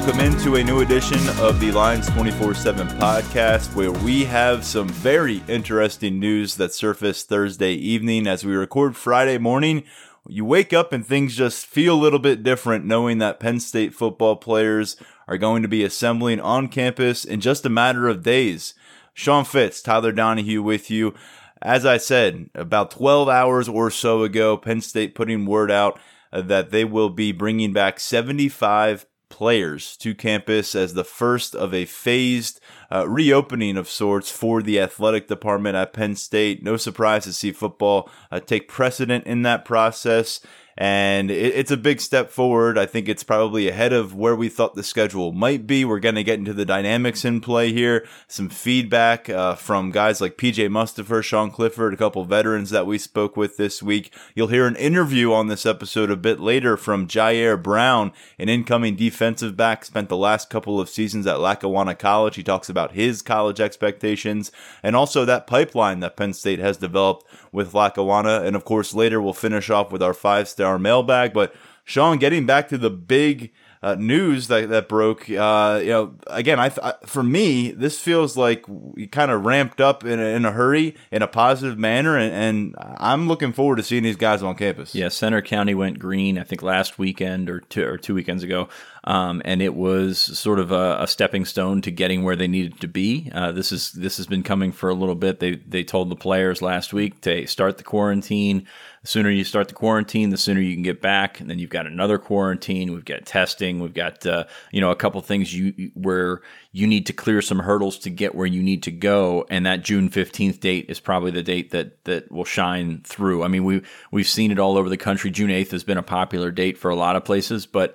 Welcome 0.00 0.20
into 0.20 0.54
a 0.54 0.64
new 0.64 0.80
edition 0.80 1.20
of 1.40 1.60
the 1.60 1.72
Lions 1.72 2.08
24 2.08 2.54
7 2.54 2.88
podcast, 2.88 3.74
where 3.74 3.92
we 3.92 4.24
have 4.24 4.64
some 4.64 4.88
very 4.88 5.42
interesting 5.46 6.18
news 6.18 6.56
that 6.56 6.72
surfaced 6.72 7.28
Thursday 7.28 7.74
evening 7.74 8.26
as 8.26 8.42
we 8.42 8.54
record 8.54 8.96
Friday 8.96 9.36
morning. 9.36 9.84
You 10.26 10.46
wake 10.46 10.72
up 10.72 10.94
and 10.94 11.06
things 11.06 11.36
just 11.36 11.66
feel 11.66 11.94
a 11.94 12.00
little 12.00 12.18
bit 12.18 12.42
different 12.42 12.86
knowing 12.86 13.18
that 13.18 13.40
Penn 13.40 13.60
State 13.60 13.92
football 13.92 14.36
players 14.36 14.96
are 15.28 15.36
going 15.36 15.60
to 15.60 15.68
be 15.68 15.84
assembling 15.84 16.40
on 16.40 16.68
campus 16.68 17.26
in 17.26 17.42
just 17.42 17.66
a 17.66 17.68
matter 17.68 18.08
of 18.08 18.22
days. 18.22 18.72
Sean 19.12 19.44
Fitz, 19.44 19.82
Tyler 19.82 20.12
Donohue 20.12 20.62
with 20.62 20.90
you. 20.90 21.12
As 21.60 21.84
I 21.84 21.98
said, 21.98 22.48
about 22.54 22.90
12 22.90 23.28
hours 23.28 23.68
or 23.68 23.90
so 23.90 24.22
ago, 24.22 24.56
Penn 24.56 24.80
State 24.80 25.14
putting 25.14 25.44
word 25.44 25.70
out 25.70 26.00
that 26.32 26.70
they 26.70 26.86
will 26.86 27.10
be 27.10 27.32
bringing 27.32 27.74
back 27.74 28.00
75 28.00 29.04
players 29.30 29.96
to 29.96 30.14
campus 30.14 30.74
as 30.74 30.92
the 30.92 31.04
first 31.04 31.54
of 31.54 31.72
a 31.72 31.86
phased 31.86 32.60
uh, 32.92 33.08
reopening 33.08 33.78
of 33.78 33.88
sorts 33.88 34.30
for 34.30 34.62
the 34.62 34.78
athletic 34.78 35.28
department 35.28 35.76
at 35.76 35.94
Penn 35.94 36.16
State. 36.16 36.62
No 36.62 36.76
surprise 36.76 37.24
to 37.24 37.32
see 37.32 37.52
football 37.52 38.10
uh, 38.30 38.40
take 38.40 38.68
precedent 38.68 39.26
in 39.26 39.42
that 39.42 39.64
process 39.64 40.40
and 40.76 41.30
it, 41.30 41.54
it's 41.54 41.70
a 41.70 41.76
big 41.76 42.00
step 42.00 42.30
forward. 42.30 42.78
I 42.78 42.86
think 42.86 43.08
it's 43.08 43.22
probably 43.22 43.68
ahead 43.68 43.92
of 43.92 44.14
where 44.14 44.36
we 44.36 44.48
thought 44.48 44.74
the 44.74 44.82
schedule 44.82 45.32
might 45.32 45.66
be. 45.66 45.84
We're 45.84 46.00
going 46.00 46.14
to 46.14 46.24
get 46.24 46.38
into 46.38 46.52
the 46.52 46.64
dynamics 46.64 47.24
in 47.24 47.40
play 47.40 47.72
here, 47.72 48.06
some 48.28 48.48
feedback 48.48 49.28
uh, 49.28 49.54
from 49.54 49.90
guys 49.90 50.20
like 50.20 50.36
PJ 50.36 50.68
Mustipher, 50.68 51.22
Sean 51.22 51.50
Clifford, 51.50 51.94
a 51.94 51.96
couple 51.96 52.24
veterans 52.24 52.70
that 52.70 52.86
we 52.86 52.98
spoke 52.98 53.36
with 53.36 53.56
this 53.56 53.82
week. 53.82 54.12
You'll 54.34 54.48
hear 54.48 54.66
an 54.66 54.76
interview 54.76 55.32
on 55.32 55.48
this 55.48 55.66
episode 55.66 56.10
a 56.10 56.16
bit 56.16 56.40
later 56.40 56.76
from 56.76 57.08
Jair 57.08 57.60
Brown, 57.60 58.12
an 58.38 58.48
incoming 58.48 58.96
defensive 58.96 59.56
back, 59.56 59.84
spent 59.84 60.08
the 60.08 60.16
last 60.16 60.50
couple 60.50 60.80
of 60.80 60.88
seasons 60.88 61.26
at 61.26 61.40
Lackawanna 61.40 61.94
College. 61.94 62.36
He 62.36 62.42
talks 62.42 62.68
about 62.68 62.92
his 62.92 63.22
college 63.22 63.60
expectations 63.60 64.50
and 64.82 64.96
also 64.96 65.24
that 65.24 65.46
pipeline 65.46 66.00
that 66.00 66.16
Penn 66.16 66.32
State 66.32 66.58
has 66.58 66.76
developed 66.76 67.26
with 67.52 67.74
Lackawanna. 67.74 68.42
And 68.42 68.56
of 68.56 68.64
course, 68.64 68.94
later 68.94 69.20
we'll 69.20 69.32
finish 69.32 69.70
off 69.70 69.92
with 69.92 70.02
our 70.02 70.14
five 70.14 70.48
star 70.48 70.78
mailbag. 70.78 71.32
But 71.32 71.54
Sean, 71.84 72.18
getting 72.18 72.46
back 72.46 72.68
to 72.68 72.78
the 72.78 72.90
big 72.90 73.52
uh, 73.82 73.94
news 73.94 74.48
that 74.48 74.68
that 74.68 74.88
broke, 74.88 75.30
uh, 75.30 75.80
you 75.82 75.88
know, 75.88 76.14
again, 76.26 76.60
I, 76.60 76.70
I, 76.82 76.94
for 77.06 77.22
me, 77.22 77.70
this 77.70 77.98
feels 77.98 78.36
like 78.36 78.64
we 78.68 79.06
kind 79.06 79.30
of 79.30 79.46
ramped 79.46 79.80
up 79.80 80.04
in 80.04 80.20
a, 80.20 80.24
in 80.24 80.44
a 80.44 80.52
hurry 80.52 80.96
in 81.10 81.22
a 81.22 81.26
positive 81.26 81.78
manner, 81.78 82.18
and, 82.18 82.32
and, 82.32 82.74
I'm 82.78 83.26
looking 83.26 83.52
forward 83.52 83.76
to 83.76 83.82
seeing 83.82 84.02
these 84.02 84.16
guys 84.16 84.42
on 84.42 84.54
campus. 84.54 84.94
Yeah, 84.94 85.08
Centre 85.08 85.40
County 85.40 85.74
went 85.74 85.98
green, 85.98 86.38
I 86.38 86.44
think 86.44 86.62
last 86.62 86.98
weekend 86.98 87.48
or 87.48 87.60
two 87.60 87.86
or 87.86 87.96
two 87.96 88.14
weekends 88.14 88.42
ago. 88.42 88.68
Um, 89.04 89.40
and 89.46 89.62
it 89.62 89.74
was 89.74 90.18
sort 90.18 90.58
of 90.58 90.72
a, 90.72 90.98
a, 91.00 91.06
stepping 91.06 91.46
stone 91.46 91.80
to 91.82 91.90
getting 91.90 92.22
where 92.22 92.36
they 92.36 92.48
needed 92.48 92.80
to 92.80 92.88
be. 92.88 93.30
Uh, 93.32 93.50
this 93.50 93.72
is 93.72 93.92
this 93.92 94.18
has 94.18 94.26
been 94.26 94.42
coming 94.42 94.72
for 94.72 94.90
a 94.90 94.94
little 94.94 95.14
bit. 95.14 95.40
They 95.40 95.56
they 95.56 95.84
told 95.84 96.10
the 96.10 96.16
players 96.16 96.60
last 96.60 96.92
week 96.92 97.22
to 97.22 97.46
start 97.46 97.78
the 97.78 97.84
quarantine. 97.84 98.66
The 99.02 99.08
sooner 99.08 99.30
you 99.30 99.44
start 99.44 99.68
the 99.68 99.74
quarantine, 99.74 100.28
the 100.28 100.36
sooner 100.36 100.60
you 100.60 100.74
can 100.74 100.82
get 100.82 101.00
back. 101.00 101.40
And 101.40 101.48
then 101.48 101.58
you've 101.58 101.70
got 101.70 101.86
another 101.86 102.18
quarantine. 102.18 102.92
We've 102.92 103.04
got 103.04 103.24
testing. 103.24 103.80
We've 103.80 103.94
got 103.94 104.26
uh, 104.26 104.44
you 104.72 104.80
know 104.80 104.90
a 104.90 104.96
couple 104.96 105.20
things 105.22 105.54
you 105.54 105.90
where 105.94 106.42
you 106.72 106.86
need 106.86 107.06
to 107.06 107.14
clear 107.14 107.40
some 107.40 107.60
hurdles 107.60 107.98
to 108.00 108.10
get 108.10 108.34
where 108.34 108.46
you 108.46 108.62
need 108.62 108.82
to 108.82 108.90
go. 108.90 109.46
And 109.48 109.64
that 109.64 109.82
June 109.82 110.10
fifteenth 110.10 110.60
date 110.60 110.86
is 110.90 111.00
probably 111.00 111.30
the 111.30 111.42
date 111.42 111.70
that 111.70 112.04
that 112.04 112.30
will 112.30 112.44
shine 112.44 113.00
through. 113.04 113.42
I 113.42 113.48
mean 113.48 113.64
we 113.64 113.82
we've 114.10 114.28
seen 114.28 114.50
it 114.50 114.58
all 114.58 114.76
over 114.76 114.90
the 114.90 114.98
country. 114.98 115.30
June 115.30 115.50
eighth 115.50 115.70
has 115.70 115.82
been 115.82 115.98
a 115.98 116.02
popular 116.02 116.50
date 116.50 116.76
for 116.76 116.90
a 116.90 116.96
lot 116.96 117.16
of 117.16 117.24
places, 117.24 117.64
but 117.64 117.94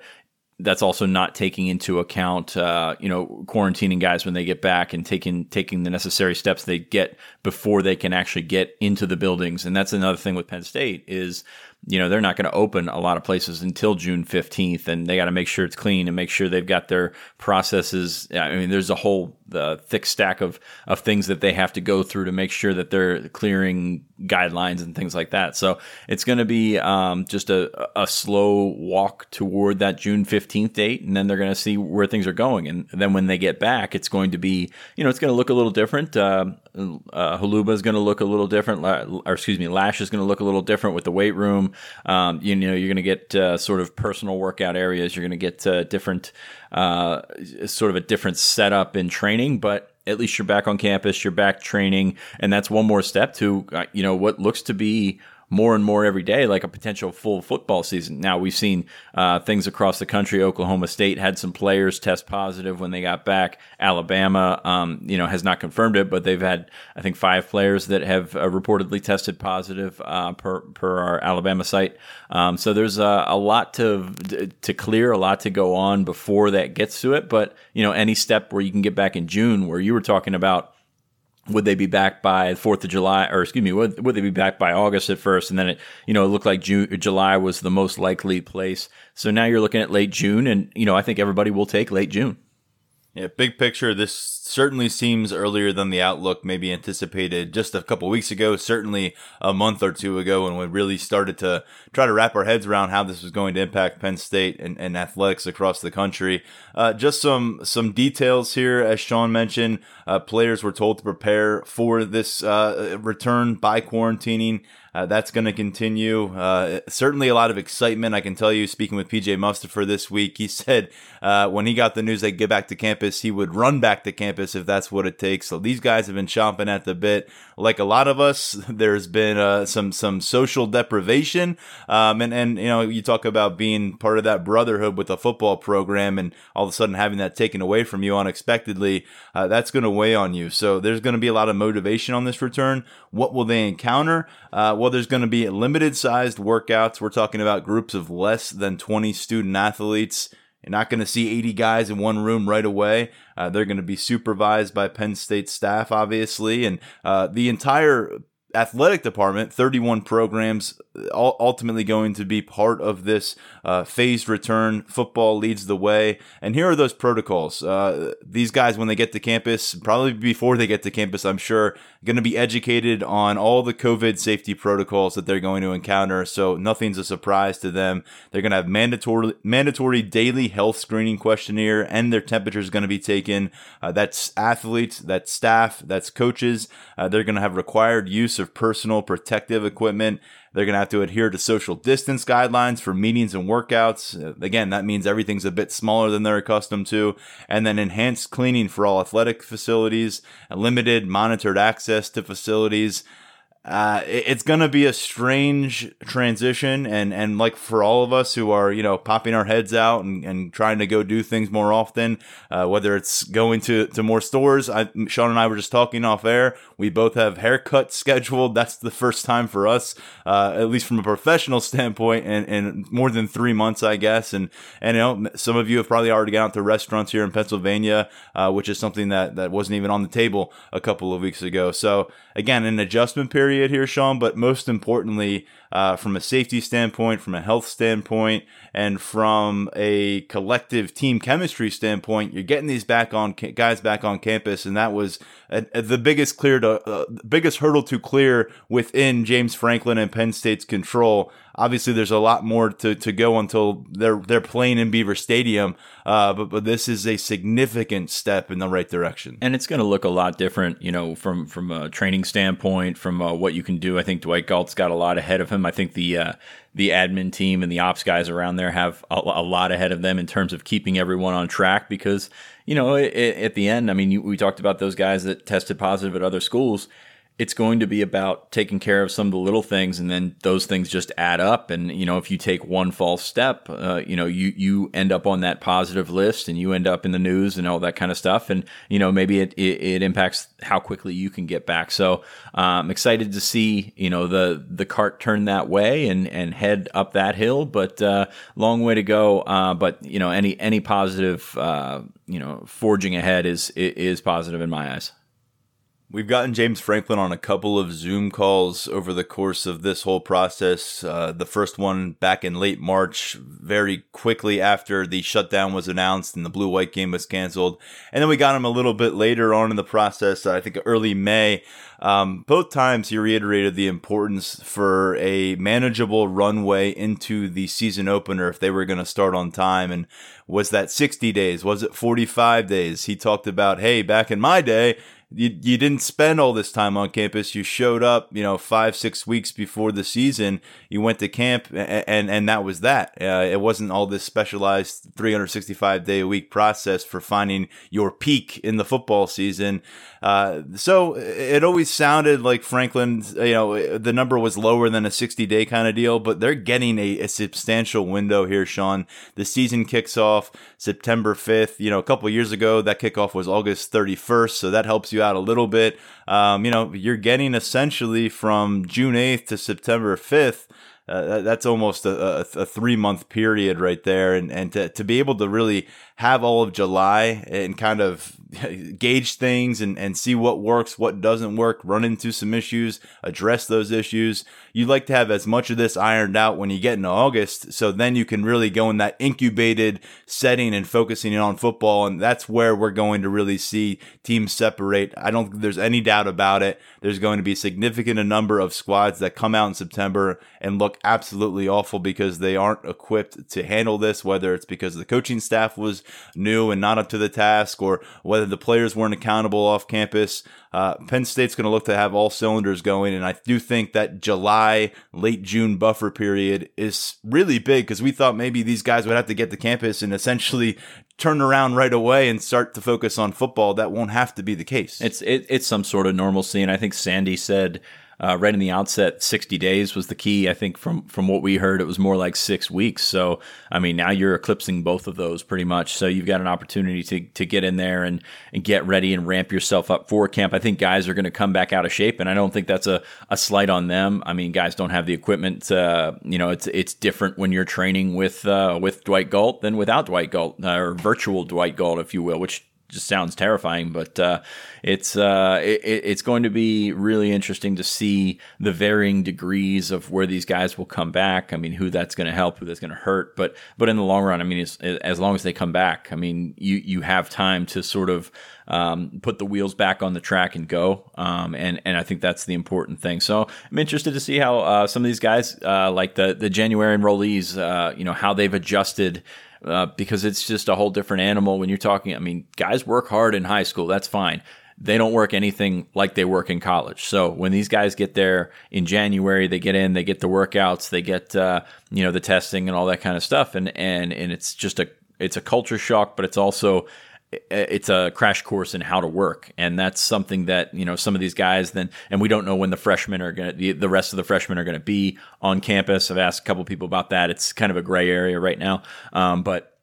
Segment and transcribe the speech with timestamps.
[0.58, 4.92] that's also not taking into account, uh, you know, quarantining guys when they get back
[4.92, 9.16] and taking taking the necessary steps they get before they can actually get into the
[9.16, 9.66] buildings.
[9.66, 11.44] And that's another thing with Penn State is
[11.86, 15.06] you know, they're not going to open a lot of places until June 15th and
[15.06, 18.26] they got to make sure it's clean and make sure they've got their processes.
[18.32, 21.80] I mean, there's a whole the thick stack of, of things that they have to
[21.80, 25.56] go through to make sure that they're clearing guidelines and things like that.
[25.56, 30.72] So it's going to be um, just a, a slow walk toward that June 15th
[30.72, 31.02] date.
[31.02, 32.68] And then they're going to see where things are going.
[32.68, 35.36] And then when they get back, it's going to be, you know, it's going to
[35.36, 36.16] look a little different.
[36.16, 36.46] Uh,
[36.76, 40.22] uh, Holuba is going to look a little different, or excuse me, Lasch is going
[40.22, 41.72] to look a little different with the weight room.
[42.04, 45.16] Um, you, know, you're going to get uh, sort of personal workout areas.
[45.16, 46.32] You're going to get uh, different,
[46.72, 47.22] uh,
[47.66, 51.32] sort of a different setup in training, but at least you're back on campus, you're
[51.32, 55.20] back training, and that's one more step to, uh, you know, what looks to be
[55.48, 58.20] more and more every day, like a potential full football season.
[58.20, 60.42] Now we've seen uh, things across the country.
[60.42, 63.60] Oklahoma State had some players test positive when they got back.
[63.78, 67.86] Alabama, um, you know, has not confirmed it, but they've had I think five players
[67.86, 71.96] that have uh, reportedly tested positive uh, per per our Alabama site.
[72.28, 74.12] Um, so there's a, a lot to
[74.62, 77.28] to clear, a lot to go on before that gets to it.
[77.28, 80.00] But you know, any step where you can get back in June, where you were
[80.00, 80.72] talking about
[81.48, 84.30] would they be back by Fourth of July, or excuse me, would, would they be
[84.30, 85.50] back by August at first?
[85.50, 88.88] And then it, you know, it looked like June, July was the most likely place.
[89.14, 91.90] So now you're looking at late June, and you know, I think everybody will take
[91.90, 92.36] late June.
[93.16, 98.10] Yeah, big picture, this certainly seems earlier than the outlook maybe anticipated just a couple
[98.10, 102.12] weeks ago, certainly a month or two ago, when we really started to try to
[102.12, 105.46] wrap our heads around how this was going to impact Penn State and, and athletics
[105.46, 106.44] across the country.
[106.74, 111.62] Uh, just some some details here, as Sean mentioned, uh, players were told to prepare
[111.62, 114.60] for this uh, return by quarantining.
[114.96, 116.34] Uh, that's going to continue.
[116.34, 118.14] Uh, certainly a lot of excitement.
[118.14, 120.88] I can tell you, speaking with PJ Mustipher this week, he said
[121.20, 124.04] uh, when he got the news they get back to campus, he would run back
[124.04, 125.48] to campus if that's what it takes.
[125.48, 127.28] So these guys have been chomping at the bit.
[127.58, 131.56] Like a lot of us, there's been uh, some some social deprivation,
[131.88, 135.16] um, and and you know you talk about being part of that brotherhood with a
[135.16, 139.06] football program, and all of a sudden having that taken away from you unexpectedly.
[139.34, 140.50] Uh, that's going to weigh on you.
[140.50, 142.84] So there's going to be a lot of motivation on this return.
[143.10, 144.28] What will they encounter?
[144.52, 147.00] Uh, well, there's going to be limited sized workouts.
[147.00, 150.28] We're talking about groups of less than 20 student athletes
[150.66, 153.12] You're not going to see 80 guys in one room right away.
[153.36, 158.18] Uh, they're going to be supervised by Penn State staff, obviously, and uh, the entire
[158.52, 160.80] athletic department, 31 programs,
[161.12, 164.82] ultimately going to be part of this uh, phased return.
[164.82, 166.18] Football leads the way.
[166.40, 167.62] And here are those protocols.
[167.62, 171.38] Uh, these guys, when they get to campus, probably before they get to campus, I'm
[171.38, 175.72] sure, going to be educated on all the COVID safety protocols that they're going to
[175.72, 176.24] encounter.
[176.24, 178.04] So nothing's a surprise to them.
[178.30, 182.82] They're going to have mandatory, mandatory daily health screening questionnaire and their temperature is going
[182.82, 183.50] to be taken.
[183.82, 186.68] Uh, that's athletes, that's staff, that's coaches.
[186.96, 190.20] Uh, they're going to have required use of personal protective equipment.
[190.56, 194.40] They're going to have to adhere to social distance guidelines for meetings and workouts.
[194.40, 197.14] Again, that means everything's a bit smaller than they're accustomed to.
[197.46, 203.04] And then enhanced cleaning for all athletic facilities, limited monitored access to facilities.
[203.66, 206.86] Uh, it's going to be a strange transition.
[206.86, 210.04] And, and like for all of us who are, you know, popping our heads out
[210.04, 212.18] and, and trying to go do things more often,
[212.48, 214.70] uh, whether it's going to, to more stores.
[214.70, 216.56] I, Sean and I were just talking off air.
[216.78, 218.54] We both have haircuts scheduled.
[218.54, 222.84] That's the first time for us, uh, at least from a professional standpoint in, in
[222.92, 224.32] more than three months, I guess.
[224.32, 224.48] And,
[224.80, 227.32] and, you know, some of you have probably already gone out to restaurants here in
[227.32, 231.20] Pennsylvania, uh, which is something that, that wasn't even on the table a couple of
[231.20, 231.72] weeks ago.
[231.72, 236.60] So again, an adjustment period period here, Sean, but most importantly, uh, from a safety
[236.60, 242.84] standpoint, from a health standpoint, and from a collective team chemistry standpoint, you're getting these
[242.84, 245.18] back on guys back on campus, and that was
[245.50, 250.12] a, a, the biggest clear to uh, biggest hurdle to clear within James Franklin and
[250.12, 251.32] Penn State's control.
[251.58, 255.74] Obviously, there's a lot more to, to go until they're they're playing in Beaver Stadium,
[256.04, 259.38] uh, but but this is a significant step in the right direction.
[259.40, 262.98] And it's going to look a lot different, you know, from from a training standpoint,
[262.98, 263.98] from uh, what you can do.
[263.98, 265.55] I think Dwight Galt's got a lot ahead of him.
[265.64, 266.32] I think the uh,
[266.74, 270.02] the admin team and the ops guys around there have a, a, lot ahead of
[270.02, 272.28] them in terms of keeping everyone on track because
[272.66, 275.24] you know it, it, at the end, I mean, you, we talked about those guys
[275.24, 276.88] that tested positive at other schools
[277.38, 280.34] it's going to be about taking care of some of the little things and then
[280.42, 281.70] those things just add up.
[281.70, 285.12] And you know if you take one false step uh, you know you you end
[285.12, 287.96] up on that positive list and you end up in the news and all that
[287.96, 288.48] kind of stuff.
[288.48, 291.90] And you know maybe it it, it impacts how quickly you can get back.
[291.90, 292.24] So
[292.54, 296.54] i'm um, excited to see you know the the cart turn that way and and
[296.54, 297.66] head up that hill.
[297.66, 299.40] But uh, long way to go.
[299.42, 304.62] Uh, but you know any any positive uh, you know forging ahead is is positive
[304.62, 305.12] in my eyes
[306.08, 310.02] We've gotten James Franklin on a couple of Zoom calls over the course of this
[310.02, 311.02] whole process.
[311.02, 316.36] Uh, the first one back in late March, very quickly after the shutdown was announced
[316.36, 317.80] and the blue white game was canceled.
[318.12, 320.78] And then we got him a little bit later on in the process, I think
[320.86, 321.64] early May.
[321.98, 328.48] Um, both times he reiterated the importance for a manageable runway into the season opener
[328.48, 329.90] if they were going to start on time.
[329.90, 330.06] And
[330.46, 331.64] was that 60 days?
[331.64, 333.06] Was it 45 days?
[333.06, 334.98] He talked about, hey, back in my day,
[335.36, 337.54] you, you didn't spend all this time on campus.
[337.54, 340.62] You showed up, you know, five, six weeks before the season.
[340.88, 343.12] You went to camp and, and, and that was that.
[343.20, 348.58] Uh, it wasn't all this specialized 365 day a week process for finding your peak
[348.60, 349.82] in the football season.
[350.22, 355.10] Uh, so it always sounded like Franklin, you know, the number was lower than a
[355.10, 359.06] 60 day kind of deal, but they're getting a, a substantial window here, Sean.
[359.34, 361.78] The season kicks off September 5th.
[361.78, 364.50] You know, a couple years ago, that kickoff was August 31st.
[364.50, 365.98] So that helps you out a little bit.
[366.28, 370.66] Um, you know, you're getting essentially from June 8th to September 5th
[371.08, 374.34] uh, that's almost a, a, a, three month period right there.
[374.34, 378.36] And, and to, to be able to really have all of July and kind of
[378.98, 383.66] gauge things and, and see what works, what doesn't work, run into some issues, address
[383.66, 384.44] those issues.
[384.72, 387.72] You'd like to have as much of this ironed out when you get into August.
[387.72, 392.06] So then you can really go in that incubated setting and focusing on football.
[392.06, 395.12] And that's where we're going to really see teams separate.
[395.16, 396.80] I don't think there's any doubt about it.
[397.00, 400.78] There's going to be significant a number of squads that come out in September and
[400.78, 405.40] look absolutely awful because they aren't equipped to handle this, whether it's because the coaching
[405.40, 406.02] staff was
[406.34, 410.42] new and not up to the task or whether the players weren't accountable off campus.
[410.72, 413.14] Uh, Penn State's going to look to have all cylinders going.
[413.14, 418.12] And I do think that July, late June buffer period is really big because we
[418.12, 420.76] thought maybe these guys would have to get to campus and essentially
[421.18, 423.74] turn around right away and start to focus on football.
[423.74, 425.00] That won't have to be the case.
[425.00, 427.80] It's it, it's some sort of normalcy, and I think Sandy said
[428.18, 430.48] uh, right in the outset, 60 days was the key.
[430.48, 433.02] I think from from what we heard, it was more like six weeks.
[433.02, 435.94] So I mean, now you're eclipsing both of those pretty much.
[435.94, 439.26] So you've got an opportunity to to get in there and and get ready and
[439.26, 440.54] ramp yourself up for camp.
[440.54, 442.66] I think guys are going to come back out of shape, and I don't think
[442.66, 444.22] that's a, a slight on them.
[444.24, 445.70] I mean, guys don't have the equipment.
[445.70, 449.76] Uh, you know, it's it's different when you're training with uh, with Dwight Galt than
[449.76, 453.90] without Dwight Galt uh, or virtual Dwight Galt, if you will, which just sounds terrifying,
[453.90, 454.42] but uh,
[454.82, 460.10] it's uh, it, it's going to be really interesting to see the varying degrees of
[460.10, 461.52] where these guys will come back.
[461.52, 463.96] I mean, who that's going to help, who that's going to hurt, but but in
[463.96, 467.00] the long run, I mean, as long as they come back, I mean, you you
[467.00, 468.30] have time to sort of
[468.68, 472.20] um, put the wheels back on the track and go, um, and and I think
[472.20, 473.20] that's the important thing.
[473.20, 476.50] So I'm interested to see how uh, some of these guys, uh, like the the
[476.50, 479.22] January enrollees, uh, you know, how they've adjusted
[479.64, 482.14] uh, because it's just a whole different animal when you're talking.
[482.14, 484.42] I mean, guys work hard in high school, that's fine.
[484.78, 487.04] They don't work anything like they work in college.
[487.04, 490.90] So when these guys get there in January, they get in, they get the workouts,
[490.90, 494.12] they get uh, you know the testing and all that kind of stuff, and and
[494.12, 496.86] and it's just a it's a culture shock, but it's also
[497.32, 499.50] it's a crash course in how to work.
[499.58, 502.56] And that's something that you know some of these guys then and we don't know
[502.56, 505.18] when the freshmen are going to the, rest of the freshmen are going to be
[505.42, 506.10] on campus.
[506.10, 507.30] I've asked a couple people about that.
[507.30, 508.82] It's kind of a gray area right now.
[509.12, 509.75] Um, but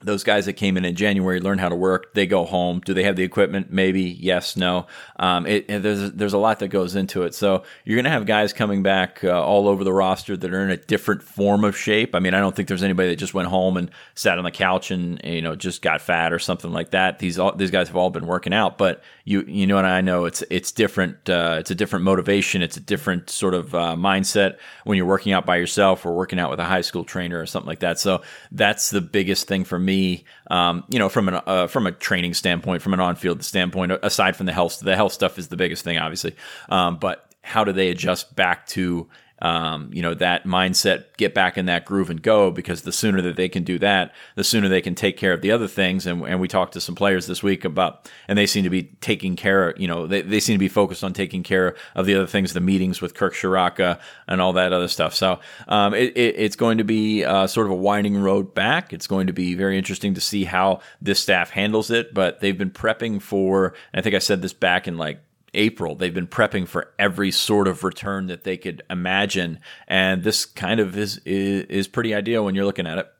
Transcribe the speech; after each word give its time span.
those 0.00 0.22
guys 0.22 0.46
that 0.46 0.52
came 0.52 0.76
in 0.76 0.84
in 0.84 0.94
January 0.94 1.40
learn 1.40 1.58
how 1.58 1.68
to 1.68 1.74
work. 1.74 2.14
They 2.14 2.26
go 2.26 2.44
home. 2.44 2.80
Do 2.84 2.94
they 2.94 3.02
have 3.02 3.16
the 3.16 3.24
equipment? 3.24 3.72
Maybe 3.72 4.02
yes, 4.02 4.56
no. 4.56 4.86
Um, 5.18 5.44
it, 5.46 5.66
there's 5.66 6.12
there's 6.12 6.32
a 6.34 6.38
lot 6.38 6.60
that 6.60 6.68
goes 6.68 6.94
into 6.94 7.24
it. 7.24 7.34
So 7.34 7.64
you're 7.84 7.96
going 7.96 8.04
to 8.04 8.10
have 8.10 8.24
guys 8.24 8.52
coming 8.52 8.84
back 8.84 9.24
uh, 9.24 9.42
all 9.42 9.66
over 9.66 9.82
the 9.82 9.92
roster 9.92 10.36
that 10.36 10.54
are 10.54 10.62
in 10.62 10.70
a 10.70 10.76
different 10.76 11.22
form 11.22 11.64
of 11.64 11.76
shape. 11.76 12.14
I 12.14 12.20
mean, 12.20 12.32
I 12.32 12.38
don't 12.38 12.54
think 12.54 12.68
there's 12.68 12.84
anybody 12.84 13.08
that 13.08 13.16
just 13.16 13.34
went 13.34 13.48
home 13.48 13.76
and 13.76 13.90
sat 14.14 14.38
on 14.38 14.44
the 14.44 14.52
couch 14.52 14.92
and 14.92 15.20
you 15.24 15.42
know 15.42 15.56
just 15.56 15.82
got 15.82 16.00
fat 16.00 16.32
or 16.32 16.38
something 16.38 16.70
like 16.70 16.90
that. 16.90 17.18
These 17.18 17.40
all, 17.40 17.56
these 17.56 17.72
guys 17.72 17.88
have 17.88 17.96
all 17.96 18.10
been 18.10 18.26
working 18.26 18.54
out, 18.54 18.78
but 18.78 19.02
you 19.24 19.42
you 19.48 19.66
know, 19.66 19.78
and 19.78 19.86
I 19.86 20.00
know 20.00 20.26
it's 20.26 20.44
it's 20.48 20.70
different. 20.70 21.28
Uh, 21.28 21.56
it's 21.58 21.72
a 21.72 21.74
different 21.74 22.04
motivation. 22.04 22.62
It's 22.62 22.76
a 22.76 22.80
different 22.80 23.30
sort 23.30 23.54
of 23.54 23.74
uh, 23.74 23.96
mindset 23.96 24.58
when 24.84 24.96
you're 24.96 25.06
working 25.06 25.32
out 25.32 25.44
by 25.44 25.56
yourself 25.56 26.06
or 26.06 26.14
working 26.14 26.38
out 26.38 26.50
with 26.50 26.60
a 26.60 26.64
high 26.64 26.82
school 26.82 27.02
trainer 27.02 27.40
or 27.40 27.46
something 27.46 27.66
like 27.66 27.80
that. 27.80 27.98
So 27.98 28.22
that's 28.52 28.90
the 28.90 29.00
biggest 29.00 29.48
thing 29.48 29.64
for 29.64 29.78
me 29.78 29.87
me, 29.88 30.24
um, 30.50 30.84
you 30.88 30.98
know, 30.98 31.08
from 31.08 31.28
an 31.28 31.40
uh, 31.46 31.66
from 31.66 31.86
a 31.86 31.92
training 31.92 32.34
standpoint, 32.34 32.82
from 32.82 32.94
an 32.94 33.00
on 33.00 33.16
field 33.16 33.42
standpoint, 33.42 33.90
aside 34.02 34.36
from 34.36 34.46
the 34.46 34.52
health, 34.52 34.80
the 34.80 34.94
health 34.94 35.12
stuff 35.12 35.38
is 35.38 35.48
the 35.48 35.56
biggest 35.56 35.82
thing, 35.82 35.98
obviously. 35.98 36.36
Um, 36.68 36.98
but 36.98 37.34
how 37.42 37.64
do 37.64 37.72
they 37.72 37.88
adjust 37.88 38.36
back 38.36 38.66
to 38.68 39.08
um, 39.40 39.90
you 39.92 40.02
know, 40.02 40.14
that 40.14 40.44
mindset, 40.44 41.04
get 41.16 41.34
back 41.34 41.56
in 41.56 41.66
that 41.66 41.84
groove 41.84 42.10
and 42.10 42.22
go 42.22 42.50
because 42.50 42.82
the 42.82 42.92
sooner 42.92 43.20
that 43.22 43.36
they 43.36 43.48
can 43.48 43.62
do 43.62 43.78
that, 43.78 44.12
the 44.34 44.44
sooner 44.44 44.68
they 44.68 44.80
can 44.80 44.94
take 44.94 45.16
care 45.16 45.32
of 45.32 45.40
the 45.40 45.52
other 45.52 45.68
things. 45.68 46.06
And, 46.06 46.22
and 46.22 46.40
we 46.40 46.48
talked 46.48 46.72
to 46.72 46.80
some 46.80 46.94
players 46.94 47.26
this 47.26 47.42
week 47.42 47.64
about, 47.64 48.10
and 48.26 48.38
they 48.38 48.46
seem 48.46 48.64
to 48.64 48.70
be 48.70 48.84
taking 49.00 49.36
care, 49.36 49.74
you 49.76 49.86
know, 49.86 50.06
they, 50.06 50.22
they 50.22 50.40
seem 50.40 50.54
to 50.54 50.58
be 50.58 50.68
focused 50.68 51.04
on 51.04 51.12
taking 51.12 51.42
care 51.42 51.76
of 51.94 52.06
the 52.06 52.14
other 52.14 52.26
things, 52.26 52.52
the 52.52 52.60
meetings 52.60 53.00
with 53.00 53.14
Kirk 53.14 53.34
Ciarrocca 53.34 54.00
and 54.26 54.40
all 54.40 54.52
that 54.54 54.72
other 54.72 54.88
stuff. 54.88 55.14
So 55.14 55.40
um, 55.68 55.94
it, 55.94 56.16
it, 56.16 56.34
it's 56.36 56.56
going 56.56 56.78
to 56.78 56.84
be 56.84 57.24
uh, 57.24 57.46
sort 57.46 57.66
of 57.66 57.72
a 57.72 57.76
winding 57.76 58.20
road 58.20 58.54
back. 58.54 58.92
It's 58.92 59.06
going 59.06 59.28
to 59.28 59.32
be 59.32 59.54
very 59.54 59.78
interesting 59.78 60.14
to 60.14 60.20
see 60.20 60.44
how 60.44 60.80
this 61.00 61.20
staff 61.20 61.50
handles 61.50 61.90
it, 61.90 62.12
but 62.12 62.40
they've 62.40 62.58
been 62.58 62.70
prepping 62.70 63.22
for, 63.22 63.74
I 63.94 64.00
think 64.00 64.14
I 64.14 64.18
said 64.18 64.42
this 64.42 64.52
back 64.52 64.88
in 64.88 64.98
like 64.98 65.20
April. 65.54 65.94
They've 65.94 66.14
been 66.14 66.26
prepping 66.26 66.66
for 66.68 66.92
every 66.98 67.30
sort 67.30 67.68
of 67.68 67.84
return 67.84 68.26
that 68.26 68.44
they 68.44 68.56
could 68.56 68.82
imagine, 68.90 69.58
and 69.86 70.22
this 70.22 70.44
kind 70.44 70.80
of 70.80 70.96
is 70.96 71.18
is, 71.24 71.64
is 71.64 71.88
pretty 71.88 72.14
ideal 72.14 72.44
when 72.44 72.54
you're 72.54 72.64
looking 72.64 72.86
at 72.86 72.98
it 72.98 73.12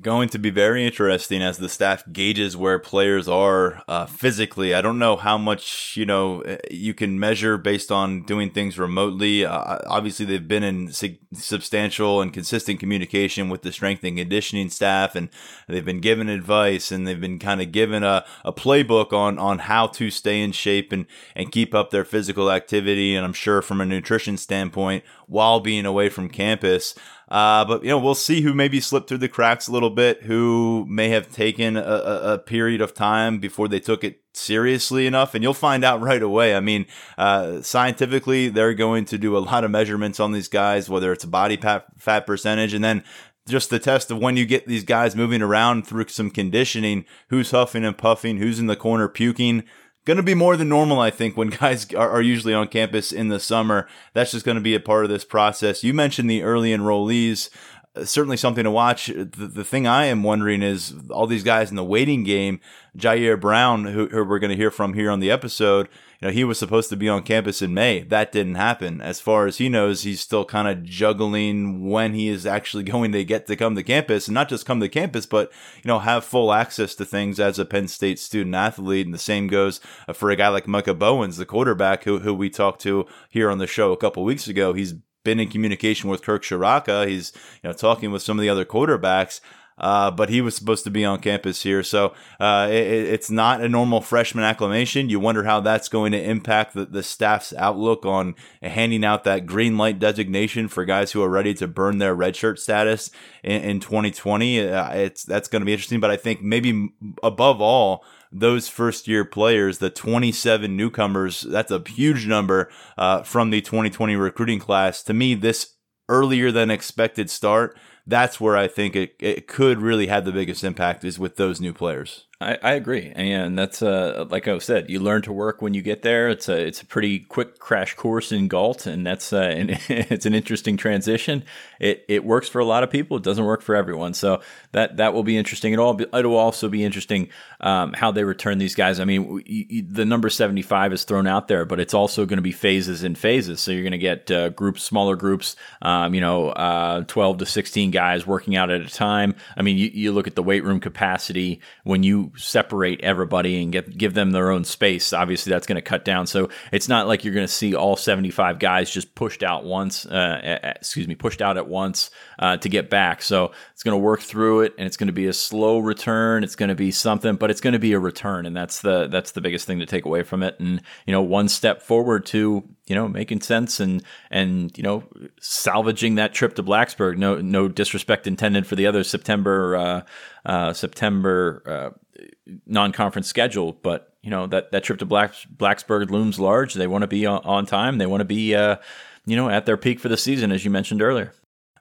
going 0.00 0.28
to 0.30 0.38
be 0.38 0.50
very 0.50 0.86
interesting 0.86 1.42
as 1.42 1.58
the 1.58 1.68
staff 1.68 2.02
gauges 2.12 2.56
where 2.56 2.78
players 2.78 3.28
are 3.28 3.82
uh, 3.86 4.06
physically. 4.06 4.74
I 4.74 4.80
don't 4.80 4.98
know 4.98 5.16
how 5.16 5.36
much 5.36 5.96
you 5.96 6.06
know 6.06 6.40
eh, 6.42 6.56
you 6.70 6.94
can 6.94 7.20
measure 7.20 7.58
based 7.58 7.92
on 7.92 8.22
doing 8.22 8.50
things 8.50 8.78
remotely. 8.78 9.44
Uh, 9.44 9.78
obviously, 9.86 10.24
they've 10.24 10.48
been 10.48 10.62
in 10.62 10.92
sig- 10.92 11.20
substantial 11.34 12.22
and 12.22 12.32
consistent 12.32 12.80
communication 12.80 13.48
with 13.48 13.62
the 13.62 13.72
strength 13.72 14.02
and 14.04 14.16
conditioning 14.16 14.70
staff, 14.70 15.14
and 15.14 15.28
they've 15.68 15.84
been 15.84 16.00
given 16.00 16.28
advice 16.28 16.90
and 16.90 17.06
they've 17.06 17.20
been 17.20 17.38
kind 17.38 17.60
of 17.60 17.70
given 17.70 18.02
a, 18.02 18.24
a 18.44 18.52
playbook 18.52 19.12
on 19.12 19.38
on 19.38 19.60
how 19.60 19.86
to 19.86 20.10
stay 20.10 20.40
in 20.40 20.52
shape 20.52 20.92
and 20.92 21.06
and 21.36 21.52
keep 21.52 21.74
up 21.74 21.90
their 21.90 22.04
physical 22.04 22.50
activity. 22.50 23.14
And 23.14 23.26
I'm 23.26 23.32
sure 23.34 23.60
from 23.60 23.80
a 23.80 23.86
nutrition 23.86 24.38
standpoint, 24.38 25.04
while 25.26 25.60
being 25.60 25.84
away 25.86 26.08
from 26.08 26.28
campus. 26.28 26.94
Uh, 27.32 27.64
but 27.64 27.82
you 27.82 27.88
know, 27.88 27.98
we'll 27.98 28.14
see 28.14 28.42
who 28.42 28.52
maybe 28.52 28.78
slipped 28.78 29.08
through 29.08 29.16
the 29.16 29.26
cracks 29.26 29.66
a 29.66 29.72
little 29.72 29.88
bit, 29.88 30.24
who 30.24 30.84
may 30.86 31.08
have 31.08 31.32
taken 31.32 31.78
a, 31.78 31.80
a, 31.80 32.38
period 32.38 32.82
of 32.82 32.92
time 32.92 33.38
before 33.38 33.68
they 33.68 33.80
took 33.80 34.04
it 34.04 34.20
seriously 34.34 35.06
enough, 35.06 35.34
and 35.34 35.42
you'll 35.42 35.54
find 35.54 35.82
out 35.82 36.02
right 36.02 36.22
away. 36.22 36.54
I 36.54 36.60
mean, 36.60 36.84
uh, 37.16 37.62
scientifically, 37.62 38.50
they're 38.50 38.74
going 38.74 39.06
to 39.06 39.16
do 39.16 39.34
a 39.34 39.40
lot 39.40 39.64
of 39.64 39.70
measurements 39.70 40.20
on 40.20 40.32
these 40.32 40.48
guys, 40.48 40.90
whether 40.90 41.10
it's 41.10 41.24
a 41.24 41.28
body 41.28 41.56
fat 41.56 42.26
percentage, 42.26 42.74
and 42.74 42.84
then 42.84 43.02
just 43.48 43.70
the 43.70 43.78
test 43.78 44.10
of 44.10 44.18
when 44.18 44.36
you 44.36 44.44
get 44.44 44.66
these 44.66 44.84
guys 44.84 45.16
moving 45.16 45.40
around 45.40 45.86
through 45.86 46.08
some 46.08 46.30
conditioning, 46.30 47.06
who's 47.28 47.50
huffing 47.50 47.82
and 47.82 47.96
puffing, 47.96 48.36
who's 48.36 48.58
in 48.58 48.66
the 48.66 48.76
corner 48.76 49.08
puking 49.08 49.64
going 50.04 50.16
to 50.16 50.22
be 50.22 50.34
more 50.34 50.56
than 50.56 50.68
normal, 50.68 51.00
I 51.00 51.10
think, 51.10 51.36
when 51.36 51.48
guys 51.60 51.92
are, 51.94 52.10
are, 52.10 52.22
usually 52.22 52.54
on 52.54 52.68
campus 52.68 53.12
in 53.12 53.28
the 53.28 53.40
summer. 53.40 53.88
That's 54.14 54.32
just 54.32 54.44
going 54.44 54.56
to 54.56 54.62
be 54.62 54.74
a 54.74 54.80
part 54.80 55.04
of 55.04 55.10
this 55.10 55.24
process. 55.24 55.84
You 55.84 55.94
mentioned 55.94 56.28
the 56.28 56.42
early 56.42 56.70
enrollees. 56.70 57.50
Certainly 58.04 58.38
something 58.38 58.64
to 58.64 58.70
watch. 58.70 59.08
The, 59.08 59.24
the, 59.24 59.64
thing 59.64 59.86
I 59.86 60.06
am 60.06 60.22
wondering 60.22 60.62
is 60.62 60.94
all 61.10 61.26
these 61.26 61.42
guys 61.42 61.68
in 61.68 61.76
the 61.76 61.84
waiting 61.84 62.24
game, 62.24 62.58
Jair 62.96 63.38
Brown, 63.38 63.84
who, 63.84 64.06
who 64.06 64.24
we're 64.24 64.38
going 64.38 64.50
to 64.50 64.56
hear 64.56 64.70
from 64.70 64.94
here 64.94 65.10
on 65.10 65.20
the 65.20 65.30
episode, 65.30 65.88
you 66.18 66.28
know, 66.28 66.32
he 66.32 66.42
was 66.42 66.58
supposed 66.58 66.88
to 66.88 66.96
be 66.96 67.10
on 67.10 67.22
campus 67.22 67.60
in 67.60 67.74
May. 67.74 68.00
That 68.00 68.32
didn't 68.32 68.54
happen. 68.54 69.02
As 69.02 69.20
far 69.20 69.46
as 69.46 69.58
he 69.58 69.68
knows, 69.68 70.04
he's 70.04 70.22
still 70.22 70.46
kind 70.46 70.68
of 70.68 70.84
juggling 70.84 71.86
when 71.86 72.14
he 72.14 72.28
is 72.28 72.46
actually 72.46 72.84
going 72.84 73.12
to 73.12 73.24
get 73.24 73.46
to 73.48 73.56
come 73.56 73.74
to 73.74 73.82
campus 73.82 74.26
and 74.26 74.34
not 74.34 74.48
just 74.48 74.64
come 74.64 74.80
to 74.80 74.88
campus, 74.88 75.26
but, 75.26 75.52
you 75.82 75.88
know, 75.88 75.98
have 75.98 76.24
full 76.24 76.50
access 76.50 76.94
to 76.94 77.04
things 77.04 77.38
as 77.38 77.58
a 77.58 77.66
Penn 77.66 77.88
State 77.88 78.18
student 78.18 78.54
athlete. 78.54 79.04
And 79.04 79.12
the 79.12 79.18
same 79.18 79.48
goes 79.48 79.80
for 80.14 80.30
a 80.30 80.36
guy 80.36 80.48
like 80.48 80.66
Micah 80.66 80.94
Bowens, 80.94 81.36
the 81.36 81.44
quarterback 81.44 82.04
who, 82.04 82.20
who 82.20 82.32
we 82.32 82.48
talked 82.48 82.80
to 82.82 83.04
here 83.28 83.50
on 83.50 83.58
the 83.58 83.66
show 83.66 83.92
a 83.92 83.98
couple 83.98 84.24
weeks 84.24 84.48
ago. 84.48 84.72
He's 84.72 84.94
been 85.24 85.40
in 85.40 85.48
communication 85.48 86.10
with 86.10 86.22
Kirk 86.22 86.42
Ciarrocca. 86.42 87.06
He's, 87.06 87.32
you 87.62 87.68
know, 87.68 87.72
talking 87.72 88.10
with 88.10 88.22
some 88.22 88.38
of 88.38 88.42
the 88.42 88.48
other 88.48 88.64
quarterbacks. 88.64 89.40
Uh, 89.78 90.10
but 90.10 90.28
he 90.28 90.40
was 90.40 90.54
supposed 90.54 90.84
to 90.84 90.90
be 90.90 91.04
on 91.04 91.18
campus 91.18 91.62
here. 91.62 91.82
So 91.82 92.14
uh, 92.38 92.68
it, 92.70 92.86
it's 92.86 93.30
not 93.30 93.60
a 93.60 93.68
normal 93.68 94.00
freshman 94.00 94.44
acclamation. 94.44 95.08
You 95.08 95.18
wonder 95.18 95.44
how 95.44 95.60
that's 95.60 95.88
going 95.88 96.12
to 96.12 96.22
impact 96.22 96.74
the, 96.74 96.84
the 96.84 97.02
staff's 97.02 97.52
outlook 97.54 98.04
on 98.04 98.34
handing 98.62 99.04
out 99.04 99.24
that 99.24 99.46
green 99.46 99.78
light 99.78 99.98
designation 99.98 100.68
for 100.68 100.84
guys 100.84 101.12
who 101.12 101.22
are 101.22 101.28
ready 101.28 101.54
to 101.54 101.66
burn 101.66 101.98
their 101.98 102.14
redshirt 102.14 102.58
status 102.58 103.10
in, 103.42 103.62
in 103.62 103.80
2020. 103.80 104.68
Uh, 104.68 104.90
it's 104.92 105.24
that's 105.24 105.48
going 105.48 105.62
to 105.62 105.66
be 105.66 105.72
interesting. 105.72 106.00
But 106.00 106.10
I 106.10 106.16
think 106.16 106.42
maybe 106.42 106.90
above 107.22 107.60
all, 107.60 108.04
those 108.32 108.68
first 108.68 109.06
year 109.06 109.24
players, 109.24 109.78
the 109.78 109.90
27 109.90 110.76
newcomers, 110.76 111.42
that's 111.42 111.70
a 111.70 111.82
huge 111.86 112.26
number 112.26 112.70
uh, 112.96 113.22
from 113.22 113.50
the 113.50 113.60
2020 113.60 114.16
recruiting 114.16 114.58
class. 114.58 115.02
To 115.04 115.12
me, 115.12 115.34
this 115.34 115.74
earlier 116.08 116.50
than 116.50 116.70
expected 116.70 117.30
start 117.30 117.76
that's 118.06 118.40
where 118.40 118.56
I 118.56 118.66
think 118.66 118.96
it, 118.96 119.14
it 119.20 119.46
could 119.46 119.80
really 119.80 120.08
have 120.08 120.24
the 120.24 120.32
biggest 120.32 120.64
impact 120.64 121.04
is 121.04 121.18
with 121.18 121.36
those 121.36 121.60
new 121.60 121.72
players. 121.72 122.26
I, 122.40 122.58
I 122.60 122.72
agree, 122.72 123.12
and 123.14 123.56
that's 123.56 123.80
uh, 123.82 124.26
like 124.28 124.48
I 124.48 124.58
said, 124.58 124.90
you 124.90 124.98
learn 124.98 125.22
to 125.22 125.32
work 125.32 125.62
when 125.62 125.74
you 125.74 125.82
get 125.82 126.02
there. 126.02 126.28
It's 126.28 126.48
a 126.48 126.66
it's 126.66 126.82
a 126.82 126.86
pretty 126.86 127.20
quick 127.20 127.60
crash 127.60 127.94
course 127.94 128.32
in 128.32 128.48
Galt, 128.48 128.86
and 128.86 129.06
that's 129.06 129.32
uh, 129.32 129.36
and 129.36 129.70
it's 129.88 130.26
an 130.26 130.34
interesting 130.34 130.76
transition. 130.76 131.44
It 131.78 132.04
it 132.08 132.24
works 132.24 132.48
for 132.48 132.58
a 132.58 132.64
lot 132.64 132.82
of 132.82 132.90
people. 132.90 133.16
It 133.16 133.22
doesn't 133.22 133.44
work 133.44 133.62
for 133.62 133.76
everyone. 133.76 134.14
So 134.14 134.42
that 134.72 134.96
that 134.96 135.14
will 135.14 135.22
be 135.22 135.36
interesting. 135.36 135.72
It'll 135.72 136.00
it'll 136.00 136.36
also 136.36 136.68
be 136.68 136.84
interesting 136.84 137.28
um, 137.60 137.92
how 137.92 138.10
they 138.10 138.24
return 138.24 138.58
these 138.58 138.74
guys. 138.74 139.00
I 139.00 139.04
mean, 139.04 139.42
you, 139.46 139.66
you, 139.68 139.82
the 139.82 140.04
number 140.04 140.28
seventy 140.28 140.62
five 140.62 140.92
is 140.92 141.04
thrown 141.04 141.26
out 141.26 141.48
there, 141.48 141.64
but 141.64 141.78
it's 141.78 141.94
also 141.94 142.26
going 142.26 142.38
to 142.38 142.42
be 142.42 142.52
phases 142.52 143.04
in 143.04 143.14
phases. 143.14 143.60
So 143.60 143.70
you're 143.70 143.82
going 143.82 143.92
to 143.92 143.98
get 143.98 144.30
uh, 144.30 144.48
groups, 144.50 144.82
smaller 144.82 145.16
groups, 145.16 145.56
um, 145.82 146.14
you 146.14 146.20
know, 146.20 146.48
uh, 146.50 147.04
twelve 147.06 147.38
to 147.38 147.46
sixteen 147.46 147.90
guys 147.90 148.26
working 148.26 148.56
out 148.56 148.70
at 148.70 148.80
a 148.80 148.88
time. 148.88 149.34
I 149.56 149.62
mean, 149.62 149.76
you, 149.76 149.90
you 149.92 150.12
look 150.12 150.26
at 150.26 150.34
the 150.34 150.42
weight 150.42 150.64
room 150.64 150.80
capacity 150.80 151.60
when 151.84 152.02
you 152.02 152.32
separate 152.36 153.00
everybody 153.02 153.62
and 153.62 153.72
get 153.72 153.96
give 153.96 154.14
them 154.14 154.30
their 154.32 154.50
own 154.50 154.64
space, 154.64 155.12
obviously 155.12 155.50
that's 155.50 155.66
going 155.66 155.76
to 155.76 155.82
cut 155.82 156.04
down. 156.04 156.26
So 156.26 156.48
it's 156.72 156.88
not 156.88 157.06
like 157.06 157.24
you're 157.24 157.34
going 157.34 157.46
to 157.46 157.52
see 157.52 157.74
all 157.74 157.96
75 157.96 158.58
guys 158.58 158.90
just 158.90 159.14
pushed 159.14 159.42
out 159.42 159.64
once, 159.64 160.06
uh, 160.06 160.58
excuse 160.76 161.06
me, 161.06 161.14
pushed 161.14 161.42
out 161.42 161.56
at 161.56 161.68
once 161.68 162.10
uh, 162.42 162.56
to 162.56 162.68
get 162.68 162.90
back. 162.90 163.22
So 163.22 163.52
it's 163.72 163.84
going 163.84 163.92
to 163.92 164.02
work 164.02 164.20
through 164.20 164.62
it, 164.62 164.74
and 164.76 164.84
it's 164.84 164.96
going 164.96 165.06
to 165.06 165.12
be 165.12 165.28
a 165.28 165.32
slow 165.32 165.78
return. 165.78 166.42
It's 166.42 166.56
going 166.56 166.70
to 166.70 166.74
be 166.74 166.90
something, 166.90 167.36
but 167.36 167.52
it's 167.52 167.60
going 167.60 167.74
to 167.74 167.78
be 167.78 167.92
a 167.92 168.00
return, 168.00 168.46
and 168.46 168.56
that's 168.56 168.80
the 168.80 169.06
that's 169.06 169.30
the 169.30 169.40
biggest 169.40 169.64
thing 169.64 169.78
to 169.78 169.86
take 169.86 170.06
away 170.06 170.24
from 170.24 170.42
it. 170.42 170.58
And 170.58 170.82
you 171.06 171.12
know, 171.12 171.22
one 171.22 171.48
step 171.48 171.82
forward 171.82 172.26
to 172.26 172.68
you 172.88 172.96
know 172.96 173.06
making 173.06 173.42
sense 173.42 173.78
and 173.78 174.02
and 174.28 174.76
you 174.76 174.82
know 174.82 175.04
salvaging 175.40 176.16
that 176.16 176.34
trip 176.34 176.56
to 176.56 176.64
Blacksburg. 176.64 177.16
No 177.16 177.36
no 177.36 177.68
disrespect 177.68 178.26
intended 178.26 178.66
for 178.66 178.74
the 178.74 178.88
other 178.88 179.04
September 179.04 179.76
uh, 179.76 180.02
uh, 180.44 180.72
September 180.72 181.62
uh, 181.64 182.24
non-conference 182.66 183.28
schedule, 183.28 183.72
but 183.72 184.12
you 184.20 184.30
know 184.30 184.48
that 184.48 184.72
that 184.72 184.82
trip 184.82 184.98
to 184.98 185.06
Black, 185.06 185.32
Blacksburg 185.56 186.10
looms 186.10 186.40
large. 186.40 186.74
They 186.74 186.88
want 186.88 187.02
to 187.02 187.08
be 187.08 187.24
on, 187.24 187.40
on 187.44 187.66
time. 187.66 187.98
They 187.98 188.06
want 188.06 188.22
to 188.22 188.24
be 188.24 188.56
uh, 188.56 188.78
you 189.26 189.36
know 189.36 189.48
at 189.48 189.64
their 189.64 189.76
peak 189.76 190.00
for 190.00 190.08
the 190.08 190.16
season, 190.16 190.50
as 190.50 190.64
you 190.64 190.72
mentioned 190.72 191.02
earlier. 191.02 191.32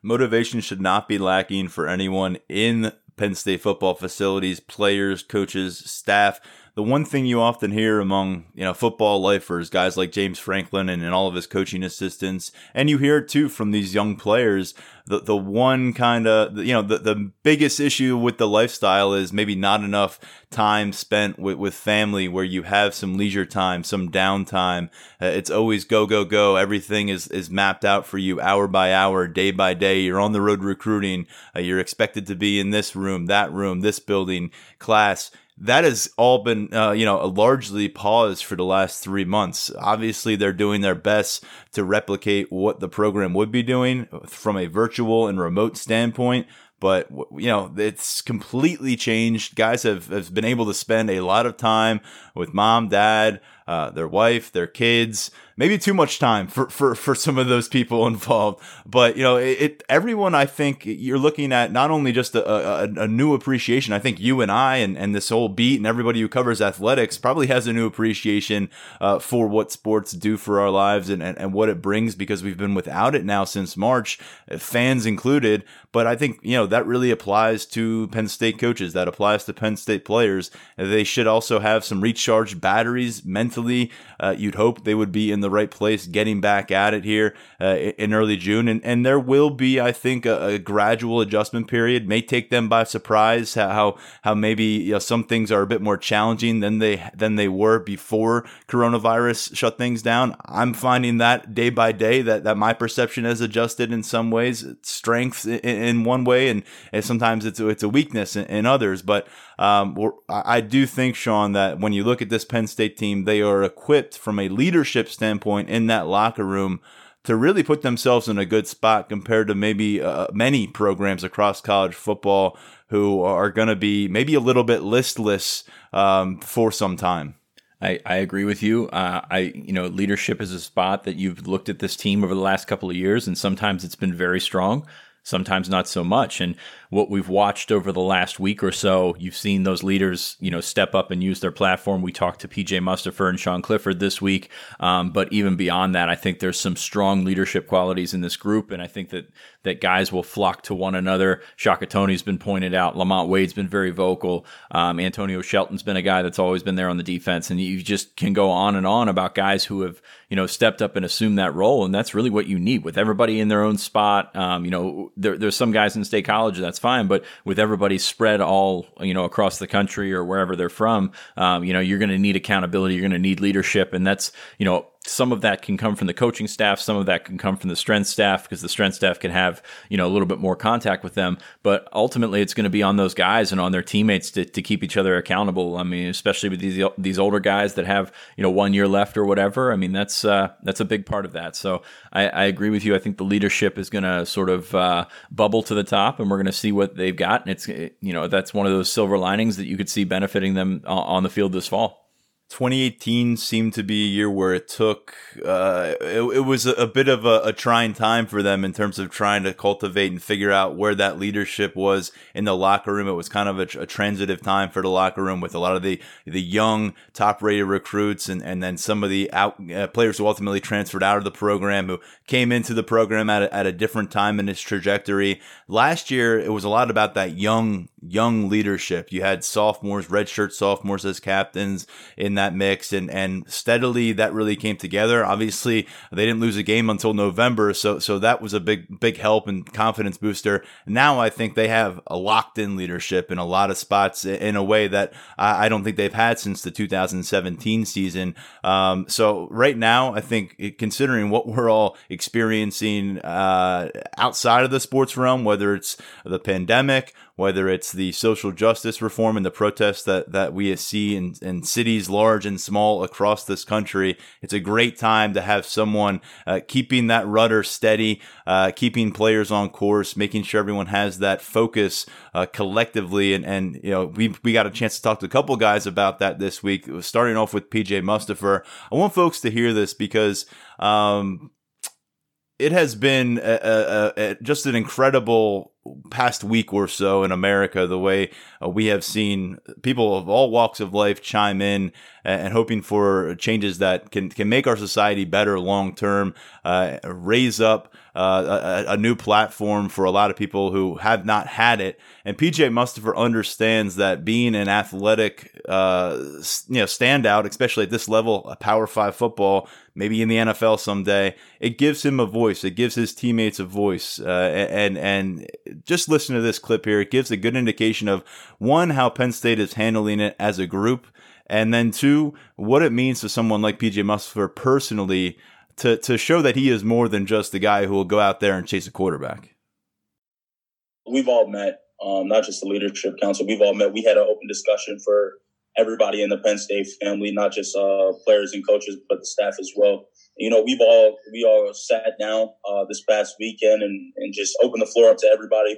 Motivation 0.02 0.62
should 0.62 0.82
not 0.82 1.08
be 1.08 1.18
lacking 1.18 1.68
for 1.68 1.88
anyone 1.88 2.38
in 2.50 2.92
Penn 3.18 3.36
State 3.36 3.62
football 3.62 3.94
facilities, 3.94 4.60
players, 4.60 5.22
coaches, 5.22 5.78
staff 5.78 6.40
the 6.74 6.84
one 6.84 7.04
thing 7.04 7.26
you 7.26 7.42
often 7.42 7.72
hear 7.72 8.00
among 8.00 8.46
you 8.54 8.64
know 8.64 8.74
football 8.74 9.22
lifers, 9.22 9.70
guys 9.70 9.98
like 9.98 10.12
James 10.12 10.40
Franklin 10.40 10.88
and, 10.88 11.04
and 11.04 11.14
all 11.14 11.28
of 11.28 11.36
his 11.36 11.48
coaching 11.48 11.84
assistants, 11.84 12.52
and 12.74 12.90
you 12.90 12.98
hear 12.98 13.18
it 13.18 13.28
too 13.28 13.50
from 13.50 13.72
these 13.72 13.94
young 13.94 14.16
players. 14.16 14.74
The 15.12 15.20
the 15.20 15.36
one 15.36 15.92
kind 15.92 16.26
of 16.26 16.58
you 16.58 16.72
know 16.72 16.82
the 16.82 16.98
the 16.98 17.32
biggest 17.44 17.82
issue 17.82 18.16
with 18.16 18.38
the 18.38 18.48
lifestyle 18.48 19.14
is 19.14 19.34
maybe 19.34 19.56
not 19.56 19.84
enough 19.84 20.22
time 20.50 20.94
spent 20.94 21.38
with, 21.38 21.58
with 21.58 21.74
family 21.74 22.30
where 22.30 22.46
you 22.46 22.64
have 22.64 22.94
some 22.94 23.18
leisure 23.18 23.46
time, 23.46 23.84
some 23.84 24.10
downtime. 24.10 24.90
Uh, 25.22 25.26
it's 25.26 25.50
always 25.50 25.84
go 25.84 26.06
go 26.06 26.24
go. 26.24 26.56
Everything 26.56 27.10
is 27.10 27.28
is 27.28 27.50
mapped 27.50 27.84
out 27.84 28.06
for 28.06 28.20
you 28.20 28.40
hour 28.40 28.70
by 28.70 28.94
hour, 28.94 29.28
day 29.28 29.52
by 29.52 29.74
day. 29.74 30.00
You're 30.00 30.18
on 30.22 30.32
the 30.32 30.40
road 30.40 30.64
recruiting. 30.64 31.28
Uh, 31.54 31.60
you're 31.60 31.80
expected 31.80 32.26
to 32.28 32.36
be 32.36 32.58
in 32.58 32.70
this 32.70 32.96
room, 32.96 33.26
that 33.26 33.52
room, 33.52 33.82
this 33.82 34.00
building, 34.00 34.50
class 34.80 35.30
that 35.62 35.84
has 35.84 36.12
all 36.18 36.44
been, 36.44 36.74
uh, 36.74 36.92
you 36.92 37.06
know, 37.06 37.24
largely 37.28 37.88
paused 37.88 38.44
for 38.44 38.56
the 38.56 38.66
last 38.66 39.04
three 39.04 39.26
months. 39.26 39.72
Obviously, 39.80 40.36
they're 40.36 40.52
doing 40.52 40.82
their 40.82 40.96
best 40.96 41.44
to 41.74 41.84
replicate 41.84 42.52
what 42.52 42.80
the 42.80 42.90
program 42.90 43.36
would 43.36 43.52
be 43.52 43.62
doing 43.62 44.08
from 44.28 44.58
a 44.58 44.66
virtual 44.66 45.28
and 45.28 45.40
remote 45.40 45.78
standpoint. 45.78 46.48
But, 46.80 47.12
you 47.12 47.48
know, 47.48 47.72
it's 47.78 48.24
completely 48.24 48.96
changed. 48.96 49.56
Guys 49.56 49.84
have, 49.84 50.08
have 50.08 50.34
been 50.34 50.46
able 50.46 50.66
to 50.66 50.74
spend 50.74 51.12
a 51.12 51.22
lot 51.22 51.46
of 51.46 51.58
time 51.58 52.02
with 52.34 52.56
mom, 52.56 52.90
dad, 52.90 53.40
uh, 53.72 53.90
their 53.90 54.08
wife, 54.08 54.52
their 54.52 54.68
kids, 54.68 55.32
maybe 55.56 55.78
too 55.78 55.94
much 55.94 56.20
time 56.20 56.48
for, 56.48 56.70
for, 56.70 56.94
for 56.94 57.16
some 57.16 57.38
of 57.38 57.48
those 57.48 57.70
people 57.70 58.06
involved. 58.14 58.62
But, 58.86 59.16
you 59.16 59.24
know, 59.24 59.38
it, 59.38 59.62
it 59.62 59.84
everyone, 59.88 60.36
I 60.36 60.46
think 60.46 60.82
you're 60.86 61.18
looking 61.18 61.54
at 61.54 61.72
not 61.72 61.90
only 61.90 62.12
just 62.12 62.36
a, 62.36 62.44
a, 62.46 63.04
a, 63.04 63.08
new 63.08 63.34
appreciation. 63.34 63.94
I 63.94 64.00
think 64.00 64.20
you 64.20 64.42
and 64.42 64.52
I 64.52 64.78
and, 64.78 64.98
and 64.98 65.16
this 65.16 65.30
whole 65.30 65.48
beat 65.48 65.78
and 65.78 65.88
everybody 65.88 66.20
who 66.20 66.28
covers 66.28 66.62
athletics 66.62 67.18
probably 67.18 67.48
has 67.48 67.66
a 67.66 67.72
new 67.72 67.86
appreciation 67.86 68.70
uh, 69.00 69.20
for 69.20 69.48
what 69.48 69.72
sports 69.72 70.12
do 70.12 70.36
for 70.36 70.60
our 70.60 70.70
lives 70.70 71.10
and, 71.10 71.24
and, 71.24 71.38
and 71.38 71.54
what 71.54 71.70
it 71.70 71.82
brings 71.82 72.14
because 72.16 72.44
we've 72.44 72.58
been 72.58 72.76
without 72.76 73.16
it 73.16 73.24
now 73.24 73.46
since 73.46 73.78
March, 73.78 74.18
fans 74.58 75.06
included. 75.06 75.64
But 75.94 76.08
I 76.08 76.18
think, 76.18 76.40
you 76.42 76.58
know, 76.58 76.66
that 76.68 76.86
really 76.86 77.12
applies 77.12 77.66
to 77.68 78.10
Penn 78.10 78.28
State 78.28 78.60
coaches. 78.60 78.92
That 78.92 79.08
applies 79.08 79.46
to 79.46 79.54
Penn 79.54 79.78
State 79.78 80.04
players. 80.04 80.52
They 80.76 81.06
should 81.06 81.28
also 81.28 81.60
have 81.60 81.86
some 81.86 82.02
recharged 82.02 82.60
batteries 82.60 83.24
mentally 83.24 83.61
mentally 83.62 83.92
uh, 84.22 84.36
you'd 84.38 84.56
hope 84.56 84.84
they 84.84 84.94
would 84.94 85.12
be 85.12 85.32
in 85.32 85.42
the 85.42 85.50
right 85.50 85.72
place, 85.72 86.06
getting 86.06 86.40
back 86.40 86.70
at 86.70 86.94
it 86.94 87.04
here 87.04 87.36
uh, 87.60 87.76
in 87.98 88.14
early 88.14 88.38
June. 88.38 88.68
And, 88.68 88.80
and 88.86 89.04
there 89.04 89.20
will 89.20 89.50
be, 89.50 89.82
I 89.82 89.92
think, 89.92 90.28
a, 90.28 90.46
a, 90.46 90.60
gradual 90.60 91.22
adjustment 91.22 91.68
period. 91.68 92.08
May 92.08 92.22
take 92.22 92.52
them 92.52 92.70
by 92.70 92.84
surprise 92.84 93.56
how 93.56 93.98
how 94.22 94.36
maybe 94.36 94.64
you 94.64 94.94
know, 94.94 95.00
some 95.00 95.24
things 95.24 95.52
are 95.52 95.64
a 95.64 95.68
bit 95.68 95.82
more 95.82 95.98
challenging 95.98 96.60
than 96.60 96.78
they 96.78 97.10
than 97.16 97.36
they 97.36 97.48
were 97.48 97.80
before 97.80 98.46
coronavirus 98.68 99.56
shut 99.56 99.80
things 99.80 100.04
down. 100.04 100.36
I'm 100.46 100.76
finding 100.76 101.18
that 101.18 101.56
day 101.56 101.72
by 101.72 101.92
day 101.92 102.22
that 102.22 102.44
that 102.44 102.58
my 102.58 102.74
perception 102.74 103.26
has 103.26 103.42
adjusted 103.42 103.92
in 103.92 104.04
some 104.04 104.30
ways, 104.30 104.66
strengths 104.84 105.46
in, 105.46 105.60
in 105.60 106.04
one 106.04 106.26
way, 106.26 106.50
and, 106.50 106.62
and 106.92 107.04
sometimes 107.04 107.44
it's 107.44 107.60
it's 107.60 107.84
a 107.84 107.90
weakness 107.90 108.36
in, 108.36 108.46
in 108.46 108.66
others. 108.68 109.02
But 109.02 109.28
um, 109.58 109.96
I 110.28 110.62
do 110.62 110.86
think, 110.88 111.16
Sean, 111.16 111.54
that 111.54 111.80
when 111.80 111.94
you 111.94 112.04
look 112.04 112.22
at 112.22 112.30
this 112.30 112.46
Penn 112.46 112.68
State 112.68 112.98
team, 112.98 113.26
they 113.26 113.42
are 113.42 113.64
equipped 113.64 114.11
from 114.18 114.40
a 114.40 114.50
leadership 114.50 115.10
standpoint 115.10 115.70
in 115.70 115.88
that 115.88 116.08
locker 116.08 116.44
room 116.44 116.80
to 117.24 117.36
really 117.36 117.64
put 117.64 117.82
themselves 117.82 118.28
in 118.28 118.38
a 118.38 118.46
good 118.46 118.68
spot 118.68 119.10
compared 119.10 119.48
to 119.48 119.56
maybe 119.56 120.02
uh, 120.02 120.28
many 120.34 120.68
programs 120.68 121.24
across 121.24 121.62
college 121.62 121.94
football 121.94 122.58
who 122.88 123.22
are 123.22 123.52
going 123.52 123.68
to 123.68 123.76
be 123.76 124.08
maybe 124.08 124.34
a 124.34 124.40
little 124.40 124.64
bit 124.64 124.82
listless 124.82 125.64
um, 125.94 126.40
for 126.40 126.72
some 126.72 126.98
time. 126.98 127.36
I, 127.82 128.00
I 128.06 128.16
agree 128.18 128.44
with 128.44 128.62
you. 128.62 128.88
Uh, 128.90 129.22
I 129.30 129.40
you 129.56 129.74
know 129.74 129.88
leadership 129.88 130.42
is 130.42 130.52
a 130.52 130.60
spot 130.60 131.04
that 131.06 131.16
you've 131.16 131.48
looked 131.48 131.70
at 131.70 131.80
this 131.80 131.96
team 131.96 132.24
over 132.24 132.36
the 132.36 132.42
last 132.42 132.68
couple 132.68 132.90
of 132.90 132.96
years, 132.96 133.28
and 133.28 133.38
sometimes 133.38 133.84
it's 133.84 133.96
been 133.96 134.14
very 134.14 134.40
strong, 134.40 134.86
sometimes 135.24 135.70
not 135.70 135.88
so 135.88 136.04
much. 136.04 136.42
And 136.42 136.56
what 136.92 137.10
we've 137.10 137.30
watched 137.30 137.72
over 137.72 137.94
the 137.94 138.02
last 138.02 138.38
week 138.38 138.62
or 138.62 138.72
so, 138.72 139.16
you've 139.18 139.36
seen 139.36 139.64
those 139.64 139.82
leaders, 139.82 140.36
you 140.42 140.52
know, 140.52 140.60
step 140.60 140.94
up 140.94 141.10
and 141.10 141.24
use 141.24 141.40
their 141.40 141.52
platform. 141.52 142.02
We 142.02 142.12
talked 142.12 142.42
to 142.42 142.50
PJ 142.50 142.80
Mustipher 142.82 143.30
and 143.30 143.40
Sean 143.40 143.62
Clifford 143.62 144.02
this 144.02 144.22
week, 144.22 144.50
um, 144.82 145.12
but 145.12 145.32
even 145.32 145.56
beyond 145.56 145.96
that, 145.96 146.10
I 146.10 146.16
think 146.16 146.40
there's 146.40 146.60
some 146.60 146.76
strong 146.76 147.24
leadership 147.24 147.66
qualities 147.66 148.14
in 148.14 148.20
this 148.20 148.36
group, 148.36 148.72
and 148.72 148.82
I 148.82 148.88
think 148.88 149.10
that 149.12 149.32
that 149.64 149.80
guys 149.80 150.12
will 150.12 150.24
flock 150.24 150.64
to 150.64 150.74
one 150.74 150.96
another. 150.96 151.42
Shaka 151.56 151.86
Toney's 151.86 152.24
been 152.24 152.40
pointed 152.40 152.74
out. 152.74 152.98
Lamont 152.98 153.30
Wade's 153.30 153.54
been 153.54 153.68
very 153.68 153.92
vocal. 153.92 154.46
Um, 154.72 155.00
Antonio 155.00 155.42
Shelton's 155.42 155.84
been 155.84 155.98
a 155.98 156.02
guy 156.02 156.24
that's 156.24 156.40
always 156.40 156.64
been 156.64 156.76
there 156.76 156.90
on 156.90 156.98
the 156.98 157.04
defense, 157.04 157.52
and 157.52 157.62
you 157.62 157.82
just 157.82 158.16
can 158.18 158.34
go 158.34 158.50
on 158.50 158.76
and 158.76 158.88
on 158.88 159.08
about 159.08 159.36
guys 159.36 159.66
who 159.66 159.82
have 159.82 160.02
you 160.30 160.36
know 160.36 160.48
stepped 160.48 160.82
up 160.82 160.96
and 160.96 161.06
assumed 161.06 161.38
that 161.40 161.54
role, 161.56 161.86
and 161.86 161.96
that's 161.96 162.14
really 162.14 162.30
what 162.30 162.48
you 162.48 162.60
need 162.60 162.84
with 162.84 162.98
everybody 162.98 163.40
in 163.40 163.48
their 163.48 163.64
own 163.64 163.78
spot. 163.78 164.36
Um, 164.36 164.66
you 164.66 164.72
know, 164.72 165.12
there, 165.16 165.38
there's 165.38 165.56
some 165.56 165.72
guys 165.72 165.96
in 165.96 166.04
state 166.04 166.26
college 166.26 166.58
that's 166.58 166.80
fine. 166.82 167.08
But 167.08 167.24
with 167.46 167.60
everybody 167.60 167.98
spread 167.98 168.42
all 168.42 168.88
you 169.00 169.14
know 169.14 169.24
across 169.24 169.60
the 169.60 169.68
country 169.68 170.14
or 170.14 170.26
wherever 170.26 170.56
they're 170.56 170.70
from, 170.70 171.12
um, 171.38 171.64
you 171.64 171.72
know 171.72 171.80
you're 171.80 172.00
going 172.00 172.10
to 172.10 172.18
need 172.18 172.36
accountability. 172.36 172.96
You're 172.96 173.02
going 173.02 173.12
to 173.12 173.20
need 173.20 173.40
leadership, 173.40 173.94
and 173.94 174.06
that's 174.06 174.32
you 174.58 174.66
know 174.66 174.88
some 175.06 175.32
of 175.32 175.42
that 175.42 175.64
can 175.64 175.78
come 175.78 175.96
from 175.96 176.06
the 176.06 176.14
coaching 176.14 176.48
staff 176.48 176.80
some 176.80 176.96
of 176.96 177.08
that 177.08 177.26
can 177.26 177.36
come 177.36 177.58
from 177.58 177.70
the 177.70 177.76
strength 177.76 178.08
staff 178.08 178.44
because 178.44 178.62
the 178.62 178.70
strength 178.70 178.94
staff 178.94 179.20
can 179.20 179.32
have 179.32 179.62
you 179.90 179.98
know 179.98 180.06
a 180.06 180.10
little 180.10 180.28
bit 180.28 180.40
more 180.40 180.56
contact 180.56 181.04
with 181.04 181.16
them. 181.16 181.38
But 181.64 181.88
ultimately 181.94 182.42
it's 182.42 182.54
going 182.54 182.66
to 182.66 182.70
be 182.70 182.84
on 182.84 182.98
those 182.98 183.14
guys 183.14 183.52
and 183.52 183.60
on 183.60 183.72
their 183.72 183.82
teammates 183.82 184.30
to, 184.32 184.46
to 184.46 184.62
keep 184.62 184.84
each 184.84 184.98
other 184.98 185.18
accountable. 185.18 185.78
I 185.78 185.84
mean 185.84 186.08
especially 186.08 186.50
with 186.50 186.60
these 186.60 186.84
these 186.98 187.18
older 187.18 187.40
guys 187.40 187.74
that 187.76 187.86
have 187.86 188.12
you 188.38 188.44
know 188.44 188.52
one 188.52 188.74
year 188.74 188.88
left 188.88 189.18
or 189.18 189.26
whatever 189.26 189.72
i 189.74 189.76
mean 189.76 189.92
that's 189.92 190.24
uh, 190.24 190.50
that's 190.64 190.80
a 190.80 190.86
big 190.86 191.06
part 191.06 191.26
of 191.26 191.34
that. 191.34 191.56
So 191.56 191.82
I, 192.14 192.28
I 192.28 192.44
agree 192.46 192.70
with 192.70 192.86
you. 192.86 192.96
I 192.96 193.00
think 193.00 193.18
the 193.18 193.24
leadership 193.24 193.78
is 193.78 193.90
going 193.90 194.04
to 194.04 194.26
sort 194.26 194.50
of 194.50 194.74
uh, 194.76 195.06
bubble 195.32 195.64
to 195.64 195.74
the 195.74 195.84
top 195.84 196.20
and 196.20 196.30
we're 196.30 196.38
going 196.38 196.46
to 196.46 196.52
see 196.52 196.72
what 196.72 196.96
they've 196.96 197.16
got. 197.16 197.42
And 197.42 197.52
it's 197.52 197.68
you 197.68 198.14
know 198.14 198.28
that's 198.28 198.54
one 198.54 198.68
of 198.68 198.72
those 198.72 198.92
silver 198.92 199.18
linings 199.18 199.58
that 199.58 199.66
you 199.66 199.78
could 199.78 199.90
see 199.90 200.04
benefiting 200.04 200.54
them 200.54 200.84
on 200.86 201.24
the 201.24 201.30
field 201.30 201.54
this 201.54 201.68
fall 201.68 202.01
2018 202.52 203.38
seemed 203.38 203.74
to 203.74 203.82
be 203.82 204.04
a 204.04 204.08
year 204.08 204.30
where 204.30 204.54
it 204.54 204.68
took 204.68 205.16
uh, 205.46 205.94
it, 206.02 206.22
it, 206.22 206.40
was 206.42 206.66
a, 206.66 206.74
a, 206.74 206.86
bit 206.86 207.08
of 207.08 207.24
a, 207.24 207.40
a, 207.46 207.54
trying 207.54 207.94
time 207.94 208.28
for 208.28 208.44
them 208.44 208.66
in 208.66 208.74
terms 208.74 209.00
of 209.00 209.10
trying 209.10 209.44
to 209.44 209.54
cultivate 209.54 210.12
and 210.12 210.22
figure 210.22 210.52
out 210.52 210.76
where 210.76 210.94
that 210.94 211.18
leadership 211.18 211.78
was 211.78 212.12
in 212.36 212.44
the 212.44 212.56
locker 212.56 212.94
room. 212.94 213.08
It 213.08 213.14
was 213.14 213.30
kind 213.30 213.48
of 213.48 213.58
a, 213.58 213.82
a 213.82 213.86
transitive 213.86 214.42
time 214.42 214.70
for 214.70 214.82
the 214.82 214.90
locker 214.90 215.24
room 215.24 215.40
with 215.40 215.56
a 215.56 215.60
lot 215.60 215.78
of 215.78 215.82
the 215.82 216.02
the 216.26 216.42
young 216.42 216.94
top 217.14 217.42
rated 217.42 217.68
recruits 217.68 218.28
and, 218.28 218.44
and 218.44 218.62
then 218.62 218.76
some 218.76 219.02
of 219.02 219.10
the 219.10 219.32
out 219.32 219.56
uh, 219.72 219.88
players 219.88 220.18
who 220.18 220.28
ultimately 220.28 220.60
transferred 220.60 221.04
out 221.04 221.18
of 221.18 221.24
the 221.24 221.32
program 221.32 221.88
who 221.88 222.02
came 222.28 222.52
into 222.52 222.74
the 222.74 222.84
program 222.84 223.30
at 223.30 223.44
a, 223.44 223.56
at 223.56 223.66
a 223.66 223.72
different 223.72 224.12
time 224.12 224.42
in 224.42 224.50
its 224.50 224.60
trajectory. 224.60 225.40
Last 225.70 226.12
year 226.12 226.38
it 226.38 226.52
was 226.52 226.66
a 226.66 226.70
lot 226.70 226.92
about 226.92 227.14
that 227.14 227.38
young 227.38 227.88
young 228.06 228.50
leadership. 228.50 229.12
You 229.12 229.22
had 229.22 229.44
sophomores, 229.44 230.08
redshirt 230.08 230.52
sophomores 230.52 231.06
as 231.06 231.20
captains 231.20 231.86
in 232.18 232.34
that 232.36 232.41
that 232.42 232.56
mix 232.56 232.92
and 232.92 233.10
and 233.12 233.50
steadily 233.50 234.12
that 234.14 234.34
really 234.34 234.56
came 234.56 234.78
together. 234.78 235.24
Obviously, 235.24 235.88
they 236.12 236.26
didn't 236.26 236.42
lose 236.42 236.58
a 236.58 236.64
game 236.64 236.90
until 236.90 237.14
November, 237.14 237.74
so 237.74 238.00
so 238.00 238.18
that 238.20 238.42
was 238.42 238.54
a 238.54 238.60
big 238.60 239.00
big 239.00 239.18
help 239.18 239.48
and 239.48 239.72
confidence 239.72 240.18
booster. 240.18 240.64
Now 240.88 241.20
I 241.20 241.30
think 241.30 241.56
they 241.56 241.68
have 241.68 242.00
a 242.08 242.18
locked 242.18 242.58
in 242.58 242.76
leadership 242.76 243.32
in 243.32 243.38
a 243.38 243.46
lot 243.46 243.70
of 243.70 243.78
spots 243.78 244.26
in 244.26 244.56
a 244.56 244.64
way 244.64 244.88
that 244.88 245.14
I, 245.38 245.66
I 245.66 245.70
don't 245.70 245.84
think 245.84 245.98
they've 245.98 246.14
had 246.14 246.40
since 246.40 246.62
the 246.62 246.72
2017 246.72 247.86
season. 247.86 248.36
Um, 248.64 249.06
so 249.08 249.48
right 249.52 249.78
now, 249.78 250.14
I 250.14 250.22
think 250.22 250.78
considering 250.78 251.30
what 251.30 251.48
we're 251.48 251.70
all 251.70 251.98
experiencing 252.10 253.20
uh, 253.20 253.90
outside 254.18 254.64
of 254.64 254.72
the 254.72 254.80
sports 254.80 255.16
realm, 255.16 255.44
whether 255.44 255.76
it's 255.76 255.98
the 256.26 256.40
pandemic 256.40 257.14
whether 257.42 257.68
it's 257.68 257.92
the 257.92 258.12
social 258.12 258.52
justice 258.52 259.02
reform 259.02 259.36
and 259.36 259.44
the 259.44 259.50
protests 259.50 260.04
that, 260.04 260.32
that 260.32 260.54
we 260.54 260.76
see 260.76 261.16
in, 261.16 261.34
in 261.42 261.64
cities 261.64 262.08
large 262.08 262.46
and 262.46 262.62
small 262.62 263.04
across 263.04 263.44
this 263.46 263.66
country. 263.66 264.16
It's 264.44 264.54
a 264.54 264.60
great 264.60 264.96
time 264.96 265.34
to 265.34 265.42
have 265.42 265.66
someone 265.66 266.22
uh, 266.46 266.60
keeping 266.68 267.08
that 267.08 267.26
rudder 267.26 267.64
steady, 267.64 268.22
uh, 268.46 268.70
keeping 268.76 269.12
players 269.12 269.50
on 269.50 269.72
course, 269.72 270.16
making 270.16 270.44
sure 270.44 270.60
everyone 270.60 270.86
has 270.86 271.18
that 271.18 271.42
focus 271.42 272.06
uh, 272.36 272.46
collectively. 272.46 273.34
And, 273.34 273.44
and, 273.44 273.80
you 273.84 273.90
know, 273.90 274.06
we, 274.06 274.36
we 274.44 274.54
got 274.54 274.68
a 274.68 274.70
chance 274.70 274.98
to 274.98 275.02
talk 275.02 275.20
to 275.22 275.26
a 275.26 275.30
couple 275.30 275.56
guys 275.58 275.88
about 275.88 276.20
that 276.20 276.38
this 276.38 276.62
week, 276.62 276.88
starting 277.00 277.38
off 277.38 277.56
with 277.56 277.72
PJ 277.72 278.04
Mustipher. 278.04 278.64
I 278.92 278.96
want 278.96 279.16
folks 279.16 279.42
to 279.42 279.50
hear 279.50 279.74
this 279.74 279.96
because, 279.96 280.46
um, 280.78 281.50
it 282.60 282.72
has 282.72 282.94
been 282.94 283.40
a, 283.40 283.60
a, 283.64 284.14
a, 284.16 284.36
just 284.44 284.68
an 284.68 284.76
incredible 284.76 285.71
past 286.12 286.44
week 286.44 286.74
or 286.74 286.88
so 286.88 287.24
in 287.24 287.32
America. 287.32 287.88
The 287.88 288.00
way 288.00 288.32
uh, 288.64 288.70
we 288.70 288.88
have 288.88 289.04
seen 289.04 289.58
people 289.82 290.16
of 290.16 290.30
all 290.30 290.52
walks 290.52 290.80
of 290.80 290.94
life 290.94 291.22
chime 291.22 291.62
in 291.62 291.92
and, 292.24 292.54
hoping 292.54 292.82
for 292.82 293.36
changes 293.36 293.80
that 293.80 294.12
can 294.12 294.30
can 294.30 294.48
make 294.50 294.68
our 294.68 294.78
society 294.78 295.26
better 295.26 295.60
long 295.60 295.96
term, 295.96 296.36
uh, 296.64 297.00
raise 297.04 297.60
up 297.60 297.94
uh, 298.16 298.84
a, 298.88 298.94
a, 298.94 298.98
new 298.98 299.16
platform 299.16 299.88
for 299.88 300.04
a 300.04 300.12
lot 300.12 300.30
of 300.30 300.36
people 300.36 300.72
who 300.72 300.98
have 300.98 301.26
not 301.26 301.48
had 301.48 301.80
it. 301.80 302.00
And 302.26 302.38
PJ 302.38 302.70
Mustipher 302.70 303.16
understands 303.16 303.96
that 303.96 304.26
being 304.26 304.54
an 304.54 304.68
athletic, 304.68 305.58
uh, 305.68 306.18
you 306.20 306.80
know, 306.80 306.86
standout, 306.86 307.50
especially 307.50 307.84
at 307.84 307.90
this 307.90 308.10
level, 308.10 308.48
a 308.50 308.56
Power 308.58 308.86
Five 308.86 309.16
football, 309.16 309.70
maybe 309.96 310.22
in 310.22 310.30
the 310.30 310.38
NFL 310.38 310.80
someday, 310.80 311.36
it 311.60 311.78
gives 311.78 312.04
him 312.04 312.20
a 312.20 312.26
voice. 312.26 312.64
It 312.64 312.72
gives 312.72 312.96
his 312.96 313.14
teammates 313.14 313.60
a 313.60 313.66
voice. 313.66 314.20
Uh, 314.20 314.68
and 314.70 314.98
and 314.98 315.48
just 315.86 316.10
listen 316.10 316.36
to 316.36 316.42
this 316.42 316.60
clip 316.60 316.86
here. 316.86 317.02
It 317.02 317.12
gives 317.12 317.32
a 317.32 317.38
good 317.38 317.56
indication 317.56 318.08
of 318.08 318.24
one 318.58 318.92
how 318.92 319.10
Penn 319.10 319.32
State 319.32 319.60
is 319.60 319.74
handling 319.74 320.20
it 320.20 320.36
as 320.40 320.60
a 320.60 320.68
group. 320.68 321.08
And 321.48 321.74
then 321.74 321.92
two, 321.92 322.34
what 322.56 322.82
it 322.82 322.94
means 322.94 323.20
to 323.22 323.30
someone 323.30 323.62
like 323.62 323.80
PJ 323.80 323.96
Mustipher 324.04 324.56
personally 324.56 325.38
to 325.78 325.98
to 325.98 326.18
show 326.18 326.42
that 326.42 326.56
he 326.56 326.70
is 326.70 326.84
more 326.84 327.10
than 327.10 327.26
just 327.26 327.52
the 327.52 327.60
guy 327.60 327.86
who 327.86 327.94
will 327.94 328.06
go 328.06 328.20
out 328.20 328.40
there 328.40 328.58
and 328.58 328.68
chase 328.68 328.88
a 328.88 328.92
quarterback. 328.92 329.56
We've 331.10 331.28
all 331.28 331.48
met, 331.48 331.80
um, 332.02 332.28
not 332.28 332.44
just 332.44 332.62
the 332.62 332.70
leadership 332.70 333.16
council. 333.20 333.46
We've 333.46 333.62
all 333.62 333.74
met. 333.74 333.92
We 333.92 334.04
had 334.04 334.18
an 334.18 334.24
open 334.24 334.48
discussion 334.48 335.00
for 335.00 335.34
everybody 335.78 336.22
in 336.22 336.30
the 336.30 336.38
Penn 336.38 336.58
State 336.58 336.88
family, 337.02 337.32
not 337.32 337.52
just 337.52 337.76
uh, 337.76 338.12
players 338.26 338.54
and 338.54 338.66
coaches, 338.68 338.98
but 339.08 339.20
the 339.20 339.26
staff 339.26 339.56
as 339.60 339.72
well. 339.76 340.06
You 340.38 340.50
know, 340.50 340.64
we've 340.64 340.82
all 340.82 341.18
we 341.32 341.44
all 341.44 341.74
sat 341.74 342.14
down 342.20 342.50
uh, 342.70 342.86
this 342.88 343.04
past 343.10 343.36
weekend 343.40 343.84
and, 343.84 344.14
and 344.18 344.34
just 344.34 344.58
opened 344.62 344.82
the 344.82 344.88
floor 344.88 345.12
up 345.12 345.18
to 345.18 345.28
everybody 345.28 345.78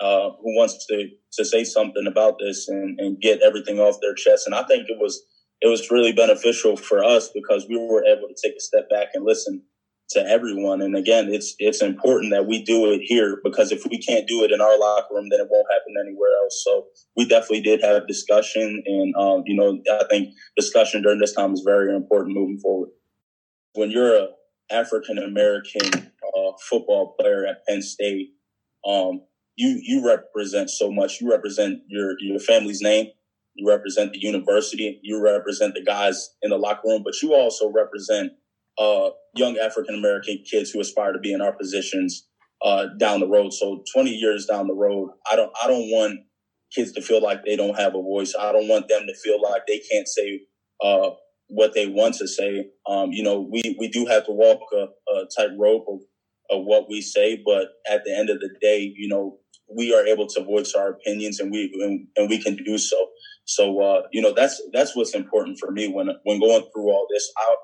uh, 0.00 0.30
who 0.40 0.56
wants 0.56 0.86
to 0.86 1.08
to 1.34 1.44
say 1.44 1.64
something 1.64 2.06
about 2.06 2.36
this 2.40 2.68
and, 2.68 2.98
and 2.98 3.20
get 3.20 3.42
everything 3.42 3.78
off 3.78 3.96
their 4.00 4.14
chest. 4.14 4.46
And 4.46 4.54
I 4.54 4.64
think 4.64 4.88
it 4.88 4.98
was 4.98 5.22
it 5.60 5.68
was 5.68 5.90
really 5.90 6.12
beneficial 6.12 6.76
for 6.76 7.04
us 7.04 7.30
because 7.34 7.66
we 7.68 7.76
were 7.76 8.04
able 8.04 8.28
to 8.28 8.34
take 8.42 8.56
a 8.56 8.60
step 8.60 8.88
back 8.88 9.08
and 9.14 9.24
listen 9.24 9.62
to 10.10 10.20
everyone. 10.26 10.82
And 10.82 10.96
again, 10.96 11.28
it's 11.32 11.54
it's 11.58 11.82
important 11.82 12.32
that 12.32 12.46
we 12.46 12.62
do 12.62 12.92
it 12.92 13.00
here 13.02 13.38
because 13.44 13.72
if 13.72 13.84
we 13.88 13.98
can't 13.98 14.26
do 14.26 14.44
it 14.44 14.50
in 14.50 14.60
our 14.60 14.78
locker 14.78 15.14
room, 15.14 15.28
then 15.30 15.40
it 15.40 15.48
won't 15.50 15.66
happen 15.70 15.94
anywhere 16.00 16.30
else. 16.42 16.62
So 16.64 16.86
we 17.16 17.26
definitely 17.26 17.62
did 17.62 17.82
have 17.82 18.06
discussion, 18.08 18.82
and 18.86 19.14
um, 19.16 19.42
you 19.46 19.56
know, 19.56 19.80
I 20.00 20.04
think 20.08 20.34
discussion 20.56 21.02
during 21.02 21.18
this 21.18 21.34
time 21.34 21.52
is 21.52 21.62
very 21.64 21.94
important 21.94 22.36
moving 22.36 22.58
forward. 22.60 22.90
When 23.74 23.90
you're 23.90 24.16
a 24.16 24.28
African 24.70 25.18
American 25.18 25.88
uh, 25.94 26.52
football 26.68 27.14
player 27.18 27.46
at 27.46 27.64
Penn 27.68 27.82
State, 27.82 28.30
um, 28.86 29.22
you 29.56 29.80
you 29.82 30.06
represent 30.06 30.70
so 30.70 30.90
much. 30.90 31.20
You 31.20 31.30
represent 31.30 31.80
your 31.88 32.14
your 32.20 32.40
family's 32.40 32.80
name 32.80 33.08
you 33.54 33.68
represent 33.68 34.12
the 34.12 34.18
university, 34.18 35.00
you 35.02 35.22
represent 35.22 35.74
the 35.74 35.84
guys 35.84 36.30
in 36.42 36.50
the 36.50 36.56
locker 36.56 36.88
room, 36.88 37.02
but 37.04 37.20
you 37.22 37.34
also 37.34 37.70
represent 37.70 38.32
uh, 38.78 39.10
young 39.34 39.58
African 39.58 39.94
American 39.94 40.42
kids 40.50 40.70
who 40.70 40.80
aspire 40.80 41.12
to 41.12 41.18
be 41.18 41.32
in 41.32 41.40
our 41.40 41.52
positions 41.52 42.26
uh, 42.64 42.86
down 42.98 43.20
the 43.20 43.28
road. 43.28 43.52
So 43.52 43.82
20 43.94 44.10
years 44.10 44.46
down 44.46 44.66
the 44.66 44.74
road, 44.74 45.10
I 45.30 45.36
don't 45.36 45.52
I 45.62 45.66
don't 45.68 45.90
want 45.90 46.20
kids 46.74 46.92
to 46.92 47.02
feel 47.02 47.22
like 47.22 47.44
they 47.44 47.56
don't 47.56 47.78
have 47.78 47.94
a 47.94 48.02
voice. 48.02 48.34
I 48.38 48.52
don't 48.52 48.68
want 48.68 48.88
them 48.88 49.02
to 49.06 49.14
feel 49.22 49.40
like 49.42 49.62
they 49.66 49.80
can't 49.90 50.08
say 50.08 50.40
uh, 50.82 51.10
what 51.48 51.74
they 51.74 51.86
want 51.86 52.14
to 52.16 52.28
say. 52.28 52.66
Um, 52.88 53.10
you 53.12 53.22
know, 53.22 53.40
we 53.50 53.76
we 53.78 53.88
do 53.88 54.06
have 54.06 54.26
to 54.26 54.32
walk 54.32 54.60
a, 54.72 54.86
a 55.14 55.26
tightrope 55.36 55.86
of, 55.88 56.00
of 56.50 56.64
what 56.64 56.88
we 56.88 57.00
say, 57.00 57.42
but 57.44 57.68
at 57.90 58.04
the 58.04 58.16
end 58.16 58.30
of 58.30 58.40
the 58.40 58.50
day, 58.60 58.92
you 58.96 59.08
know, 59.08 59.38
we 59.74 59.94
are 59.94 60.06
able 60.06 60.26
to 60.28 60.44
voice 60.44 60.74
our 60.74 60.90
opinions 60.90 61.40
and 61.40 61.50
we 61.52 61.70
and, 61.82 62.06
and 62.16 62.30
we 62.30 62.42
can 62.42 62.56
do 62.64 62.78
so. 62.78 63.08
So 63.46 63.80
uh, 63.82 64.02
you 64.12 64.22
know 64.22 64.32
that's 64.34 64.60
that's 64.72 64.96
what's 64.96 65.14
important 65.14 65.58
for 65.58 65.70
me 65.72 65.88
when 65.88 66.08
when 66.24 66.40
going 66.40 66.62
through 66.74 66.90
all 66.90 67.06
this. 67.12 67.30
I 67.38 67.54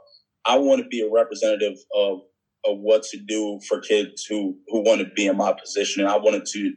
I 0.47 0.59
want 0.59 0.83
to 0.83 0.89
be 0.89 1.01
a 1.03 1.11
representative 1.11 1.79
of 1.95 2.21
of 2.67 2.79
what 2.81 3.05
to 3.05 3.19
do 3.19 3.61
for 3.69 3.81
kids 3.81 4.25
who 4.25 4.59
who 4.69 4.81
want 4.83 5.01
to 5.01 5.09
be 5.17 5.27
in 5.27 5.37
my 5.37 5.53
position, 5.53 6.03
and 6.03 6.11
I 6.11 6.19
wanted 6.19 6.47
to 6.55 6.75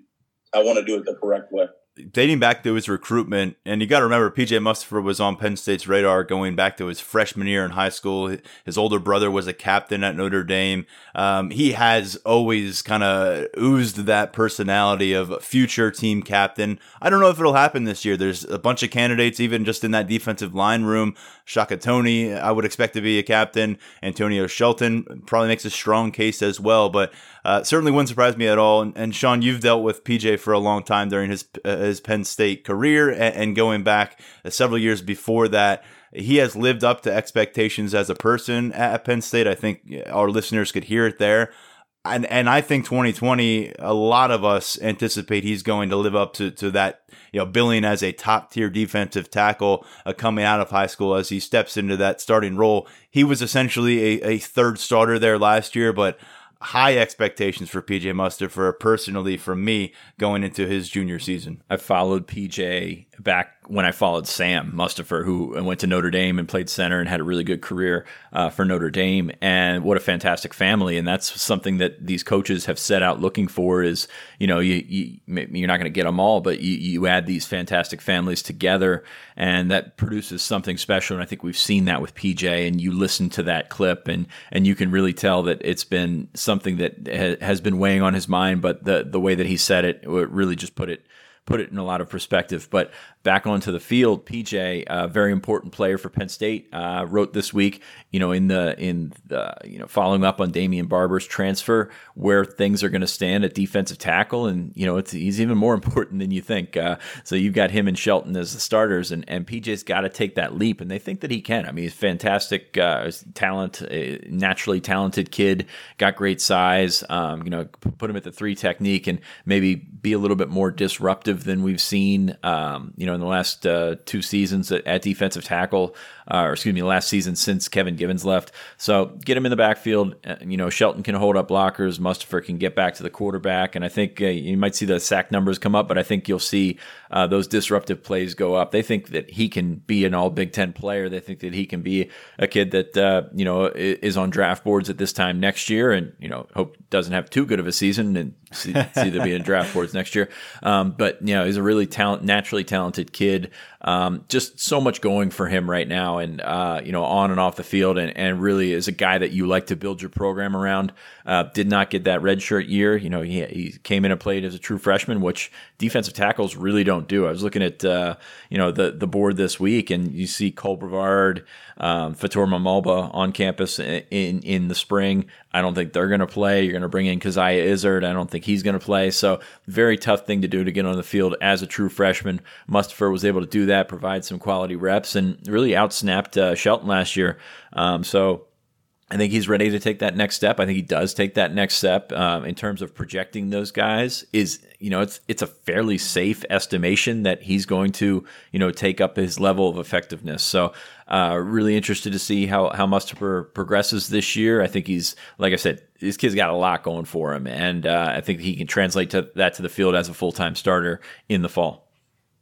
I 0.53 0.63
want 0.63 0.79
to 0.79 0.85
do 0.85 0.95
it 0.97 1.05
the 1.05 1.15
correct 1.15 1.51
way 1.51 1.65
dating 2.11 2.39
back 2.39 2.63
to 2.63 2.73
his 2.73 2.87
recruitment, 2.87 3.57
and 3.65 3.81
you 3.81 3.87
got 3.87 3.99
to 3.99 4.05
remember, 4.05 4.31
PJ 4.31 4.57
Mustipher 4.59 5.03
was 5.03 5.19
on 5.19 5.35
Penn 5.35 5.57
State's 5.57 5.87
radar 5.87 6.23
going 6.23 6.55
back 6.55 6.77
to 6.77 6.87
his 6.87 6.99
freshman 6.99 7.47
year 7.47 7.65
in 7.65 7.71
high 7.71 7.89
school. 7.89 8.35
His 8.65 8.77
older 8.77 8.99
brother 8.99 9.29
was 9.29 9.47
a 9.47 9.53
captain 9.53 10.03
at 10.03 10.15
Notre 10.15 10.43
Dame. 10.43 10.85
Um, 11.13 11.49
he 11.51 11.73
has 11.73 12.15
always 12.17 12.81
kind 12.81 13.03
of 13.03 13.47
oozed 13.57 14.05
that 14.05 14.33
personality 14.33 15.13
of 15.13 15.31
a 15.31 15.39
future 15.39 15.91
team 15.91 16.23
captain. 16.23 16.79
I 17.01 17.09
don't 17.09 17.19
know 17.19 17.29
if 17.29 17.39
it'll 17.39 17.53
happen 17.53 17.83
this 17.83 18.05
year. 18.05 18.15
There's 18.15 18.45
a 18.45 18.59
bunch 18.59 18.83
of 18.83 18.91
candidates, 18.91 19.39
even 19.39 19.65
just 19.65 19.83
in 19.83 19.91
that 19.91 20.07
defensive 20.07 20.55
line 20.55 20.83
room. 20.83 21.15
Shaka 21.45 21.77
Toney, 21.77 22.33
I 22.33 22.51
would 22.51 22.65
expect 22.65 22.93
to 22.93 23.01
be 23.01 23.19
a 23.19 23.23
captain. 23.23 23.77
Antonio 24.03 24.47
Shelton 24.47 25.23
probably 25.25 25.49
makes 25.49 25.65
a 25.65 25.69
strong 25.69 26.11
case 26.11 26.41
as 26.41 26.59
well, 26.59 26.89
but 26.89 27.11
uh, 27.49 27.63
certainly 27.63 27.91
wouldn't 27.91 28.09
surprise 28.09 28.37
me 28.37 28.47
at 28.47 28.59
all. 28.59 28.81
And, 28.81 28.95
and, 28.95 29.15
Sean, 29.15 29.41
you've 29.41 29.61
dealt 29.61 29.81
with 29.81 30.03
PJ 30.03 30.39
for 30.39 30.53
a 30.53 30.59
long 30.59 30.83
time 30.83 31.09
during 31.09 31.31
his 31.31 31.45
uh, 31.65 31.77
his 31.77 31.99
Penn 31.99 32.23
State 32.23 32.63
career 32.63 33.09
and, 33.09 33.35
and 33.35 33.55
going 33.55 33.83
back 33.83 34.21
uh, 34.45 34.51
several 34.51 34.77
years 34.77 35.01
before 35.01 35.47
that. 35.47 35.83
He 36.11 36.37
has 36.37 36.55
lived 36.55 36.83
up 36.83 37.01
to 37.01 37.13
expectations 37.13 37.93
as 37.93 38.09
a 38.09 38.15
person 38.15 38.71
at 38.73 39.03
Penn 39.03 39.21
State. 39.21 39.47
I 39.47 39.55
think 39.55 39.81
our 40.07 40.29
listeners 40.29 40.71
could 40.71 40.85
hear 40.85 41.07
it 41.07 41.17
there 41.17 41.51
and 42.05 42.25
and 42.27 42.49
I 42.49 42.61
think 42.61 42.85
2020, 42.85 43.73
a 43.77 43.93
lot 43.93 44.31
of 44.31 44.45
us 44.45 44.79
anticipate 44.81 45.43
he's 45.43 45.63
going 45.63 45.89
to 45.89 45.97
live 45.97 46.15
up 46.15 46.33
to 46.33 46.49
to 46.51 46.71
that, 46.71 47.01
you 47.33 47.39
know, 47.39 47.45
billing 47.45 47.83
as 47.83 48.01
a 48.01 48.11
top 48.11 48.51
tier 48.51 48.69
defensive 48.69 49.29
tackle 49.29 49.85
uh, 50.05 50.13
coming 50.13 50.45
out 50.45 50.61
of 50.61 50.69
high 50.69 50.87
school 50.87 51.15
as 51.15 51.29
he 51.29 51.39
steps 51.39 51.75
into 51.75 51.97
that 51.97 52.21
starting 52.21 52.55
role. 52.55 52.87
He 53.09 53.23
was 53.23 53.41
essentially 53.41 54.21
a, 54.21 54.27
a 54.27 54.37
third 54.37 54.79
starter 54.79 55.19
there 55.19 55.37
last 55.37 55.75
year, 55.75 55.91
but 55.91 56.17
high 56.61 56.97
expectations 56.97 57.69
for 57.69 57.81
PJ 57.81 58.03
Mustipher 58.13 58.77
personally 58.79 59.37
from 59.37 59.63
me 59.63 59.93
going 60.17 60.43
into 60.43 60.67
his 60.67 60.89
junior 60.89 61.19
season. 61.19 61.63
I 61.69 61.77
followed 61.77 62.27
PJ 62.27 63.05
back 63.19 63.58
when 63.69 63.85
I 63.85 63.91
followed 63.91 64.25
Sam 64.25 64.71
Mustipher, 64.75 65.23
who 65.23 65.63
went 65.63 65.79
to 65.81 65.87
Notre 65.87 66.09
Dame 66.09 66.39
and 66.39 66.47
played 66.47 66.69
center 66.69 66.99
and 66.99 67.07
had 67.07 67.19
a 67.19 67.23
really 67.23 67.43
good 67.43 67.61
career 67.61 68.03
uh, 68.33 68.49
for 68.49 68.65
Notre 68.65 68.89
Dame, 68.89 69.31
and 69.41 69.83
what 69.83 69.95
a 69.95 69.99
fantastic 69.99 70.55
family. 70.55 70.97
And 70.97 71.07
that's 71.07 71.39
something 71.39 71.77
that 71.77 72.03
these 72.03 72.23
coaches 72.23 72.65
have 72.65 72.79
set 72.79 73.03
out 73.03 73.21
looking 73.21 73.47
for. 73.47 73.83
Is 73.83 74.07
you 74.39 74.47
know 74.47 74.57
you, 74.57 74.83
you 74.87 75.19
you're 75.27 75.67
not 75.67 75.77
going 75.77 75.83
to 75.83 75.91
get 75.91 76.05
them 76.05 76.19
all, 76.19 76.41
but 76.41 76.61
you, 76.61 76.75
you 76.77 77.05
add 77.05 77.27
these 77.27 77.45
fantastic 77.45 78.01
families 78.01 78.41
together, 78.41 79.03
and 79.37 79.69
that 79.69 79.97
produces 79.97 80.41
something 80.41 80.77
special. 80.77 81.17
And 81.17 81.23
I 81.23 81.27
think 81.27 81.43
we've 81.43 81.55
seen 81.55 81.85
that 81.85 82.01
with 82.01 82.15
PJ. 82.15 82.67
And 82.67 82.81
you 82.81 82.91
listen 82.91 83.29
to 83.31 83.43
that 83.43 83.69
clip, 83.69 84.07
and 84.07 84.25
and 84.51 84.65
you 84.65 84.73
can 84.73 84.89
really 84.89 85.13
tell 85.13 85.43
that 85.43 85.61
it's 85.63 85.83
been 85.83 86.27
something 86.33 86.77
that 86.77 87.07
ha- 87.07 87.45
has 87.45 87.61
been 87.61 87.77
weighing 87.77 88.01
on 88.01 88.15
his 88.15 88.27
mind. 88.27 88.63
But 88.63 88.83
the 88.83 89.07
the 89.07 89.19
way 89.19 89.35
that 89.35 89.45
he 89.45 89.57
said 89.57 89.85
it, 89.85 90.03
it 90.03 90.29
really 90.31 90.55
just 90.55 90.73
put 90.73 90.89
it 90.89 91.05
put 91.49 91.59
it 91.59 91.71
in 91.71 91.77
a 91.79 91.83
lot 91.83 91.99
of 91.99 92.07
perspective. 92.07 92.69
But 92.69 92.91
back 93.23 93.45
onto 93.45 93.71
the 93.71 93.79
field, 93.79 94.25
PJ, 94.25 94.85
a 94.87 95.07
very 95.07 95.31
important 95.31 95.73
player 95.73 95.97
for 95.97 96.09
Penn 96.09 96.29
State, 96.29 96.69
uh, 96.71 97.05
wrote 97.07 97.33
this 97.33 97.53
week, 97.53 97.81
you 98.11 98.19
know, 98.19 98.31
in 98.31 98.47
the 98.47 98.79
in 98.79 99.11
the 99.27 99.53
you 99.65 99.77
know 99.77 99.87
following 99.87 100.23
up 100.23 100.39
on 100.39 100.51
Damion 100.51 100.87
Barber's 100.87 101.27
transfer, 101.27 101.89
where 102.15 102.45
things 102.45 102.81
are 102.83 102.89
going 102.89 103.01
to 103.01 103.07
stand 103.07 103.43
at 103.43 103.53
defensive 103.53 103.97
tackle, 103.97 104.47
and 104.47 104.71
you 104.75 104.85
know, 104.85 104.97
it's 104.97 105.11
he's 105.11 105.41
even 105.41 105.57
more 105.57 105.73
important 105.79 106.19
than 106.19 106.31
you 106.31 106.41
think. 106.41 106.77
Uh, 106.77 106.97
so 107.23 107.35
you've 107.35 107.53
got 107.53 107.71
him 107.71 107.87
and 107.87 107.97
Shelton 107.97 108.35
as 108.37 108.53
the 108.53 108.59
starters, 108.59 109.11
and 109.11 109.25
and 109.27 109.45
PJ's 109.45 109.83
got 109.83 110.01
to 110.01 110.09
take 110.09 110.35
that 110.35 110.55
leap, 110.55 110.79
and 110.79 110.89
they 110.89 110.99
think 110.99 111.19
that 111.19 111.31
he 111.31 111.41
can. 111.41 111.65
I 111.65 111.71
mean, 111.71 111.83
he's 111.83 111.93
fantastic 111.93 112.77
uh, 112.77 113.11
talent, 113.33 113.81
naturally 114.29 114.79
talented 114.79 115.31
kid, 115.31 115.65
got 115.97 116.15
great 116.15 116.39
size. 116.39 117.03
Um, 117.09 117.43
you 117.43 117.49
know, 117.49 117.65
put 117.65 118.09
him 118.09 118.15
at 118.15 118.23
the 118.23 118.31
three 118.31 118.55
technique, 118.55 119.07
and 119.07 119.19
maybe 119.45 119.75
be 119.75 120.13
a 120.13 120.17
little 120.17 120.37
bit 120.37 120.49
more 120.49 120.71
disruptive 120.71 121.43
than 121.43 121.63
we've 121.63 121.81
seen. 121.81 122.37
Um, 122.43 122.93
you 122.95 123.05
know 123.05 123.08
know, 123.09 123.15
in 123.15 123.21
the 123.21 123.27
last 123.27 123.65
uh, 123.65 123.95
two 124.05 124.21
seasons 124.21 124.71
at, 124.71 124.85
at 124.87 125.01
defensive 125.01 125.43
tackle, 125.43 125.95
uh, 126.29 126.43
or 126.43 126.53
excuse 126.53 126.73
me, 126.73 126.83
last 126.83 127.07
season 127.07 127.35
since 127.35 127.67
Kevin 127.67 127.95
Givens 127.95 128.25
left. 128.25 128.51
So 128.77 129.17
get 129.23 129.37
him 129.37 129.45
in 129.45 129.49
the 129.49 129.55
backfield. 129.55 130.15
Uh, 130.25 130.35
you 130.41 130.57
know, 130.57 130.69
Shelton 130.69 131.03
can 131.03 131.15
hold 131.15 131.37
up 131.37 131.49
blockers. 131.49 131.99
Mustipher 131.99 132.43
can 132.43 132.57
get 132.57 132.75
back 132.75 132.95
to 132.95 133.03
the 133.03 133.09
quarterback, 133.09 133.75
and 133.75 133.85
I 133.85 133.89
think 133.89 134.21
uh, 134.21 134.25
you 134.25 134.57
might 134.57 134.75
see 134.75 134.85
the 134.85 134.99
sack 134.99 135.31
numbers 135.31 135.59
come 135.59 135.75
up, 135.75 135.87
but 135.87 135.97
I 135.97 136.03
think 136.03 136.27
you'll 136.27 136.39
see 136.39 136.77
uh, 137.11 137.27
those 137.27 137.47
disruptive 137.47 138.03
plays 138.03 138.33
go 138.33 138.55
up. 138.55 138.71
They 138.71 138.81
think 138.81 139.09
that 139.09 139.29
he 139.31 139.49
can 139.49 139.75
be 139.75 140.05
an 140.05 140.13
All 140.13 140.29
Big 140.29 140.51
Ten 140.51 140.73
player. 140.73 141.09
They 141.09 141.19
think 141.19 141.39
that 141.39 141.53
he 141.53 141.65
can 141.65 141.81
be 141.81 142.09
a 142.37 142.47
kid 142.47 142.71
that 142.71 142.97
uh, 142.97 143.23
you 143.33 143.45
know 143.45 143.65
is 143.75 144.17
on 144.17 144.29
draft 144.29 144.63
boards 144.63 144.89
at 144.89 144.97
this 144.97 145.13
time 145.13 145.39
next 145.39 145.69
year, 145.69 145.91
and 145.91 146.13
you 146.19 146.29
know 146.29 146.47
hope 146.53 146.77
doesn't 146.89 147.13
have 147.13 147.29
too 147.29 147.45
good 147.45 147.59
of 147.59 147.67
a 147.67 147.71
season 147.71 148.15
and 148.17 148.33
see, 148.51 148.73
see 148.95 149.09
be 149.19 149.33
in 149.33 149.41
draft 149.41 149.73
boards 149.73 149.93
next 149.93 150.15
year. 150.15 150.29
Um, 150.63 150.91
but 150.91 151.19
you 151.21 151.33
know, 151.33 151.45
he's 151.45 151.57
a 151.57 151.63
really 151.63 151.87
talent, 151.87 152.23
naturally 152.23 152.63
talented 152.63 153.13
kid. 153.13 153.51
Um, 153.81 154.25
just 154.27 154.59
so 154.59 154.81
much 154.81 155.01
going 155.01 155.29
for 155.29 155.47
him 155.47 155.69
right 155.69 155.87
now, 155.87 156.18
and 156.19 156.39
uh, 156.41 156.81
you 156.83 156.91
know, 156.91 157.03
on 157.03 157.31
and 157.31 157.39
off 157.39 157.55
the 157.55 157.63
field, 157.63 157.97
and, 157.97 158.15
and 158.15 158.41
really 158.41 158.71
is 158.71 158.87
a 158.87 158.91
guy 158.91 159.17
that 159.17 159.31
you 159.31 159.47
like 159.47 159.67
to 159.67 159.75
build 159.75 160.01
your 160.01 160.09
program 160.09 160.55
around. 160.55 160.93
Uh, 161.25 161.43
did 161.43 161.67
not 161.67 161.89
get 161.89 162.03
that 162.03 162.21
redshirt 162.21 162.69
year. 162.69 162.95
You 162.95 163.09
know, 163.09 163.21
he, 163.21 163.45
he 163.45 163.77
came 163.83 164.05
in 164.05 164.11
and 164.11 164.19
played 164.19 164.43
as 164.43 164.55
a 164.55 164.59
true 164.59 164.77
freshman, 164.77 165.21
which 165.21 165.51
defensive 165.77 166.13
tackles 166.13 166.55
really 166.55 166.83
don't 166.83 167.07
do. 167.07 167.25
I 167.25 167.31
was 167.31 167.43
looking 167.43 167.63
at 167.63 167.83
uh, 167.83 168.15
you 168.49 168.57
know 168.57 168.71
the 168.71 168.91
the 168.91 169.07
board 169.07 169.37
this 169.37 169.59
week, 169.59 169.89
and 169.89 170.13
you 170.13 170.27
see 170.27 170.51
Cole 170.51 170.77
Brevard, 170.77 171.45
um, 171.79 172.13
Fatorma 172.13 172.59
Mulbah 172.59 173.13
on 173.13 173.31
campus 173.31 173.79
in 173.79 174.41
in 174.41 174.67
the 174.67 174.75
spring. 174.75 175.25
I 175.53 175.61
don't 175.61 175.73
think 175.73 175.93
they're 175.93 176.07
going 176.07 176.19
to 176.19 176.27
play. 176.27 176.63
You're 176.63 176.73
going 176.73 176.81
to 176.81 176.89
bring 176.89 177.05
in 177.05 177.19
Coziah 177.19 177.63
Izzard. 177.63 178.03
I 178.03 178.13
don't 178.13 178.29
think 178.29 178.45
he's 178.45 178.63
going 178.63 178.77
to 178.77 178.85
play. 178.85 179.11
So 179.11 179.39
very 179.67 179.97
tough 179.97 180.25
thing 180.25 180.41
to 180.41 180.47
do 180.47 180.63
to 180.63 180.71
get 180.71 180.85
on 180.85 180.97
the 180.97 181.03
field 181.03 181.35
as 181.41 181.61
a 181.61 181.67
true 181.67 181.89
freshman. 181.89 182.41
Mustipher 182.69 183.11
was 183.11 183.25
able 183.25 183.41
to 183.41 183.47
do 183.47 183.65
that, 183.67 183.87
provide 183.87 184.25
some 184.25 184.39
quality 184.39 184.75
reps, 184.75 185.15
and 185.15 185.39
really 185.47 185.71
outsnapped 185.71 186.37
uh, 186.37 186.55
Shelton 186.55 186.87
last 186.87 187.15
year. 187.15 187.37
Um, 187.73 188.03
so 188.03 188.47
I 189.11 189.17
think 189.17 189.31
he's 189.31 189.49
ready 189.49 189.71
to 189.71 189.79
take 189.79 189.99
that 189.99 190.15
next 190.15 190.35
step. 190.35 190.59
I 190.59 190.65
think 190.65 190.75
he 190.75 190.83
does 190.83 191.15
take 191.15 191.33
that 191.33 191.53
next 191.53 191.75
step 191.75 192.11
um, 192.11 192.45
in 192.45 192.53
terms 192.53 192.83
of 192.83 192.93
projecting 192.93 193.49
those 193.49 193.71
guys. 193.71 194.23
Is 194.33 194.59
you 194.77 194.91
know 194.91 195.01
it's 195.01 195.19
it's 195.27 195.41
a 195.41 195.47
fairly 195.47 195.97
safe 195.97 196.45
estimation 196.49 197.23
that 197.23 197.41
he's 197.41 197.65
going 197.65 197.91
to 197.93 198.23
you 198.51 198.59
know 198.59 198.69
take 198.69 199.01
up 199.01 199.15
his 199.15 199.39
level 199.39 199.67
of 199.67 199.79
effectiveness. 199.79 200.43
So 200.43 200.73
uh, 201.09 201.35
really 201.41 201.75
interested 201.75 202.13
to 202.13 202.19
see 202.19 202.45
how 202.45 202.69
how 202.69 202.85
Mustipher 202.85 203.53
progresses 203.53 204.09
this 204.09 204.35
year. 204.35 204.61
I 204.61 204.67
think 204.67 204.87
he's 204.87 205.15
like 205.37 205.53
I 205.53 205.57
said, 205.57 205.81
this 205.99 206.17
kid's 206.17 206.35
got 206.35 206.49
a 206.49 206.55
lot 206.55 206.83
going 206.83 207.05
for 207.05 207.33
him, 207.33 207.47
and 207.47 207.85
uh, 207.85 208.13
I 208.15 208.21
think 208.21 208.39
he 208.39 208.55
can 208.55 208.67
translate 208.67 209.09
to 209.11 209.29
that 209.35 209.55
to 209.55 209.61
the 209.61 209.69
field 209.69 209.95
as 209.95 210.09
a 210.09 210.13
full 210.13 210.31
time 210.31 210.55
starter 210.55 211.01
in 211.27 211.41
the 211.41 211.49
fall. 211.49 211.87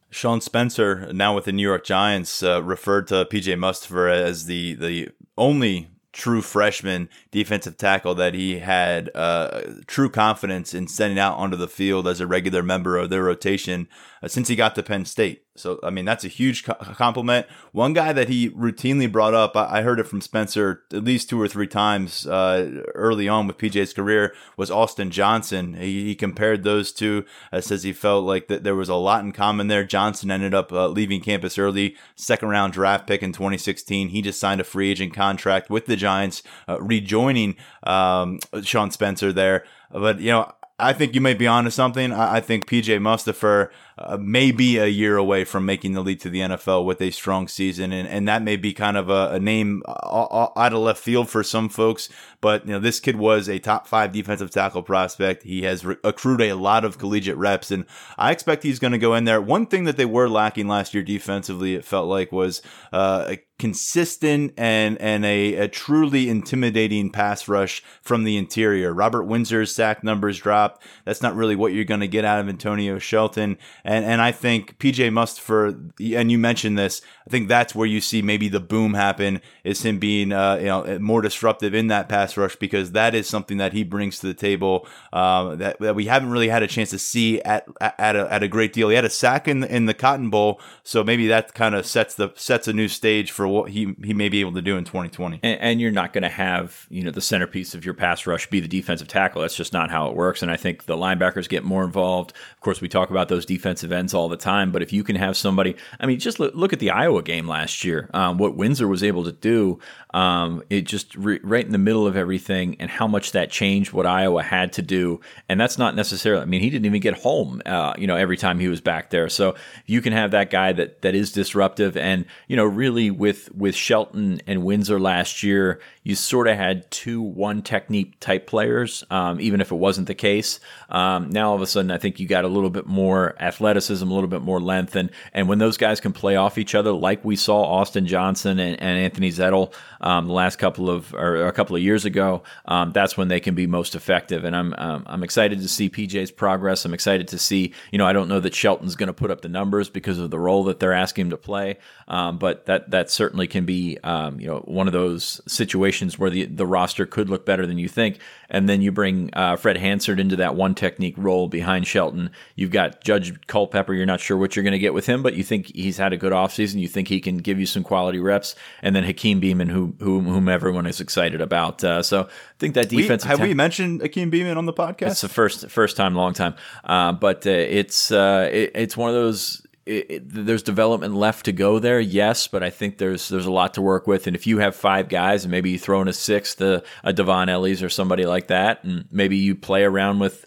Sean 0.10 0.42
Spencer, 0.42 1.12
now 1.14 1.36
with 1.36 1.46
the 1.46 1.52
New 1.52 1.64
York 1.68 1.84
Giants, 1.84 2.42
uh, 2.42 2.64
referred 2.64 3.08
to 3.08 3.26
PJ 3.26 3.56
Mustipher 3.56 4.12
as 4.12 4.46
the 4.46 4.76
the 4.76 5.10
only 5.38 5.90
true 6.18 6.42
freshman 6.42 7.08
defensive 7.30 7.78
tackle 7.78 8.16
that 8.16 8.34
he 8.34 8.58
had 8.60 9.12
uh, 9.14 9.62
true 9.86 10.10
confidence 10.10 10.74
in 10.74 10.88
sending 10.88 11.20
out 11.20 11.38
onto 11.38 11.56
the 11.56 11.68
field 11.68 12.08
as 12.08 12.20
a 12.20 12.26
regular 12.26 12.64
member 12.64 12.98
of 12.98 13.10
their 13.10 13.24
rotation 13.24 13.88
uh, 14.24 14.28
since 14.28 14.48
he 14.48 14.56
got 14.56 14.74
to 14.74 14.82
Penn 14.82 15.06
State. 15.06 15.44
So, 15.60 15.80
I 15.84 15.90
mean, 15.90 16.06
that's 16.06 16.24
a 16.24 16.30
huge 16.30 16.64
co- 16.64 16.74
compliment. 16.74 17.48
One 17.72 17.94
guy 17.94 18.14
that 18.14 18.30
he 18.30 18.50
routinely 18.50 19.12
brought 19.12 19.34
up, 19.34 19.56
I, 19.56 19.80
I, 19.80 19.82
heard 19.82 20.00
it 20.00 20.08
from 20.08 20.22
Spencer 20.22 20.84
at 20.94 21.04
least 21.04 21.30
two 21.30 21.42
or 21.42 21.48
three 21.48 21.68
times 21.68 22.26
uh, 22.28 22.84
early 22.96 23.28
on 23.28 23.48
with 23.48 23.58
PJ's 23.58 23.94
career, 23.94 24.34
was 24.56 24.72
Austin 24.72 25.12
Johnson. 25.12 25.74
He, 25.74 26.06
he 26.06 26.16
compared 26.16 26.64
those 26.64 26.92
two, 26.92 27.26
uh, 27.52 27.62
says 27.62 27.84
he 27.84 27.94
felt 27.94 28.26
like 28.26 28.48
that 28.48 28.64
there 28.64 28.76
was 28.76 28.90
a 28.90 28.96
lot 28.96 29.24
in 29.24 29.32
common 29.32 29.68
there. 29.68 29.84
Johnson 29.84 30.32
ended 30.32 30.54
up 30.54 30.72
uh, 30.72 30.88
leaving 30.88 31.22
campus 31.22 31.58
early, 31.58 31.96
second 32.16 32.50
round 32.50 32.74
draft 32.74 33.08
pick 33.08 33.24
in 33.24 33.34
2016. 33.34 34.10
He 34.10 34.22
just 34.22 34.40
signed 34.40 34.62
a 34.62 34.64
free 34.64 34.92
agent 34.92 35.14
contract 35.14 35.70
with 35.70 35.86
the 35.86 35.96
Giants, 35.96 36.44
uh, 36.68 36.80
rejoining 36.82 37.56
um, 37.84 38.40
Sean 38.64 38.92
Spencer 38.92 39.34
there. 39.34 39.64
But, 39.92 40.20
you 40.20 40.32
know, 40.32 40.52
I 40.80 40.94
think 40.94 41.16
you 41.16 41.22
may 41.22 41.34
be 41.34 41.48
onto 41.48 41.72
something. 41.72 42.14
I, 42.14 42.40
think 42.40 42.68
PJ 42.68 43.00
Mustipher 43.00 43.70
uh, 43.98 44.18
may 44.18 44.52
be 44.52 44.78
a 44.78 44.86
year 44.86 45.18
away 45.18 45.44
from 45.44 45.66
making 45.66 45.94
the 45.94 46.02
leap 46.02 46.20
to 46.22 46.30
the 46.30 46.42
NFL 46.42 46.86
with 46.86 47.02
a 47.02 47.10
strong 47.10 47.48
season, 47.48 47.92
and, 47.92 48.08
and 48.08 48.28
that 48.28 48.44
may 48.44 48.58
be 48.58 48.74
kind 48.74 48.96
of 48.96 49.10
a, 49.10 49.32
a 49.32 49.40
name 49.40 49.82
out 49.88 50.74
of 50.74 50.80
left 50.80 51.00
field 51.00 51.30
for 51.30 51.44
some 51.44 51.68
folks. 51.68 52.10
But 52.40 52.66
you 52.66 52.74
know, 52.74 52.80
this 52.80 53.00
kid 53.00 53.16
was 53.16 53.50
a 53.50 53.60
top 53.60 53.88
five 53.88 54.12
defensive 54.12 54.52
tackle 54.52 54.84
prospect. 54.84 55.44
He 55.44 55.64
has 55.64 55.86
re- 55.86 55.98
accrued 56.04 56.42
a 56.42 56.54
lot 56.54 56.86
of 56.86 56.98
collegiate 56.98 57.38
reps, 57.38 57.72
and 57.72 57.86
I 58.18 58.32
expect 58.32 58.64
he's 58.64 58.80
going 58.80 58.92
to 58.94 59.00
go 59.00 59.16
in 59.16 59.26
there. 59.26 59.42
One 59.42 59.66
thing 59.66 59.86
that 59.86 59.98
they 59.98 60.06
were 60.06 60.30
lacking 60.30 60.68
last 60.68 60.94
year 60.94 61.04
defensively, 61.04 61.76
it 61.76 61.86
felt 61.86 62.08
like, 62.08 62.32
was 62.32 62.62
uh, 62.94 63.26
a 63.30 63.38
consistent 63.60 64.54
and 64.56 65.00
and 65.02 65.26
a, 65.26 65.56
a, 65.56 65.68
truly 65.68 66.30
intimidating 66.30 67.10
pass 67.10 67.48
rush 67.48 67.82
from 68.02 68.24
the 68.24 68.38
interior. 68.38 68.94
Robert 68.94 69.24
Windsor's 69.24 69.74
sack 69.74 70.04
numbers 70.04 70.40
dropped. 70.40 70.84
That's 71.06 71.22
not 71.24 71.36
really 71.36 71.56
what 71.56 71.74
you're 71.74 71.84
going 71.84 72.02
to 72.02 72.08
get 72.08 72.24
out 72.24 72.40
of 72.40 72.50
Antonio 72.50 73.00
Shelton. 73.00 73.58
And 73.84 74.06
and 74.06 74.22
I 74.22 74.32
think 74.32 74.78
PJ 74.78 75.10
Mustipher 75.10 75.92
and 76.16 76.32
you 76.32 76.38
mentioned 76.38 76.78
this, 76.78 77.02
I 77.28 77.30
think 77.30 77.50
that's 77.50 77.76
where 77.76 77.86
you 77.86 78.00
see 78.00 78.22
maybe 78.22 78.48
the 78.48 78.62
boom 78.62 78.94
happen 78.94 79.42
is 79.66 79.84
him 79.84 80.00
being 80.00 80.32
uh, 80.32 80.56
you 80.56 80.66
know 80.68 81.00
more 81.00 81.22
disruptive 81.22 81.74
in 81.74 81.88
that 81.88 82.08
pass 82.08 82.38
rush 82.38 82.56
because 82.56 82.94
that 82.94 83.14
is 83.14 83.28
something 83.28 83.58
that 83.58 83.74
he 83.74 83.84
brings 83.84 84.20
to 84.20 84.28
the 84.28 84.34
table 84.34 84.88
uh, 85.12 85.56
that, 85.58 85.78
that 85.80 85.94
we 85.94 86.06
haven't 86.06 86.30
really 86.30 86.48
had 86.48 86.64
a 86.64 86.68
chance 86.68 86.92
to 86.92 87.00
see 87.00 87.42
at 87.42 87.68
at 87.82 88.16
a, 88.16 88.32
at 88.32 88.44
a 88.44 88.48
great 88.48 88.72
deal. 88.72 88.88
He 88.88 88.96
had 88.96 89.04
a 89.04 89.10
sack 89.10 89.48
in 89.48 89.64
in 89.66 89.88
the 89.88 89.94
Cotton 89.94 90.30
Bowl, 90.30 90.62
so 90.84 91.04
maybe 91.04 91.28
that 91.28 91.54
kind 91.54 91.76
of 91.76 91.86
sets 91.86 92.16
the 92.16 92.32
sets 92.36 92.68
a 92.70 92.74
new 92.74 92.88
stage 92.88 93.32
for 93.32 93.46
what 93.46 93.72
he 93.72 93.94
he 94.06 94.14
may 94.14 94.30
be 94.30 94.40
able 94.40 94.54
to 94.54 94.62
do 94.62 94.78
in 94.78 94.86
2020. 94.86 95.42
And, 95.44 95.60
and 95.60 95.82
you're 95.82 95.92
not 95.92 96.14
going 96.14 96.24
to 96.24 96.30
have 96.30 96.88
you 96.90 97.04
know 97.04 97.12
the 97.12 97.22
centerpiece 97.22 97.76
of 97.76 97.84
your 97.84 97.94
pass 97.94 98.26
rush 98.26 98.50
be 98.50 98.62
the 98.62 98.70
defensive 98.70 99.10
tackle. 99.10 99.42
That's 99.42 99.56
just 99.56 99.74
not 99.74 99.92
how 99.92 100.08
it 100.08 100.16
works. 100.16 100.42
And 100.42 100.50
I 100.50 100.56
think 100.56 100.86
the 100.86 100.96
linebackers 100.96 101.50
get 101.50 101.66
more 101.66 101.84
involved. 101.84 102.32
Of 102.54 102.62
course, 102.62 102.80
we 102.80 102.88
talk 102.88 103.10
about 103.10 103.28
those 103.28 103.46
defensive 103.46 103.92
ends 103.92 104.14
all 104.14 104.30
the 104.30 104.38
time. 104.38 104.72
But 104.72 104.82
if 104.82 104.94
you 104.94 105.04
can 105.04 105.18
have 105.18 105.36
somebody, 105.36 105.76
I 106.00 106.06
mean, 106.06 106.20
just 106.20 106.40
look, 106.40 106.56
look 106.56 106.72
at 106.72 106.80
the 106.80 106.92
Iowa 106.92 107.17
game 107.24 107.48
last 107.48 107.84
year. 107.84 108.10
Um, 108.14 108.38
what 108.38 108.56
Windsor 108.56 108.88
was 108.88 109.04
able 109.04 109.24
to 109.24 109.32
do, 109.32 109.80
um, 110.14 110.64
it 110.70 110.82
just 110.82 111.16
re- 111.16 111.40
right 111.44 111.66
in 111.66 111.72
the 111.72 111.78
middle 111.78 112.08
of 112.08 112.18
everything, 112.18 112.76
and 112.80 112.90
how 112.90 113.08
much 113.08 113.32
that 113.34 113.52
changed 113.52 113.94
what 113.94 114.06
Iowa 114.06 114.44
had 114.44 114.74
to 114.74 114.82
do. 114.82 115.22
And 115.48 115.60
that's 115.60 115.78
not 115.78 115.96
necessarily. 115.96 116.42
I 116.42 116.46
mean, 116.46 116.62
he 116.62 116.70
didn't 116.70 116.86
even 116.86 117.02
get 117.02 117.16
home. 117.16 117.62
Uh, 117.66 117.94
you 117.98 118.08
know, 118.08 118.16
every 118.16 118.38
time 118.38 118.60
he 118.60 118.68
was 118.68 118.82
back 118.82 119.10
there. 119.10 119.30
So 119.30 119.56
you 119.86 120.02
can 120.02 120.14
have 120.14 120.32
that 120.32 120.50
guy 120.50 120.74
that 120.74 121.02
that 121.04 121.16
is 121.16 121.32
disruptive, 121.32 121.96
and 121.96 122.26
you 122.48 122.56
know, 122.56 122.66
really 122.66 123.12
with 123.12 123.38
with 123.38 123.56
with 123.68 123.76
Shelton 123.76 124.42
and 124.48 124.64
Windsor 124.64 125.00
last 125.00 125.44
year, 125.44 125.80
you 126.04 126.16
sort 126.16 126.48
of 126.48 126.56
had 126.56 126.90
two 126.90 127.22
one 127.22 127.62
technique 127.62 128.20
type 128.20 128.48
players, 128.48 129.04
um, 129.10 129.40
even 129.42 129.62
if 129.62 129.72
it 129.72 129.76
wasn't 129.76 130.08
the 130.08 130.16
case. 130.16 130.60
Um, 130.90 131.30
now 131.30 131.50
all 131.50 131.56
of 131.56 131.62
a 131.62 131.68
sudden, 131.68 131.92
I 131.92 131.98
think 131.98 132.20
you 132.20 132.28
got 132.28 132.46
a 132.46 132.48
little 132.48 132.70
bit 132.70 132.86
more 132.86 133.36
athleticism, 133.40 134.10
a 134.10 134.14
little 134.14 134.30
bit 134.30 134.42
more 134.42 134.62
length, 134.62 134.96
and 134.96 135.10
and 135.34 135.48
when 135.50 135.60
those 135.60 135.78
guys 135.78 136.00
can 136.00 136.14
play 136.14 136.36
off 136.36 136.58
each 136.58 136.74
other, 136.74 136.92
like 137.08 137.24
we 137.24 137.38
saw 137.38 137.64
Austin 137.64 138.06
Johnson 138.06 138.60
and, 138.60 138.82
and 138.82 139.00
Anthony 139.00 139.32
Zettel 139.32 139.72
um, 140.02 140.28
the 140.28 140.34
last 140.34 140.58
couple 140.58 140.90
of 140.90 141.14
or 141.14 141.48
a 141.48 141.52
couple 141.52 141.76
of 141.76 141.82
years 141.82 142.06
ago, 142.06 142.44
um, 142.66 142.92
that's 142.92 143.18
when 143.18 143.28
they 143.28 143.40
can 143.40 143.56
be 143.56 143.68
most 143.68 143.96
effective. 143.96 144.44
And 144.44 144.56
I'm 144.56 144.74
um, 144.78 145.04
I'm 145.08 145.24
excited 145.24 145.60
to 145.60 145.68
see 145.68 145.90
PJ's 145.90 146.32
progress. 146.32 146.86
I'm 146.86 146.94
excited 146.94 147.28
to 147.30 147.40
see. 147.40 147.74
You 147.92 147.98
know, 147.98 148.06
I 148.06 148.14
don't 148.14 148.28
know 148.28 148.40
that 148.40 148.54
Shelton's 148.54 148.96
going 148.96 149.08
to 149.08 149.14
put 149.14 149.32
up 149.32 149.42
the 149.42 149.50
numbers 149.50 149.90
because 149.90 150.20
of 150.20 150.30
the 150.30 150.40
role 150.40 150.64
that 150.66 150.80
they're 150.80 150.94
asking 150.94 151.28
him 151.28 151.30
to 151.32 151.38
play, 151.38 151.78
um, 152.08 152.38
but 152.38 152.66
that 152.66 152.92
that 152.92 153.10
certainly 153.10 153.48
can 153.48 153.66
be 153.66 153.98
um, 154.04 154.40
you 154.40 154.48
know 154.48 154.60
one 154.66 154.88
of 154.88 154.94
those 154.94 155.42
situations 155.48 156.20
where 156.20 156.30
the 156.30 156.46
the 156.46 156.66
roster 156.66 157.06
could 157.06 157.30
look 157.30 157.46
better 157.46 157.66
than 157.66 157.78
you 157.78 157.88
think. 157.88 158.20
And 158.50 158.70
then 158.70 158.82
you 158.82 158.94
bring 158.94 159.30
uh, 159.34 159.58
Fred 159.58 159.76
Hansard 159.76 160.22
into 160.22 160.38
that 160.38 160.56
one 160.56 160.74
technique 160.74 161.16
role 161.18 161.50
behind 161.50 161.86
Shelton. 161.86 162.30
You've 162.56 162.72
got 162.72 163.04
Judge 163.04 163.46
Culpepper. 163.48 163.94
You're 163.94 164.06
not 164.06 164.22
sure 164.22 164.38
what 164.38 164.56
you're 164.56 164.64
going 164.64 164.72
to 164.72 164.80
get 164.80 164.94
with 164.94 165.06
him, 165.06 165.22
but 165.22 165.34
you 165.34 165.44
think 165.44 165.76
he's 165.76 165.98
had 165.98 166.14
a 166.14 166.18
good 166.18 166.32
offseason. 166.32 166.80
You 166.80 166.88
think 166.98 167.08
he 167.08 167.20
can 167.20 167.38
give 167.38 167.60
you 167.60 167.68
some 167.68 167.84
quality 167.84 168.20
reps. 168.20 168.56
And 168.82 168.96
then 168.96 169.04
Hakeem 169.04 169.40
Beamon, 169.40 169.70
who, 169.70 169.94
who 170.00 170.22
whom 170.22 170.50
everyone 170.50 170.88
is 170.88 171.00
excited 171.00 171.42
about. 171.42 171.84
Uh, 171.84 172.02
so 172.02 172.24
I 172.24 172.28
think 172.58 172.74
that 172.74 172.90
defense. 172.90 173.24
have 173.24 173.40
we 173.40 173.54
mentioned 173.54 174.02
Hakeem 174.02 174.32
Beamon 174.32 174.58
on 174.58 174.66
the 174.66 174.74
podcast? 174.74 175.12
It's 175.12 175.22
the 175.22 175.30
first 175.30 175.70
first 175.70 175.96
time, 175.96 176.16
long 176.16 176.34
time. 176.34 176.56
Uh, 176.84 177.12
but 177.12 177.46
uh, 177.46 177.52
it's 177.52 178.12
uh, 178.12 178.50
it, 178.52 178.72
it's 178.74 178.98
one 178.98 179.10
of 179.10 179.16
those 179.16 179.62
it, 179.86 180.12
it, 180.12 180.24
there's 180.30 180.64
development 180.64 181.16
left 181.16 181.46
to 181.46 181.52
go 181.54 181.80
there, 181.80 182.00
yes, 182.00 182.48
but 182.48 182.62
I 182.62 182.70
think 182.70 182.98
there's 182.98 183.30
there's 183.30 183.46
a 183.46 183.52
lot 183.52 183.76
to 183.76 183.82
work 183.82 184.06
with. 184.06 184.28
And 184.28 184.36
if 184.36 184.46
you 184.46 184.58
have 184.58 184.76
five 184.76 185.08
guys, 185.08 185.46
and 185.46 185.52
maybe 185.52 185.70
you 185.70 185.80
throw 185.80 186.02
in 186.02 186.08
a 186.08 186.14
sixth, 186.14 186.60
a, 186.62 186.84
a 187.04 187.14
D'Von 187.14 187.48
Ellies 187.48 187.82
or 187.82 187.90
somebody 187.90 188.26
like 188.26 188.48
that, 188.48 188.84
and 188.84 189.06
maybe 189.12 189.38
you 189.38 189.56
play 189.56 189.84
around 189.84 190.20
with 190.20 190.47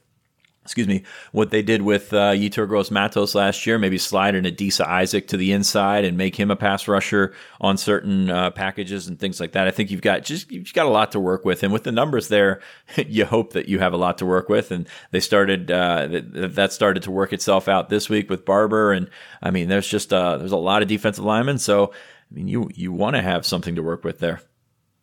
excuse 0.62 0.86
me, 0.86 1.02
what 1.32 1.50
they 1.50 1.62
did 1.62 1.82
with 1.82 2.12
uh, 2.12 2.32
Yetur 2.32 2.68
Gross 2.68 2.90
Matos 2.90 3.34
last 3.34 3.66
year, 3.66 3.78
maybe 3.78 3.96
slide 3.96 4.34
an 4.34 4.44
Adisa 4.44 4.86
Isaac 4.86 5.26
to 5.28 5.36
the 5.38 5.52
inside 5.52 6.04
and 6.04 6.18
make 6.18 6.36
him 6.36 6.50
a 6.50 6.56
pass 6.56 6.86
rusher 6.86 7.34
on 7.60 7.78
certain 7.78 8.28
uh, 8.28 8.50
packages 8.50 9.08
and 9.08 9.18
things 9.18 9.40
like 9.40 9.52
that. 9.52 9.66
I 9.66 9.70
think 9.70 9.90
you've 9.90 10.02
got 10.02 10.22
just 10.22 10.50
you've 10.50 10.72
got 10.74 10.86
a 10.86 10.90
lot 10.90 11.12
to 11.12 11.20
work 11.20 11.44
with, 11.44 11.62
and 11.62 11.72
with 11.72 11.84
the 11.84 11.92
numbers 11.92 12.28
there, 12.28 12.60
you 12.96 13.24
hope 13.24 13.54
that 13.54 13.68
you 13.68 13.78
have 13.78 13.94
a 13.94 13.96
lot 13.96 14.18
to 14.18 14.26
work 14.26 14.48
with. 14.48 14.70
And 14.70 14.86
they 15.12 15.20
started 15.20 15.70
uh, 15.70 16.08
that 16.10 16.72
started 16.72 17.02
to 17.04 17.10
work 17.10 17.32
itself 17.32 17.66
out 17.66 17.88
this 17.88 18.10
week 18.10 18.28
with 18.28 18.44
Barber, 18.44 18.92
and 18.92 19.08
I 19.42 19.50
mean, 19.50 19.68
there's 19.68 19.88
just 19.88 20.12
uh, 20.12 20.36
there's 20.36 20.52
a 20.52 20.56
lot 20.56 20.82
of 20.82 20.88
defensive 20.88 21.24
linemen, 21.24 21.58
so 21.58 21.92
I 22.30 22.34
mean, 22.34 22.48
you 22.48 22.70
you 22.74 22.92
want 22.92 23.16
to 23.16 23.22
have 23.22 23.46
something 23.46 23.74
to 23.76 23.82
work 23.82 24.04
with 24.04 24.18
there. 24.18 24.42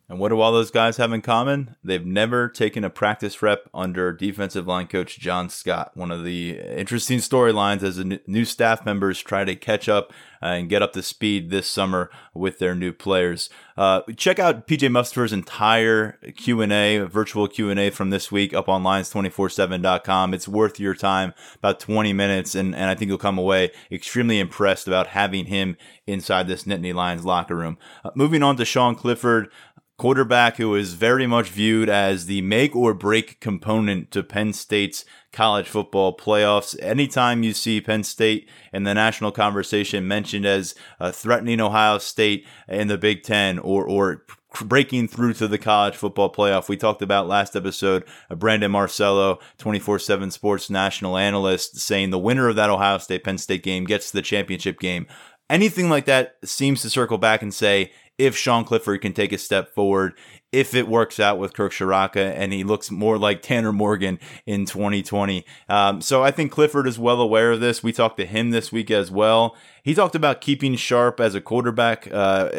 And 0.08 0.18
what 0.18 0.30
do 0.30 0.40
all 0.40 0.52
those 0.52 0.70
guys 0.70 0.96
have 0.96 1.12
in 1.12 1.20
common? 1.20 1.76
They've 1.84 2.04
never 2.04 2.48
taken 2.48 2.82
a 2.82 2.88
practice 2.88 3.42
rep 3.42 3.68
under 3.74 4.10
defensive 4.10 4.66
line 4.66 4.86
coach 4.86 5.18
John 5.18 5.50
Scott. 5.50 5.90
One 5.94 6.10
of 6.10 6.24
the 6.24 6.58
interesting 6.58 7.18
storylines 7.18 7.82
as 7.82 7.96
the 7.96 8.20
new 8.26 8.46
staff 8.46 8.86
members 8.86 9.20
try 9.20 9.44
to 9.44 9.54
catch 9.54 9.86
up 9.86 10.12
uh, 10.42 10.46
and 10.46 10.68
get 10.68 10.82
up 10.82 10.92
to 10.92 11.02
speed 11.02 11.50
this 11.50 11.68
summer 11.68 12.10
with 12.32 12.58
their 12.58 12.74
new 12.74 12.92
players. 12.92 13.50
Uh, 13.76 14.02
check 14.16 14.38
out 14.38 14.66
PJ 14.66 14.88
Mustipher's 14.88 15.32
entire 15.32 16.12
Q&A, 16.36 16.98
virtual 16.98 17.46
Q&A 17.46 17.90
from 17.90 18.10
this 18.10 18.32
week 18.32 18.54
up 18.54 18.68
on 18.68 18.82
lions247.com. 18.82 20.34
It's 20.34 20.48
worth 20.48 20.80
your 20.80 20.94
time, 20.94 21.34
about 21.56 21.80
20 21.80 22.12
minutes, 22.12 22.54
and, 22.54 22.74
and 22.74 22.84
I 22.84 22.94
think 22.94 23.08
you'll 23.08 23.18
come 23.18 23.38
away 23.38 23.70
extremely 23.90 24.40
impressed 24.40 24.86
about 24.86 25.08
having 25.08 25.46
him 25.46 25.76
inside 26.06 26.48
this 26.48 26.64
Nittany 26.64 26.94
Lions 26.94 27.24
locker 27.24 27.54
room. 27.54 27.76
Uh, 28.04 28.10
moving 28.14 28.42
on 28.42 28.56
to 28.56 28.64
Sean 28.64 28.94
Clifford, 28.94 29.50
quarterback 29.98 30.56
who 30.56 30.74
is 30.76 30.94
very 30.94 31.26
much 31.26 31.50
viewed 31.50 31.88
as 31.88 32.26
the 32.26 32.40
make 32.42 32.74
or 32.74 32.94
break 32.94 33.40
component 33.40 34.10
to 34.12 34.22
Penn 34.22 34.52
State's 34.52 35.04
college 35.32 35.68
football 35.68 36.16
playoffs. 36.16 36.80
Anytime 36.80 37.42
you 37.42 37.52
see 37.52 37.80
Penn 37.80 38.04
State 38.04 38.48
in 38.72 38.84
the 38.84 38.94
national 38.94 39.32
conversation 39.32 40.08
mentioned 40.08 40.46
as 40.46 40.74
uh, 41.00 41.10
threatening 41.10 41.60
Ohio 41.60 41.98
State 41.98 42.46
in 42.68 42.86
the 42.86 42.96
Big 42.96 43.24
Ten 43.24 43.58
or, 43.58 43.84
or 43.86 44.24
breaking 44.64 45.08
through 45.08 45.34
to 45.34 45.48
the 45.48 45.58
college 45.58 45.96
football 45.96 46.32
playoff. 46.32 46.68
We 46.68 46.76
talked 46.76 47.02
about 47.02 47.28
last 47.28 47.54
episode, 47.54 48.04
uh, 48.30 48.36
Brandon 48.36 48.70
Marcello, 48.70 49.40
24 49.58 49.98
7 49.98 50.30
sports 50.30 50.70
national 50.70 51.16
analyst, 51.16 51.78
saying 51.78 52.10
the 52.10 52.18
winner 52.18 52.48
of 52.48 52.56
that 52.56 52.70
Ohio 52.70 52.98
State 52.98 53.24
Penn 53.24 53.38
State 53.38 53.62
game 53.62 53.84
gets 53.84 54.10
the 54.10 54.22
championship 54.22 54.78
game. 54.78 55.06
Anything 55.50 55.88
like 55.88 56.04
that 56.04 56.36
seems 56.44 56.82
to 56.82 56.90
circle 56.90 57.18
back 57.18 57.42
and 57.42 57.52
say 57.52 57.90
if 58.18 58.36
Sean 58.36 58.64
Clifford 58.64 59.00
can 59.00 59.12
take 59.12 59.32
a 59.32 59.38
step 59.38 59.72
forward, 59.74 60.14
if 60.50 60.74
it 60.74 60.88
works 60.88 61.20
out 61.20 61.38
with 61.38 61.52
Kirk 61.52 61.72
Ciarrocca 61.72 62.32
and 62.34 62.52
he 62.52 62.64
looks 62.64 62.90
more 62.90 63.18
like 63.18 63.42
Tanner 63.42 63.72
Morgan 63.72 64.18
in 64.46 64.64
2020. 64.64 65.44
Um, 65.68 66.00
so 66.00 66.22
I 66.22 66.30
think 66.30 66.50
Clifford 66.50 66.86
is 66.86 66.98
well 66.98 67.20
aware 67.20 67.52
of 67.52 67.60
this. 67.60 67.82
We 67.82 67.92
talked 67.92 68.16
to 68.18 68.26
him 68.26 68.50
this 68.50 68.72
week 68.72 68.90
as 68.90 69.10
well. 69.10 69.56
He 69.88 69.94
talked 69.94 70.14
about 70.14 70.42
keeping 70.42 70.76
sharp 70.76 71.18
as 71.18 71.34
a 71.34 71.40
quarterback, 71.40 72.06
uh, 72.12 72.50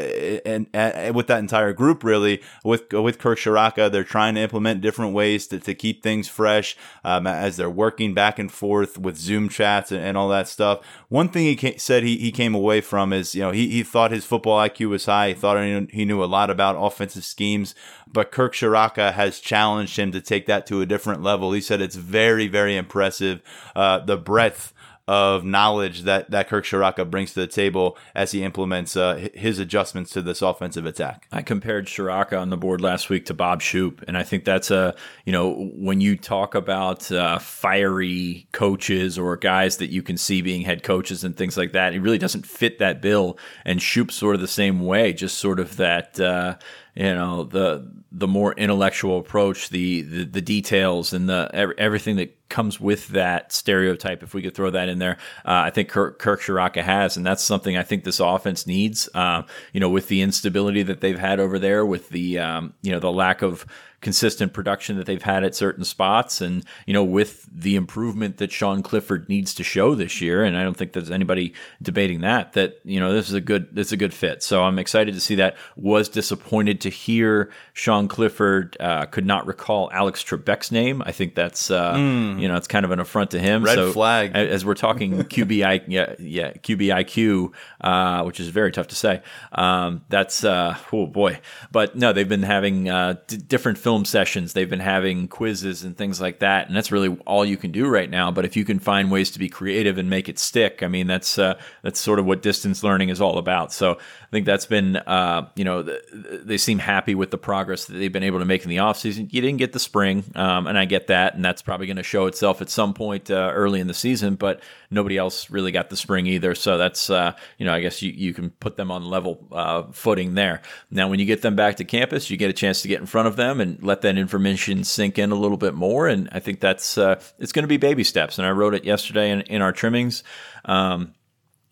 and, 0.43 0.65
and, 0.73 1.13
with 1.13 1.27
that 1.27 1.37
entire 1.37 1.73
group, 1.73 2.03
really, 2.03 2.41
with 2.63 2.91
with 2.91 3.19
Kirk 3.19 3.37
Ciarrocca, 3.37 3.91
they're 3.91 4.03
trying 4.03 4.33
to 4.33 4.41
implement 4.41 4.81
different 4.81 5.13
ways 5.13 5.45
to, 5.49 5.59
to 5.59 5.75
keep 5.75 6.01
things 6.01 6.27
fresh 6.27 6.75
um, 7.03 7.27
as 7.27 7.55
they're 7.55 7.69
working 7.69 8.15
back 8.15 8.39
and 8.39 8.51
forth 8.51 8.97
with 8.97 9.15
Zoom 9.15 9.47
chats 9.47 9.91
and, 9.91 10.01
and 10.01 10.17
all 10.17 10.27
that 10.29 10.47
stuff. 10.47 10.83
One 11.09 11.29
thing 11.29 11.45
he 11.45 11.55
came, 11.55 11.77
said 11.77 12.01
he, 12.01 12.17
he 12.17 12.31
came 12.31 12.55
away 12.55 12.81
from 12.81 13.13
is, 13.13 13.35
you 13.35 13.43
know, 13.43 13.51
he, 13.51 13.69
he 13.69 13.83
thought 13.83 14.09
his 14.09 14.25
football 14.25 14.57
IQ 14.67 14.89
was 14.89 15.05
high. 15.05 15.27
He 15.27 15.33
thought 15.35 15.63
he 15.63 15.71
knew, 15.71 15.87
he 15.91 16.05
knew 16.05 16.23
a 16.23 16.25
lot 16.25 16.49
about 16.49 16.83
offensive 16.83 17.23
schemes 17.23 17.75
but 18.11 18.31
Kirk 18.31 18.53
Ciarrocca 18.53 19.13
has 19.13 19.39
challenged 19.39 19.97
him 19.97 20.11
to 20.11 20.21
take 20.21 20.47
that 20.47 20.65
to 20.67 20.81
a 20.81 20.85
different 20.85 21.21
level. 21.21 21.51
He 21.51 21.61
said 21.61 21.81
it's 21.81 21.95
very, 21.95 22.47
very 22.47 22.75
impressive. 22.75 23.41
Uh, 23.75 23.99
the 23.99 24.17
breadth 24.17 24.73
of 25.09 25.43
knowledge 25.43 26.03
that, 26.03 26.29
that 26.29 26.47
Kirk 26.47 26.65
Ciarrocca 26.65 27.09
brings 27.09 27.33
to 27.33 27.39
the 27.39 27.47
table 27.47 27.97
as 28.13 28.31
he 28.31 28.43
implements 28.43 28.95
uh, 28.95 29.27
his 29.33 29.57
adjustments 29.57 30.11
to 30.11 30.21
this 30.21 30.43
offensive 30.43 30.85
attack. 30.85 31.27
I 31.31 31.41
compared 31.41 31.87
Ciarrocca 31.87 32.39
on 32.39 32.51
the 32.51 32.57
board 32.57 32.79
last 32.79 33.09
week 33.09 33.25
to 33.25 33.33
Bob 33.33 33.63
Shoop, 33.63 34.03
and 34.07 34.15
I 34.15 34.21
think 34.21 34.45
that's 34.45 34.69
a 34.69 34.95
you 35.25 35.31
know 35.31 35.71
when 35.73 35.99
you 35.99 36.15
talk 36.15 36.53
about 36.53 37.11
uh, 37.11 37.39
fiery 37.39 38.47
coaches 38.51 39.17
or 39.17 39.35
guys 39.35 39.77
that 39.77 39.89
you 39.89 40.03
can 40.03 40.15
see 40.15 40.43
being 40.43 40.61
head 40.61 40.83
coaches 40.83 41.23
and 41.23 41.35
things 41.35 41.57
like 41.57 41.71
that, 41.71 41.95
it 41.95 42.01
really 42.01 42.19
doesn't 42.19 42.45
fit 42.45 42.77
that 42.77 43.01
bill. 43.01 43.39
And 43.65 43.81
Shoop's 43.81 44.13
sort 44.13 44.35
of 44.35 44.41
the 44.41 44.47
same 44.47 44.81
way, 44.81 45.11
just 45.11 45.39
sort 45.39 45.59
of 45.59 45.77
that 45.77 46.19
uh, 46.19 46.57
you 46.93 47.15
know 47.15 47.45
the 47.45 47.91
the 48.11 48.27
more 48.27 48.53
intellectual 48.53 49.17
approach, 49.17 49.69
the 49.69 50.03
the, 50.03 50.25
the 50.25 50.41
details 50.41 51.13
and 51.13 51.27
the 51.27 51.49
everything 51.79 52.17
that 52.17 52.38
comes 52.49 52.79
with 52.79 53.09
that 53.09 53.51
stereotype. 53.51 54.23
If 54.23 54.33
we 54.33 54.41
could 54.41 54.55
throw 54.55 54.69
that 54.71 54.89
in 54.89 54.99
there, 54.99 55.17
uh, 55.45 55.63
I 55.65 55.69
think 55.69 55.89
Kirk, 55.89 56.19
Kirk 56.19 56.41
Ciarrocca 56.41 56.83
has, 56.83 57.15
and 57.17 57.25
that's 57.25 57.43
something 57.43 57.77
I 57.77 57.83
think 57.83 58.03
this 58.03 58.19
offense 58.19 58.67
needs. 58.67 59.07
Uh, 59.13 59.43
you 59.73 59.79
know, 59.79 59.89
with 59.89 60.07
the 60.07 60.21
instability 60.21 60.83
that 60.83 61.01
they've 61.01 61.19
had 61.19 61.39
over 61.39 61.59
there, 61.59 61.85
with 61.85 62.09
the 62.09 62.39
um, 62.39 62.73
you 62.81 62.91
know 62.91 62.99
the 62.99 63.11
lack 63.11 63.41
of 63.41 63.65
consistent 64.01 64.53
production 64.53 64.97
that 64.97 65.05
they've 65.05 65.23
had 65.23 65.43
at 65.43 65.55
certain 65.55 65.83
spots. 65.83 66.41
And, 66.41 66.63
you 66.85 66.93
know, 66.93 67.03
with 67.03 67.47
the 67.51 67.75
improvement 67.75 68.37
that 68.37 68.51
Sean 68.51 68.81
Clifford 68.81 69.27
needs 69.27 69.53
to 69.55 69.63
show 69.63 69.95
this 69.95 70.21
year, 70.21 70.43
and 70.43 70.55
I 70.55 70.63
don't 70.63 70.77
think 70.77 70.93
there's 70.93 71.11
anybody 71.11 71.53
debating 71.81 72.21
that, 72.21 72.53
that, 72.53 72.79
you 72.83 72.99
know, 72.99 73.13
this 73.13 73.27
is 73.27 73.33
a 73.33 73.41
good, 73.41 73.67
it's 73.75 73.91
a 73.91 73.97
good 73.97 74.13
fit. 74.13 74.41
So 74.41 74.63
I'm 74.63 74.79
excited 74.79 75.13
to 75.15 75.19
see 75.19 75.35
that. 75.35 75.57
Was 75.75 76.07
disappointed 76.09 76.81
to 76.81 76.89
hear 76.89 77.51
Sean 77.73 78.07
Clifford 78.07 78.77
uh, 78.79 79.05
could 79.05 79.25
not 79.25 79.45
recall 79.45 79.89
Alex 79.91 80.23
Trebek's 80.23 80.71
name. 80.71 81.01
I 81.05 81.11
think 81.11 81.35
that's, 81.35 81.69
mm. 81.69 82.38
You 82.41 82.47
know, 82.47 82.55
it's 82.55 82.67
kind 82.67 82.85
of 82.85 82.91
an 82.91 82.99
affront 82.99 83.31
to 83.31 83.39
him. 83.39 83.63
Red 83.63 83.75
so 83.75 83.91
flag. 83.91 84.35
As 84.35 84.65
we're 84.65 84.73
talking 84.73 85.13
QBI, 85.23 85.83
yeah, 85.87 86.15
yeah, 86.19 86.53
QBIQ, 86.53 87.53
uh, 87.81 88.23
which 88.23 88.39
is 88.39 88.49
very 88.49 88.71
tough 88.71 88.87
to 88.87 88.95
say. 88.95 89.21
Um, 89.51 90.03
that's, 90.09 90.43
uh, 90.43 90.77
oh 90.91 91.07
boy. 91.07 91.39
But 91.71 91.95
no, 91.95 92.13
they've 92.13 92.27
been 92.27 92.43
having 92.43 92.89
uh, 92.89 93.15
d- 93.27 93.37
different 93.37 93.77
film 93.77 94.05
sessions. 94.05 94.53
They've 94.53 94.69
been 94.69 94.79
having 94.79 95.27
quizzes 95.27 95.83
and 95.83 95.97
things 95.97 96.19
like 96.21 96.39
that, 96.39 96.67
and 96.67 96.75
that's 96.75 96.91
really 96.91 97.17
all 97.25 97.45
you 97.45 97.57
can 97.57 97.71
do 97.71 97.87
right 97.87 98.09
now. 98.09 98.31
But 98.31 98.45
if 98.45 98.55
you 98.55 98.65
can 98.65 98.79
find 98.79 99.11
ways 99.11 99.31
to 99.31 99.39
be 99.39 99.49
creative 99.49 99.97
and 99.97 100.09
make 100.09 100.29
it 100.29 100.39
stick, 100.39 100.83
I 100.83 100.87
mean, 100.87 101.07
that's 101.07 101.37
uh, 101.37 101.59
that's 101.81 101.99
sort 101.99 102.19
of 102.19 102.25
what 102.25 102.41
distance 102.41 102.83
learning 102.83 103.09
is 103.09 103.21
all 103.21 103.37
about. 103.37 103.71
So 103.73 103.97
I 104.29 104.31
think 104.31 104.45
that's 104.45 104.67
been, 104.67 104.95
uh, 104.95 105.49
you 105.55 105.63
know, 105.63 105.81
they 105.81 106.57
seem 106.57 106.77
happy 106.77 107.15
with 107.15 107.31
the 107.31 107.37
progress 107.39 107.85
that 107.85 107.93
they've 107.93 108.13
been 108.13 108.21
able 108.21 108.37
to 108.37 108.45
make 108.45 108.63
in 108.63 108.69
the 108.69 108.77
offseason. 108.77 109.33
You 109.33 109.41
didn't 109.41 109.57
get 109.57 109.73
the 109.73 109.79
spring, 109.79 110.23
um, 110.35 110.67
and 110.67 110.77
I 110.77 110.85
get 110.85 111.07
that, 111.07 111.33
and 111.33 111.43
that's 111.43 111.63
probably 111.63 111.87
going 111.87 111.97
to 111.97 112.03
show 112.03 112.27
itself 112.27 112.61
at 112.61 112.69
some 112.69 112.93
point 112.93 113.31
uh, 113.31 113.51
early 113.55 113.79
in 113.79 113.87
the 113.87 113.93
season. 113.95 114.35
But 114.35 114.61
nobody 114.91 115.17
else 115.17 115.49
really 115.49 115.71
got 115.71 115.89
the 115.89 115.97
spring 115.97 116.27
either, 116.27 116.53
so 116.53 116.77
that's 116.77 117.09
uh, 117.09 117.33
you 117.57 117.65
know, 117.65 117.73
I 117.73 117.81
guess 117.81 118.03
you 118.03 118.11
you 118.11 118.35
can 118.35 118.51
put 118.51 118.77
them 118.77 118.91
on 118.91 119.03
level 119.03 119.47
uh, 119.51 119.83
footing 119.93 120.35
there. 120.35 120.61
Now, 120.91 121.07
when 121.07 121.17
you 121.17 121.25
get 121.25 121.41
them 121.41 121.55
back 121.55 121.77
to 121.77 121.83
campus, 121.83 122.29
you 122.29 122.37
get 122.37 122.51
a 122.51 122.53
chance 122.53 122.83
to 122.83 122.87
get 122.87 122.99
in 122.99 123.07
front 123.07 123.27
of 123.27 123.35
them 123.35 123.59
and 123.59 123.81
let 123.81 124.01
that 124.01 124.15
information 124.15 124.83
sink 124.83 125.17
in 125.17 125.31
a 125.31 125.35
little 125.35 125.57
bit 125.57 125.73
more. 125.73 126.07
And 126.07 126.29
I 126.31 126.39
think 126.39 126.59
that's 126.59 126.99
uh, 126.99 127.19
it's 127.39 127.51
going 127.51 127.63
to 127.63 127.67
be 127.67 127.77
baby 127.77 128.03
steps. 128.03 128.37
And 128.37 128.45
I 128.45 128.51
wrote 128.51 128.75
it 128.75 128.85
yesterday 128.85 129.31
in, 129.31 129.41
in 129.41 129.63
our 129.63 129.71
trimmings. 129.71 130.23
Um, 130.65 131.15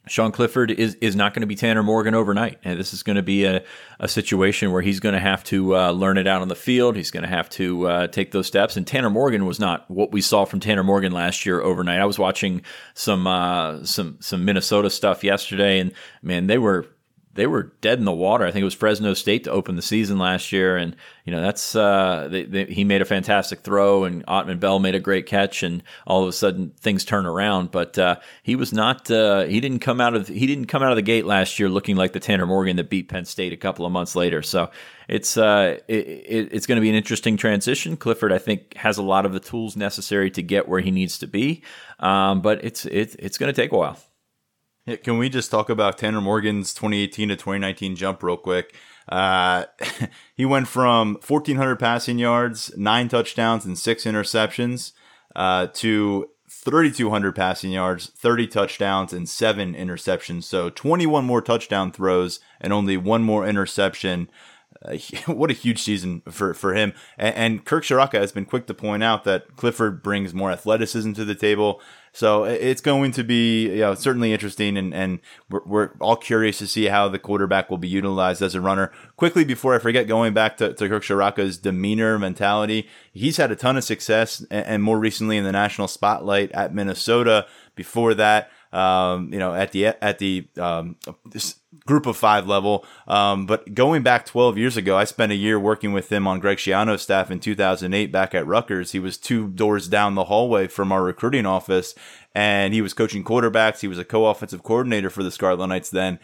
Sean 0.08 0.32
Clifford 0.32 0.72
is, 0.72 0.96
is 0.96 1.16
not 1.16 1.34
going 1.34 1.42
to 1.42 1.48
be 1.48 1.56
Tanner 1.56 1.84
Morgan 1.84 2.14
overnight. 2.14 2.60
And 2.64 2.80
this 2.80 2.94
is 2.94 3.04
going 3.04 3.16
to 3.16 3.24
be 3.24 3.46
a, 3.46 3.64
a 4.00 4.08
situation 4.08 4.72
where 4.72 4.82
he's 4.82 5.00
going 5.00 5.14
to 5.14 5.20
have 5.20 5.44
to 5.46 5.76
uh, 5.76 5.92
learn 5.92 6.18
it 6.18 6.28
out 6.28 6.42
on 6.42 6.48
the 6.48 6.56
field. 6.56 6.96
He's 6.96 7.12
going 7.12 7.24
to 7.24 7.30
have 7.30 7.50
to 7.52 7.88
uh, 7.88 8.08
take 8.08 8.32
those 8.32 8.48
steps. 8.48 8.78
And 8.78 8.86
Tanner 8.86 9.10
Morgan 9.10 9.46
was 9.46 9.60
not 9.60 9.90
what 9.90 10.12
we 10.12 10.22
saw 10.22 10.46
from 10.46 10.60
Tanner 10.60 10.84
Morgan 10.84 11.12
last 11.12 11.46
year 11.46 11.62
overnight. 11.62 12.00
I 12.00 12.06
was 12.06 12.20
watching 12.20 12.62
some 12.94 13.28
uh, 13.28 13.84
some 13.84 14.18
some 14.20 14.46
Minnesota 14.46 14.90
stuff 14.90 15.24
yesterday, 15.24 15.80
and 15.80 15.92
man, 16.22 16.48
they 16.48 16.58
were 16.58 16.88
they 17.38 17.48
were 17.48 17.72
dead 17.82 18.00
in 18.00 18.06
the 18.06 18.12
water. 18.12 18.46
I 18.46 18.52
think 18.52 18.62
it 18.62 18.66
was 18.66 18.74
Fresno 18.74 19.14
State 19.14 19.44
to 19.44 19.52
open 19.52 19.76
the 19.76 19.82
season 19.84 20.18
last 20.18 20.52
year, 20.52 20.76
and 20.76 20.96
you 21.24 21.32
know 21.32 21.40
that's 21.40 21.76
uh, 21.76 22.28
they, 22.30 22.44
they, 22.44 22.66
he 22.66 22.84
made 22.84 23.02
a 23.02 23.06
fantastic 23.06 23.62
throw, 23.62 24.04
and 24.06 24.26
Autman 24.26 24.60
Bell 24.60 24.80
made 24.80 24.96
a 24.96 25.00
great 25.00 25.28
catch, 25.28 25.62
and 25.62 25.84
all 26.08 26.24
of 26.24 26.28
a 26.28 26.34
sudden 26.34 26.72
things 26.80 27.06
turn 27.06 27.28
around. 27.28 27.72
But 27.72 27.98
uh, 27.98 28.16
he 28.42 28.56
was 28.56 28.74
not 28.74 29.10
uh, 29.12 29.44
he 29.44 29.62
didn't 29.62 29.80
come 29.80 30.02
out 30.02 30.16
of 30.16 30.28
he 30.28 30.48
didn't 30.48 30.66
come 30.66 30.82
out 30.82 30.92
of 30.92 30.96
the 30.96 31.04
gate 31.04 31.26
last 31.26 31.60
year 31.60 31.70
looking 31.70 31.96
like 31.96 32.12
the 32.12 32.20
Tanner 32.20 32.48
Morgan 32.48 32.76
that 32.78 32.90
beat 32.90 33.08
Penn 33.08 33.26
State 33.26 33.54
a 33.54 33.58
couple 33.58 33.86
of 33.86 33.92
months 33.92 34.16
later. 34.16 34.42
So 34.42 34.72
it's 35.08 35.38
uh, 35.38 35.78
it, 35.88 35.96
it, 35.96 36.50
it's 36.52 36.66
going 36.66 36.78
to 36.78 36.82
be 36.82 36.90
an 36.90 36.96
interesting 36.96 37.38
transition. 37.38 37.98
Clifford, 37.98 38.34
I 38.34 38.40
think, 38.40 38.76
has 38.78 38.98
a 38.98 39.04
lot 39.04 39.28
of 39.28 39.34
the 39.34 39.40
tools 39.40 39.78
necessary 39.78 40.32
to 40.32 40.42
get 40.42 40.68
where 40.68 40.82
he 40.82 40.90
needs 40.90 41.20
to 41.20 41.28
be, 41.28 41.62
um, 42.00 42.42
but 42.42 42.66
it's 42.66 42.86
it, 42.86 43.16
it's 43.20 43.38
going 43.38 43.54
to 43.54 43.62
take 43.62 43.72
a 43.72 43.78
while. 43.78 44.00
Yeah, 44.88 44.96
can 44.96 45.18
we 45.18 45.28
just 45.28 45.52
talk 45.52 45.70
about 45.70 45.98
Tanner 45.98 46.22
Morgan's 46.22 46.74
2018 46.74 47.28
to 47.28 47.36
2019 47.36 47.98
jump 47.98 48.24
real 48.24 48.38
quick? 48.38 48.74
Uh, 49.10 49.66
he 50.36 50.46
went 50.46 50.70
from 50.70 51.16
1,400 51.28 51.76
passing 51.76 52.18
yards, 52.18 52.72
nine 52.78 53.10
touchdowns, 53.10 53.66
and 53.66 53.78
six 53.78 54.06
interceptions 54.06 54.94
uh, 55.36 55.68
to 55.74 56.30
3,200 56.50 57.36
passing 57.36 57.72
yards, 57.72 58.12
30 58.16 58.48
touchdowns, 58.48 59.12
and 59.12 59.28
seven 59.28 59.76
interceptions. 59.76 60.46
So 60.46 60.70
21 60.70 61.26
more 61.26 61.42
touchdown 61.42 61.92
throws 61.92 62.40
and 62.62 62.72
only 62.72 62.96
one 62.96 63.24
more 63.24 63.46
interception. 63.46 64.30
What 65.28 65.52
a 65.52 65.54
huge 65.54 65.82
season 65.82 66.22
for, 66.30 66.54
for 66.54 66.74
him. 66.74 66.94
And, 67.18 67.36
and 67.36 67.66
Kirk 67.66 67.84
Ciarrocca 67.84 68.20
has 68.20 68.32
been 68.32 68.46
quick 68.46 68.68
to 68.68 68.74
point 68.74 69.04
out 69.04 69.24
that 69.26 69.56
Clifford 69.56 70.04
brings 70.04 70.34
more 70.34 70.52
athleticism 70.52 71.14
to 71.14 71.26
the 71.26 71.36
table. 71.36 71.82
So 72.14 72.46
it's 72.46 72.82
going 72.82 73.12
to 73.12 73.24
be 73.24 73.70
you 73.70 73.82
know, 73.82 73.94
certainly 73.94 74.34
interesting, 74.34 74.76
and, 74.76 74.92
and 74.92 75.20
we're, 75.52 75.64
we're, 75.68 75.90
all 76.00 76.16
curious 76.16 76.58
to 76.58 76.68
see 76.68 76.86
how 76.86 77.08
the 77.10 77.20
quarterback 77.20 77.70
will 77.70 77.78
be 77.78 77.88
utilized 77.88 78.42
as 78.42 78.56
a 78.56 78.62
runner. 78.62 78.92
Quickly, 79.18 79.44
before 79.44 79.76
I 79.76 79.80
forget, 79.80 80.08
going 80.08 80.34
back 80.34 80.58
to, 80.58 80.74
to 80.74 80.90
Kirk 80.90 81.04
Ciarrocca's 81.04 81.60
demeanor, 81.60 82.18
mentality, 82.18 82.90
he's 83.14 83.38
had 83.38 83.52
a 83.52 83.56
ton 83.56 83.78
of 83.78 83.84
success, 83.84 84.40
and, 84.50 84.66
and 84.66 84.84
more 84.84 84.98
recently 84.98 85.38
in 85.38 85.44
the 85.44 85.52
national 85.52 85.88
spotlight 85.88 86.52
at 86.54 86.74
Minnesota. 86.74 87.46
Before 87.76 88.16
that, 88.16 88.50
um, 88.74 89.32
you 89.32 89.38
know, 89.38 89.54
at 89.54 89.72
the 89.72 89.86
at 89.86 90.18
the 90.18 90.48
um, 90.58 90.96
group 91.86 92.06
of 92.06 92.18
five 92.18 92.48
level. 92.48 92.86
Um, 93.08 93.46
but 93.46 93.74
going 93.74 94.04
back 94.04 94.26
12 94.26 94.58
years 94.58 94.78
ago, 94.78 94.98
I 94.98 95.04
spent 95.04 95.32
a 95.32 95.36
year 95.36 95.60
working 95.60 95.94
with 95.94 96.12
him 96.12 96.28
on 96.28 96.40
Greg 96.40 96.58
Schiano's 96.58 97.02
staff 97.02 97.32
in 97.32 97.40
2008 97.40 98.12
back 98.12 98.34
at 98.34 98.48
Rutgers. 98.48 98.92
He 98.92 99.00
was 99.00 99.18
two 99.18 99.50
doors 99.50 99.88
down 99.88 100.16
the 100.16 100.26
hallway 100.26 100.68
from 100.68 100.92
our 100.92 101.04
recruiting 101.04 101.46
office, 101.46 101.96
and 102.34 102.74
he 102.74 102.82
was 102.82 102.94
coaching 102.94 103.24
quarterbacks. 103.24 103.80
He 103.80 103.88
was 103.88 104.00
a 104.00 104.06
co-offensive 104.06 104.64
coordinator 104.64 105.10
for 105.10 105.24
the 105.24 105.32
Scarlet 105.32 105.68
Knights 105.68 105.90
then. 105.90 106.20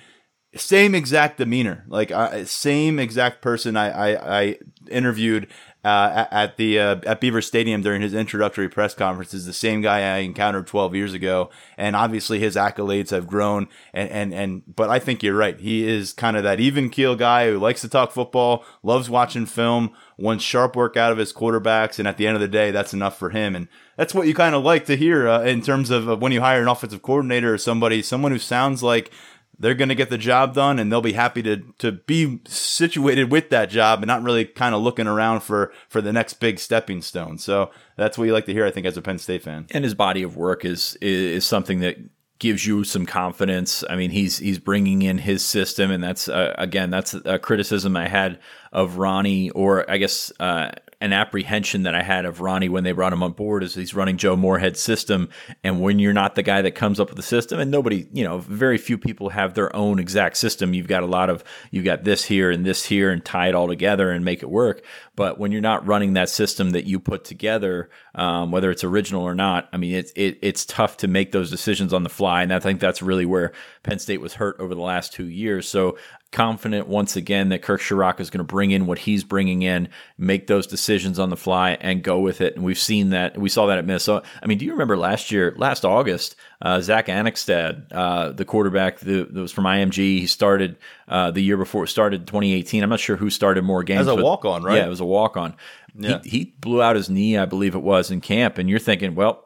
Same 0.56 0.93
exact 0.93 1.39
demeanor, 1.39 1.84
like 1.88 2.12
uh, 2.12 2.45
same 2.45 2.99
exact 2.99 3.41
person 3.41 3.76
I, 3.76 4.14
I, 4.14 4.39
I 4.41 4.58
interviewed 4.91 5.47
uh, 5.84 6.26
at 6.32 6.56
the 6.58 6.80
uh, 6.80 6.96
at 7.06 7.20
Beaver 7.20 7.42
Stadium 7.42 7.82
during 7.82 8.02
his 8.02 8.14
introductory 8.14 8.70
press 8.70 8.94
conference 8.94 9.34
is 9.34 9.46
the 9.46 9.54
same 9.54 9.82
guy 9.82 10.16
I 10.16 10.20
encountered 10.20 10.66
12 10.66 10.96
years 10.96 11.14
ago, 11.14 11.50
and 11.78 11.96
obviously 11.96 12.40
his 12.40 12.56
accolades 12.56 13.10
have 13.10 13.28
grown. 13.28 13.68
And 13.94 14.10
and 14.10 14.34
and 14.34 14.76
but 14.76 14.90
I 14.90 15.00
think 15.00 15.22
you're 15.22 15.36
right. 15.36 15.60
He 15.60 15.88
is 15.88 16.14
kind 16.14 16.38
of 16.38 16.44
that 16.44 16.62
even 16.62 16.90
keel 16.90 17.16
guy 17.16 17.50
who 17.50 17.60
likes 17.60 17.82
to 17.82 17.90
talk 17.90 18.12
football, 18.12 18.64
loves 18.82 19.10
watching 19.10 19.46
film, 19.46 19.92
wants 20.18 20.44
sharp 20.44 20.76
work 20.76 20.96
out 20.96 21.12
of 21.12 21.18
his 21.18 21.34
quarterbacks, 21.34 22.00
and 22.00 22.08
at 22.08 22.18
the 22.18 22.28
end 22.28 22.36
of 22.36 22.42
the 22.42 22.48
day, 22.48 22.72
that's 22.72 22.94
enough 22.94 23.18
for 23.18 23.32
him. 23.32 23.56
And 23.56 23.68
that's 23.98 24.14
what 24.14 24.28
you 24.28 24.34
kind 24.34 24.56
of 24.56 24.64
like 24.64 24.86
to 24.86 24.96
hear 24.96 25.28
uh, 25.28 25.44
in 25.44 25.62
terms 25.62 25.90
of 25.90 26.22
when 26.22 26.32
you 26.32 26.42
hire 26.42 26.62
an 26.62 26.68
offensive 26.68 27.02
coordinator 27.02 27.54
or 27.54 27.58
somebody, 27.58 28.02
someone 28.02 28.32
who 28.32 28.40
sounds 28.40 28.82
like 28.82 29.12
they're 29.58 29.76
going 29.76 29.89
to 29.89 29.95
get 29.95 30.10
the 30.10 30.18
job 30.18 30.54
done 30.54 30.80
and 30.80 30.91
they'll 30.91 31.01
be 31.01 31.14
happy 31.14 31.41
to 31.43 31.58
to 31.78 31.91
be 31.91 32.39
situated 32.47 33.32
with 33.32 33.49
that 33.49 33.70
job 33.70 33.99
and 33.99 34.08
not 34.08 34.24
really 34.24 34.45
kind 34.45 34.76
of 34.76 34.82
looking 34.82 35.08
around 35.08 35.41
for 35.41 35.72
for 35.89 36.01
the 36.01 36.14
next 36.14 36.36
big 36.36 36.60
stepping 36.60 37.01
stone. 37.01 37.38
So 37.38 37.72
that's 37.95 38.18
what 38.18 38.26
you 38.26 38.34
like 38.34 38.45
to 38.45 38.54
hear, 38.54 38.66
I 38.66 38.72
think, 38.72 38.86
as 38.86 38.97
a 38.97 39.01
Penn 39.01 39.20
State 39.20 39.43
fan. 39.43 39.68
And 39.72 39.84
his 39.84 39.93
body 39.93 40.24
of 40.24 40.36
work 40.36 40.66
is 40.66 40.97
is 41.01 41.45
something 41.45 41.80
that 41.80 41.97
gives 42.39 42.66
you 42.66 42.84
some 42.84 43.06
confidence. 43.06 43.86
I 43.89 43.95
mean, 43.95 44.12
he's 44.12 44.38
he's 44.38 44.60
bringing 44.60 45.01
in 45.01 45.18
his 45.20 45.45
system, 45.45 45.91
and 45.91 46.04
that's 46.04 46.28
uh, 46.28 46.54
again 46.58 46.89
that's 46.89 47.14
a 47.14 47.39
criticism 47.39 47.95
I 47.95 48.08
had 48.08 48.39
of 48.74 48.97
Ronnie, 48.97 49.51
or 49.51 49.89
I 49.89 49.97
guess 49.97 50.34
uh, 50.39 50.71
an 50.99 51.13
apprehension 51.13 51.84
that 51.84 51.93
I 51.93 52.01
had 52.01 52.26
of 52.26 52.41
Ronnie 52.41 52.69
when 52.69 52.84
they 52.84 52.91
brought 52.91 53.13
him 53.13 53.21
on 53.21 53.34
board 53.34 53.61
is 53.61 53.76
he's 53.76 53.93
running 53.93 54.17
Joe 54.17 54.36
Moorhead's 54.36 54.80
system. 54.80 55.30
And 55.63 55.80
when 55.80 55.99
you're 55.99 56.11
not 56.11 56.34
the 56.34 56.41
guy 56.41 56.63
that 56.63 56.71
comes 56.71 56.99
up 56.99 57.09
with 57.09 57.17
the 57.17 57.24
system, 57.24 57.59
and 57.59 57.69
nobody, 57.69 58.07
you 58.11 58.24
know, 58.24 58.39
very 58.39 58.80
few 58.80 58.97
people 58.97 59.30
have 59.30 59.53
their 59.53 59.74
own 59.76 59.99
exact 59.99 60.38
system. 60.38 60.74
You've 60.74 60.88
got 60.88 61.03
a 61.03 61.07
lot 61.07 61.30
of, 61.30 61.43
you've 61.69 61.86
got 61.86 62.03
this 62.03 62.26
here 62.26 62.49
and 62.49 62.65
this 62.65 62.86
here 62.86 63.11
and 63.11 63.24
tie 63.24 63.49
it 63.49 63.55
all 63.55 63.67
together 63.67 64.09
and 64.09 64.26
make 64.26 64.41
it 64.41 64.49
work. 64.49 64.84
But 65.15 65.38
when 65.38 65.51
you're 65.51 65.61
not 65.61 65.86
running 65.86 66.13
that 66.13 66.30
system 66.30 66.71
that 66.71 66.86
you 66.86 66.99
put 66.99 67.26
together, 67.26 67.91
um, 68.15 68.49
whether 68.49 68.71
it's 68.71 68.84
original 68.84 69.21
or 69.21 69.36
not, 69.36 69.69
I 69.71 69.78
mean, 69.78 69.93
it's 69.93 70.11
it, 70.15 70.39
it's 70.41 70.65
tough 70.65 70.97
to 70.97 71.07
make 71.07 71.32
those 71.32 71.51
decisions 71.51 71.93
on 71.93 72.01
the 72.01 72.09
fly. 72.09 72.41
And 72.41 72.51
I 72.51 72.59
think 72.59 72.80
that's 72.80 73.03
really 73.03 73.26
where 73.26 73.51
Penn 73.84 73.99
State 73.99 74.21
was 74.21 74.34
hurt 74.34 74.59
over 74.59 74.74
the 74.74 74.82
last 74.82 75.13
two 75.13 75.28
years. 75.28 75.69
So 75.69 75.97
confident 76.34 76.88
once 76.88 77.16
again 77.16 77.50
that 77.50 77.62
Kirk 77.62 77.80
Ciarrocca 77.80 78.20
is 78.20 78.30
going 78.30 78.40
to 78.40 78.44
bring 78.44 78.72
in 78.72 78.86
what 78.88 79.00
he's 79.00 79.24
bringing 79.24 79.62
in, 79.62 79.88
make 80.18 80.48
those 80.48 80.68
decisions 80.68 81.20
on 81.20 81.30
the 81.30 81.38
fly, 81.38 81.78
and 81.80 82.04
go 82.04 82.20
with 82.20 82.42
it. 82.42 82.56
And 82.56 82.66
we've 82.66 82.78
seen 82.78 83.12
that. 83.12 83.38
We 83.38 83.48
saw 83.48 83.68
that 83.68 83.78
at 83.78 83.86
Minnesota. 83.86 84.26
I 84.42 84.48
mean, 84.48 84.58
do 84.58 84.66
you 84.66 84.72
remember 84.72 84.98
last 84.98 85.32
year, 85.32 85.54
last 85.56 85.86
August, 85.86 86.36
uh, 86.62 86.82
Zach 86.82 87.08
Annexstad, 87.08 87.86
uh, 87.94 88.32
the 88.32 88.44
quarterback 88.44 89.00
that 89.00 89.34
was 89.34 89.52
from 89.54 89.64
IMG, 89.64 89.96
he 89.96 90.28
started 90.28 90.76
uh, 91.08 91.32
the 91.32 91.42
year 91.42 91.58
before, 91.58 91.88
started 91.88 92.28
2018. 92.28 92.84
I'm 92.84 92.90
not 92.90 93.00
sure 93.00 93.16
who 93.16 93.30
started 93.30 93.64
more 93.64 93.84
games. 93.84 94.02
As 94.02 94.08
a 94.08 94.16
walk 94.16 94.44
on, 94.44 94.64
right? 94.64 94.78
Yeah, 94.78 94.88
it 94.88 94.90
was 94.90 95.00
a 95.00 95.06
walk 95.06 95.38
on. 95.38 95.56
Yeah. 95.96 96.20
He, 96.24 96.30
he 96.30 96.46
blew 96.60 96.82
out 96.82 96.96
his 96.96 97.10
knee, 97.10 97.38
I 97.38 97.46
believe 97.46 97.76
it 97.76 97.84
was, 97.84 98.10
in 98.10 98.20
camp. 98.20 98.58
And 98.58 98.70
you're 98.70 98.80
thinking, 98.80 99.16
well, 99.16 99.43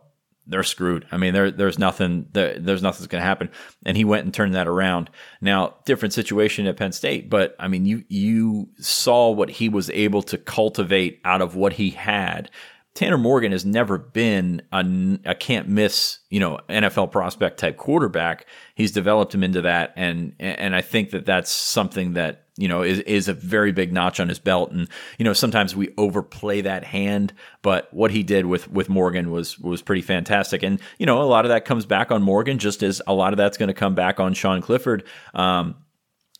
they're 0.47 0.63
screwed. 0.63 1.05
I 1.11 1.17
mean, 1.17 1.33
there, 1.33 1.51
there's 1.51 1.77
nothing, 1.77 2.27
there, 2.31 2.57
there's 2.57 2.81
nothing 2.81 3.01
that's 3.01 3.11
going 3.11 3.21
to 3.21 3.27
happen. 3.27 3.49
And 3.85 3.97
he 3.97 4.05
went 4.05 4.25
and 4.25 4.33
turned 4.33 4.55
that 4.55 4.67
around. 4.67 5.09
Now, 5.41 5.75
different 5.85 6.13
situation 6.13 6.67
at 6.67 6.77
Penn 6.77 6.91
State, 6.91 7.29
but 7.29 7.55
I 7.59 7.67
mean, 7.67 7.85
you, 7.85 8.03
you 8.07 8.69
saw 8.79 9.29
what 9.31 9.49
he 9.49 9.69
was 9.69 9.89
able 9.91 10.21
to 10.23 10.37
cultivate 10.37 11.19
out 11.23 11.41
of 11.41 11.55
what 11.55 11.73
he 11.73 11.91
had. 11.91 12.49
Tanner 12.97 13.19
Morgan 13.19 13.51
has 13.51 13.63
never 13.63 13.99
been 13.99 14.63
a, 14.71 14.83
a 15.23 15.35
can't 15.35 15.69
miss, 15.69 16.17
you 16.31 16.39
know, 16.39 16.59
NFL 16.67 17.11
prospect 17.11 17.59
type 17.59 17.77
quarterback. 17.77 18.47
He's 18.73 18.91
developed 18.91 19.35
him 19.35 19.43
into 19.43 19.61
that, 19.61 19.93
and 19.95 20.33
and 20.39 20.75
I 20.75 20.81
think 20.81 21.11
that 21.11 21.23
that's 21.23 21.51
something 21.51 22.13
that 22.13 22.46
you 22.57 22.67
know 22.67 22.81
is 22.81 22.99
is 22.99 23.27
a 23.27 23.33
very 23.33 23.71
big 23.71 23.93
notch 23.93 24.19
on 24.19 24.29
his 24.29 24.39
belt. 24.39 24.71
And 24.71 24.89
you 25.17 25.25
know, 25.25 25.33
sometimes 25.33 25.75
we 25.75 25.93
overplay 25.97 26.61
that 26.61 26.83
hand, 26.83 27.33
but 27.61 27.93
what 27.93 28.11
he 28.11 28.23
did 28.23 28.45
with 28.45 28.69
with 28.71 28.89
Morgan 28.89 29.31
was 29.31 29.57
was 29.59 29.81
pretty 29.81 30.01
fantastic. 30.01 30.63
And 30.63 30.79
you 30.97 31.05
know, 31.05 31.21
a 31.21 31.23
lot 31.23 31.45
of 31.45 31.49
that 31.49 31.65
comes 31.65 31.85
back 31.85 32.11
on 32.11 32.21
Morgan, 32.21 32.57
just 32.57 32.83
as 32.83 33.01
a 33.07 33.13
lot 33.13 33.33
of 33.33 33.37
that's 33.37 33.57
going 33.57 33.67
to 33.67 33.73
come 33.73 33.95
back 33.95 34.19
on 34.19 34.33
Sean 34.33 34.61
Clifford. 34.61 35.03
Um, 35.33 35.75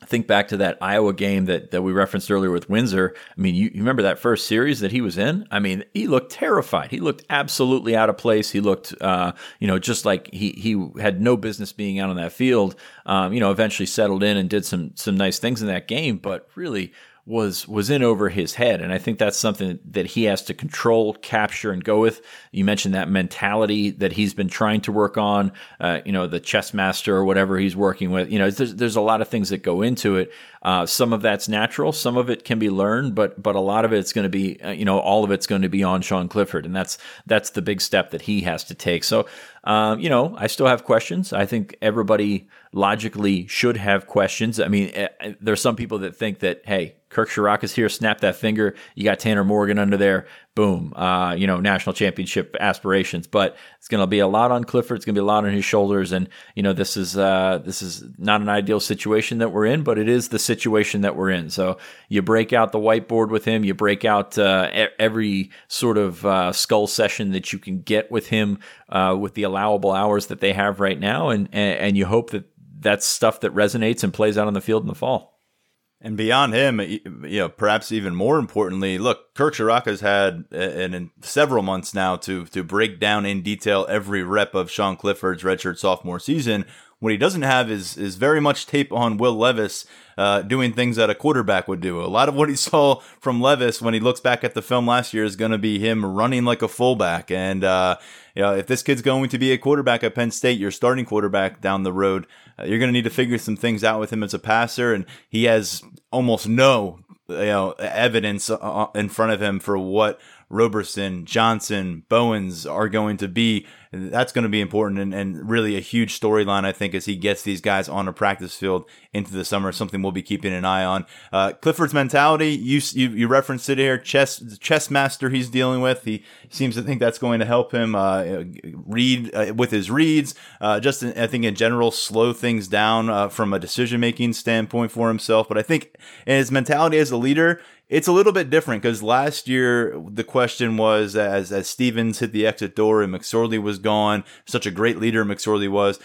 think 0.06 0.28
back 0.28 0.50
to 0.50 0.58
that 0.58 0.78
Iowa 0.80 1.14
game 1.14 1.45
that, 1.45 1.72
that 1.72 1.82
we 1.82 1.91
referenced 1.91 2.30
earlier 2.30 2.52
with 2.52 2.70
Windsor. 2.70 3.16
I 3.36 3.41
mean, 3.41 3.56
you, 3.56 3.72
you, 3.74 3.80
remember 3.82 4.04
that 4.04 4.20
first 4.20 4.48
series 4.48 4.80
that 4.82 4.91
he 4.91 5.02
was 5.02 5.18
in? 5.18 5.48
I 5.50 5.60
mean, 5.60 5.84
he 5.93 6.08
looked 6.08 6.32
terrified. 6.32 6.91
He 6.91 7.00
looked 7.00 7.24
absolutely 7.30 7.95
out 7.95 8.10
of 8.10 8.18
place. 8.18 8.52
He 8.52 8.60
looked, 8.60 8.93
uh, 9.02 9.34
you 9.60 9.68
know, 9.68 9.80
just 9.80 10.06
like 10.06 10.30
he 10.32 10.52
he 10.52 11.02
had 11.02 11.20
no 11.20 11.36
business 11.36 11.74
being 11.74 12.00
out 12.00 12.10
on 12.10 12.16
that 12.18 12.32
field. 12.32 12.76
Um, 13.06 13.34
you 13.34 13.39
know, 13.39 13.52
eventually 13.52 13.88
settled 13.88 14.24
in 14.24 14.38
and 14.38 14.50
did 14.50 14.66
some 14.66 14.91
some 14.95 15.18
nice 15.18 15.39
things 15.39 15.62
in 15.62 15.68
that 15.68 15.88
game, 15.88 16.18
but 16.18 16.48
really 16.56 16.93
was 17.28 17.67
was 17.67 17.89
in 17.89 18.01
over 18.01 18.30
his 18.30 18.53
head. 18.53 18.82
And 18.82 18.93
i 18.93 18.97
think 18.97 19.19
that's 19.19 19.38
something 19.38 19.80
that 19.91 20.05
he 20.05 20.23
has 20.23 20.41
to 20.43 20.53
control 20.53 21.13
capture 21.15 21.71
and 21.71 21.84
go 21.84 21.99
with. 21.99 22.21
You 22.51 22.63
mentioned 22.63 22.95
that 22.95 23.09
mentality 23.09 23.91
that 23.91 24.13
he's 24.13 24.34
been 24.34 24.47
trying 24.47 24.80
to 24.82 24.93
work 24.93 25.17
on 25.17 25.51
uh, 25.82 25.99
you 26.05 26.13
know 26.13 26.25
the 26.25 26.39
chess 26.39 26.73
master 26.73 27.15
or 27.15 27.25
whatever 27.25 27.57
he's 27.57 27.75
working 27.75 28.11
with. 28.11 28.32
You 28.32 28.39
know 28.39 28.49
there's, 28.49 28.75
there's 28.75 28.95
a 28.95 29.01
lot 29.01 29.21
of 29.21 29.28
things 29.28 29.49
that 29.49 29.61
go 29.61 29.82
into 29.82 30.15
it 30.15 30.32
uh, 30.68 30.86
some 30.86 31.13
of 31.13 31.22
that's 31.22 31.47
natural 31.47 31.93
some 31.93 32.18
of 32.18 32.30
it 32.30 32.43
can 32.43 32.59
be 32.59 32.70
learned 32.70 33.15
but 33.15 33.41
but 33.41 33.55
a 33.55 33.59
lot 33.59 33.86
of 33.86 33.93
it's 33.93 34.11
going 34.11 34.24
to 34.24 34.30
be 34.30 34.61
uh, 34.61 34.70
you 34.70 34.84
know 34.84 34.99
all 34.99 35.24
of 35.24 35.32
it's 35.32 35.47
going 35.47 35.61
to 35.61 35.70
be 35.70 35.82
on 35.82 36.01
sean 36.01 36.28
clifford 36.28 36.65
and 36.65 36.76
that's 36.76 36.97
that's 37.26 37.51
the 37.51 37.61
big 37.61 37.80
step 37.80 38.11
that 38.11 38.24
he 38.24 38.41
has 38.41 38.65
to 38.65 38.76
take 38.76 39.05
so 39.05 39.26
um, 39.68 39.99
you 39.99 40.07
know, 40.09 40.34
I 40.38 40.47
still 40.47 40.68
have 40.68 40.86
questions. 40.86 41.34
I 41.34 41.45
think 41.45 41.76
everybody 41.82 42.47
logically 42.72 43.47
should 43.47 43.76
have 43.76 44.07
questions. 44.07 44.61
I 44.61 44.70
mean, 44.70 44.91
eh, 44.93 45.09
eh, 45.20 45.34
there's 45.41 45.59
some 45.59 45.76
people 45.76 45.99
that 45.99 46.15
think 46.15 46.39
that, 46.39 46.61
hey, 46.65 46.95
Kirk 47.09 47.30
is 47.63 47.76
here, 47.76 47.89
snap 47.89 48.22
that 48.22 48.38
finger. 48.38 48.76
You 48.95 49.03
got 49.03 49.20
Tanner 49.20 49.43
Morgan 49.43 49.78
under 49.78 49.97
there, 49.97 50.26
boom, 50.58 50.91
uh, 50.95 51.36
you 51.36 51.45
know, 51.45 51.60
national 51.60 51.93
championship 51.93 52.55
aspirations. 52.60 53.28
But 53.28 53.55
it's 53.78 53.88
going 53.88 54.01
to 54.01 54.08
be 54.08 54.18
a 54.18 54.28
lot 54.28 54.49
on 54.49 54.64
Clifford. 54.64 54.95
It's 54.95 55.05
going 55.05 55.14
to 55.14 55.22
be 55.22 55.24
a 55.24 55.28
lot 55.28 55.45
on 55.45 55.53
his 55.53 55.64
shoulders. 55.64 56.12
And 56.12 56.28
you 56.55 56.64
know, 56.64 56.74
this 56.74 56.97
is 56.97 57.16
uh, 57.16 57.62
this 57.64 57.84
is 57.84 58.03
not 58.18 58.41
an 58.41 58.49
ideal 58.49 58.80
situation 58.80 59.38
that 59.38 59.51
we're 59.51 59.68
in, 59.68 59.84
but 59.84 59.99
it 59.99 60.10
is 60.10 60.30
the 60.30 60.39
situation 60.39 61.01
that 61.01 61.16
we're 61.16 61.30
in. 61.30 61.51
So 61.51 61.78
you 62.10 62.24
break 62.24 62.53
out 62.53 62.72
the 62.72 62.80
whiteboard 62.80 63.30
with 63.30 63.45
him. 63.45 63.64
You 63.64 63.76
break 63.76 64.03
out 64.03 64.36
uh, 64.39 64.88
every 64.97 65.51
sort 65.68 65.99
of 65.99 66.26
uh, 66.26 66.51
skull 66.51 66.88
session 66.88 67.34
that 67.34 67.53
you 67.53 67.60
can 67.60 67.82
get 67.82 68.10
with 68.10 68.30
him 68.30 68.58
uh, 68.89 69.16
with 69.20 69.36
the 69.36 69.43
allowable 69.43 69.91
hours 69.91 70.26
that 70.26 70.39
they 70.39 70.53
have 70.53 70.80
right 70.80 70.99
now, 70.99 71.30
and, 71.30 71.49
and 71.51 71.80
and 71.80 71.97
you 71.97 72.08
hope 72.08 72.32
that 72.32 72.45
that's 72.80 73.05
stuff 73.05 73.41
that 73.41 73.53
resonates 73.53 74.03
and 74.03 74.12
plays 74.12 74.39
out 74.39 74.47
on 74.47 74.53
the 74.53 74.62
field 74.62 74.82
in 74.82 74.88
the 74.88 74.95
fall. 74.95 75.36
And 76.00 76.16
beyond 76.16 76.54
him, 76.54 76.80
you 76.80 77.02
know, 77.24 77.50
perhaps 77.50 77.91
even 77.91 78.14
more 78.14 78.38
importantly, 78.38 79.00
look, 79.00 79.34
Kirk 79.34 79.56
Ciarrocca's 79.56 80.02
had 80.02 80.45
in, 80.52 80.93
in 80.93 81.10
several 81.22 81.64
months 81.64 81.95
now 81.95 82.18
to 82.18 82.45
to 82.45 82.64
break 82.64 83.00
down 83.00 83.26
in 83.26 83.41
detail 83.41 83.86
every 83.89 84.22
rep 84.22 84.54
of 84.54 84.70
Sean 84.70 84.95
Clifford's 84.95 85.41
redshirt 85.41 85.80
sophomore 85.80 86.20
season. 86.20 86.66
What 87.00 87.12
he 87.12 87.18
doesn't 87.18 87.43
have 87.43 87.70
is 87.70 87.95
is 87.95 88.16
very 88.16 88.41
much 88.41 88.66
tape 88.66 88.91
on 88.91 89.18
Will 89.18 89.36
Levis 89.36 89.86
uh, 90.18 90.41
doing 90.41 90.74
things 90.74 90.95
that 90.95 91.12
a 91.12 91.16
quarterback 91.16 91.68
would 91.68 91.80
do. 91.80 92.02
A 92.02 92.08
lot 92.08 92.28
of 92.28 92.34
what 92.34 92.50
he 92.50 92.56
saw 92.56 93.02
from 93.20 93.39
Levis 93.39 93.82
when 93.82 93.93
he 93.93 94.00
looks 94.00 94.20
back 94.20 94.43
at 94.43 94.56
the 94.56 94.64
film 94.64 94.88
last 94.88 95.14
year 95.14 95.24
is 95.24 95.36
going 95.36 95.52
to 95.52 95.60
be 95.60 95.78
him 95.78 96.04
running 96.04 96.43
like 96.43 96.64
a 96.64 96.68
fullback. 96.68 97.30
And 97.30 97.64
uh, 97.64 97.98
you 98.36 98.41
know, 98.41 98.56
if 98.56 98.66
this 98.66 98.82
kid's 98.82 99.04
going 99.04 99.30
to 99.30 99.38
be 99.38 99.52
a 99.52 99.58
quarterback 99.60 100.04
at 100.04 100.16
Penn 100.16 100.32
State, 100.32 100.60
your 100.60 100.72
starting 100.72 101.06
quarterback 101.06 101.62
down 101.62 101.84
the 101.84 101.93
road, 101.93 102.26
uh, 102.58 102.64
you're 102.64 102.80
going 102.80 102.89
to 102.89 102.93
need 102.93 103.04
to 103.04 103.12
figure 103.12 103.38
some 103.38 103.56
things 103.56 103.84
out 103.84 104.00
with 104.00 104.12
him 104.12 104.24
as 104.24 104.34
a 104.34 104.39
passer, 104.39 104.93
and 104.93 105.06
he 105.30 105.43
has 105.43 105.84
almost 106.12 106.48
no 106.48 107.00
you 107.30 107.36
know 107.36 107.72
evidence 107.74 108.50
uh, 108.50 108.88
in 108.95 109.10
front 109.10 109.34
of 109.34 109.41
him 109.41 109.60
for 109.60 109.78
what 109.78 110.20
Roberson, 110.50 111.26
Johnson, 111.26 112.04
Bowens 112.08 112.66
are 112.66 112.88
going 112.88 113.18
to 113.18 113.28
be. 113.28 113.66
That's 113.93 114.34
going 114.34 114.43
to 114.43 114.50
be 114.50 114.60
important 114.60 115.00
and, 115.00 115.14
and 115.14 115.50
really 115.50 115.78
a 115.78 115.80
huge 115.80 116.20
storyline, 116.20 116.66
I 116.66 116.74
think, 116.74 116.93
as 116.93 117.06
he 117.06 117.16
gets 117.16 117.41
these 117.41 117.62
guys 117.62 117.88
on 117.88 118.08
a 118.08 118.14
practice 118.14 118.56
field 118.56 118.84
into 119.14 119.32
the 119.32 119.45
summer. 119.45 119.72
Something 119.72 120.02
we'll 120.02 120.12
be 120.12 120.22
keeping 120.22 120.54
an 120.54 120.66
eye 120.66 120.84
on. 120.84 121.06
Uh, 121.32 121.54
Clifford's 121.54 121.93
mentality, 121.93 122.50
you, 122.50 122.82
you, 122.91 123.10
you 123.10 123.28
referenced 123.28 123.70
it 123.70 123.78
here. 123.78 123.98
Chess 123.98 124.58
chess 124.60 124.91
master 124.91 125.30
he's 125.30 125.50
dealing 125.50 125.82
with. 125.82 126.04
He 126.04 126.24
seems 126.50 126.76
to 126.76 126.82
think 126.82 127.00
that's 127.00 127.18
going 127.18 127.39
to 127.39 127.45
help 127.45 127.74
him 127.74 127.95
uh, 127.95 128.43
read 128.86 129.34
uh, 129.34 129.54
with 129.56 129.72
his 129.72 129.89
reads. 129.89 130.36
Uh, 130.60 130.80
just 130.80 131.04
I 131.04 131.28
think 131.28 131.45
in 131.45 131.56
general, 131.56 131.91
slow 131.91 132.34
things 132.34 132.68
down 132.68 133.10
uh, 133.10 133.30
from 133.30 133.54
a 133.54 133.60
decision 133.60 134.02
making 134.02 134.34
standpoint 134.34 134.91
for 134.91 135.08
himself. 135.08 135.48
But 135.48 135.58
I 135.58 135.62
think 135.62 135.95
in 136.26 136.36
his 136.36 136.52
mentality 136.52 136.98
as 136.98 137.12
a 137.12 137.18
leader, 137.18 137.62
it's 137.89 138.07
a 138.07 138.11
little 138.11 138.33
bit 138.33 138.49
different 138.49 138.81
because 138.81 139.01
last 139.01 139.47
year 139.47 139.99
the 140.09 140.23
question 140.23 140.77
was 140.77 141.15
as 141.15 141.51
as 141.51 141.69
Stevens 141.69 142.19
hit 142.19 142.31
the 142.31 142.45
exit 142.45 142.75
door 142.75 143.01
and 143.01 143.13
McSorley 143.13 143.61
was 143.61 143.79
gone, 143.79 144.23
such 144.45 144.65
a 144.65 144.71
great 144.71 144.97
leader 144.97 145.23
McSorley 145.23 145.69
was. 145.69 145.99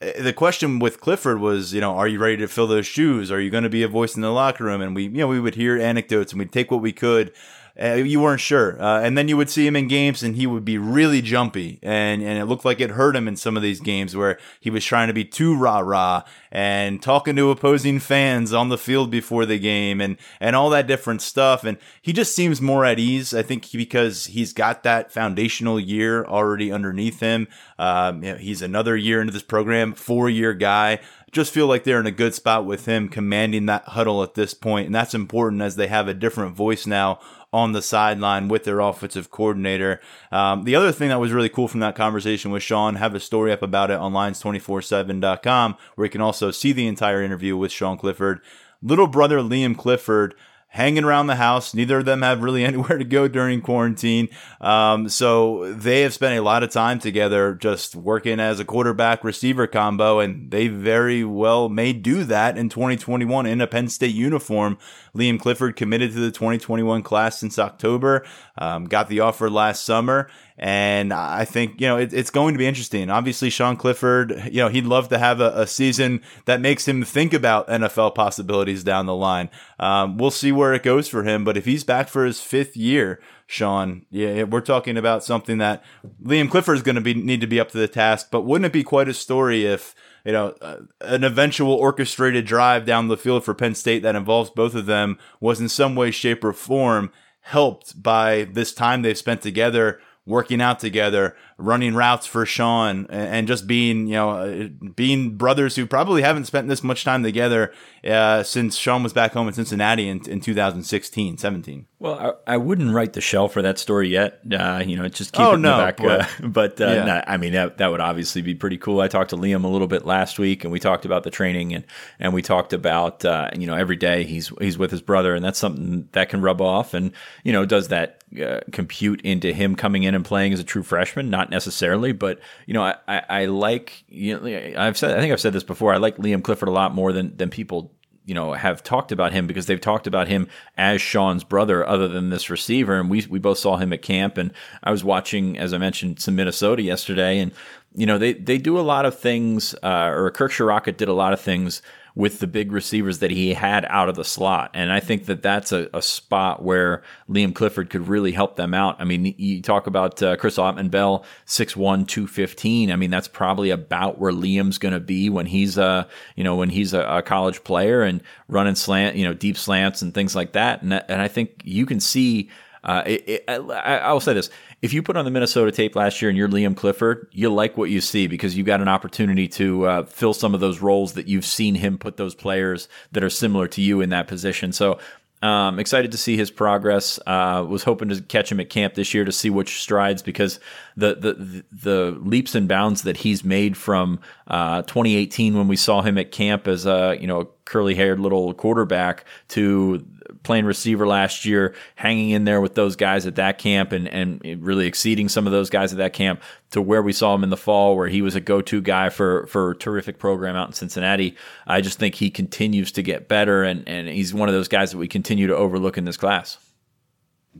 Eh, 0.00 0.20
the 0.22 0.32
question 0.32 0.78
with 0.78 1.00
Clifford 1.00 1.40
was, 1.40 1.74
you 1.74 1.80
know, 1.80 1.94
are 1.94 2.08
you 2.08 2.18
ready 2.18 2.38
to 2.38 2.48
fill 2.48 2.66
those 2.66 2.86
shoes? 2.86 3.30
Are 3.30 3.40
you 3.40 3.50
going 3.50 3.64
to 3.64 3.70
be 3.70 3.82
a 3.82 3.88
voice 3.88 4.14
in 4.14 4.22
the 4.22 4.30
locker 4.30 4.64
room? 4.64 4.80
And 4.80 4.94
we, 4.94 5.04
you 5.04 5.18
know, 5.18 5.28
we 5.28 5.40
would 5.40 5.54
hear 5.54 5.78
anecdotes 5.78 6.32
and 6.32 6.38
we'd 6.38 6.52
take 6.52 6.70
what 6.70 6.82
we 6.82 6.92
could 6.92 7.32
uh, 7.80 7.94
you 7.94 8.20
weren't 8.20 8.40
sure. 8.40 8.80
Uh, 8.80 9.00
and 9.00 9.18
then 9.18 9.28
you 9.28 9.36
would 9.36 9.50
see 9.50 9.66
him 9.66 9.76
in 9.76 9.86
games 9.88 10.22
and 10.22 10.36
he 10.36 10.46
would 10.46 10.64
be 10.64 10.78
really 10.78 11.20
jumpy. 11.20 11.78
And, 11.82 12.22
and 12.22 12.38
it 12.38 12.46
looked 12.46 12.64
like 12.64 12.80
it 12.80 12.90
hurt 12.90 13.14
him 13.14 13.28
in 13.28 13.36
some 13.36 13.56
of 13.56 13.62
these 13.62 13.80
games 13.80 14.16
where 14.16 14.38
he 14.60 14.70
was 14.70 14.84
trying 14.84 15.08
to 15.08 15.14
be 15.14 15.24
too 15.24 15.56
rah 15.56 15.80
rah 15.80 16.22
and 16.50 17.02
talking 17.02 17.36
to 17.36 17.50
opposing 17.50 17.98
fans 17.98 18.52
on 18.52 18.70
the 18.70 18.78
field 18.78 19.10
before 19.10 19.44
the 19.44 19.58
game 19.58 20.00
and, 20.00 20.16
and 20.40 20.56
all 20.56 20.70
that 20.70 20.86
different 20.86 21.20
stuff. 21.20 21.64
And 21.64 21.76
he 22.00 22.12
just 22.12 22.34
seems 22.34 22.62
more 22.62 22.84
at 22.84 22.98
ease, 22.98 23.34
I 23.34 23.42
think, 23.42 23.70
because 23.72 24.26
he's 24.26 24.52
got 24.52 24.82
that 24.84 25.12
foundational 25.12 25.78
year 25.78 26.24
already 26.24 26.72
underneath 26.72 27.20
him. 27.20 27.46
Um, 27.78 28.22
you 28.22 28.32
know, 28.32 28.38
he's 28.38 28.62
another 28.62 28.96
year 28.96 29.20
into 29.20 29.32
this 29.32 29.42
program, 29.42 29.92
four 29.92 30.30
year 30.30 30.54
guy 30.54 31.00
just 31.36 31.52
feel 31.52 31.66
like 31.66 31.84
they're 31.84 32.00
in 32.00 32.06
a 32.06 32.10
good 32.10 32.34
spot 32.34 32.64
with 32.64 32.86
him 32.86 33.10
commanding 33.10 33.66
that 33.66 33.84
huddle 33.84 34.22
at 34.22 34.34
this 34.34 34.54
point, 34.54 34.86
and 34.86 34.94
that's 34.94 35.14
important 35.14 35.60
as 35.60 35.76
they 35.76 35.86
have 35.86 36.08
a 36.08 36.14
different 36.14 36.56
voice 36.56 36.86
now 36.86 37.20
on 37.52 37.72
the 37.72 37.82
sideline 37.82 38.48
with 38.48 38.64
their 38.64 38.80
offensive 38.80 39.30
coordinator. 39.30 40.00
Um, 40.32 40.64
the 40.64 40.74
other 40.74 40.92
thing 40.92 41.10
that 41.10 41.20
was 41.20 41.32
really 41.32 41.50
cool 41.50 41.68
from 41.68 41.80
that 41.80 41.94
conversation 41.94 42.50
with 42.50 42.62
Sean, 42.62 42.94
have 42.96 43.14
a 43.14 43.20
story 43.20 43.52
up 43.52 43.62
about 43.62 43.90
it 43.90 43.98
on 43.98 44.14
lions247.com, 44.14 45.76
where 45.94 46.06
you 46.06 46.10
can 46.10 46.22
also 46.22 46.50
see 46.50 46.72
the 46.72 46.86
entire 46.86 47.22
interview 47.22 47.54
with 47.54 47.70
Sean 47.70 47.98
Clifford. 47.98 48.40
Little 48.82 49.06
brother 49.06 49.38
Liam 49.40 49.76
Clifford 49.76 50.34
hanging 50.68 51.04
around 51.04 51.26
the 51.26 51.36
house. 51.36 51.72
Neither 51.74 51.98
of 51.98 52.04
them 52.04 52.22
have 52.22 52.42
really 52.42 52.64
anywhere 52.66 52.98
to 52.98 53.04
go 53.04 53.28
during 53.28 53.60
quarantine. 53.60 54.28
Um, 54.60 55.08
so 55.08 55.72
they 55.72 56.02
have 56.02 56.12
spent 56.12 56.38
a 56.38 56.42
lot 56.42 56.62
of 56.62 56.70
time 56.70 56.98
together 56.98 57.54
just 57.54 57.96
working 57.96 58.40
as 58.40 58.60
a 58.60 58.64
quarterback 58.64 59.24
receiver 59.24 59.66
combo, 59.66 60.20
and 60.20 60.50
they 60.50 60.68
very 60.68 61.24
well 61.24 61.68
may 61.68 61.92
do 61.92 62.24
that 62.24 62.58
in 62.58 62.68
2021 62.68 63.46
in 63.46 63.60
a 63.60 63.66
Penn 63.66 63.88
State 63.88 64.14
uniform. 64.14 64.78
Liam 65.14 65.40
Clifford 65.40 65.76
committed 65.76 66.12
to 66.12 66.20
the 66.20 66.30
2021 66.30 67.02
class 67.02 67.38
since 67.38 67.58
October, 67.58 68.24
um, 68.58 68.84
got 68.84 69.08
the 69.08 69.20
offer 69.20 69.48
last 69.48 69.84
summer, 69.84 70.28
and 70.58 71.12
I 71.12 71.44
think, 71.44 71.80
you 71.80 71.86
know, 71.86 71.98
it, 71.98 72.14
it's 72.14 72.30
going 72.30 72.54
to 72.54 72.58
be 72.58 72.66
interesting. 72.66 73.10
Obviously, 73.10 73.50
Sean 73.50 73.76
Clifford, 73.76 74.48
you 74.50 74.62
know, 74.62 74.68
he'd 74.68 74.86
love 74.86 75.08
to 75.10 75.18
have 75.18 75.40
a, 75.40 75.52
a 75.54 75.66
season 75.66 76.22
that 76.46 76.62
makes 76.62 76.88
him 76.88 77.04
think 77.04 77.34
about 77.34 77.68
NFL 77.68 78.14
possibilities 78.14 78.82
down 78.82 79.04
the 79.04 79.14
line. 79.14 79.50
Um, 79.78 80.16
we'll 80.16 80.30
see 80.30 80.52
where 80.52 80.72
it 80.72 80.82
goes 80.82 81.08
for 81.08 81.24
him. 81.24 81.44
But 81.44 81.58
if 81.58 81.66
he's 81.66 81.84
back 81.84 82.08
for 82.08 82.24
his 82.24 82.40
fifth 82.40 82.74
year, 82.74 83.20
Sean, 83.46 84.06
yeah, 84.10 84.44
we're 84.44 84.62
talking 84.62 84.96
about 84.96 85.22
something 85.22 85.58
that 85.58 85.84
Liam 86.22 86.50
Clifford 86.50 86.76
is 86.76 86.82
going 86.82 86.94
to 86.96 87.02
be 87.02 87.14
need 87.14 87.42
to 87.42 87.46
be 87.46 87.60
up 87.60 87.70
to 87.72 87.78
the 87.78 87.88
task. 87.88 88.28
But 88.30 88.42
wouldn't 88.42 88.66
it 88.66 88.72
be 88.72 88.82
quite 88.82 89.08
a 89.08 89.14
story 89.14 89.66
if 89.66 89.94
you 90.24 90.32
know, 90.32 90.56
uh, 90.60 90.78
an 91.02 91.22
eventual 91.22 91.72
orchestrated 91.72 92.46
drive 92.46 92.84
down 92.84 93.06
the 93.06 93.16
field 93.16 93.44
for 93.44 93.54
Penn 93.54 93.76
State 93.76 94.02
that 94.02 94.16
involves 94.16 94.50
both 94.50 94.74
of 94.74 94.86
them 94.86 95.18
was 95.38 95.60
in 95.60 95.68
some 95.68 95.94
way, 95.94 96.10
shape, 96.10 96.42
or 96.42 96.52
form 96.52 97.12
helped 97.42 98.02
by 98.02 98.42
this 98.42 98.74
time 98.74 99.02
they've 99.02 99.16
spent 99.16 99.40
together 99.40 100.00
working 100.26 100.60
out 100.60 100.80
together, 100.80 101.36
running 101.58 101.94
routes 101.94 102.26
for 102.26 102.44
Sean, 102.44 103.06
and 103.08 103.48
just 103.48 103.66
being, 103.66 104.06
you 104.08 104.14
know, 104.14 104.30
uh, 104.30 104.68
being 104.94 105.36
brothers 105.36 105.76
who 105.76 105.86
probably 105.86 106.22
haven't 106.22 106.44
spent 106.44 106.68
this 106.68 106.82
much 106.82 107.02
time 107.04 107.22
together 107.22 107.72
uh, 108.06 108.42
since 108.42 108.76
Sean 108.76 109.02
was 109.02 109.12
back 109.12 109.32
home 109.32 109.48
in 109.48 109.54
Cincinnati 109.54 110.08
in, 110.08 110.20
in 110.28 110.40
2016, 110.40 111.38
17. 111.38 111.86
Well, 111.98 112.38
I, 112.46 112.54
I, 112.54 112.56
wouldn't 112.58 112.92
write 112.92 113.14
the 113.14 113.22
shell 113.22 113.48
for 113.48 113.62
that 113.62 113.78
story 113.78 114.08
yet. 114.08 114.40
Uh, 114.52 114.82
you 114.86 114.96
know, 114.96 115.08
just 115.08 115.32
keep 115.32 115.40
oh, 115.40 115.52
it 115.52 115.54
in 115.54 115.62
no, 115.62 115.78
the 115.78 115.82
back. 115.82 115.96
But, 115.96 116.20
uh, 116.20 116.26
but 116.48 116.80
uh, 116.80 116.84
yeah. 116.84 117.24
I 117.26 117.38
mean, 117.38 117.54
that, 117.54 117.78
that 117.78 117.90
would 117.90 118.02
obviously 118.02 118.42
be 118.42 118.54
pretty 118.54 118.76
cool. 118.76 119.00
I 119.00 119.08
talked 119.08 119.30
to 119.30 119.36
Liam 119.36 119.64
a 119.64 119.68
little 119.68 119.86
bit 119.86 120.04
last 120.04 120.38
week, 120.38 120.62
and 120.62 120.70
we 120.70 120.78
talked 120.78 121.06
about 121.06 121.22
the 121.22 121.30
training, 121.30 121.72
and 121.72 121.84
and 122.20 122.34
we 122.34 122.42
talked 122.42 122.74
about 122.74 123.24
uh, 123.24 123.48
you 123.58 123.66
know 123.66 123.74
every 123.74 123.96
day 123.96 124.24
he's 124.24 124.52
he's 124.60 124.76
with 124.76 124.90
his 124.90 125.00
brother, 125.00 125.34
and 125.34 125.42
that's 125.42 125.58
something 125.58 126.08
that 126.12 126.28
can 126.28 126.42
rub 126.42 126.60
off, 126.60 126.92
and 126.92 127.12
you 127.44 127.52
know 127.52 127.64
does 127.64 127.88
that 127.88 128.22
uh, 128.40 128.60
compute 128.72 129.22
into 129.22 129.52
him 129.52 129.74
coming 129.74 130.02
in 130.02 130.14
and 130.14 130.24
playing 130.24 130.52
as 130.52 130.60
a 130.60 130.64
true 130.64 130.82
freshman? 130.82 131.30
Not 131.30 131.45
necessarily, 131.50 132.12
but 132.12 132.40
you 132.66 132.74
know, 132.74 132.82
I, 132.82 132.96
I, 133.08 133.22
I 133.28 133.44
like 133.46 134.04
you 134.08 134.38
know, 134.38 134.80
I've 134.80 134.96
said 134.96 135.16
I 135.16 135.20
think 135.20 135.32
I've 135.32 135.40
said 135.40 135.52
this 135.52 135.64
before. 135.64 135.92
I 135.92 135.98
like 135.98 136.16
Liam 136.16 136.42
Clifford 136.42 136.68
a 136.68 136.72
lot 136.72 136.94
more 136.94 137.12
than 137.12 137.36
than 137.36 137.50
people 137.50 137.92
you 138.26 138.34
know 138.34 138.52
have 138.52 138.82
talked 138.82 139.12
about 139.12 139.32
him 139.32 139.46
because 139.46 139.66
they've 139.66 139.80
talked 139.80 140.06
about 140.06 140.28
him 140.28 140.48
as 140.76 141.00
Sean's 141.00 141.44
brother 141.44 141.86
other 141.86 142.08
than 142.08 142.28
this 142.28 142.50
receiver 142.50 142.98
and 142.98 143.08
we 143.08 143.24
we 143.30 143.38
both 143.38 143.58
saw 143.58 143.76
him 143.76 143.92
at 143.92 144.02
camp 144.02 144.36
and 144.36 144.52
I 144.82 144.90
was 144.90 145.04
watching 145.04 145.56
as 145.56 145.72
I 145.72 145.78
mentioned 145.78 146.20
some 146.20 146.36
Minnesota 146.36 146.82
yesterday 146.82 147.38
and 147.38 147.52
you 147.94 148.04
know 148.04 148.18
they 148.18 148.34
they 148.34 148.58
do 148.58 148.78
a 148.78 148.82
lot 148.82 149.06
of 149.06 149.18
things 149.18 149.74
uh, 149.82 150.10
or 150.12 150.30
Kirk 150.32 150.52
Ciarrocca 150.52 150.96
did 150.96 151.08
a 151.08 151.14
lot 151.14 151.32
of 151.32 151.40
things 151.40 151.80
with 152.16 152.38
the 152.38 152.46
big 152.46 152.72
receivers 152.72 153.18
that 153.18 153.30
he 153.30 153.52
had 153.52 153.84
out 153.90 154.08
of 154.08 154.16
the 154.16 154.24
slot. 154.24 154.70
And 154.72 154.90
I 154.90 155.00
think 155.00 155.26
that 155.26 155.42
that's 155.42 155.70
a, 155.70 155.90
a 155.92 156.00
spot 156.00 156.62
where 156.62 157.02
Liam 157.28 157.54
Clifford 157.54 157.90
could 157.90 158.08
really 158.08 158.32
help 158.32 158.56
them 158.56 158.72
out. 158.72 158.96
I 158.98 159.04
mean, 159.04 159.34
you 159.36 159.60
talk 159.60 159.86
about 159.86 160.22
uh, 160.22 160.36
Chris 160.36 160.56
Autman-Bell, 160.56 161.26
6'1", 161.46 162.08
215. 162.08 162.90
I 162.90 162.96
mean, 162.96 163.10
that's 163.10 163.28
probably 163.28 163.68
about 163.68 164.18
where 164.18 164.32
Liam's 164.32 164.78
going 164.78 164.94
to 164.94 165.00
be 165.00 165.28
when 165.28 165.44
he's 165.44 165.76
a, 165.76 166.08
you 166.36 166.42
know, 166.42 166.56
when 166.56 166.70
he's 166.70 166.94
a, 166.94 167.02
a, 167.02 167.22
college 167.22 167.62
player 167.64 168.02
and 168.02 168.22
running 168.48 168.76
slant, 168.76 169.16
you 169.16 169.24
know, 169.24 169.34
deep 169.34 169.58
slants 169.58 170.00
and 170.00 170.14
things 170.14 170.34
like 170.34 170.52
that. 170.52 170.80
And, 170.80 170.94
and 170.94 171.20
I 171.20 171.28
think 171.28 171.60
you 171.64 171.84
can 171.84 172.00
see 172.00 172.48
uh, 172.86 173.02
it, 173.04 173.28
it, 173.28 173.44
I, 173.48 173.98
I, 173.98 174.12
will 174.12 174.20
say 174.20 174.32
this: 174.32 174.48
if 174.82 174.92
you 174.92 175.02
put 175.02 175.16
on 175.16 175.24
the 175.24 175.30
Minnesota 175.30 175.72
tape 175.72 175.96
last 175.96 176.20
year 176.20 176.28
and 176.28 176.36
you're 176.36 176.48
Liam 176.48 176.76
Clifford, 176.76 177.28
you 177.32 177.52
like 177.52 177.76
what 177.76 177.90
you 177.90 178.00
see 178.00 178.26
because 178.26 178.56
you 178.56 178.62
got 178.62 178.80
an 178.80 178.88
opportunity 178.88 179.48
to 179.48 179.86
uh, 179.86 180.04
fill 180.04 180.34
some 180.34 180.54
of 180.54 180.60
those 180.60 180.80
roles 180.80 181.14
that 181.14 181.26
you've 181.26 181.46
seen 181.46 181.74
him 181.74 181.98
put 181.98 182.16
those 182.16 182.34
players 182.34 182.88
that 183.12 183.24
are 183.24 183.30
similar 183.30 183.66
to 183.68 183.80
you 183.80 184.00
in 184.00 184.10
that 184.10 184.28
position. 184.28 184.72
So 184.72 184.98
Um, 185.42 185.78
excited 185.78 186.12
to 186.12 186.18
see 186.18 186.36
his 186.38 186.50
progress. 186.50 187.20
Uh, 187.26 187.64
was 187.68 187.82
hoping 187.82 188.08
to 188.08 188.22
catch 188.22 188.50
him 188.50 188.58
at 188.58 188.70
camp 188.70 188.94
this 188.94 189.12
year 189.12 189.24
to 189.24 189.30
see 189.32 189.50
which 189.50 189.80
strides 189.82 190.22
because 190.22 190.58
the 190.96 191.14
the 191.14 191.64
the 191.70 192.18
leaps 192.22 192.54
and 192.54 192.66
bounds 192.66 193.02
that 193.02 193.18
he's 193.18 193.44
made 193.44 193.76
from 193.76 194.18
uh, 194.48 194.80
2018 194.82 195.54
when 195.54 195.68
we 195.68 195.76
saw 195.76 196.00
him 196.00 196.16
at 196.16 196.32
camp 196.32 196.66
as 196.66 196.86
a 196.86 197.18
you 197.20 197.26
know 197.26 197.50
curly 197.66 197.94
haired 197.94 198.18
little 198.18 198.54
quarterback 198.54 199.26
to 199.48 200.06
playing 200.42 200.64
receiver 200.64 201.06
last 201.06 201.44
year, 201.44 201.74
hanging 201.94 202.30
in 202.30 202.44
there 202.44 202.60
with 202.60 202.74
those 202.74 202.96
guys 202.96 203.26
at 203.26 203.36
that 203.36 203.58
camp 203.58 203.92
and, 203.92 204.08
and 204.08 204.40
really 204.62 204.86
exceeding 204.86 205.28
some 205.28 205.46
of 205.46 205.52
those 205.52 205.70
guys 205.70 205.92
at 205.92 205.98
that 205.98 206.12
camp 206.12 206.42
to 206.70 206.82
where 206.82 207.02
we 207.02 207.12
saw 207.12 207.34
him 207.34 207.44
in 207.44 207.50
the 207.50 207.56
fall, 207.56 207.96
where 207.96 208.08
he 208.08 208.22
was 208.22 208.34
a 208.34 208.40
go 208.40 208.60
to 208.60 208.80
guy 208.80 209.08
for, 209.08 209.46
for 209.46 209.70
a 209.70 209.76
terrific 209.76 210.18
program 210.18 210.56
out 210.56 210.68
in 210.68 210.72
Cincinnati. 210.72 211.36
I 211.66 211.80
just 211.80 211.98
think 211.98 212.14
he 212.14 212.30
continues 212.30 212.92
to 212.92 213.02
get 213.02 213.28
better, 213.28 213.62
and, 213.62 213.88
and 213.88 214.08
he's 214.08 214.34
one 214.34 214.48
of 214.48 214.54
those 214.54 214.68
guys 214.68 214.90
that 214.92 214.98
we 214.98 215.08
continue 215.08 215.46
to 215.46 215.56
overlook 215.56 215.96
in 215.98 216.04
this 216.04 216.16
class. 216.16 216.58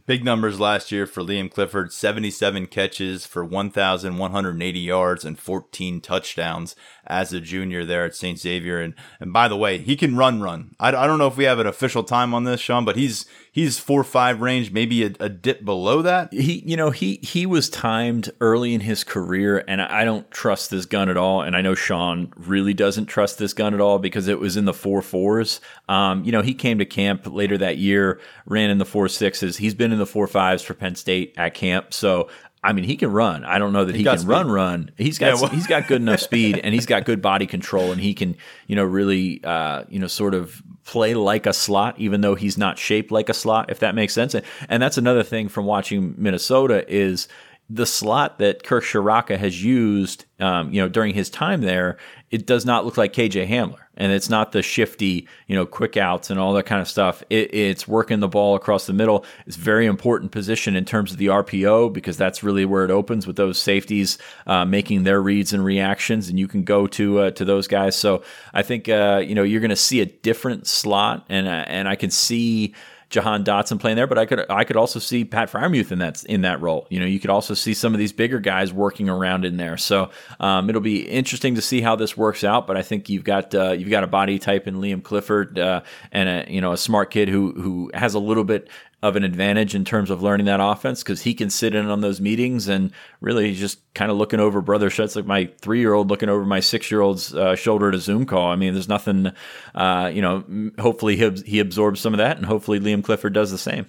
Big 0.05 0.25
numbers 0.25 0.61
last 0.61 0.93
year 0.93 1.07
for 1.07 1.23
Liam 1.23 1.51
Clifford 1.51 1.93
77 1.93 2.67
catches 2.67 3.25
for 3.25 3.45
1,180 3.45 4.79
yards 4.79 5.25
and 5.25 5.39
14 5.39 6.01
touchdowns 6.01 6.77
as 7.07 7.33
a 7.33 7.41
junior 7.41 7.85
there 7.85 8.05
at 8.05 8.15
St. 8.15 8.39
Xavier. 8.39 8.81
And, 8.81 8.95
and 9.21 9.33
by 9.33 9.49
the 9.49 9.57
way, 9.57 9.79
he 9.79 9.97
can 9.97 10.17
run, 10.17 10.41
run. 10.41 10.75
I, 10.79 10.89
I 10.89 11.07
don't 11.07 11.19
know 11.19 11.29
if 11.29 11.37
we 11.37 11.45
have 11.45 11.59
an 11.59 11.67
official 11.67 12.03
time 12.03 12.35
on 12.35 12.45
this, 12.45 12.61
Sean, 12.61 12.85
but 12.85 12.97
he's 12.97 13.27
he's 13.53 13.79
four 13.79 14.05
five 14.05 14.41
range, 14.41 14.71
maybe 14.71 15.05
a, 15.05 15.13
a, 15.21 15.29
dip 15.29 15.65
below 15.65 16.03
that. 16.03 16.33
He, 16.33 16.63
you 16.67 16.77
know, 16.77 16.91
he 16.91 17.17
he 17.23 17.47
was 17.47 17.71
timed 17.71 18.31
early 18.41 18.75
in 18.75 18.81
his 18.81 19.05
career, 19.05 19.65
and 19.67 19.81
I 19.81 20.05
don't 20.05 20.31
trust 20.31 20.71
this 20.71 20.85
gun 20.85 21.09
at 21.09 21.17
all. 21.17 21.43
And 21.43 21.57
I 21.57 21.63
know 21.63 21.75
Sean 21.75 22.33
really 22.37 22.75
doesn't 22.75 23.07
trust 23.07 23.39
this 23.39 23.55
gun 23.55 23.75
at 23.75 23.81
all 23.81 23.99
because 23.99 24.29
it 24.29 24.39
was 24.39 24.57
in 24.57 24.65
the 24.65 24.75
four 24.75 25.01
fours. 25.01 25.61
Um, 25.89 26.25
you 26.25 26.33
know, 26.33 26.43
he 26.43 26.55
came 26.55 26.79
to 26.79 26.85
camp 26.85 27.27
later 27.27 27.57
that 27.59 27.79
year, 27.79 28.21
ran 28.45 28.71
in 28.71 28.79
the 28.79 28.85
four 28.85 29.09
sixes. 29.09 29.57
He's 29.57 29.75
been 29.75 29.86
in 29.93 29.99
the 29.99 30.07
four 30.07 30.27
fives 30.27 30.63
for 30.63 30.75
Penn 30.75 30.95
State 30.95 31.35
at 31.37 31.55
camp, 31.55 31.93
so 31.93 32.29
I 32.67 32.73
mean, 32.73 32.85
he 32.85 32.97
can 32.97 33.13
run. 33.13 33.45
I 33.45 33.59
don't 33.59 33.73
know 33.73 33.85
that 33.85 33.95
he, 33.95 33.99
he 33.99 34.05
can 34.05 34.19
speed. 34.19 34.29
run, 34.29 34.51
run. 34.51 34.91
He's 34.99 35.19
got 35.19 35.27
yeah, 35.27 35.41
well. 35.41 35.51
he's 35.51 35.69
got 35.69 35.87
good 35.87 36.03
enough 36.03 36.21
speed, 36.31 36.59
and 36.59 36.75
he's 36.75 36.87
got 36.87 37.05
good 37.05 37.23
body 37.23 37.47
control, 37.47 37.93
and 37.93 38.01
he 38.01 38.13
can, 38.13 38.37
you 38.67 38.75
know, 38.75 38.85
really, 38.85 39.43
uh, 39.45 39.85
you 39.89 40.01
know, 40.01 40.09
sort 40.09 40.35
of 40.35 40.63
play 40.85 41.15
like 41.15 41.47
a 41.47 41.53
slot, 41.53 41.97
even 41.99 42.23
though 42.23 42.35
he's 42.35 42.59
not 42.59 42.77
shaped 42.77 43.13
like 43.13 43.29
a 43.29 43.35
slot, 43.35 43.71
if 43.71 43.79
that 43.81 43.95
makes 43.95 44.13
sense. 44.13 44.35
And, 44.35 44.45
and 44.69 44.83
that's 44.83 44.99
another 44.99 45.23
thing 45.23 45.49
from 45.49 45.65
watching 45.65 46.15
Minnesota 46.19 46.85
is 46.93 47.29
the 47.69 47.87
slot 47.87 48.39
that 48.39 48.63
Kirk 48.65 48.85
Ciarrocca 48.85 49.39
has 49.39 49.63
used, 49.63 50.25
um, 50.41 50.73
you 50.73 50.81
know, 50.81 50.89
during 50.89 51.15
his 51.15 51.31
time 51.31 51.61
there, 51.61 51.99
it 52.31 52.47
does 52.47 52.67
not 52.67 52.85
look 52.85 52.97
like 52.97 53.13
KJ 53.13 53.49
Hamler, 53.49 53.79
and 53.97 54.11
it's 54.11 54.29
not 54.29 54.51
the 54.51 54.61
shifty, 54.61 55.29
you 55.47 55.55
know, 55.55 55.65
quick 55.65 55.97
outs 55.97 56.29
and 56.29 56.41
all 56.41 56.53
that 56.55 56.67
kind 56.67 56.81
of 56.81 56.89
stuff. 56.89 57.23
It, 57.31 57.55
it's 57.55 57.87
working 57.87 58.19
the 58.19 58.29
ball 58.29 58.57
across 58.57 58.87
the 58.87 58.93
middle. 58.93 59.25
It's 59.47 59.57
very 59.57 59.87
important 59.87 60.33
position 60.33 60.75
in 60.75 60.85
terms 60.85 61.13
of 61.13 61.19
the 61.19 61.27
RPO 61.27 61.93
because 61.93 62.17
that's 62.17 62.43
really 62.43 62.65
where 62.65 62.85
it 62.85 62.91
opens 62.91 63.27
with 63.27 63.37
those 63.37 63.59
safeties 63.59 64.19
uh, 64.47 64.65
making 64.65 65.05
their 65.05 65.23
reads 65.23 65.53
and 65.53 65.65
reactions, 65.65 66.29
and 66.29 66.39
you 66.39 66.49
can 66.49 66.65
go 66.65 66.89
to 66.89 67.21
uh, 67.21 67.31
to 67.33 67.45
those 67.45 67.69
guys. 67.69 67.95
So 67.95 68.23
I 68.53 68.63
think 68.63 68.89
uh, 68.89 69.23
you 69.25 69.35
know 69.35 69.45
you're 69.45 69.61
going 69.61 69.71
to 69.71 69.77
see 69.77 70.01
a 70.01 70.07
different 70.07 70.67
slot, 70.67 71.27
and 71.29 71.47
uh, 71.47 71.65
and 71.69 71.89
I 71.89 71.95
can 71.95 72.11
see. 72.11 72.75
Jahan 73.09 73.45
Dotson 73.45 73.79
playing 73.79 73.97
there, 73.97 74.09
but 74.09 74.19
I 74.19 74.27
could 74.27 74.45
I 74.51 74.65
could 74.65 74.77
also 74.77 74.99
see 74.99 75.25
Pat 75.25 75.51
Freiermuth 75.51 75.93
in 75.93 76.01
that 76.01 76.25
in 76.25 76.41
that 76.43 76.61
role. 76.61 76.89
You 76.91 76.99
know, 76.99 77.07
you 77.07 77.21
could 77.21 77.31
also 77.31 77.55
see 77.55 77.73
some 77.73 77.95
of 77.95 77.99
these 78.01 78.13
bigger 78.13 78.41
guys 78.41 78.73
working 78.73 79.09
around 79.09 79.45
in 79.45 79.57
there. 79.59 79.77
So 79.77 80.11
um, 80.41 80.69
it'll 80.69 80.81
be 80.81 81.09
interesting 81.09 81.55
to 81.55 81.63
see 81.63 81.81
how 81.81 81.95
this 81.95 82.17
works 82.17 82.43
out. 82.43 82.67
But 82.67 82.77
I 82.77 82.83
think 82.83 83.09
you've 83.09 83.23
got 83.23 83.55
uh, 83.55 83.73
you've 83.73 83.91
got 83.91 84.03
a 84.03 84.09
body 84.09 84.41
type 84.41 84.67
in 84.67 84.77
Liam 84.77 85.05
Clifford 85.05 85.57
uh, 85.57 85.83
and 86.11 86.29
a 86.29 86.53
you 86.53 86.61
know 86.61 86.73
a 86.73 86.77
smart 86.77 87.13
kid 87.13 87.29
who 87.29 87.53
who 87.53 87.93
has 87.95 88.15
a 88.15 88.19
little 88.19 88.45
bit 88.45 88.69
of 89.03 89.15
an 89.15 89.25
advantage 89.25 89.75
in 89.75 89.85
terms 89.85 90.11
of 90.11 90.23
learning 90.23 90.47
that 90.47 90.61
offense 90.61 91.03
because 91.03 91.23
he 91.23 91.35
can 91.35 91.51
sit 91.51 91.75
in 91.75 91.87
on 91.89 92.01
those 92.01 92.21
meetings 92.21 92.67
and 92.67 92.91
really 93.21 93.55
just 93.55 93.79
kind 93.95 94.11
of 94.11 94.17
looking 94.17 94.41
over 94.41 94.63
brother 94.63 94.89
Schutz 94.89 95.15
like 95.15 95.27
my 95.27 95.51
three 95.61 95.81
year 95.81 95.93
old 95.93 96.09
looking 96.09 96.31
over 96.31 96.45
my 96.45 96.61
six 96.61 96.91
year 96.91 97.03
old's 97.03 97.35
uh, 97.35 97.55
shoulder 97.55 97.89
at 97.89 97.95
a 97.95 97.99
Zoom 97.99 98.25
call. 98.25 98.51
I 98.51 98.57
mean, 98.57 98.73
there's 98.73 98.89
nothing, 98.89 99.33
uh, 99.75 100.11
you 100.13 100.23
know, 100.23 100.73
hopefully 100.79 101.17
he, 101.17 101.31
he 101.45 101.61
absorbs 101.61 102.01
some 102.01 102.15
of 102.15 102.19
that 102.19 102.39
and 102.39 102.47
hopefully 102.47 102.81
Liam 102.81 103.05
Clifford 103.05 103.35
does 103.35 103.51
the 103.51 103.59
same. 103.59 103.87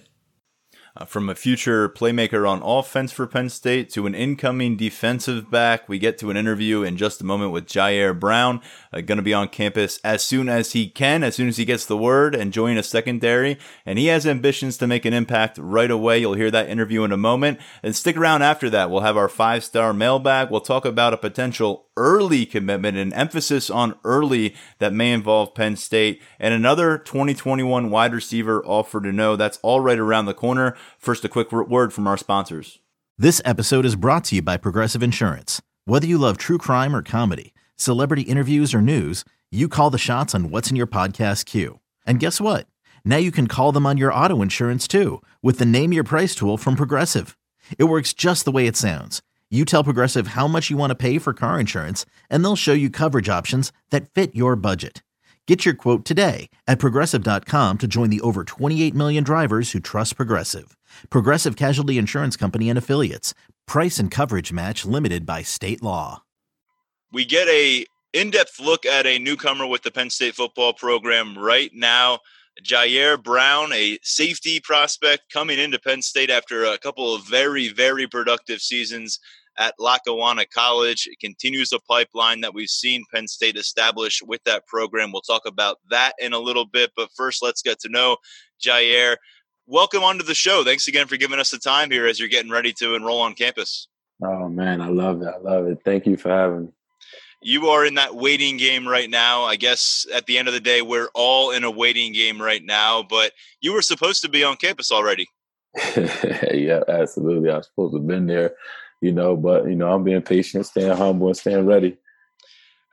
Uh, 0.98 1.04
from 1.04 1.28
a 1.28 1.34
future 1.34 1.88
playmaker 1.88 2.48
on 2.48 2.60
offense 2.60 3.12
for 3.12 3.24
Penn 3.26 3.48
State 3.48 3.88
to 3.90 4.06
an 4.06 4.16
incoming 4.16 4.76
defensive 4.76 5.48
back, 5.48 5.88
we 5.88 5.96
get 5.96 6.18
to 6.18 6.30
an 6.30 6.36
interview 6.36 6.82
in 6.82 6.96
just 6.96 7.20
a 7.20 7.24
moment 7.24 7.52
with 7.52 7.66
Ji'Ayir 7.66 8.18
Brown. 8.18 8.60
Uh, 8.92 9.00
going 9.00 9.16
to 9.16 9.22
be 9.22 9.32
on 9.32 9.48
campus 9.48 10.00
as 10.02 10.24
soon 10.24 10.48
as 10.48 10.72
he 10.72 10.88
can, 10.88 11.22
as 11.22 11.36
soon 11.36 11.46
as 11.46 11.56
he 11.56 11.64
gets 11.64 11.86
the 11.86 11.96
word 11.96 12.34
and 12.34 12.52
join 12.52 12.76
a 12.76 12.82
secondary. 12.82 13.58
And 13.86 13.96
he 13.96 14.06
has 14.06 14.26
ambitions 14.26 14.76
to 14.78 14.88
make 14.88 15.04
an 15.04 15.14
impact 15.14 15.56
right 15.58 15.90
away. 15.90 16.18
You'll 16.18 16.34
hear 16.34 16.50
that 16.50 16.68
interview 16.68 17.04
in 17.04 17.12
a 17.12 17.16
moment. 17.16 17.60
And 17.80 17.94
stick 17.94 18.16
around 18.16 18.42
after 18.42 18.68
that. 18.70 18.90
We'll 18.90 19.02
have 19.02 19.16
our 19.16 19.28
five 19.28 19.62
star 19.62 19.94
mailbag. 19.94 20.50
We'll 20.50 20.60
talk 20.60 20.84
about 20.84 21.14
a 21.14 21.18
potential 21.18 21.86
early 21.98 22.46
commitment, 22.46 22.96
an 22.96 23.12
emphasis 23.12 23.68
on 23.68 23.96
early 24.04 24.54
that 24.78 24.92
may 24.92 25.12
involve 25.12 25.54
Penn 25.54 25.76
State, 25.76 26.22
and 26.38 26.54
another 26.54 26.96
2021 26.96 27.90
wide 27.90 28.14
receiver 28.14 28.64
offer 28.64 29.00
to 29.00 29.12
know. 29.12 29.34
That's 29.36 29.58
all 29.62 29.80
right 29.80 29.98
around 29.98 30.26
the 30.26 30.34
corner. 30.34 30.76
First, 30.96 31.24
a 31.24 31.28
quick 31.28 31.50
word 31.52 31.92
from 31.92 32.06
our 32.06 32.16
sponsors. 32.16 32.78
This 33.18 33.42
episode 33.44 33.84
is 33.84 33.96
brought 33.96 34.24
to 34.24 34.36
you 34.36 34.42
by 34.42 34.56
Progressive 34.56 35.02
Insurance. 35.02 35.60
Whether 35.86 36.06
you 36.06 36.18
love 36.18 36.38
true 36.38 36.58
crime 36.58 36.94
or 36.94 37.02
comedy, 37.02 37.52
celebrity 37.74 38.22
interviews 38.22 38.72
or 38.72 38.80
news, 38.80 39.24
you 39.50 39.68
call 39.68 39.90
the 39.90 39.98
shots 39.98 40.34
on 40.34 40.50
what's 40.50 40.70
in 40.70 40.76
your 40.76 40.86
podcast 40.86 41.44
queue. 41.46 41.80
And 42.06 42.20
guess 42.20 42.40
what? 42.40 42.68
Now 43.04 43.16
you 43.16 43.32
can 43.32 43.48
call 43.48 43.72
them 43.72 43.86
on 43.86 43.96
your 43.96 44.14
auto 44.14 44.40
insurance 44.40 44.86
too 44.86 45.20
with 45.42 45.58
the 45.58 45.66
Name 45.66 45.92
Your 45.92 46.04
Price 46.04 46.34
tool 46.36 46.56
from 46.56 46.76
Progressive. 46.76 47.36
It 47.76 47.84
works 47.84 48.12
just 48.12 48.44
the 48.44 48.52
way 48.52 48.66
it 48.66 48.76
sounds 48.76 49.20
you 49.50 49.64
tell 49.64 49.82
Progressive 49.82 50.28
how 50.28 50.46
much 50.46 50.70
you 50.70 50.76
want 50.76 50.90
to 50.90 50.94
pay 50.94 51.18
for 51.18 51.32
car 51.32 51.58
insurance, 51.58 52.04
and 52.28 52.44
they'll 52.44 52.54
show 52.54 52.74
you 52.74 52.90
coverage 52.90 53.30
options 53.30 53.72
that 53.88 54.10
fit 54.10 54.34
your 54.34 54.54
budget. 54.54 55.02
Get 55.46 55.64
your 55.64 55.72
quote 55.72 56.04
today 56.04 56.50
at 56.66 56.78
progressive.com 56.78 57.78
to 57.78 57.86
join 57.86 58.10
the 58.10 58.20
over 58.20 58.44
28 58.44 58.94
million 58.94 59.24
drivers 59.24 59.70
who 59.72 59.80
trust 59.80 60.16
Progressive. 60.16 60.76
Progressive 61.08 61.56
Casualty 61.56 61.96
Insurance 61.96 62.36
Company 62.36 62.68
and 62.68 62.78
Affiliates. 62.78 63.32
Price 63.66 63.98
and 63.98 64.10
coverage 64.10 64.52
match 64.52 64.84
limited 64.84 65.24
by 65.24 65.40
state 65.40 65.82
law. 65.82 66.22
We 67.12 67.24
get 67.24 67.48
a 67.48 67.86
in-depth 68.12 68.60
look 68.60 68.84
at 68.84 69.06
a 69.06 69.18
newcomer 69.18 69.66
with 69.66 69.82
the 69.82 69.90
Penn 69.90 70.10
State 70.10 70.34
football 70.34 70.74
program 70.74 71.38
right 71.38 71.70
now. 71.72 72.18
Ji'Ayir 72.64 73.22
Brown, 73.22 73.72
a 73.72 73.98
safety 74.02 74.60
prospect 74.60 75.32
coming 75.32 75.58
into 75.58 75.78
Penn 75.78 76.02
State 76.02 76.30
after 76.30 76.64
a 76.64 76.78
couple 76.78 77.14
of 77.14 77.26
very, 77.26 77.68
very 77.68 78.06
productive 78.06 78.60
seasons 78.60 79.18
at 79.58 79.74
Lackawanna 79.78 80.46
College. 80.46 81.08
It 81.10 81.20
continues 81.20 81.72
a 81.72 81.80
pipeline 81.80 82.40
that 82.40 82.54
we've 82.54 82.68
seen 82.68 83.04
Penn 83.12 83.28
State 83.28 83.56
establish 83.56 84.22
with 84.22 84.42
that 84.44 84.66
program. 84.66 85.12
We'll 85.12 85.22
talk 85.22 85.42
about 85.46 85.78
that 85.90 86.14
in 86.18 86.32
a 86.32 86.38
little 86.38 86.66
bit, 86.66 86.90
but 86.96 87.10
first, 87.16 87.42
let's 87.42 87.62
get 87.62 87.78
to 87.80 87.88
know 87.88 88.16
Ji'Ayir. 88.64 89.16
Welcome 89.66 90.02
onto 90.02 90.24
the 90.24 90.34
show. 90.34 90.64
Thanks 90.64 90.88
again 90.88 91.06
for 91.06 91.16
giving 91.16 91.38
us 91.38 91.50
the 91.50 91.58
time 91.58 91.90
here 91.90 92.06
as 92.06 92.18
you're 92.18 92.28
getting 92.28 92.50
ready 92.50 92.72
to 92.74 92.94
enroll 92.94 93.20
on 93.20 93.34
campus. 93.34 93.88
Oh 94.22 94.48
man, 94.48 94.80
I 94.80 94.88
love 94.88 95.22
it. 95.22 95.28
I 95.28 95.38
love 95.38 95.66
it. 95.66 95.78
Thank 95.84 96.06
you 96.06 96.16
for 96.16 96.30
having 96.30 96.66
me. 96.66 96.68
You 97.40 97.68
are 97.68 97.84
in 97.84 97.94
that 97.94 98.16
waiting 98.16 98.56
game 98.56 98.86
right 98.86 99.08
now. 99.08 99.44
I 99.44 99.56
guess 99.56 100.06
at 100.12 100.26
the 100.26 100.38
end 100.38 100.48
of 100.48 100.54
the 100.54 100.60
day, 100.60 100.82
we're 100.82 101.08
all 101.14 101.52
in 101.52 101.64
a 101.64 101.70
waiting 101.70 102.12
game 102.12 102.40
right 102.40 102.64
now, 102.64 103.02
but 103.02 103.32
you 103.60 103.72
were 103.72 103.82
supposed 103.82 104.22
to 104.22 104.28
be 104.28 104.42
on 104.42 104.56
campus 104.56 104.90
already. 104.90 105.28
yeah, 106.52 106.80
absolutely. 106.88 107.50
I 107.50 107.58
was 107.58 107.66
supposed 107.66 107.92
to 107.92 107.98
have 107.98 108.06
been 108.06 108.26
there 108.26 108.54
you 109.00 109.12
know, 109.12 109.36
but 109.36 109.64
you 109.66 109.74
know, 109.74 109.92
I'm 109.92 110.04
being 110.04 110.22
patient, 110.22 110.66
staying 110.66 110.96
humble, 110.96 111.28
and 111.28 111.36
staying 111.36 111.66
ready. 111.66 111.96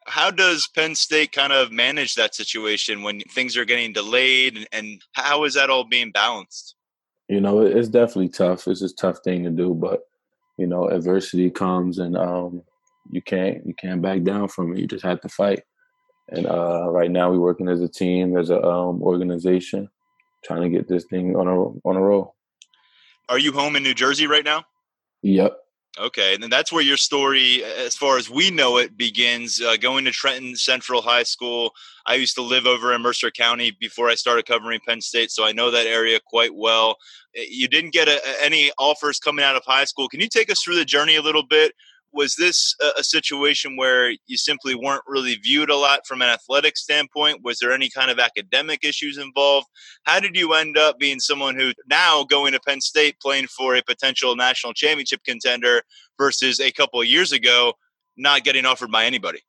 How 0.08 0.30
does 0.30 0.68
Penn 0.68 0.94
State 0.94 1.32
kind 1.32 1.52
of 1.52 1.72
manage 1.72 2.16
that 2.16 2.36
situation 2.36 3.02
when 3.02 3.22
things 3.34 3.58
are 3.58 3.66
getting 3.66 3.94
delayed, 3.94 4.56
and, 4.56 4.68
and 4.72 5.02
how 5.14 5.46
is 5.46 5.56
that 5.56 5.70
all 5.70 5.84
being 5.84 6.12
balanced? 6.12 6.76
You 7.28 7.42
know, 7.42 7.62
it's 7.62 7.90
definitely 7.90 8.30
tough. 8.30 8.68
It's 8.68 8.84
a 8.84 8.94
tough 8.94 9.20
thing 9.24 9.44
to 9.44 9.50
do, 9.50 9.74
but 9.74 10.02
you 10.58 10.68
know, 10.68 10.90
adversity 10.90 11.50
comes, 11.50 11.98
and 11.98 12.16
um, 12.16 12.62
you 13.10 13.22
can't 13.22 13.66
you 13.66 13.74
can't 13.74 14.02
back 14.02 14.24
down 14.24 14.48
from 14.48 14.74
it. 14.74 14.80
You 14.80 14.88
just 14.88 15.06
have 15.06 15.22
to 15.22 15.30
fight. 15.30 15.62
And 16.30 16.48
uh, 16.48 16.90
right 16.90 17.12
now, 17.12 17.32
we're 17.32 17.40
working 17.40 17.70
as 17.70 17.82
a 17.82 17.88
team, 17.88 18.38
as 18.38 18.50
an 18.50 18.64
um, 18.64 19.02
organization, 19.04 19.90
trying 20.44 20.64
to 20.64 20.70
get 20.70 20.88
this 20.88 21.06
thing 21.06 21.36
on 21.36 21.48
a 21.48 21.88
on 21.88 21.96
a 21.96 22.02
roll. 22.02 22.36
Are 23.30 23.40
you 23.40 23.52
home 23.52 23.76
in 23.76 23.84
New 23.84 23.94
Jersey 23.94 24.28
right 24.28 24.46
now? 24.46 24.64
Yep. 25.22 25.58
Okay, 25.98 26.34
and 26.34 26.44
then 26.44 26.50
that's 26.50 26.74
where 26.74 26.84
your 26.84 26.98
story, 26.98 27.64
as 27.64 27.96
far 27.96 28.18
as 28.18 28.30
we 28.30 28.52
know 28.52 28.78
it, 28.78 28.98
begins. 28.98 29.62
Uh, 29.62 29.78
going 29.78 30.04
to 30.04 30.12
Trenton 30.12 30.56
Central 30.58 31.02
High 31.02 31.24
School. 31.24 31.72
I 32.06 32.16
used 32.16 32.36
to 32.36 32.42
live 32.42 32.66
over 32.66 32.94
in 32.94 33.02
Mercer 33.02 33.32
County 33.32 33.72
before 33.80 34.10
I 34.10 34.16
started 34.16 34.46
covering 34.46 34.82
Penn 34.86 35.00
State, 35.00 35.32
so 35.32 35.46
I 35.46 35.54
know 35.54 35.72
that 35.72 35.88
area 35.88 36.20
quite 36.28 36.54
well. 36.54 36.98
Eh, 37.38 37.46
you 37.50 37.70
didn't 37.70 37.94
get 37.94 38.10
a, 38.10 38.20
any 38.44 38.72
offers 38.78 39.20
coming 39.20 39.46
out 39.46 39.56
of 39.56 39.64
high 39.66 39.86
school. 39.86 40.10
Can 40.10 40.20
you 40.20 40.28
take 40.28 40.52
us 40.52 40.62
through 40.62 40.76
the 40.76 40.84
journey 40.84 41.16
a 41.16 41.22
little 41.22 41.46
bit? 41.48 41.74
Was 42.16 42.36
this 42.36 42.74
a, 42.82 43.00
a, 43.00 43.04
situation 43.04 43.76
where 43.76 44.12
you 44.26 44.38
simply 44.38 44.74
weren't 44.74 45.04
really 45.06 45.36
viewed 45.36 45.70
a 45.70 45.76
lot 45.76 46.08
from 46.08 46.22
an 46.22 46.30
athletic 46.30 46.78
standpoint? 46.78 47.44
Was 47.44 47.60
there 47.60 47.74
any 47.74 47.90
kind 47.90 48.10
of 48.10 48.18
academic 48.18 48.84
issues 48.84 49.18
involved? 49.18 49.68
How 50.06 50.20
did 50.20 50.36
you 50.36 50.54
end 50.54 50.78
up 50.78 50.98
being 50.98 51.20
someone 51.20 51.56
who 51.56 51.74
now 51.90 52.24
going 52.24 52.54
to 52.54 52.60
Penn 52.62 52.82
State 52.82 53.20
playing 53.20 53.48
for 53.48 53.76
a 53.76 53.84
potential 53.84 54.36
national 54.36 54.74
championship 54.74 55.22
contender 55.26 55.84
versus 56.18 56.60
a 56.60 56.72
couple 56.72 57.02
of 57.02 57.08
years 57.08 57.34
ago 57.34 57.74
not 58.18 58.46
getting 58.46 58.66
offered 58.66 58.92
by 58.92 59.06
anybody? 59.06 59.40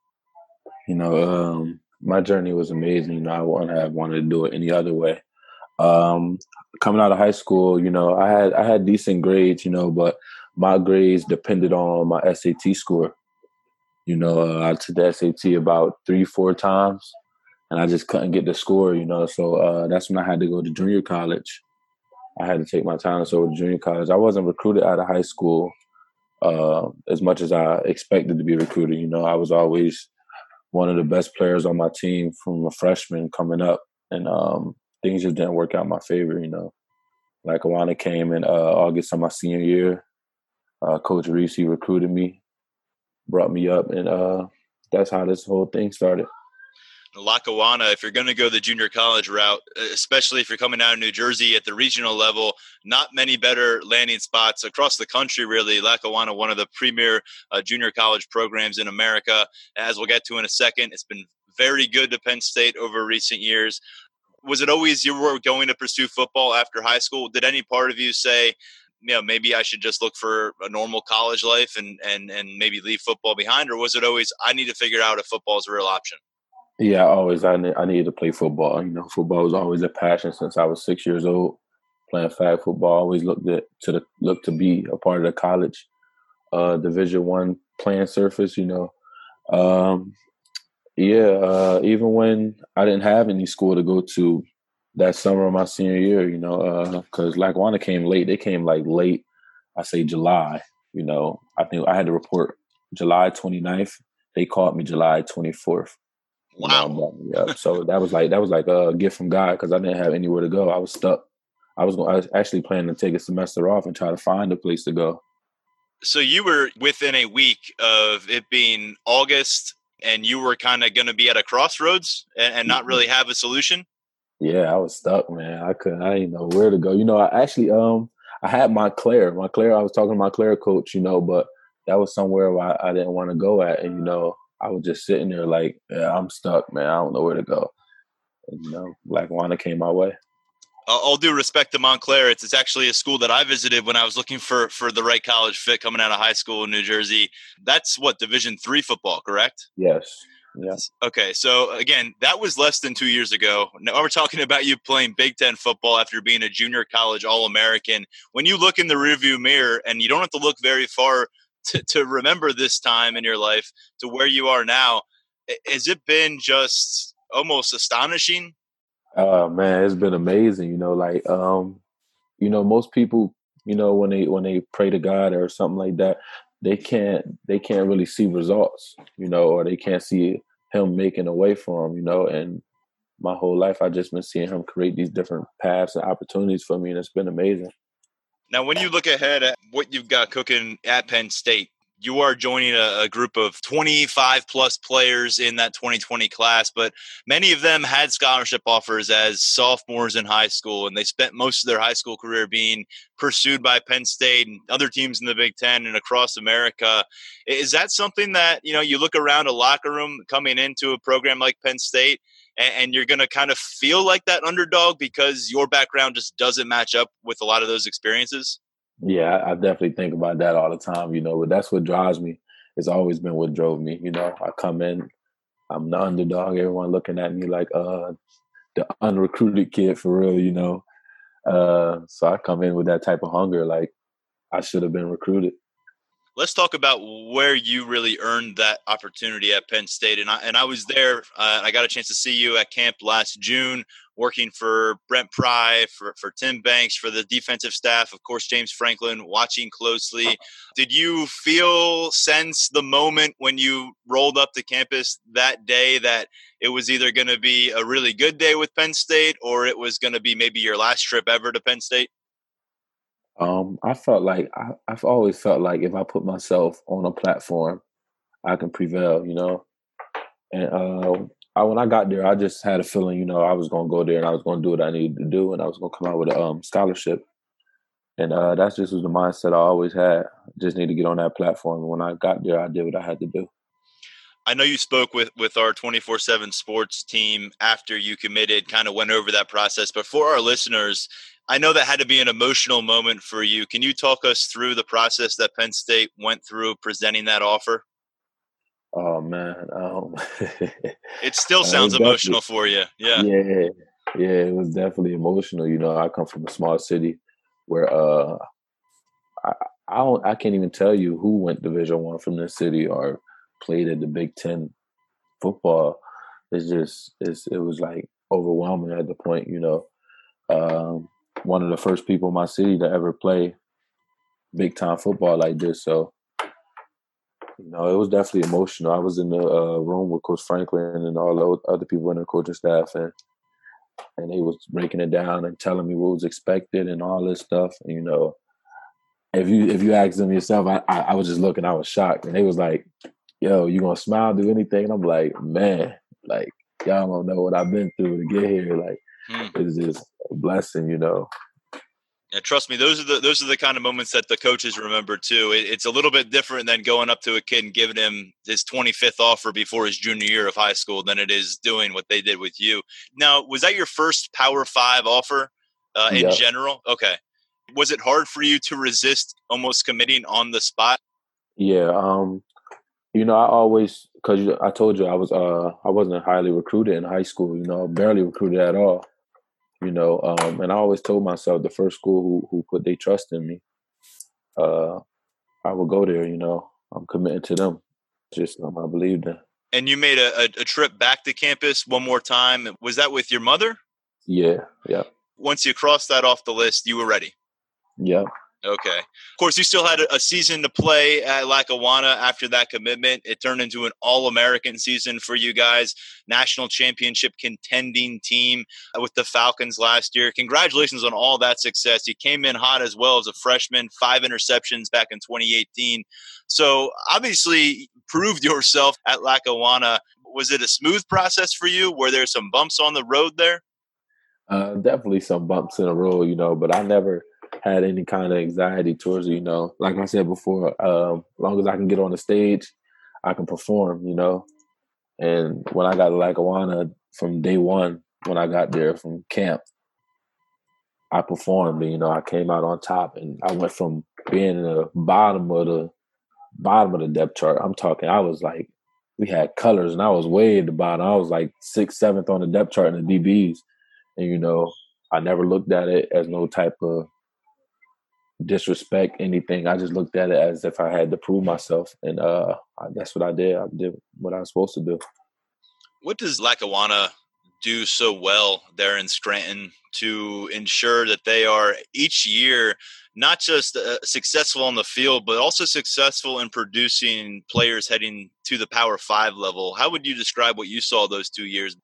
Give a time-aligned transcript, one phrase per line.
[0.89, 3.15] You know, um, my journey was amazing.
[3.15, 5.23] You know, I wouldn't have wanted to do it any other way.
[5.79, 6.39] Um,
[6.81, 9.91] coming out of high school, you know, I had I had decent grades, you know,
[9.91, 10.17] but
[10.57, 13.15] my grades depended on my SAT score.
[14.07, 17.13] You know, uh, I took the SAT about three, four times,
[17.71, 18.95] and I just couldn't get the score.
[18.95, 21.61] You know, so uh, that's when I had to go to junior college.
[22.41, 23.25] I had to take my time.
[23.27, 24.11] So junior college.
[24.11, 25.71] I wasn't recruited out of high school
[26.43, 28.99] uh, as much as I expected to be recruited.
[28.99, 30.09] You know, I was always
[30.71, 34.77] one of the best players on my team from a freshman coming up, and um,
[35.03, 36.39] things just didn't work out my favor.
[36.39, 36.73] You know,
[37.45, 40.06] Lackawanna came in uh, August of my senior year
[40.83, 42.43] uh, Coach Reese recruited me,
[43.29, 44.47] brought me up, and uh,
[44.93, 46.27] that's how this whole thing started.
[47.17, 49.61] Lackawanna, if you're going to go the junior college route,
[49.93, 52.55] especially if you're coming out of New Jersey at the regional level,
[52.85, 55.81] not many better landing spots across the country, really.
[55.81, 59.47] Lackawanna, one of the premier uh, junior college programs in America.
[59.77, 61.25] As we'll get to in a second, it's been
[61.57, 63.81] very good to Penn State over recent years.
[64.45, 67.29] Was it always you were going to pursue football after high school?
[67.29, 68.55] Did any part of you say,
[69.01, 72.59] you know maybe I should just look for a normal college life and and and
[72.59, 75.59] maybe leave football behind, or was it always I need to figure out if football
[75.59, 76.19] is a real option?
[76.79, 78.83] Yeah, always I I needed to play football.
[78.83, 81.59] You know, football was always a passion since I was six years old.
[82.11, 85.33] Playing flag football, always looked at to the look to be a part of the
[85.33, 85.87] college
[86.53, 88.57] uh, Division One playing surface.
[88.57, 88.93] You know,
[89.51, 90.13] um,
[90.97, 91.29] yeah.
[91.29, 94.45] Uh, even when I didn't have any school to go to,
[94.97, 98.27] that summer of my senior year, you know, because uh, Lackawanna came late.
[98.27, 99.25] They came like late,
[99.77, 101.41] I say July, you know.
[101.59, 102.59] I think I had to report
[102.95, 104.01] July 29th.
[104.35, 105.91] They called me July 24th.
[106.59, 106.89] Wow.
[106.89, 107.55] You know, yeah.
[107.55, 110.15] so that was like that was like a gift from God because I didn't have
[110.15, 110.71] anywhere to go.
[110.71, 111.25] I was stuck.
[111.77, 112.11] I was going.
[112.11, 114.85] I was actually planning to take a semester off and try to find a place
[114.85, 115.23] to go.
[116.03, 120.95] So you were within a week of it being August, and you were kind of
[120.95, 122.89] going to be at a crossroads and, and not mm-hmm.
[122.89, 123.85] really have a solution.
[124.41, 125.63] Yeah, I was stuck, man.
[125.63, 126.03] I couldn't.
[126.03, 126.93] I didn't know where to go.
[126.93, 128.11] You know, I actually um
[128.43, 129.33] I had Montclair.
[129.33, 129.75] Montclair.
[129.75, 130.95] I was talking to Montclair coach.
[130.95, 131.47] You know, but
[131.87, 134.69] that was somewhere where I, I didn't want to go at, and you know, I
[134.69, 136.87] was just sitting there like, yeah, I'm stuck, man.
[136.87, 137.73] I don't know where to go.
[138.49, 140.13] And, you know, Lackawanna came my way.
[140.89, 144.05] All due respect to Montclair, it's, it's actually a school that I visited when I
[144.05, 146.83] was looking for for the right college fit coming out of high school in New
[146.83, 147.29] Jersey.
[147.65, 149.67] That's what Division three football, correct?
[149.77, 150.09] Yes.
[150.59, 150.91] Yes.
[151.03, 151.33] Okay.
[151.33, 153.69] So again, that was less than two years ago.
[153.81, 157.47] Now we're talking about you playing Big Ten football after being a junior college All
[157.47, 158.07] American.
[158.33, 161.29] When you look in the rearview mirror, and you don't have to look very far
[161.67, 165.03] to, to remember this time in your life to where you are now,
[165.67, 168.55] has it been just almost astonishing?
[169.17, 170.71] Oh man, it's been amazing.
[170.71, 171.81] You know, like um,
[172.39, 173.35] you know, most people,
[173.65, 176.19] you know, when they when they pray to God or something like that,
[176.67, 180.41] they can't they can't really see results, you know, or they can't see
[180.73, 182.27] him making a way for them, you know.
[182.27, 182.61] And
[183.21, 186.77] my whole life, I've just been seeing him create these different paths and opportunities for
[186.77, 187.71] me, and it's been amazing.
[188.51, 192.35] Now, when you look ahead at what you've got cooking at Penn State, you are
[192.35, 196.93] joining a, a, group of 25 plus players in that 2020 class, but
[197.27, 201.65] many of them had scholarship offers as sophomores in high school, and they spent most
[201.65, 202.85] of their high school career being
[203.19, 207.05] pursued by Penn State and other teams in the Big Ten and across America.
[207.47, 210.99] Is that something that you know you look around a locker room coming into a
[210.99, 212.21] program like Penn State?
[212.59, 216.69] and, you're going to kind of feel like that underdog because your background just doesn't
[216.69, 218.61] match up with a lot of those experiences?
[219.01, 222.21] Yeah, I definitely think about that all the time, you know, but that's what drives
[222.21, 222.41] me.
[222.77, 224.35] It's always been what drove me, you know.
[224.41, 225.09] I come in,
[225.71, 228.13] I'm the underdog, everyone looking at me like uh
[228.75, 230.85] the unrecruited kid for real, you know.
[231.47, 233.93] Uh so I come in with that type of hunger, like
[234.53, 235.55] I should have been recruited
[236.37, 240.19] let's talk about where you really earned that opportunity at Penn State.
[240.19, 241.19] And I, and I was there.
[241.37, 243.85] Uh, I got a chance to see you at camp last June,
[244.17, 248.73] working for Brent Pry, for, for Tim Banks, for the defensive staff, of course, James
[248.73, 250.37] Franklin, watching closely.
[250.75, 256.29] Did you feel, sense the moment when you rolled up to campus that day that
[256.61, 259.79] it was either going to be a really good day with Penn State or it
[259.79, 262.11] was going to be maybe your last trip ever to Penn State?
[263.39, 267.13] Um, I felt like I, I've always felt like if I put myself on a
[267.13, 267.83] platform,
[268.45, 269.27] I can prevail.
[269.27, 269.67] You know,
[270.53, 271.25] and uh,
[271.57, 273.87] I, when I got there, I just had a feeling, you know, I was going
[273.87, 275.63] to go there and I was going to do what I needed to do, and
[275.63, 277.25] I was going to come out with a um, scholarship.
[278.19, 280.25] and uh, that's just was the mindset I always had.
[280.61, 281.81] Just need to get on that platform.
[281.81, 283.49] And when I got there, I did what I had to do.
[284.45, 288.95] I know you spoke with with our 24/7 sports team after you committed, kind of
[288.95, 291.09] went over that process, but for our listeners,
[291.49, 293.67] I know that had to be an emotional moment for you.
[293.67, 297.85] Can you talk us through the process that Penn State went through presenting that offer?
[298.99, 300.15] Oh man, um,
[301.23, 302.85] it still sounds it emotional for you.
[302.99, 303.69] Yeah, yeah,
[304.17, 304.29] yeah.
[304.29, 305.69] It was definitely emotional.
[305.69, 307.19] You know, I come from a small city
[307.67, 308.39] where uh,
[309.45, 309.53] I
[309.87, 313.21] I, don't, I can't even tell you who went Division One from this city or
[313.63, 314.71] played at the Big Ten
[315.43, 316.01] football.
[316.51, 319.47] It's just it's it was like overwhelming at the point.
[319.47, 319.87] You know,
[320.49, 321.09] um,
[321.43, 323.57] one of the first people in my city to ever play
[324.55, 325.85] big time football like this.
[325.85, 326.15] So
[327.65, 328.93] know, it was definitely emotional.
[328.93, 332.19] I was in the uh, room with Coach Franklin and all the other people in
[332.19, 333.13] the coaching staff, and
[334.19, 337.41] and he was breaking it down and telling me what was expected and all this
[337.41, 337.73] stuff.
[337.85, 338.37] And, you know,
[339.33, 341.89] if you if you ask them yourself, I, I, I was just looking, I was
[341.89, 342.87] shocked, and they was like,
[343.41, 345.95] "Yo, you gonna smile, do anything?" And I'm like, "Man,
[346.27, 346.49] like
[346.87, 348.77] y'all don't know what I've been through to get here.
[348.77, 348.99] Like,
[349.29, 349.63] hmm.
[349.63, 351.29] it's just a blessing, you know."
[352.37, 354.77] And trust me, those are the those are the kind of moments that the coaches
[354.77, 355.53] remember too.
[355.53, 358.31] It, it's a little bit different than going up to a kid and giving him
[358.45, 362.05] his 25th offer before his junior year of high school than it is doing what
[362.11, 362.83] they did with you.
[363.19, 365.51] Now, was that your first Power Five offer
[365.95, 366.83] uh, in general?
[366.87, 367.15] Okay.
[367.75, 371.01] Was it hard for you to resist almost committing on the spot?
[371.57, 371.89] Yeah.
[371.89, 372.43] Um,
[373.15, 376.99] you know, I always because I told you I was uh I wasn't highly recruited
[376.99, 377.57] in high school.
[377.57, 379.07] You know, barely recruited at all
[379.87, 380.21] you know.
[380.21, 383.47] Um, and I always told myself the first school who who put their trust in
[383.47, 383.63] me,
[384.57, 384.99] uh,
[385.65, 386.27] I will go there.
[386.27, 387.83] You know, I'm committed to them.
[388.35, 389.39] Just um, I believe them.
[389.73, 392.69] And you made a, a, trip back to campus one more time.
[392.81, 393.77] Was that with your mother?
[394.27, 394.59] Yeah,
[394.89, 395.03] yeah.
[395.37, 397.35] Once you crossed that off the list, you were ready.
[397.99, 398.25] Yeah,
[398.65, 398.99] Okay.
[398.99, 403.23] Of course, you still had a season to play at Lackawanna after that commitment.
[403.25, 405.95] It turned into an All American season for you guys,
[406.27, 408.65] national championship contending team
[408.99, 410.33] with the Falcons last year.
[410.33, 412.09] Congratulations on all that success.
[412.09, 416.03] You came in hot as well as a freshman, five interceptions back in 2018.
[416.49, 420.01] So obviously, proved yourself at Lackawanna.
[420.25, 421.93] Was it a smooth process for you?
[421.93, 423.63] Were there some bumps on the road there?
[424.49, 427.23] Uh, definitely some bumps in the road, you know, but I never
[427.73, 429.75] had any kind of anxiety towards it, you know.
[429.79, 432.73] Like I said before, um, as long as I can get on the stage,
[433.25, 434.47] I can perform, you know.
[435.19, 439.63] And when I got to Lackawanna from day one, when I got there from camp,
[441.13, 444.59] I performed and, you know, I came out on top and I went from being
[444.59, 445.91] in the bottom of the
[446.59, 447.61] bottom of the depth chart.
[447.63, 448.69] I'm talking I was like
[449.19, 451.07] we had colors and I was way at the bottom.
[451.07, 453.59] I was like sixth, seventh on the depth chart in the DBs.
[454.17, 454.73] And you know,
[455.13, 457.09] I never looked at it as no type of
[458.45, 459.67] disrespect anything.
[459.67, 462.57] I just looked at it as if I had to prove myself, and uh,
[462.95, 463.57] that's what I did.
[463.57, 464.99] I did what I was supposed to do.
[466.03, 467.11] What does Lackawanna
[467.63, 472.75] do so well there in Scranton to ensure that they are each year
[473.17, 478.59] not just uh, successful on the field, but also successful in producing players heading to
[478.59, 479.75] the Power Five level?
[479.75, 481.77] How would you describe what you saw those two years?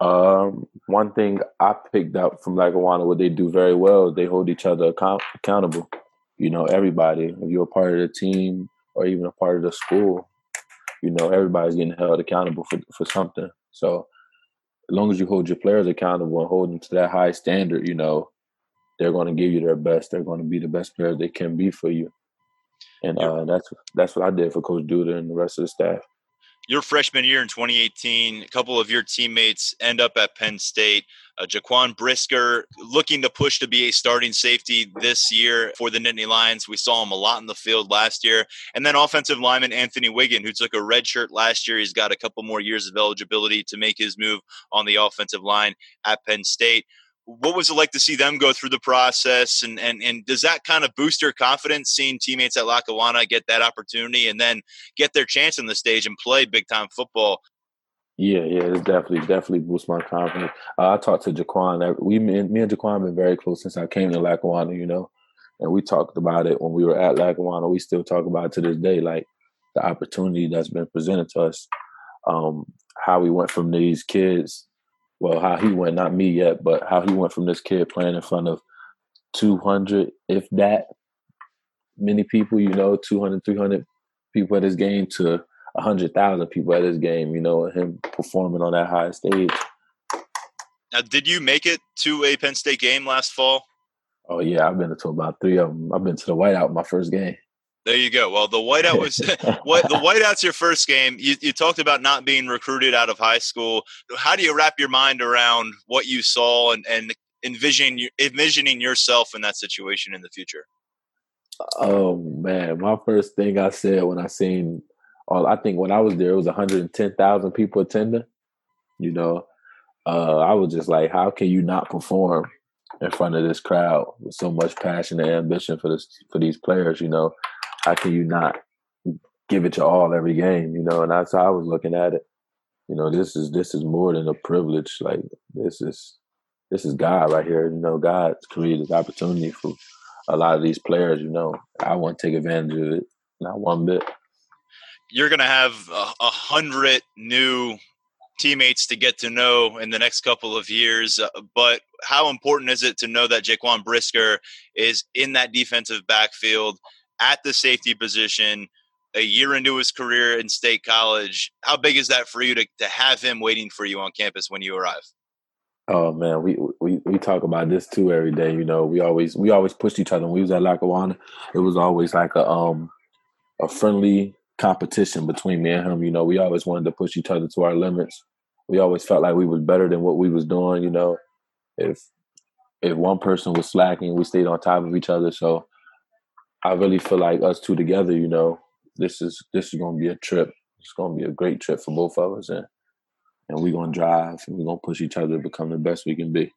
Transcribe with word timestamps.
Um, 0.00 0.66
one 0.86 1.12
thing 1.12 1.40
I 1.60 1.74
picked 1.92 2.16
up 2.16 2.42
from 2.42 2.56
Lackawanna, 2.56 3.04
what 3.04 3.18
they 3.18 3.28
do 3.28 3.50
very 3.50 3.74
well 3.74 4.10
they 4.10 4.26
hold 4.26 4.48
each 4.48 4.66
other 4.66 4.86
account- 4.86 5.22
accountable. 5.34 5.88
You 6.38 6.50
know, 6.50 6.64
everybody, 6.66 7.26
if 7.26 7.50
you're 7.50 7.64
a 7.64 7.66
part 7.66 7.94
of 7.94 8.00
the 8.00 8.08
team 8.08 8.68
or 8.94 9.06
even 9.06 9.26
a 9.26 9.32
part 9.32 9.56
of 9.56 9.62
the 9.62 9.72
school, 9.72 10.28
you 11.02 11.10
know, 11.10 11.28
everybody's 11.28 11.76
getting 11.76 11.94
held 11.94 12.20
accountable 12.20 12.64
for, 12.64 12.80
for 12.96 13.04
something. 13.06 13.48
So 13.70 14.06
as 14.90 14.94
long 14.94 15.10
as 15.10 15.20
you 15.20 15.26
hold 15.26 15.48
your 15.48 15.56
players 15.56 15.86
accountable 15.86 16.40
and 16.40 16.48
hold 16.48 16.70
them 16.70 16.78
to 16.80 16.94
that 16.96 17.10
high 17.10 17.32
standard, 17.32 17.86
you 17.86 17.94
know, 17.94 18.30
they're 18.98 19.12
going 19.12 19.28
to 19.28 19.34
give 19.34 19.52
you 19.52 19.60
their 19.60 19.76
best. 19.76 20.10
They're 20.10 20.22
going 20.22 20.40
to 20.40 20.44
be 20.46 20.58
the 20.58 20.68
best 20.68 20.96
players 20.96 21.18
they 21.18 21.28
can 21.28 21.56
be 21.56 21.70
for 21.70 21.90
you. 21.90 22.12
And 23.04 23.18
uh, 23.18 23.44
that's 23.44 23.68
that's 23.94 24.14
what 24.14 24.26
I 24.26 24.30
did 24.30 24.52
for 24.52 24.62
Coach 24.62 24.84
Duda 24.84 25.16
and 25.16 25.30
the 25.30 25.34
rest 25.34 25.58
of 25.58 25.64
the 25.64 25.68
staff 25.68 26.00
your 26.68 26.82
freshman 26.82 27.24
year 27.24 27.42
in 27.42 27.48
2018, 27.48 28.42
a 28.42 28.48
couple 28.48 28.78
of 28.78 28.90
your 28.90 29.02
teammates 29.02 29.74
end 29.80 30.00
up 30.00 30.12
at 30.16 30.36
Penn 30.36 30.58
State. 30.58 31.04
Uh, 31.38 31.46
Jaquan 31.46 31.96
Brisker 31.96 32.66
looking 32.78 33.22
to 33.22 33.30
push 33.30 33.58
to 33.58 33.66
be 33.66 33.88
a 33.88 33.90
starting 33.90 34.32
safety 34.32 34.92
this 35.00 35.32
year 35.32 35.72
for 35.78 35.90
the 35.90 35.98
Nittany 35.98 36.26
Lions. 36.26 36.68
We 36.68 36.76
saw 36.76 37.02
him 37.02 37.10
a 37.10 37.16
lot 37.16 37.40
in 37.40 37.46
the 37.46 37.54
field 37.54 37.90
last 37.90 38.24
year. 38.24 38.44
And 38.74 38.84
then 38.84 38.96
offensive 38.96 39.38
lineman 39.38 39.72
Anthony 39.72 40.08
Whigan, 40.08 40.44
who 40.44 40.52
took 40.52 40.74
a 40.74 40.82
red 40.82 41.06
shirt 41.06 41.32
last 41.32 41.66
year. 41.66 41.78
He's 41.78 41.92
got 41.92 42.12
a 42.12 42.16
couple 42.16 42.42
more 42.42 42.60
years 42.60 42.86
of 42.86 42.96
eligibility 42.96 43.64
to 43.64 43.76
make 43.76 43.96
his 43.98 44.18
move 44.18 44.40
on 44.70 44.84
the 44.84 44.96
offensive 44.96 45.42
line 45.42 45.74
at 46.04 46.24
Penn 46.24 46.44
State 46.44 46.84
what 47.24 47.56
was 47.56 47.70
it 47.70 47.74
like 47.74 47.92
to 47.92 48.00
see 48.00 48.16
them 48.16 48.38
go 48.38 48.52
through 48.52 48.68
the 48.68 48.80
process 48.80 49.62
and 49.62 49.78
and 49.78 50.02
and 50.02 50.26
does 50.26 50.42
that 50.42 50.64
kind 50.64 50.84
of 50.84 50.94
boost 50.96 51.22
your 51.22 51.32
confidence 51.32 51.90
seeing 51.90 52.18
teammates 52.20 52.56
at 52.56 52.66
Lackawanna 52.66 53.26
get 53.26 53.46
that 53.46 53.62
opportunity 53.62 54.28
and 54.28 54.40
then 54.40 54.62
get 54.96 55.12
their 55.12 55.24
chance 55.24 55.58
on 55.58 55.66
the 55.66 55.74
stage 55.74 56.06
and 56.06 56.16
play 56.18 56.44
big 56.44 56.66
time 56.66 56.88
football? 56.94 57.40
Yeah, 58.16 58.44
yeah, 58.44 58.64
it's 58.64 58.80
definitely 58.80 59.20
definitely 59.20 59.60
boosts 59.60 59.88
my 59.88 60.00
confidence. 60.00 60.52
Uh, 60.78 60.92
I 60.92 60.96
talked 60.96 61.24
to 61.24 61.32
Jaquan. 61.32 61.96
We 62.00 62.18
me 62.18 62.38
and, 62.38 62.50
me 62.50 62.60
and 62.60 62.70
Jaquan 62.70 62.94
have 62.94 63.02
been 63.02 63.16
very 63.16 63.36
close 63.36 63.62
since 63.62 63.76
I 63.76 63.86
came 63.86 64.10
to 64.12 64.20
Lackawanna, 64.20 64.74
you 64.74 64.86
know, 64.86 65.10
and 65.60 65.72
we 65.72 65.80
talked 65.80 66.16
about 66.16 66.46
it 66.46 66.60
when 66.60 66.72
we 66.72 66.84
were 66.84 66.98
at 66.98 67.16
Lackawanna. 67.16 67.68
We 67.68 67.78
still 67.78 68.04
talk 68.04 68.26
about 68.26 68.46
it 68.46 68.52
to 68.52 68.60
this 68.60 68.76
day, 68.76 69.00
like 69.00 69.26
the 69.74 69.84
opportunity 69.84 70.48
that's 70.48 70.68
been 70.68 70.86
presented 70.86 71.30
to 71.30 71.42
us, 71.42 71.66
um, 72.26 72.66
how 72.96 73.20
we 73.20 73.30
went 73.30 73.50
from 73.50 73.70
these 73.70 74.02
kids 74.02 74.66
well, 75.22 75.38
how 75.38 75.56
he 75.56 75.68
went, 75.68 75.94
not 75.94 76.12
me 76.12 76.28
yet, 76.28 76.64
but 76.64 76.82
how 76.90 77.00
he 77.00 77.12
went 77.12 77.32
from 77.32 77.46
this 77.46 77.60
kid 77.60 77.88
playing 77.88 78.16
in 78.16 78.22
front 78.22 78.48
of 78.48 78.60
200, 79.34 80.10
if 80.28 80.48
that 80.50 80.86
many 81.96 82.24
people, 82.24 82.58
you 82.58 82.70
know, 82.70 82.96
200, 82.96 83.44
300 83.44 83.86
people 84.34 84.56
at 84.56 84.64
his 84.64 84.74
game 84.74 85.06
to 85.18 85.40
100,000 85.74 86.44
people 86.48 86.74
at 86.74 86.82
his 86.82 86.98
game, 86.98 87.36
you 87.36 87.40
know, 87.40 87.66
him 87.66 88.00
performing 88.02 88.62
on 88.62 88.72
that 88.72 88.88
high 88.88 89.12
stage. 89.12 89.52
Now, 90.92 91.02
did 91.02 91.28
you 91.28 91.40
make 91.40 91.66
it 91.66 91.78
to 91.98 92.24
a 92.24 92.36
Penn 92.36 92.56
State 92.56 92.80
game 92.80 93.06
last 93.06 93.32
fall? 93.32 93.62
Oh 94.28 94.40
yeah, 94.40 94.66
I've 94.66 94.76
been 94.76 94.96
to 94.96 95.08
about 95.08 95.36
three 95.40 95.56
of 95.56 95.68
them. 95.68 95.92
I've 95.92 96.02
been 96.02 96.16
to 96.16 96.26
the 96.26 96.34
whiteout 96.34 96.72
my 96.72 96.82
first 96.82 97.12
game. 97.12 97.36
There 97.84 97.96
you 97.96 98.10
go. 98.10 98.30
Well, 98.30 98.46
the 98.46 98.58
whiteout 98.58 99.00
was 99.00 99.16
what 99.64 99.88
the 99.88 99.96
whiteout's 99.96 100.42
your 100.42 100.52
first 100.52 100.86
game. 100.86 101.16
You, 101.18 101.36
you 101.40 101.52
talked 101.52 101.78
about 101.78 102.02
not 102.02 102.24
being 102.24 102.46
recruited 102.46 102.94
out 102.94 103.08
of 103.08 103.18
high 103.18 103.38
school. 103.38 103.82
How 104.16 104.36
do 104.36 104.42
you 104.42 104.56
wrap 104.56 104.74
your 104.78 104.88
mind 104.88 105.20
around 105.20 105.74
what 105.86 106.06
you 106.06 106.22
saw 106.22 106.72
and, 106.72 106.84
and 106.88 107.14
envisioning 107.42 108.08
envisioning 108.18 108.80
yourself 108.80 109.34
in 109.34 109.42
that 109.42 109.56
situation 109.56 110.14
in 110.14 110.22
the 110.22 110.28
future? 110.28 110.66
Oh 111.76 112.16
man, 112.16 112.80
my 112.80 112.96
first 113.04 113.36
thing 113.36 113.58
I 113.58 113.70
said 113.70 114.04
when 114.04 114.18
I 114.18 114.26
seen 114.26 114.82
all, 115.28 115.46
I 115.46 115.56
think 115.56 115.78
when 115.78 115.92
I 115.92 116.00
was 116.00 116.16
there, 116.16 116.30
it 116.30 116.36
was 116.36 116.46
110,000 116.46 117.52
people 117.52 117.82
attending. 117.82 118.24
You 118.98 119.12
know, 119.12 119.46
uh, 120.06 120.38
I 120.38 120.54
was 120.54 120.72
just 120.72 120.88
like, 120.88 121.10
how 121.10 121.30
can 121.30 121.48
you 121.48 121.62
not 121.62 121.90
perform 121.90 122.50
in 123.00 123.10
front 123.10 123.34
of 123.34 123.46
this 123.46 123.60
crowd 123.60 124.12
with 124.20 124.34
so 124.34 124.50
much 124.50 124.76
passion 124.76 125.20
and 125.20 125.30
ambition 125.30 125.78
for 125.78 125.88
this 125.88 126.06
for 126.30 126.38
these 126.38 126.56
players? 126.56 127.00
You 127.00 127.08
know, 127.08 127.34
how 127.84 127.94
can 127.94 128.12
you 128.12 128.24
not 128.24 128.60
give 129.48 129.64
it 129.64 129.76
your 129.76 129.86
all 129.86 130.14
every 130.14 130.34
game? 130.34 130.74
You 130.74 130.82
know, 130.82 131.02
and 131.02 131.12
that's 131.12 131.32
how 131.32 131.46
I 131.46 131.50
was 131.50 131.66
looking 131.66 131.94
at 131.94 132.14
it. 132.14 132.26
You 132.88 132.96
know, 132.96 133.10
this 133.10 133.36
is 133.36 133.50
this 133.52 133.74
is 133.74 133.84
more 133.84 134.12
than 134.12 134.28
a 134.28 134.34
privilege. 134.34 134.98
Like 135.00 135.20
this 135.54 135.80
is 135.80 136.16
this 136.70 136.84
is 136.84 136.94
God 136.94 137.30
right 137.32 137.46
here. 137.46 137.68
You 137.68 137.80
know, 137.80 137.98
God's 137.98 138.46
created 138.46 138.80
this 138.80 138.90
opportunity 138.90 139.50
for 139.50 139.74
a 140.28 140.36
lot 140.36 140.56
of 140.56 140.62
these 140.62 140.78
players. 140.78 141.20
You 141.20 141.30
know, 141.30 141.54
I 141.80 141.96
want 141.96 142.18
to 142.18 142.26
take 142.26 142.36
advantage 142.36 142.76
of 142.76 142.92
it, 142.94 143.04
not 143.40 143.60
one 143.60 143.86
bit. 143.86 144.02
You're 145.10 145.28
to 145.40 145.44
have 145.44 145.74
a, 145.90 146.12
a 146.20 146.30
hundred 146.30 147.02
new 147.16 147.76
teammates 148.38 148.86
to 148.86 148.96
get 148.96 149.18
to 149.18 149.30
know 149.30 149.78
in 149.78 149.90
the 149.90 149.98
next 149.98 150.22
couple 150.22 150.56
of 150.56 150.70
years. 150.70 151.18
Uh, 151.18 151.28
but 151.54 151.80
how 152.02 152.28
important 152.28 152.70
is 152.70 152.82
it 152.82 152.98
to 152.98 153.06
know 153.06 153.26
that 153.26 153.44
Jaquan 153.44 153.84
Brisker 153.84 154.38
is 154.74 155.04
in 155.14 155.34
that 155.34 155.52
defensive 155.52 156.06
backfield 156.06 156.78
at 157.22 157.42
the 157.44 157.54
safety 157.54 157.94
position 157.94 158.68
a 159.14 159.20
year 159.20 159.54
into 159.54 159.76
his 159.76 159.90
career 159.92 160.38
in 160.38 160.48
state 160.48 160.82
college? 160.84 161.52
How 161.62 161.76
big 161.76 161.96
is 161.96 162.08
that 162.08 162.28
for 162.28 162.42
you 162.42 162.54
to, 162.54 162.66
to 162.78 162.86
have 162.86 163.20
him 163.20 163.40
waiting 163.40 163.70
for 163.70 163.84
you 163.84 164.00
on 164.00 164.10
campus 164.12 164.46
when 164.48 164.62
you 164.62 164.76
arrive? 164.76 165.02
Oh 165.88 166.12
man, 166.12 166.42
we, 166.42 166.56
we 166.80 167.00
we 167.04 167.18
talk 167.18 167.42
about 167.42 167.68
this 167.68 167.88
too 167.88 168.12
every 168.12 168.30
day. 168.30 168.52
You 168.52 168.64
know, 168.64 168.84
we 168.84 169.00
always 169.00 169.36
we 169.36 169.50
always 169.50 169.72
pushed 169.72 169.98
each 169.98 170.12
other. 170.12 170.24
When 170.24 170.32
we 170.32 170.40
was 170.40 170.52
at 170.52 170.62
Lackawanna, 170.62 171.16
it 171.54 171.58
was 171.58 171.76
always 171.76 172.14
like 172.14 172.34
a 172.36 172.48
um 172.48 172.90
a 173.60 173.68
friendly 173.68 174.34
competition 174.58 175.26
between 175.26 175.62
me 175.62 175.70
and 175.72 175.90
him. 175.90 176.04
You 176.04 176.12
know, 176.12 176.24
we 176.24 176.38
always 176.38 176.64
wanted 176.64 176.84
to 176.84 176.92
push 176.92 177.16
each 177.16 177.30
other 177.30 177.48
to 177.48 177.62
our 177.64 177.74
limits. 177.74 178.22
We 178.68 178.78
always 178.78 179.04
felt 179.04 179.22
like 179.22 179.34
we 179.34 179.44
was 179.44 179.60
better 179.60 179.88
than 179.88 180.02
what 180.02 180.18
we 180.18 180.30
was 180.30 180.44
doing. 180.44 180.84
You 180.84 180.90
know, 180.90 181.18
if 181.76 182.00
if 182.80 182.96
one 182.96 183.18
person 183.18 183.52
was 183.52 183.68
slacking, 183.68 184.14
we 184.14 184.24
stayed 184.24 184.46
on 184.46 184.60
top 184.60 184.84
of 184.84 184.94
each 184.94 185.10
other. 185.10 185.32
So 185.32 185.66
I 186.64 186.72
really 186.74 186.98
feel 186.98 187.18
like 187.18 187.42
us 187.42 187.60
two 187.60 187.76
together. 187.76 188.12
You 188.12 188.28
know, 188.28 188.60
this 188.96 189.20
is 189.20 189.44
this 189.52 189.72
is 189.72 189.80
going 189.80 189.96
to 189.96 190.00
be 190.00 190.08
a 190.08 190.16
trip. 190.16 190.52
It's 190.78 190.92
going 190.96 191.18
to 191.18 191.24
be 191.24 191.30
a 191.30 191.34
great 191.34 191.60
trip 191.60 191.80
for 191.80 191.94
both 191.94 192.18
of 192.18 192.38
us, 192.38 192.48
and 192.48 192.66
and 193.48 193.62
we're 193.62 193.72
gonna 193.72 193.92
drive 193.92 194.40
and 194.46 194.56
we're 194.56 194.64
gonna 194.64 194.78
push 194.82 195.00
each 195.00 195.16
other 195.16 195.36
to 195.36 195.42
become 195.42 195.70
the 195.70 195.78
best 195.78 196.04
we 196.06 196.16
can 196.16 196.32
be. 196.32 196.52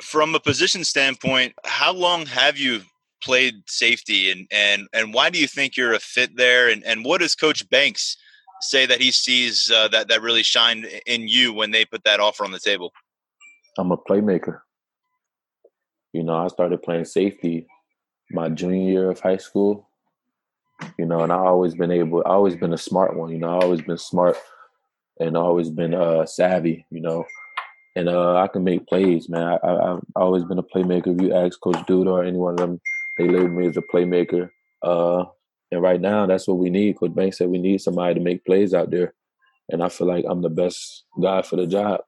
From 0.00 0.34
a 0.34 0.40
position 0.40 0.84
standpoint, 0.84 1.54
how 1.64 1.92
long 1.92 2.26
have 2.26 2.58
you 2.58 2.82
played 3.22 3.54
safety 3.66 4.30
and 4.30 4.46
and 4.50 4.88
and 4.92 5.14
why 5.14 5.30
do 5.30 5.38
you 5.38 5.46
think 5.46 5.76
you're 5.76 5.92
a 5.92 6.00
fit 6.00 6.36
there? 6.36 6.68
And 6.68 6.84
and 6.84 7.04
what 7.04 7.20
does 7.20 7.34
Coach 7.34 7.68
Banks 7.70 8.16
say 8.62 8.86
that 8.86 9.00
he 9.00 9.12
sees 9.12 9.70
uh, 9.70 9.88
that 9.88 10.08
that 10.08 10.22
really 10.22 10.42
shined 10.42 10.86
in 11.06 11.28
you 11.28 11.52
when 11.52 11.70
they 11.70 11.84
put 11.84 12.04
that 12.04 12.20
offer 12.20 12.44
on 12.44 12.52
the 12.52 12.60
table? 12.60 12.92
I'm 13.78 13.92
a 13.92 13.96
playmaker. 13.96 14.60
You 16.12 16.24
know, 16.24 16.36
I 16.36 16.48
started 16.48 16.82
playing 16.82 17.06
safety 17.06 17.66
my 18.32 18.48
junior 18.48 18.90
year 18.90 19.10
of 19.10 19.20
high 19.20 19.36
school. 19.36 19.88
You 20.98 21.06
know, 21.06 21.20
and 21.20 21.32
I 21.32 21.36
always 21.36 21.74
been 21.74 21.92
able, 21.92 22.22
I 22.26 22.30
always 22.30 22.56
been 22.56 22.72
a 22.72 22.78
smart 22.78 23.16
one. 23.16 23.30
You 23.30 23.38
know, 23.38 23.48
I 23.48 23.62
always 23.62 23.82
been 23.82 23.98
smart 23.98 24.36
and 25.20 25.36
always 25.36 25.70
been 25.70 25.94
uh, 25.94 26.26
savvy, 26.26 26.84
you 26.90 27.00
know. 27.00 27.24
And 27.94 28.08
uh, 28.08 28.36
I 28.36 28.48
can 28.48 28.64
make 28.64 28.86
plays, 28.86 29.28
man. 29.28 29.42
I, 29.42 29.58
I, 29.62 29.88
have 29.90 30.00
always 30.16 30.44
been 30.44 30.58
a 30.58 30.62
playmaker. 30.62 31.14
If 31.14 31.22
you 31.22 31.34
ask 31.34 31.60
Coach 31.60 31.76
Duda 31.86 32.06
or 32.06 32.24
any 32.24 32.38
one 32.38 32.54
of 32.54 32.58
them, 32.58 32.80
they 33.18 33.28
label 33.28 33.48
me 33.48 33.68
as 33.68 33.76
a 33.76 33.82
playmaker. 33.82 34.50
Uh, 34.82 35.24
and 35.70 35.82
right 35.82 36.00
now, 36.00 36.26
that's 36.26 36.48
what 36.48 36.58
we 36.58 36.70
need. 36.70 36.98
Coach 36.98 37.14
Banks 37.14 37.38
said 37.38 37.48
we 37.48 37.58
need 37.58 37.80
somebody 37.80 38.14
to 38.14 38.20
make 38.20 38.44
plays 38.44 38.74
out 38.74 38.90
there. 38.90 39.14
And 39.68 39.82
I 39.82 39.88
feel 39.88 40.06
like 40.06 40.24
I'm 40.28 40.42
the 40.42 40.50
best 40.50 41.04
guy 41.20 41.42
for 41.42 41.56
the 41.56 41.66
job. 41.66 42.00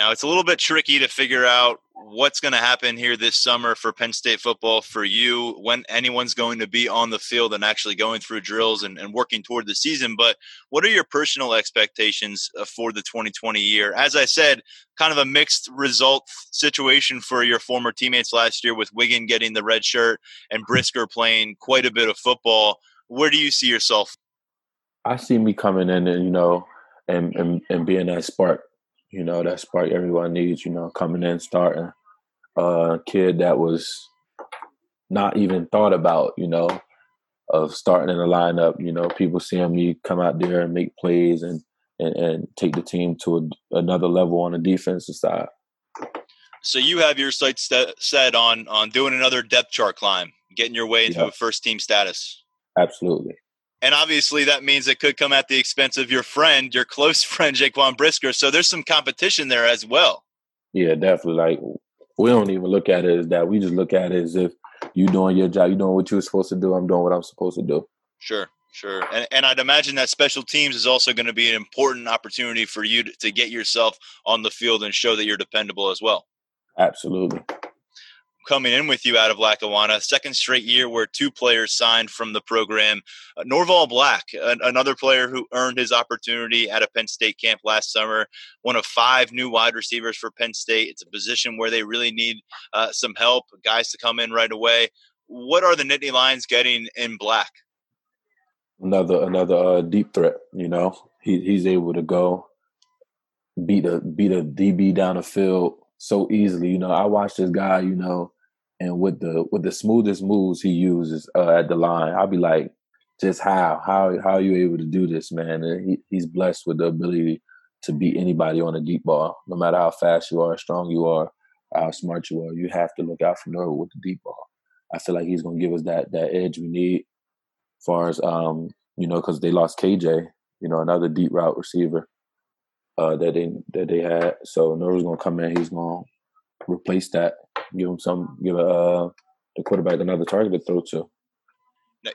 Now, 0.00 0.12
it's 0.12 0.22
a 0.22 0.26
little 0.26 0.44
bit 0.44 0.58
tricky 0.58 0.98
to 0.98 1.08
figure 1.08 1.44
out 1.44 1.82
what's 1.92 2.40
going 2.40 2.52
to 2.52 2.58
happen 2.58 2.96
here 2.96 3.18
this 3.18 3.36
summer 3.36 3.74
for 3.74 3.92
Penn 3.92 4.14
State 4.14 4.40
football 4.40 4.80
for 4.80 5.04
you, 5.04 5.52
when 5.60 5.84
anyone's 5.90 6.32
going 6.32 6.58
to 6.60 6.66
be 6.66 6.88
on 6.88 7.10
the 7.10 7.18
field 7.18 7.52
and 7.52 7.62
actually 7.62 7.96
going 7.96 8.22
through 8.22 8.40
drills 8.40 8.82
and, 8.82 8.96
and 8.96 9.12
working 9.12 9.42
toward 9.42 9.66
the 9.66 9.74
season. 9.74 10.14
But 10.16 10.36
what 10.70 10.86
are 10.86 10.88
your 10.88 11.04
personal 11.04 11.52
expectations 11.52 12.48
uh, 12.58 12.64
for 12.64 12.92
the 12.92 13.02
2020 13.02 13.60
year? 13.60 13.92
As 13.92 14.16
I 14.16 14.24
said, 14.24 14.62
kind 14.96 15.12
of 15.12 15.18
a 15.18 15.26
mixed 15.26 15.68
result 15.70 16.26
situation 16.50 17.20
for 17.20 17.44
your 17.44 17.58
former 17.58 17.92
teammates 17.92 18.32
last 18.32 18.64
year 18.64 18.74
with 18.74 18.88
Whigan 18.94 19.26
getting 19.26 19.52
the 19.52 19.62
red 19.62 19.84
shirt 19.84 20.18
and 20.50 20.64
Brisker 20.64 21.06
playing 21.08 21.56
quite 21.60 21.84
a 21.84 21.92
bit 21.92 22.08
of 22.08 22.16
football. 22.16 22.78
Where 23.08 23.28
do 23.28 23.36
you 23.36 23.50
see 23.50 23.66
yourself? 23.66 24.16
I 25.04 25.16
see 25.16 25.36
me 25.36 25.52
coming 25.52 25.90
in 25.90 26.08
and, 26.08 26.24
you 26.24 26.30
know, 26.30 26.66
and, 27.06 27.36
and, 27.36 27.60
and 27.68 27.84
being 27.84 28.06
that 28.06 28.24
spark 28.24 28.62
you 29.10 29.24
know, 29.24 29.42
that 29.42 29.60
spark 29.60 29.90
everyone 29.90 30.32
needs, 30.32 30.64
you 30.64 30.70
know, 30.70 30.90
coming 30.90 31.22
in, 31.22 31.40
starting 31.40 31.90
a 32.56 32.98
kid 33.06 33.38
that 33.38 33.58
was 33.58 34.08
not 35.08 35.36
even 35.36 35.66
thought 35.66 35.92
about, 35.92 36.32
you 36.36 36.46
know, 36.46 36.80
of 37.48 37.74
starting 37.74 38.10
in 38.10 38.18
the 38.18 38.26
lineup. 38.26 38.80
You 38.80 38.92
know, 38.92 39.08
people 39.08 39.40
seeing 39.40 39.74
me 39.74 39.96
come 40.04 40.20
out 40.20 40.38
there 40.38 40.60
and 40.60 40.74
make 40.74 40.96
plays 40.96 41.42
and 41.42 41.62
and, 41.98 42.16
and 42.16 42.48
take 42.56 42.74
the 42.74 42.82
team 42.82 43.16
to 43.24 43.50
a, 43.72 43.78
another 43.78 44.06
level 44.08 44.40
on 44.40 44.52
the 44.52 44.58
defensive 44.58 45.16
side. 45.16 45.48
So 46.62 46.78
you 46.78 46.98
have 46.98 47.18
your 47.18 47.30
sights 47.30 47.68
set 47.98 48.34
on 48.34 48.68
on 48.68 48.90
doing 48.90 49.14
another 49.14 49.42
depth 49.42 49.70
chart 49.70 49.96
climb, 49.96 50.32
getting 50.54 50.74
your 50.74 50.86
way 50.86 51.06
into 51.06 51.18
yep. 51.20 51.28
a 51.28 51.32
first 51.32 51.62
team 51.62 51.78
status. 51.78 52.44
Absolutely. 52.78 53.34
And 53.82 53.94
obviously, 53.94 54.44
that 54.44 54.62
means 54.62 54.88
it 54.88 55.00
could 55.00 55.16
come 55.16 55.32
at 55.32 55.48
the 55.48 55.58
expense 55.58 55.96
of 55.96 56.10
your 56.10 56.22
friend, 56.22 56.74
your 56.74 56.84
close 56.84 57.22
friend, 57.24 57.56
Jaquan 57.56 57.96
Brisker. 57.96 58.32
So 58.32 58.50
there's 58.50 58.68
some 58.68 58.82
competition 58.82 59.48
there 59.48 59.66
as 59.66 59.86
well. 59.86 60.24
Yeah, 60.72 60.94
definitely. 60.94 61.34
Like, 61.34 61.60
we 62.18 62.30
don't 62.30 62.50
even 62.50 62.64
look 62.64 62.88
at 62.88 63.04
it 63.04 63.18
as 63.18 63.28
that. 63.28 63.48
We 63.48 63.58
just 63.58 63.74
look 63.74 63.92
at 63.92 64.12
it 64.12 64.22
as 64.22 64.36
if 64.36 64.52
you're 64.94 65.08
doing 65.08 65.36
your 65.36 65.48
job, 65.48 65.70
you 65.70 65.76
doing 65.76 65.94
what 65.94 66.10
you're 66.10 66.20
supposed 66.20 66.50
to 66.50 66.56
do. 66.56 66.74
I'm 66.74 66.86
doing 66.86 67.02
what 67.02 67.12
I'm 67.12 67.22
supposed 67.22 67.58
to 67.58 67.62
do. 67.62 67.88
Sure, 68.18 68.48
sure. 68.72 69.02
And, 69.12 69.26
and 69.30 69.46
I'd 69.46 69.58
imagine 69.58 69.94
that 69.96 70.10
special 70.10 70.42
teams 70.42 70.76
is 70.76 70.86
also 70.86 71.12
going 71.12 71.26
to 71.26 71.32
be 71.32 71.48
an 71.48 71.56
important 71.56 72.06
opportunity 72.06 72.66
for 72.66 72.84
you 72.84 73.02
to, 73.04 73.12
to 73.20 73.32
get 73.32 73.50
yourself 73.50 73.98
on 74.26 74.42
the 74.42 74.50
field 74.50 74.82
and 74.82 74.94
show 74.94 75.16
that 75.16 75.24
you're 75.24 75.36
dependable 75.36 75.90
as 75.90 76.00
well. 76.02 76.26
Absolutely 76.78 77.40
coming 78.46 78.72
in 78.72 78.86
with 78.86 79.04
you 79.04 79.16
out 79.16 79.30
of 79.30 79.38
Lackawanna. 79.38 80.00
Second 80.00 80.34
straight 80.34 80.64
year 80.64 80.88
where 80.88 81.06
two 81.06 81.30
players 81.30 81.72
signed 81.72 82.10
from 82.10 82.32
the 82.32 82.40
program. 82.40 83.00
Uh, 83.36 83.44
Norval 83.44 83.86
Black, 83.86 84.24
another 84.34 84.94
player 84.94 85.28
who 85.28 85.46
earned 85.52 85.78
his 85.78 85.92
opportunity 85.92 86.70
at 86.70 86.82
a 86.82 86.88
Penn 86.94 87.06
State 87.06 87.38
camp 87.38 87.60
last 87.64 87.92
summer, 87.92 88.26
one 88.62 88.76
of 88.76 88.86
five 88.86 89.32
new 89.32 89.50
wide 89.50 89.74
receivers 89.74 90.16
for 90.16 90.30
Penn 90.30 90.54
State. 90.54 90.88
It's 90.88 91.02
a 91.02 91.10
position 91.10 91.56
where 91.56 91.70
they 91.70 91.82
really 91.82 92.10
need 92.10 92.38
uh, 92.72 92.92
some 92.92 93.14
help, 93.16 93.46
guys 93.64 93.90
to 93.90 93.98
come 93.98 94.20
in 94.20 94.32
right 94.32 94.52
away. 94.52 94.88
What 95.26 95.64
are 95.64 95.76
the 95.76 95.84
Nittany 95.84 96.12
Lions 96.12 96.46
getting 96.46 96.88
in 96.96 97.16
Black? 97.16 97.50
Another 98.80 99.22
another 99.24 99.56
uh, 99.56 99.80
deep 99.82 100.14
threat. 100.14 100.36
You 100.52 100.68
know, 100.68 100.96
he, 101.20 101.40
he's 101.40 101.66
able 101.66 101.92
to 101.92 102.02
go 102.02 102.46
beat 103.66 103.84
a 103.84 104.00
beat 104.00 104.32
a 104.32 104.42
DB 104.42 104.94
down 104.94 105.16
the 105.16 105.22
field 105.22 105.74
so 106.00 106.26
easily. 106.30 106.70
You 106.70 106.78
know, 106.78 106.90
I 106.90 107.04
watch 107.04 107.36
this 107.36 107.50
guy, 107.50 107.80
you 107.80 107.94
know, 107.94 108.32
and 108.80 108.98
with 108.98 109.20
the 109.20 109.44
with 109.52 109.62
the 109.62 109.70
smoothest 109.70 110.22
moves 110.22 110.62
he 110.62 110.70
uses 110.70 111.28
uh, 111.36 111.50
at 111.50 111.68
the 111.68 111.76
line, 111.76 112.14
I'll 112.14 112.26
be 112.26 112.38
like, 112.38 112.72
just 113.20 113.40
how 113.40 113.80
how 113.84 114.18
how 114.22 114.30
are 114.30 114.40
you 114.40 114.56
able 114.64 114.78
to 114.78 114.86
do 114.86 115.06
this, 115.06 115.30
man? 115.30 115.62
And 115.62 115.90
he, 115.90 115.98
he's 116.08 116.26
blessed 116.26 116.62
with 116.66 116.78
the 116.78 116.86
ability 116.86 117.42
to 117.82 117.92
beat 117.92 118.16
anybody 118.16 118.60
on 118.60 118.74
a 118.74 118.80
deep 118.80 119.04
ball, 119.04 119.36
no 119.46 119.56
matter 119.56 119.76
how 119.76 119.90
fast 119.90 120.30
you 120.30 120.40
are, 120.40 120.52
how 120.52 120.56
strong 120.56 120.90
you 120.90 121.06
are, 121.06 121.30
how 121.74 121.90
smart 121.90 122.30
you 122.30 122.42
are. 122.44 122.54
You 122.54 122.68
have 122.70 122.94
to 122.96 123.02
look 123.02 123.20
out 123.22 123.38
for 123.38 123.50
Norwood 123.50 123.78
with 123.78 123.90
the 123.94 124.00
deep 124.02 124.22
ball. 124.24 124.46
I 124.94 124.98
feel 124.98 125.14
like 125.14 125.26
he's 125.26 125.42
gonna 125.42 125.60
give 125.60 125.74
us 125.74 125.82
that 125.82 126.10
that 126.12 126.34
edge 126.34 126.58
we 126.58 126.68
need, 126.68 127.00
as 127.00 127.84
far 127.84 128.08
as 128.08 128.20
um 128.22 128.70
you 128.96 129.06
know, 129.06 129.16
because 129.16 129.40
they 129.40 129.50
lost 129.50 129.78
KJ, 129.78 130.28
you 130.60 130.68
know, 130.68 130.80
another 130.80 131.08
deep 131.08 131.30
route 131.30 131.58
receiver 131.58 132.08
uh, 133.00 133.16
that 133.16 133.32
they 133.32 133.50
that 133.72 133.88
they 133.88 134.00
had. 134.00 134.36
So 134.44 134.74
Norwood's 134.74 135.04
gonna 135.04 135.16
come 135.16 135.40
in. 135.40 135.56
He's 135.56 135.70
gonna 135.70 136.02
replace 136.68 137.08
that. 137.10 137.34
Give 137.76 137.88
him 137.88 137.98
some. 137.98 138.38
Give 138.44 138.58
uh, 138.58 139.08
the 139.56 139.62
quarterback 139.64 140.00
another 140.00 140.26
target 140.26 140.52
to 140.52 140.58
throw 140.60 140.82
to. 140.90 141.10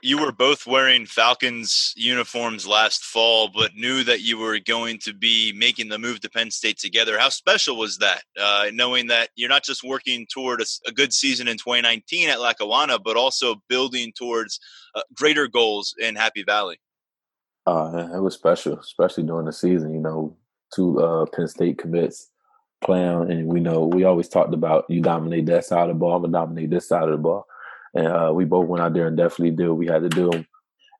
you 0.02 0.18
were 0.20 0.30
both 0.30 0.64
wearing 0.64 1.04
Falcons 1.04 1.92
uniforms 1.96 2.68
last 2.68 3.02
fall, 3.02 3.50
but 3.52 3.74
knew 3.74 4.04
that 4.04 4.20
you 4.20 4.38
were 4.38 4.60
going 4.60 4.98
to 5.00 5.12
be 5.12 5.52
making 5.56 5.88
the 5.88 5.98
move 5.98 6.20
to 6.20 6.30
Penn 6.30 6.52
State 6.52 6.78
together. 6.78 7.18
How 7.18 7.30
special 7.30 7.76
was 7.76 7.98
that, 7.98 8.22
uh, 8.40 8.66
knowing 8.72 9.08
that 9.08 9.30
you're 9.34 9.48
not 9.48 9.64
just 9.64 9.82
working 9.82 10.26
toward 10.32 10.60
a, 10.60 10.66
a, 10.86 10.92
good 10.92 11.12
season 11.12 11.46
in 11.46 11.56
2019 11.56 12.28
at 12.28 12.40
Lackawanna, 12.40 12.98
but 12.98 13.16
also 13.16 13.56
building 13.68 14.12
towards 14.16 14.60
uh, 14.94 15.02
greater 15.14 15.46
goals 15.48 15.94
in 15.98 16.14
Happy 16.14 16.42
Valley? 16.42 16.78
Uh, 17.66 18.08
it 18.14 18.20
was 18.20 18.34
special, 18.34 18.78
especially 18.78 19.24
during 19.24 19.46
the 19.46 19.52
season. 19.52 19.92
You 19.92 20.00
know, 20.00 20.36
two 20.76 21.00
uh, 21.00 21.26
Penn 21.26 21.48
State 21.48 21.78
commits 21.78 22.30
playing, 22.84 23.30
and 23.30 23.46
we 23.46 23.60
know 23.60 23.86
we 23.86 24.04
always 24.04 24.28
talked 24.28 24.54
about 24.54 24.84
you 24.88 25.00
dominate 25.00 25.46
that 25.46 25.64
side 25.64 25.88
of 25.88 25.88
the 25.88 25.94
ball, 25.94 26.16
I'm 26.16 26.22
gonna 26.22 26.32
dominate 26.32 26.70
this 26.70 26.88
side 26.88 27.04
of 27.04 27.10
the 27.10 27.16
ball 27.16 27.46
and 27.96 28.06
uh, 28.06 28.30
we 28.32 28.44
both 28.44 28.68
went 28.68 28.82
out 28.82 28.92
there 28.92 29.06
and 29.06 29.16
definitely 29.16 29.52
did 29.52 29.68
what 29.68 29.78
we 29.78 29.86
had 29.86 30.02
to 30.02 30.08
do. 30.08 30.30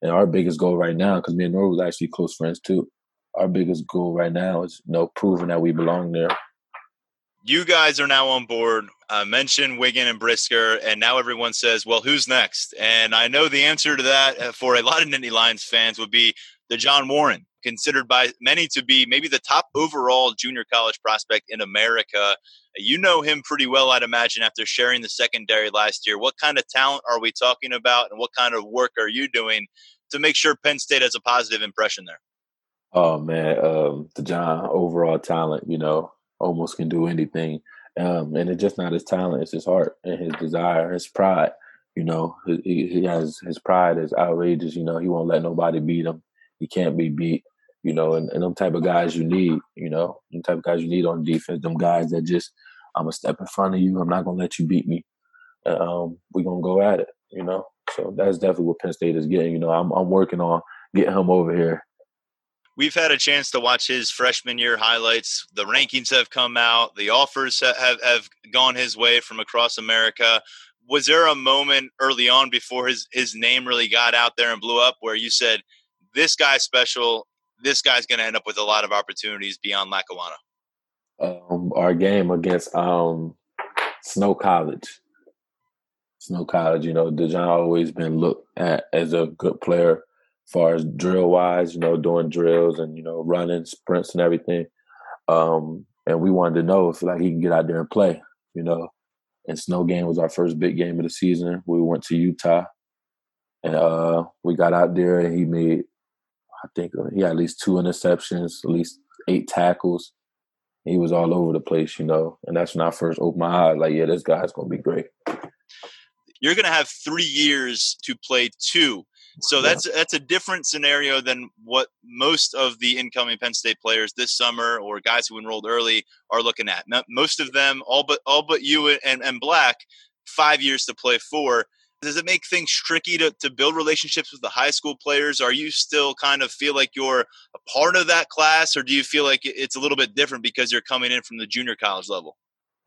And 0.02 0.10
our 0.10 0.26
biggest 0.26 0.58
goal 0.58 0.76
right 0.76 0.96
now, 0.96 1.16
because 1.16 1.34
me 1.34 1.44
and 1.44 1.54
Nora 1.54 1.68
was 1.68 1.80
actually 1.80 2.08
close 2.08 2.34
friends 2.34 2.58
too. 2.58 2.90
Our 3.34 3.48
biggest 3.48 3.86
goal 3.86 4.14
right 4.14 4.32
now 4.32 4.62
is 4.62 4.80
you 4.86 4.92
know 4.92 5.08
proving 5.14 5.48
that 5.48 5.60
we 5.60 5.72
belong 5.72 6.12
there. 6.12 6.30
You 7.44 7.64
guys 7.64 8.00
are 8.00 8.06
now 8.06 8.28
on 8.28 8.46
board. 8.46 8.86
I 9.08 9.24
mentioned 9.24 9.78
Whigan 9.78 10.08
and 10.08 10.18
Brisker, 10.18 10.76
and 10.76 10.98
now 10.98 11.18
everyone 11.18 11.52
says, 11.52 11.84
"Well, 11.84 12.00
who's 12.00 12.26
next?" 12.26 12.74
And 12.78 13.14
I 13.14 13.28
know 13.28 13.48
the 13.48 13.64
answer 13.64 13.96
to 13.96 14.02
that 14.02 14.40
uh, 14.40 14.52
for 14.52 14.76
a 14.76 14.82
lot 14.82 15.02
of 15.02 15.08
Nittany 15.08 15.30
Lions 15.30 15.64
fans 15.64 15.98
would 15.98 16.10
be 16.10 16.34
Dejon 16.70 17.08
Warren, 17.08 17.46
considered 17.66 18.06
by 18.06 18.28
many 18.40 18.68
to 18.68 18.84
be 18.84 19.06
maybe 19.06 19.26
the 19.26 19.40
top 19.40 19.66
overall 19.74 20.32
junior 20.32 20.64
college 20.72 21.00
prospect 21.02 21.46
in 21.48 21.60
America. 21.60 22.36
You 22.76 22.96
know 22.96 23.22
him 23.22 23.42
pretty 23.44 23.66
well, 23.66 23.90
I'd 23.90 24.04
imagine, 24.04 24.44
after 24.44 24.64
sharing 24.64 25.02
the 25.02 25.08
secondary 25.08 25.70
last 25.70 26.06
year. 26.06 26.18
What 26.18 26.34
kind 26.40 26.58
of 26.58 26.68
talent 26.68 27.02
are 27.10 27.20
we 27.20 27.32
talking 27.32 27.72
about, 27.72 28.10
and 28.10 28.20
what 28.20 28.30
kind 28.36 28.54
of 28.54 28.64
work 28.64 28.92
are 28.98 29.08
you 29.08 29.28
doing 29.28 29.66
to 30.10 30.18
make 30.20 30.36
sure 30.36 30.54
Penn 30.54 30.78
State 30.78 31.02
has 31.02 31.16
a 31.16 31.20
positive 31.20 31.62
impression 31.62 32.04
there? 32.04 32.20
Oh 32.92 33.18
man, 33.18 33.64
um, 33.64 34.08
John 34.22 34.66
overall 34.70 35.18
talent, 35.18 35.64
you 35.66 35.78
know, 35.78 36.12
almost 36.38 36.76
can 36.76 36.88
do 36.88 37.08
anything, 37.08 37.60
um, 37.98 38.36
and 38.36 38.48
it's 38.48 38.62
just 38.62 38.78
not 38.78 38.92
his 38.92 39.04
talent; 39.04 39.42
it's 39.42 39.52
his 39.52 39.64
heart 39.64 39.96
and 40.04 40.20
his 40.20 40.32
desire, 40.38 40.92
his 40.92 41.08
pride. 41.08 41.50
You 41.96 42.04
know, 42.04 42.36
he, 42.46 42.86
he 42.86 43.04
has 43.04 43.38
his 43.44 43.58
pride 43.58 43.98
is 43.98 44.12
outrageous. 44.12 44.76
You 44.76 44.84
know, 44.84 44.98
he 44.98 45.08
won't 45.08 45.28
let 45.28 45.42
nobody 45.42 45.80
beat 45.80 46.06
him. 46.06 46.22
He 46.60 46.68
can't 46.68 46.96
be 46.96 47.08
beat 47.08 47.42
you 47.86 47.92
know, 47.92 48.14
and, 48.14 48.28
and 48.32 48.42
them 48.42 48.52
type 48.52 48.74
of 48.74 48.82
guys 48.82 49.16
you 49.16 49.22
need, 49.22 49.60
you 49.76 49.88
know, 49.88 50.18
them 50.32 50.42
type 50.42 50.58
of 50.58 50.64
guys 50.64 50.82
you 50.82 50.88
need 50.88 51.06
on 51.06 51.22
defense, 51.22 51.62
them 51.62 51.76
guys 51.76 52.10
that 52.10 52.22
just, 52.22 52.50
I'm 52.96 53.06
a 53.06 53.12
step 53.12 53.36
in 53.38 53.46
front 53.46 53.76
of 53.76 53.80
you. 53.80 53.96
I'm 54.00 54.08
not 54.08 54.24
gonna 54.24 54.38
let 54.38 54.58
you 54.58 54.66
beat 54.66 54.88
me. 54.88 55.04
Um, 55.64 56.18
we're 56.32 56.42
gonna 56.42 56.62
go 56.62 56.82
at 56.82 56.98
it, 56.98 57.06
you 57.30 57.44
know. 57.44 57.64
So 57.94 58.12
that's 58.16 58.38
definitely 58.38 58.64
what 58.64 58.80
Penn 58.80 58.92
State 58.92 59.14
is 59.14 59.26
getting. 59.26 59.52
You 59.52 59.60
know, 59.60 59.70
I'm 59.70 59.92
I'm 59.92 60.10
working 60.10 60.40
on 60.40 60.62
getting 60.96 61.12
him 61.12 61.30
over 61.30 61.54
here. 61.54 61.84
We've 62.76 62.92
had 62.92 63.12
a 63.12 63.16
chance 63.16 63.52
to 63.52 63.60
watch 63.60 63.86
his 63.86 64.10
freshman 64.10 64.58
year 64.58 64.76
highlights. 64.76 65.46
The 65.54 65.64
rankings 65.64 66.10
have 66.10 66.30
come 66.30 66.56
out. 66.56 66.96
The 66.96 67.10
offers 67.10 67.60
have 67.60 68.02
have 68.02 68.28
gone 68.52 68.74
his 68.74 68.96
way 68.96 69.20
from 69.20 69.38
across 69.38 69.78
America. 69.78 70.42
Was 70.88 71.06
there 71.06 71.28
a 71.28 71.36
moment 71.36 71.92
early 72.00 72.28
on 72.28 72.50
before 72.50 72.88
his 72.88 73.06
his 73.12 73.36
name 73.36 73.64
really 73.64 73.86
got 73.86 74.12
out 74.12 74.32
there 74.36 74.50
and 74.50 74.60
blew 74.60 74.80
up 74.82 74.96
where 74.98 75.14
you 75.14 75.30
said, 75.30 75.60
"This 76.14 76.34
guy's 76.34 76.64
special 76.64 77.28
this 77.62 77.82
guy's 77.82 78.06
going 78.06 78.18
to 78.18 78.24
end 78.24 78.36
up 78.36 78.44
with 78.46 78.58
a 78.58 78.62
lot 78.62 78.84
of 78.84 78.92
opportunities 78.92 79.58
beyond 79.58 79.90
Lackawanna? 79.90 80.36
Um, 81.20 81.72
our 81.74 81.94
game 81.94 82.30
against 82.30 82.74
um, 82.74 83.34
Snow 84.02 84.34
College. 84.34 85.00
Snow 86.18 86.44
College, 86.44 86.84
you 86.84 86.92
know, 86.92 87.10
DeJon 87.10 87.46
always 87.46 87.92
been 87.92 88.18
looked 88.18 88.48
at 88.56 88.84
as 88.92 89.12
a 89.12 89.26
good 89.26 89.60
player 89.60 90.02
far 90.46 90.74
as 90.74 90.84
drill 90.84 91.30
wise, 91.30 91.74
you 91.74 91.80
know, 91.80 91.96
doing 91.96 92.28
drills 92.28 92.78
and, 92.78 92.96
you 92.96 93.02
know, 93.02 93.22
running 93.24 93.64
sprints 93.64 94.12
and 94.12 94.20
everything. 94.20 94.66
Um, 95.28 95.86
and 96.06 96.20
we 96.20 96.30
wanted 96.30 96.56
to 96.56 96.62
know 96.62 96.88
if 96.88 97.02
like 97.02 97.20
he 97.20 97.30
can 97.30 97.40
get 97.40 97.52
out 97.52 97.66
there 97.66 97.80
and 97.80 97.90
play, 97.90 98.22
you 98.54 98.62
know. 98.62 98.88
And 99.48 99.58
Snow 99.58 99.84
game 99.84 100.06
was 100.06 100.18
our 100.18 100.28
first 100.28 100.58
big 100.58 100.76
game 100.76 100.98
of 100.98 101.04
the 101.04 101.10
season. 101.10 101.62
We 101.66 101.80
went 101.80 102.04
to 102.04 102.16
Utah 102.16 102.64
and 103.62 103.74
uh, 103.74 104.24
we 104.42 104.56
got 104.56 104.72
out 104.72 104.94
there 104.94 105.20
and 105.20 105.36
he 105.36 105.44
made 105.44 105.84
I 106.66 106.68
think 106.74 106.92
uh, 106.98 107.10
he 107.14 107.20
had 107.20 107.30
at 107.30 107.36
least 107.36 107.60
two 107.60 107.72
interceptions, 107.72 108.64
at 108.64 108.70
least 108.70 108.98
eight 109.28 109.48
tackles. 109.48 110.12
He 110.84 110.98
was 110.98 111.12
all 111.12 111.34
over 111.34 111.52
the 111.52 111.60
place, 111.60 111.98
you 111.98 112.04
know. 112.04 112.38
And 112.46 112.56
that's 112.56 112.74
when 112.74 112.86
I 112.86 112.90
first 112.90 113.18
opened 113.20 113.40
my 113.40 113.70
eyes, 113.70 113.76
like, 113.76 113.94
yeah, 113.94 114.06
this 114.06 114.22
guy's 114.22 114.52
gonna 114.52 114.68
be 114.68 114.78
great. 114.78 115.06
You're 116.40 116.54
gonna 116.54 116.68
have 116.68 116.88
three 116.88 117.24
years 117.24 117.96
to 118.02 118.14
play 118.16 118.50
two. 118.58 119.04
So 119.42 119.60
that's 119.60 119.90
that's 119.92 120.14
a 120.14 120.18
different 120.18 120.66
scenario 120.66 121.20
than 121.20 121.50
what 121.62 121.88
most 122.02 122.54
of 122.54 122.78
the 122.78 122.96
incoming 122.96 123.36
Penn 123.36 123.52
State 123.52 123.78
players 123.80 124.14
this 124.14 124.34
summer 124.34 124.78
or 124.78 125.00
guys 125.00 125.26
who 125.26 125.38
enrolled 125.38 125.66
early 125.68 126.06
are 126.30 126.40
looking 126.40 126.70
at. 126.70 126.86
Most 127.08 127.38
of 127.38 127.52
them, 127.52 127.82
all 127.86 128.02
but 128.02 128.20
all 128.24 128.42
but 128.42 128.62
you 128.62 128.96
and, 129.04 129.22
and 129.22 129.38
Black, 129.38 129.76
five 130.26 130.62
years 130.62 130.86
to 130.86 130.94
play 130.94 131.18
four 131.18 131.66
does 132.02 132.16
it 132.16 132.24
make 132.24 132.46
things 132.46 132.70
tricky 132.70 133.16
to, 133.18 133.30
to 133.40 133.50
build 133.50 133.74
relationships 133.74 134.32
with 134.32 134.42
the 134.42 134.48
high 134.48 134.70
school 134.70 134.96
players? 134.96 135.40
Are 135.40 135.52
you 135.52 135.70
still 135.70 136.14
kind 136.14 136.42
of 136.42 136.50
feel 136.50 136.74
like 136.74 136.90
you're 136.94 137.20
a 137.20 137.70
part 137.72 137.96
of 137.96 138.06
that 138.08 138.28
class, 138.28 138.76
or 138.76 138.82
do 138.82 138.92
you 138.92 139.02
feel 139.02 139.24
like 139.24 139.40
it's 139.44 139.76
a 139.76 139.80
little 139.80 139.96
bit 139.96 140.14
different 140.14 140.42
because 140.44 140.70
you're 140.70 140.82
coming 140.82 141.10
in 141.10 141.22
from 141.22 141.38
the 141.38 141.46
junior 141.46 141.74
college 141.74 142.08
level? 142.08 142.36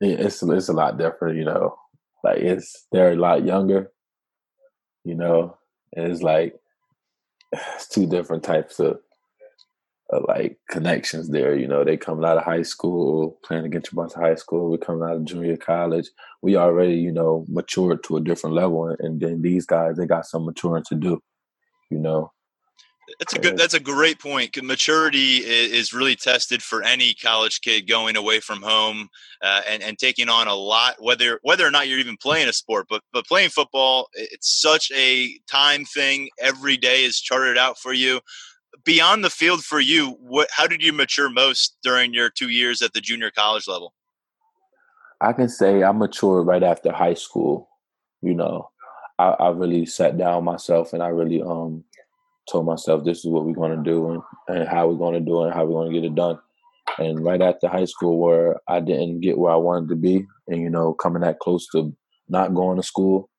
Yeah, 0.00 0.16
it's 0.18 0.42
it's 0.42 0.68
a 0.68 0.72
lot 0.72 0.98
different, 0.98 1.36
you 1.36 1.44
know. 1.44 1.76
Like 2.22 2.38
it's 2.38 2.86
they're 2.92 3.12
a 3.12 3.16
lot 3.16 3.44
younger, 3.44 3.90
you 5.04 5.14
know. 5.14 5.56
And 5.94 6.10
it's 6.10 6.22
like 6.22 6.58
it's 7.52 7.88
two 7.88 8.06
different 8.06 8.42
types 8.42 8.78
of 8.78 9.00
uh, 10.12 10.20
like 10.26 10.58
connections 10.68 11.28
there. 11.28 11.54
You 11.54 11.68
know, 11.68 11.84
they 11.84 11.96
coming 11.96 12.24
out 12.24 12.38
of 12.38 12.44
high 12.44 12.62
school, 12.62 13.38
playing 13.44 13.64
against 13.64 13.92
a 13.92 13.94
bunch 13.94 14.14
of 14.14 14.20
high 14.20 14.34
school. 14.34 14.70
We're 14.70 14.78
coming 14.78 15.08
out 15.08 15.16
of 15.16 15.24
junior 15.24 15.56
college. 15.56 16.08
We 16.42 16.56
already, 16.56 16.96
you 16.96 17.12
know, 17.12 17.44
matured 17.48 18.02
to 18.04 18.16
a 18.16 18.20
different 18.20 18.56
level, 18.56 18.96
and 18.98 19.20
then 19.20 19.42
these 19.42 19.66
guys, 19.66 19.96
they 19.96 20.06
got 20.06 20.26
some 20.26 20.46
maturing 20.46 20.84
to 20.88 20.94
do. 20.94 21.22
You 21.90 21.98
know, 21.98 22.32
that's 23.18 23.34
a 23.34 23.38
good. 23.38 23.56
That's 23.56 23.74
a 23.74 23.80
great 23.80 24.20
point. 24.20 24.56
Maturity 24.62 25.36
is 25.38 25.92
really 25.92 26.16
tested 26.16 26.62
for 26.62 26.82
any 26.82 27.14
college 27.14 27.60
kid 27.60 27.88
going 27.88 28.16
away 28.16 28.40
from 28.40 28.62
home 28.62 29.08
uh, 29.42 29.62
and 29.68 29.82
and 29.82 29.98
taking 29.98 30.28
on 30.28 30.46
a 30.46 30.54
lot. 30.54 30.96
Whether 30.98 31.40
whether 31.42 31.66
or 31.66 31.70
not 31.70 31.88
you're 31.88 31.98
even 31.98 32.16
playing 32.16 32.48
a 32.48 32.52
sport, 32.52 32.86
but 32.88 33.02
but 33.12 33.26
playing 33.26 33.50
football, 33.50 34.08
it's 34.14 34.60
such 34.60 34.90
a 34.92 35.38
time 35.50 35.84
thing. 35.84 36.28
Every 36.38 36.76
day 36.76 37.04
is 37.04 37.20
charted 37.20 37.58
out 37.58 37.78
for 37.78 37.92
you 37.92 38.20
beyond 38.84 39.24
the 39.24 39.30
field 39.30 39.64
for 39.64 39.80
you, 39.80 40.16
what 40.20 40.48
how 40.52 40.66
did 40.66 40.82
you 40.82 40.92
mature 40.92 41.30
most 41.30 41.76
during 41.82 42.14
your 42.14 42.30
two 42.30 42.48
years 42.48 42.82
at 42.82 42.92
the 42.92 43.00
junior 43.00 43.30
college 43.30 43.68
level? 43.68 43.94
I 45.20 45.32
can 45.32 45.48
say 45.48 45.82
I 45.82 45.92
matured 45.92 46.46
right 46.46 46.62
after 46.62 46.92
high 46.92 47.14
school. 47.14 47.68
You 48.22 48.34
know, 48.34 48.70
I, 49.18 49.28
I 49.30 49.48
really 49.50 49.86
sat 49.86 50.16
down 50.16 50.44
myself 50.44 50.92
and 50.92 51.02
I 51.02 51.08
really 51.08 51.42
um 51.42 51.84
told 52.50 52.66
myself 52.66 53.04
this 53.04 53.18
is 53.18 53.26
what 53.26 53.44
we're 53.44 53.54
going 53.54 53.76
to 53.76 53.90
do 53.90 54.10
and, 54.10 54.22
and 54.48 54.68
how 54.68 54.88
we're 54.88 54.94
going 54.96 55.14
to 55.14 55.20
do 55.20 55.42
it 55.42 55.46
and 55.46 55.54
how 55.54 55.64
we're 55.64 55.82
going 55.82 55.92
to 55.92 56.00
get 56.00 56.06
it 56.06 56.14
done. 56.14 56.38
And 56.98 57.24
right 57.24 57.40
after 57.40 57.68
high 57.68 57.84
school, 57.84 58.18
where 58.18 58.60
I 58.66 58.80
didn't 58.80 59.20
get 59.20 59.38
where 59.38 59.52
I 59.52 59.56
wanted 59.56 59.88
to 59.90 59.96
be, 59.96 60.26
and 60.48 60.60
you 60.60 60.70
know, 60.70 60.92
coming 60.92 61.22
that 61.22 61.38
close 61.38 61.68
to 61.68 61.94
not 62.28 62.54
going 62.54 62.76
to 62.76 62.82
school, 62.82 63.30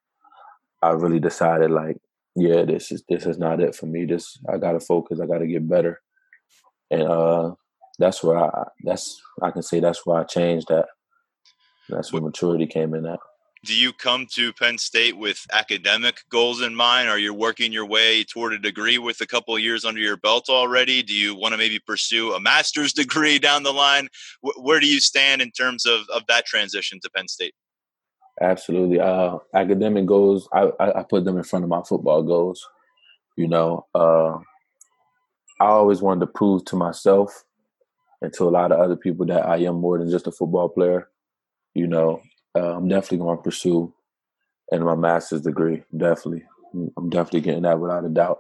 I 0.81 0.91
really 0.91 1.19
decided 1.19 1.71
like 1.71 1.97
yeah, 2.35 2.63
this 2.63 2.91
is 2.91 3.03
this 3.09 3.25
is 3.25 3.37
not 3.37 3.59
it 3.61 3.75
for 3.75 3.85
me. 3.87 4.05
This 4.05 4.37
I 4.51 4.57
gotta 4.57 4.79
focus. 4.79 5.19
I 5.19 5.25
gotta 5.25 5.47
get 5.47 5.67
better, 5.67 6.01
and 6.89 7.03
uh, 7.03 7.55
that's 7.99 8.23
where 8.23 8.37
I 8.37 8.67
that's 8.83 9.21
I 9.41 9.51
can 9.51 9.63
say 9.63 9.79
that's 9.79 10.05
where 10.05 10.17
I 10.17 10.23
changed 10.23 10.67
that. 10.69 10.87
That's 11.89 12.13
where 12.13 12.21
maturity 12.21 12.67
came 12.67 12.93
in 12.93 13.05
at. 13.05 13.19
Do 13.63 13.75
you 13.75 13.93
come 13.93 14.25
to 14.33 14.53
Penn 14.53 14.79
State 14.79 15.17
with 15.17 15.45
academic 15.53 16.21
goals 16.31 16.61
in 16.61 16.73
mind? 16.73 17.09
Are 17.09 17.19
you 17.19 17.31
working 17.31 17.71
your 17.71 17.85
way 17.85 18.23
toward 18.23 18.53
a 18.53 18.57
degree 18.57 18.97
with 18.97 19.21
a 19.21 19.27
couple 19.27 19.55
of 19.55 19.61
years 19.61 19.85
under 19.85 19.99
your 19.99 20.17
belt 20.17 20.49
already? 20.49 21.03
Do 21.03 21.13
you 21.13 21.35
want 21.35 21.51
to 21.51 21.59
maybe 21.59 21.77
pursue 21.77 22.33
a 22.33 22.39
master's 22.39 22.91
degree 23.01 23.37
down 23.37 23.61
the 23.61 23.73
line? 23.73 24.07
Where 24.41 24.79
do 24.79 24.87
you 24.87 24.99
stand 24.99 25.43
in 25.43 25.51
terms 25.51 25.85
of, 25.85 26.01
of 26.11 26.23
that 26.27 26.47
transition 26.47 26.99
to 27.03 27.09
Penn 27.11 27.27
State? 27.27 27.53
Absolutely. 28.41 28.99
Uh, 28.99 29.37
academic 29.53 30.07
goals, 30.07 30.49
I, 30.51 30.71
I, 30.79 31.03
put 31.03 31.25
them 31.25 31.37
in 31.37 31.43
front 31.43 31.63
of 31.63 31.69
my 31.69 31.83
football 31.83 32.23
goals. 32.23 32.67
You 33.37 33.47
know, 33.47 33.85
uh, 33.93 34.39
I 35.59 35.67
always 35.67 36.01
wanted 36.01 36.21
to 36.21 36.27
prove 36.27 36.65
to 36.65 36.75
myself 36.75 37.43
and 38.21 38.33
to 38.33 38.45
a 38.45 38.49
lot 38.49 38.71
of 38.71 38.79
other 38.79 38.95
people 38.95 39.27
that 39.27 39.45
I 39.45 39.57
am 39.57 39.75
more 39.75 39.99
than 39.99 40.09
just 40.09 40.25
a 40.25 40.31
football 40.31 40.69
player. 40.69 41.09
You 41.75 41.85
know, 41.85 42.21
uh, 42.55 42.77
I'm 42.77 42.87
definitely 42.87 43.19
going 43.19 43.37
to 43.37 43.43
pursue 43.43 43.93
and 44.71 44.85
my 44.85 44.95
master's 44.95 45.41
degree. 45.41 45.83
Definitely, 45.95 46.43
I'm 46.97 47.09
definitely 47.09 47.41
getting 47.41 47.63
that 47.63 47.79
without 47.79 48.05
a 48.05 48.09
doubt. 48.09 48.39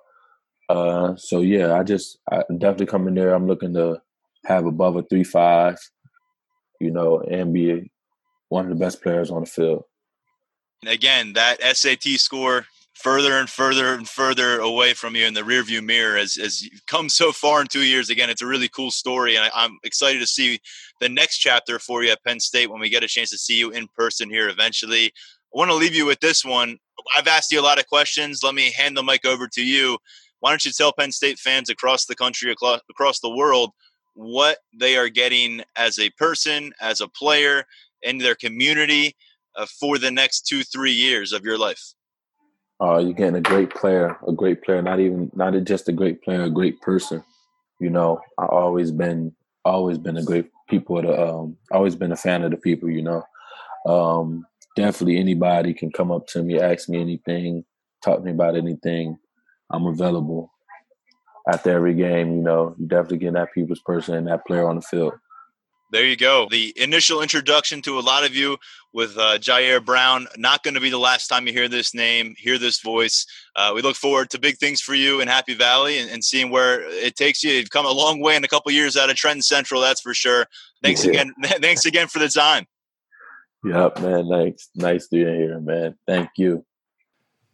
Uh, 0.69 1.15
so 1.15 1.41
yeah, 1.41 1.73
I 1.75 1.83
just 1.83 2.17
I 2.31 2.43
definitely 2.57 2.85
coming 2.87 3.13
there. 3.13 3.33
I'm 3.33 3.47
looking 3.47 3.73
to 3.75 4.01
have 4.45 4.65
above 4.65 4.95
a 4.95 5.03
three 5.03 5.25
five, 5.25 5.77
you 6.79 6.91
know, 6.91 7.19
and 7.19 7.53
be 7.53 7.91
one 8.49 8.65
of 8.65 8.69
the 8.69 8.83
best 8.83 9.01
players 9.03 9.29
on 9.29 9.41
the 9.41 9.49
field. 9.49 9.83
Again, 10.87 11.33
that 11.33 11.61
SAT 11.61 12.03
score 12.17 12.65
further 12.95 13.33
and 13.33 13.49
further 13.49 13.93
and 13.93 14.07
further 14.07 14.59
away 14.59 14.93
from 14.93 15.15
you 15.15 15.25
in 15.25 15.33
the 15.33 15.41
rearview 15.41 15.83
mirror 15.83 16.17
as 16.17 16.37
as 16.37 16.63
you've 16.63 16.85
come 16.87 17.07
so 17.07 17.31
far 17.31 17.61
in 17.61 17.67
two 17.67 17.83
years. 17.83 18.09
Again, 18.09 18.29
it's 18.29 18.41
a 18.41 18.47
really 18.47 18.67
cool 18.67 18.89
story, 18.89 19.35
and 19.35 19.49
I, 19.53 19.65
am 19.65 19.77
excited 19.83 20.19
to 20.19 20.27
see 20.27 20.59
the 20.99 21.09
next 21.09 21.37
chapter 21.37 21.77
for 21.77 22.03
you 22.03 22.11
at 22.11 22.23
Penn 22.23 22.39
State 22.39 22.69
when 22.71 22.81
we 22.81 22.89
get 22.89 23.03
a 23.03 23.07
chance 23.07 23.29
to 23.29 23.37
see 23.37 23.57
you 23.57 23.69
in 23.69 23.87
person 23.95 24.29
here 24.29 24.49
eventually. 24.49 25.05
I 25.05 25.57
want 25.57 25.69
to 25.69 25.75
leave 25.75 25.93
you 25.93 26.05
with 26.05 26.19
this 26.19 26.43
one. 26.43 26.77
I've 27.15 27.27
asked 27.27 27.51
you 27.51 27.59
a 27.59 27.63
lot 27.63 27.79
of 27.79 27.87
questions. 27.87 28.43
Let 28.43 28.55
me 28.55 28.71
hand 28.71 28.97
the 28.97 29.03
mic 29.03 29.25
over 29.25 29.47
to 29.49 29.63
you. 29.63 29.97
Why 30.39 30.49
don't 30.49 30.65
you 30.65 30.71
tell 30.71 30.93
Penn 30.93 31.11
State 31.11 31.37
fans 31.37 31.69
across 31.69 32.05
the 32.05 32.15
country, 32.15 32.51
across 32.51 33.19
the 33.19 33.29
world, 33.35 33.71
what 34.15 34.57
they 34.73 34.97
are 34.97 35.09
getting 35.09 35.61
as 35.75 35.99
a 35.99 36.09
person, 36.11 36.73
as 36.81 37.01
a 37.01 37.07
player, 37.07 37.65
in 38.01 38.17
their 38.17 38.35
community 38.35 39.15
uh, 39.55 39.65
for 39.79 39.97
the 39.97 40.11
next 40.11 40.41
two, 40.47 40.63
three 40.63 40.93
years 40.93 41.33
of 41.33 41.43
your 41.43 41.57
life? 41.57 41.93
uh, 42.81 42.97
you're 42.97 43.13
getting 43.13 43.35
a 43.35 43.41
great 43.41 43.69
player, 43.69 44.17
a 44.27 44.31
great 44.31 44.63
player, 44.63 44.81
not 44.81 44.99
even 44.99 45.31
not 45.35 45.53
just 45.63 45.87
a 45.87 45.93
great 45.93 46.23
player, 46.23 46.43
a 46.43 46.49
great 46.49 46.81
person. 46.81 47.23
You 47.79 47.91
know, 47.91 48.19
I 48.39 48.45
always 48.45 48.91
been 48.91 49.35
always 49.63 49.99
been 49.99 50.17
a 50.17 50.23
great 50.23 50.49
people. 50.67 51.01
To, 51.01 51.29
um, 51.29 51.57
always 51.71 51.95
been 51.95 52.11
a 52.11 52.17
fan 52.17 52.43
of 52.43 52.51
the 52.51 52.57
people. 52.57 52.89
You 52.89 53.03
know, 53.03 53.23
um, 53.85 54.47
definitely 54.75 55.19
anybody 55.19 55.75
can 55.75 55.91
come 55.91 56.11
up 56.11 56.25
to 56.27 56.41
me, 56.41 56.59
ask 56.59 56.89
me 56.89 56.99
anything, 56.99 57.65
talk 58.03 58.17
to 58.17 58.23
me 58.23 58.31
about 58.31 58.55
anything. 58.55 59.17
I'm 59.69 59.85
available 59.85 60.51
after 61.51 61.69
every 61.69 61.93
game. 61.93 62.37
You 62.37 62.41
know, 62.41 62.75
you 62.79 62.87
definitely 62.87 63.19
get 63.19 63.33
that 63.33 63.53
people's 63.53 63.81
person 63.81 64.15
and 64.15 64.27
that 64.27 64.45
player 64.47 64.67
on 64.67 64.77
the 64.77 64.81
field 64.81 65.13
there 65.91 66.05
you 66.05 66.15
go. 66.15 66.47
The 66.49 66.73
initial 66.77 67.21
introduction 67.21 67.81
to 67.83 67.99
a 67.99 68.01
lot 68.01 68.25
of 68.25 68.33
you 68.33 68.57
with 68.93 69.17
uh, 69.17 69.37
Ji'Ayir 69.37 69.83
Brown. 69.83 70.27
Not 70.37 70.63
going 70.63 70.73
to 70.73 70.79
be 70.79 70.89
the 70.89 70.97
last 70.97 71.27
time 71.27 71.47
you 71.47 71.53
hear 71.53 71.67
this 71.67 71.93
name, 71.93 72.33
hear 72.37 72.57
this 72.57 72.81
voice. 72.81 73.25
Uh, 73.55 73.71
we 73.75 73.81
look 73.81 73.95
forward 73.95 74.29
to 74.31 74.39
big 74.39 74.57
things 74.57 74.81
for 74.81 74.93
you 74.93 75.19
in 75.19 75.27
Happy 75.27 75.53
Valley 75.53 75.99
and, 75.99 76.09
and 76.09 76.23
seeing 76.23 76.49
where 76.49 76.81
it 76.81 77.15
takes 77.15 77.43
you. 77.43 77.51
You've 77.51 77.69
come 77.69 77.85
a 77.85 77.91
long 77.91 78.19
way 78.21 78.35
in 78.35 78.43
a 78.43 78.47
couple 78.47 78.71
years 78.71 78.95
out 78.95 79.09
of 79.09 79.15
Trenton 79.17 79.41
Central, 79.41 79.81
that's 79.81 80.01
for 80.01 80.13
sure. 80.13 80.45
Thanks 80.81 81.03
yeah. 81.03 81.11
again. 81.11 81.33
Thanks 81.43 81.85
again 81.85 82.07
for 82.07 82.19
the 82.19 82.29
time. 82.29 82.65
Yep, 83.63 83.99
man. 83.99 84.29
Thanks. 84.29 84.69
Nice 84.75 85.07
to 85.09 85.17
be 85.17 85.19
here, 85.19 85.59
man. 85.59 85.95
Thank 86.07 86.29
you. 86.37 86.65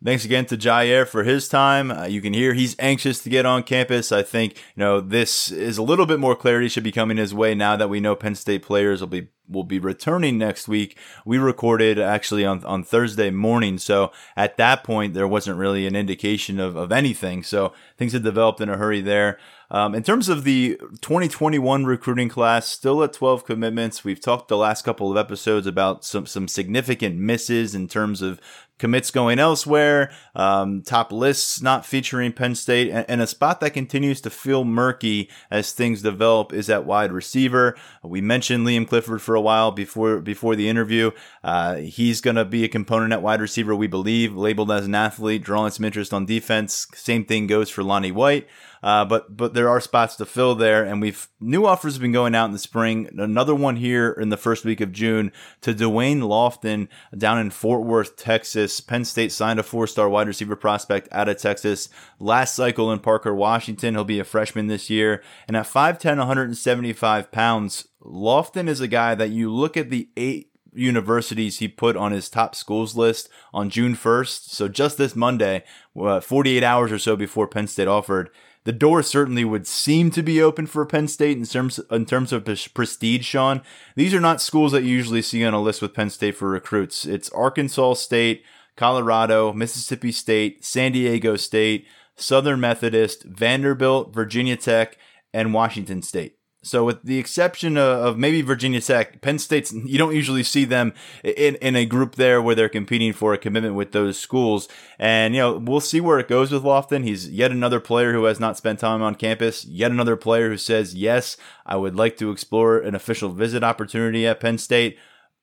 Thanks 0.03 0.25
again 0.25 0.45
to 0.45 0.57
Ji'Ayir 0.57 1.07
for 1.07 1.23
his 1.23 1.49
time. 1.49 1.89
Uh, 1.89 2.05
you 2.05 2.21
can 2.21 2.33
hear 2.33 2.53
he's 2.53 2.75
anxious 2.77 3.19
to 3.23 3.31
get 3.31 3.47
on 3.47 3.63
campus. 3.63 4.11
I 4.11 4.21
think 4.21 4.53
you 4.53 4.81
know 4.81 5.01
this 5.01 5.51
is 5.51 5.79
a 5.79 5.83
little 5.83 6.05
bit 6.05 6.19
more 6.19 6.35
clarity 6.35 6.67
should 6.67 6.83
be 6.83 6.91
coming 6.91 7.17
his 7.17 7.33
way 7.33 7.55
now 7.55 7.75
that 7.75 7.89
we 7.89 7.99
know 7.99 8.15
Penn 8.15 8.35
State 8.35 8.61
players 8.61 8.99
will 8.99 9.07
be 9.07 9.29
will 9.49 9.63
be 9.63 9.79
returning 9.79 10.37
next 10.37 10.67
week. 10.67 10.97
We 11.25 11.37
recorded 11.37 11.97
actually 11.97 12.45
on, 12.45 12.63
on 12.65 12.83
Thursday 12.83 13.31
morning. 13.31 13.77
So 13.77 14.11
at 14.35 14.57
that 14.57 14.83
point, 14.83 15.13
there 15.13 15.27
wasn't 15.27 15.57
really 15.57 15.87
an 15.87 15.95
indication 15.95 16.59
of, 16.59 16.75
of 16.75 16.91
anything. 16.91 17.43
So 17.43 17.73
things 17.97 18.13
had 18.13 18.23
developed 18.23 18.61
in 18.61 18.69
a 18.69 18.77
hurry 18.77 19.01
there. 19.01 19.39
Um, 19.69 19.95
in 19.95 20.03
terms 20.03 20.29
of 20.29 20.45
the 20.45 20.77
2021 21.01 21.85
recruiting 21.85 22.29
class, 22.29 22.67
still 22.67 23.03
at 23.03 23.11
12 23.11 23.45
commitments. 23.45 24.03
We've 24.03 24.19
talked 24.19 24.47
the 24.47 24.55
last 24.55 24.85
couple 24.85 25.11
of 25.11 25.17
episodes 25.17 25.67
about 25.67 26.05
some, 26.05 26.25
some 26.25 26.47
significant 26.47 27.17
misses 27.17 27.75
in 27.75 27.89
terms 27.89 28.21
of 28.21 28.39
commits 28.77 29.11
going 29.11 29.39
elsewhere, 29.39 30.11
um, 30.35 30.81
top 30.81 31.11
lists 31.11 31.61
not 31.61 31.85
featuring 31.85 32.31
Penn 32.31 32.55
State, 32.55 32.89
and, 32.89 33.05
and, 33.09 33.21
a 33.21 33.27
spot 33.27 33.59
that 33.59 33.71
continues 33.71 34.21
to 34.21 34.29
feel 34.29 34.63
murky 34.63 35.29
as 35.49 35.71
things 35.71 36.01
develop 36.01 36.53
is 36.53 36.69
at 36.69 36.85
wide 36.85 37.11
receiver. 37.11 37.75
We 38.03 38.21
mentioned 38.21 38.65
Liam 38.65 38.87
Clifford 38.87 39.21
for 39.21 39.35
a 39.35 39.41
while 39.41 39.71
before 39.71 40.19
before 40.19 40.55
the 40.55 40.69
interview. 40.69 41.11
Uh, 41.43 41.75
he's 41.75 42.21
going 42.21 42.35
to 42.35 42.45
be 42.45 42.63
a 42.63 42.69
component 42.69 43.13
at 43.13 43.21
wide 43.21 43.41
receiver, 43.41 43.75
we 43.75 43.87
believe, 43.87 44.35
labeled 44.35 44.71
as 44.71 44.85
an 44.85 44.95
athlete, 44.95 45.43
drawing 45.43 45.71
some 45.71 45.85
interest 45.85 46.13
on 46.13 46.25
defense. 46.25 46.87
Same 46.93 47.25
thing 47.25 47.47
goes 47.47 47.69
for 47.69 47.83
Lonnie 47.83 48.11
White. 48.11 48.47
Uh, 48.83 49.05
but 49.05 49.35
but 49.35 49.53
there 49.53 49.69
are 49.69 49.81
spots 49.81 50.15
to 50.15 50.25
fill 50.25 50.55
there, 50.55 50.83
and 50.83 51.01
we've 51.01 51.27
new 51.39 51.65
offers 51.65 51.93
have 51.93 52.01
been 52.01 52.11
going 52.11 52.35
out 52.35 52.45
in 52.45 52.51
the 52.51 52.59
spring. 52.59 53.09
Another 53.17 53.55
one 53.55 53.77
here 53.77 54.11
in 54.11 54.29
the 54.29 54.37
first 54.37 54.65
week 54.65 54.81
of 54.81 54.91
June 54.91 55.31
to 55.61 55.73
Dwayne 55.73 56.21
Lofton 56.21 56.87
down 57.17 57.39
in 57.39 57.49
Fort 57.49 57.83
Worth, 57.83 58.15
Texas. 58.15 58.66
Penn 58.81 59.05
State 59.05 59.31
signed 59.31 59.59
a 59.59 59.63
four-star 59.63 60.09
wide 60.09 60.27
receiver 60.27 60.55
prospect 60.55 61.07
out 61.11 61.29
of 61.29 61.37
Texas 61.37 61.89
last 62.19 62.55
cycle 62.55 62.91
in 62.91 62.99
Parker, 62.99 63.33
Washington. 63.33 63.95
He'll 63.95 64.03
be 64.03 64.19
a 64.19 64.23
freshman 64.23 64.67
this 64.67 64.89
year, 64.89 65.23
and 65.47 65.55
at 65.55 65.65
5'10", 65.65 66.17
175 66.17 67.31
pounds, 67.31 67.87
Lofton 68.01 68.67
is 68.67 68.81
a 68.81 68.87
guy 68.87 69.15
that 69.15 69.29
you 69.29 69.53
look 69.53 69.75
at 69.75 69.89
the 69.89 70.09
eight 70.15 70.51
universities 70.73 71.59
he 71.59 71.67
put 71.67 71.97
on 71.97 72.11
his 72.11 72.29
top 72.29 72.55
schools 72.55 72.95
list 72.95 73.29
on 73.53 73.69
June 73.69 73.95
1st. 73.95 74.49
So 74.49 74.67
just 74.67 74.97
this 74.97 75.15
Monday, 75.15 75.63
uh, 75.99 76.21
48 76.21 76.63
hours 76.63 76.91
or 76.91 76.99
so 76.99 77.15
before 77.15 77.47
Penn 77.47 77.67
State 77.67 77.87
offered, 77.87 78.29
the 78.63 78.73
door 78.73 79.01
certainly 79.01 79.45
would 79.45 79.65
seem 79.65 80.11
to 80.11 80.21
be 80.21 80.41
open 80.41 80.67
for 80.67 80.85
Penn 80.85 81.07
State 81.07 81.37
in 81.37 81.45
terms 81.45 81.79
in 81.89 82.05
terms 82.05 82.33
of 82.33 82.43
prestige. 82.73 83.25
Sean, 83.25 83.61
these 83.95 84.13
are 84.13 84.19
not 84.19 84.41
schools 84.41 84.73
that 84.73 84.83
you 84.83 84.89
usually 84.89 85.21
see 85.21 85.45
on 85.45 85.53
a 85.53 85.61
list 85.61 85.81
with 85.81 85.93
Penn 85.93 86.09
State 86.09 86.35
for 86.35 86.49
recruits. 86.49 87.05
It's 87.05 87.29
Arkansas 87.29 87.93
State, 87.93 88.43
Colorado, 88.77 89.51
Mississippi 89.51 90.13
State, 90.13 90.63
San 90.63 90.93
Diego 90.93 91.35
State, 91.35 91.85
Southern 92.15 92.59
Methodist, 92.59 93.23
Vanderbilt, 93.23 94.13
Virginia 94.13 94.55
Tech, 94.55 94.97
and 95.33 95.53
Washington 95.53 96.01
State. 96.01 96.37
So, 96.63 96.83
with 96.83 97.03
the 97.03 97.17
exception 97.17 97.77
of, 97.77 98.17
maybe 98.17 98.41
Virginia 98.41 98.81
Tech, 98.81 99.21
Penn 99.21 99.39
State's, 99.39 99.71
you 99.85 99.97
don't 99.97 100.15
usually 100.15 100.43
see 100.43 100.65
them 100.65 100.93
in, 101.23 101.55
in 101.55 101.75
a 101.75 101.85
group 101.85 102.15
there 102.15 102.41
where 102.41 102.55
they're 102.55 102.67
competing 102.67 103.13
for 103.13 103.33
a 103.33 103.37
commitment 103.37 103.75
with 103.75 103.91
those 103.91 104.19
schools. 104.19 104.67
And, 104.99 105.33
you 105.33 105.41
know, 105.41 105.57
we'll 105.57 105.79
see 105.79 106.01
where 106.01 106.19
it 106.19 106.27
goes 106.27 106.51
with 106.51 106.63
Lofton. 106.63 107.03
He's 107.03 107.29
yet 107.29 107.51
another 107.51 107.79
player 107.79 108.11
who 108.11 108.25
has 108.25 108.39
not 108.39 108.57
spent 108.57 108.79
time 108.79 109.01
on 109.01 109.15
campus, 109.15 109.65
yet 109.65 109.91
another 109.91 110.15
player 110.15 110.49
who 110.49 110.57
says, 110.57 110.93
yes, 110.93 111.37
I 111.65 111.77
would 111.77 111.95
like 111.95 112.17
to 112.17 112.31
explore 112.31 112.79
an 112.79 112.95
official 112.95 113.29
visit 113.29 113.63
opportunity 113.63 114.27
at 114.27 114.39
Penn 114.39 114.57
State. 114.57 114.97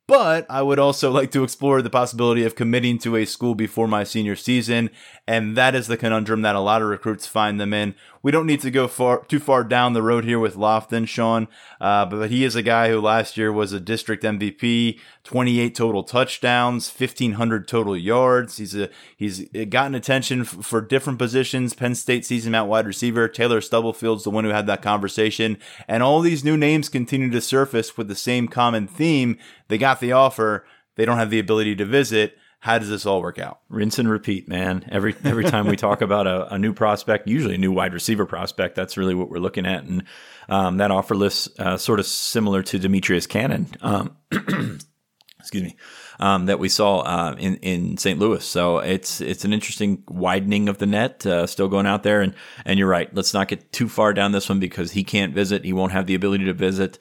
But 0.07 0.45
I 0.51 0.61
would 0.61 0.79
also 0.79 1.11
like 1.11 1.31
to 1.31 1.45
explore 1.45 1.81
the 1.81 1.89
possibility 1.89 2.45
of 2.45 2.55
committing 2.55 2.99
to 2.99 3.17
a 3.17 3.25
school 3.25 3.55
before 3.55 3.89
my 3.89 4.05
senior 4.05 4.37
season. 4.37 4.91
And 5.27 5.57
that 5.57 5.75
is 5.75 5.87
the 5.87 5.97
conundrum 5.97 6.43
that 6.43 6.55
a 6.55 6.61
lot 6.61 6.83
of 6.83 6.89
recruits 6.89 7.27
find 7.27 7.59
them 7.59 7.73
in. 7.73 7.95
We 8.25 8.31
don't 8.31 8.47
need 8.47 8.63
to 8.63 8.71
go 8.71 8.89
far 8.89 9.23
too 9.27 9.39
far 9.39 9.63
down 9.65 9.93
the 9.93 10.03
road 10.03 10.25
here 10.25 10.39
with 10.39 10.57
Lofton, 10.57 11.07
Sean, 11.07 11.47
uh, 11.79 12.07
but 12.07 12.31
he 12.31 12.43
is 12.43 12.57
a 12.57 12.63
guy 12.63 12.89
who 12.89 12.99
last 12.99 13.37
year 13.37 13.53
was 13.53 13.75
a 13.75 13.79
district 13.79 14.25
MVP, 14.25 14.99
28 15.25 15.75
total 15.75 16.03
touchdowns, 16.03 16.91
1,500 16.91 17.69
total 17.69 17.95
yards. 17.95 18.57
He's 18.57 18.75
a 18.75 18.89
he's 19.15 19.47
gotten 19.69 19.95
attention 19.95 20.41
f- 20.41 20.65
for 20.65 20.81
different 20.81 21.19
positions. 21.19 21.75
Penn 21.75 21.95
State 21.95 22.25
sees 22.25 22.47
him 22.47 22.55
at 22.55 22.67
wide 22.67 22.87
receiver. 22.87 23.29
Taylor 23.29 23.61
Stubblefield's 23.61 24.25
the 24.25 24.31
one 24.31 24.45
who 24.45 24.51
had 24.51 24.67
that 24.69 24.81
conversation, 24.81 25.59
and 25.87 26.03
all 26.03 26.23
these 26.23 26.43
new 26.43 26.57
names 26.57 26.89
continue 26.89 27.29
to 27.29 27.43
surface 27.43 27.99
with 27.99 28.09
the 28.09 28.15
same 28.15 28.49
common 28.49 28.87
theme. 28.89 29.37
They 29.69 29.77
got 29.77 30.01
the 30.01 30.13
offer, 30.13 30.65
they 30.97 31.05
don't 31.05 31.19
have 31.19 31.31
the 31.31 31.39
ability 31.39 31.77
to 31.77 31.85
visit 31.85 32.39
how 32.65 32.79
does 32.79 32.89
this 32.89 33.05
all 33.05 33.21
work 33.21 33.39
out? 33.39 33.61
Rinse 33.69 33.99
and 33.99 34.09
repeat, 34.09 34.49
man. 34.49 34.87
Every 34.91 35.15
every 35.23 35.45
time 35.45 35.67
we 35.67 35.77
talk 35.77 36.01
about 36.01 36.27
a, 36.27 36.55
a, 36.55 36.59
new 36.59 36.73
prospect, 36.73 37.29
usually 37.29 37.57
a 37.57 37.59
new 37.59 37.73
wide 37.73 37.93
receiver 37.93 38.25
prospect, 38.25 38.75
that's 38.75 38.97
really 38.97 39.15
what 39.15 39.29
we're 39.29 39.37
looking 39.37 39.67
at. 39.67 39.85
And 39.85 40.05
um, 40.49 40.79
that 40.79 40.91
offer 40.91 41.15
list, 41.15 41.61
uh, 41.61 41.77
sort 41.77 42.01
of 42.01 42.07
similar 42.07 42.63
to 42.63 42.79
Demetrius 42.79 43.27
Cannon, 43.27 43.67
um, 43.83 44.17
excuse 45.39 45.63
me, 45.63 45.77
um, 46.19 46.47
that 46.47 46.59
we 46.59 46.71
saw 46.71 47.01
uh, 47.01 47.37
in 47.39 47.57
in 47.57 47.99
St. 47.99 48.19
Louis. 48.19 48.43
So 48.43 48.79
it's 48.79 49.21
it's 49.21 49.45
an 49.45 49.53
interesting 49.53 50.03
widening 50.09 50.71
of 50.71 50.79
the 50.79 50.87
net, 50.87 51.27
uh, 51.27 51.47
still 51.47 51.69
going 51.69 51.87
out 51.87 52.03
there. 52.03 52.23
And 52.23 52.35
and 52.65 52.79
you're 52.79 52.89
right. 52.89 53.15
Let's 53.15 53.35
not 53.35 53.49
get 53.49 53.73
too 53.73 53.91
far 53.91 54.15
down 54.15 54.33
this 54.33 54.49
one 54.49 54.59
because 54.59 54.93
he 54.93 55.05
can't 55.05 55.35
visit. 55.35 55.67
He 55.67 55.75
won't 55.75 55.93
have 55.93 56.07
the 56.07 56.15
ability 56.15 56.47
to 56.47 56.55
visit 56.55 56.99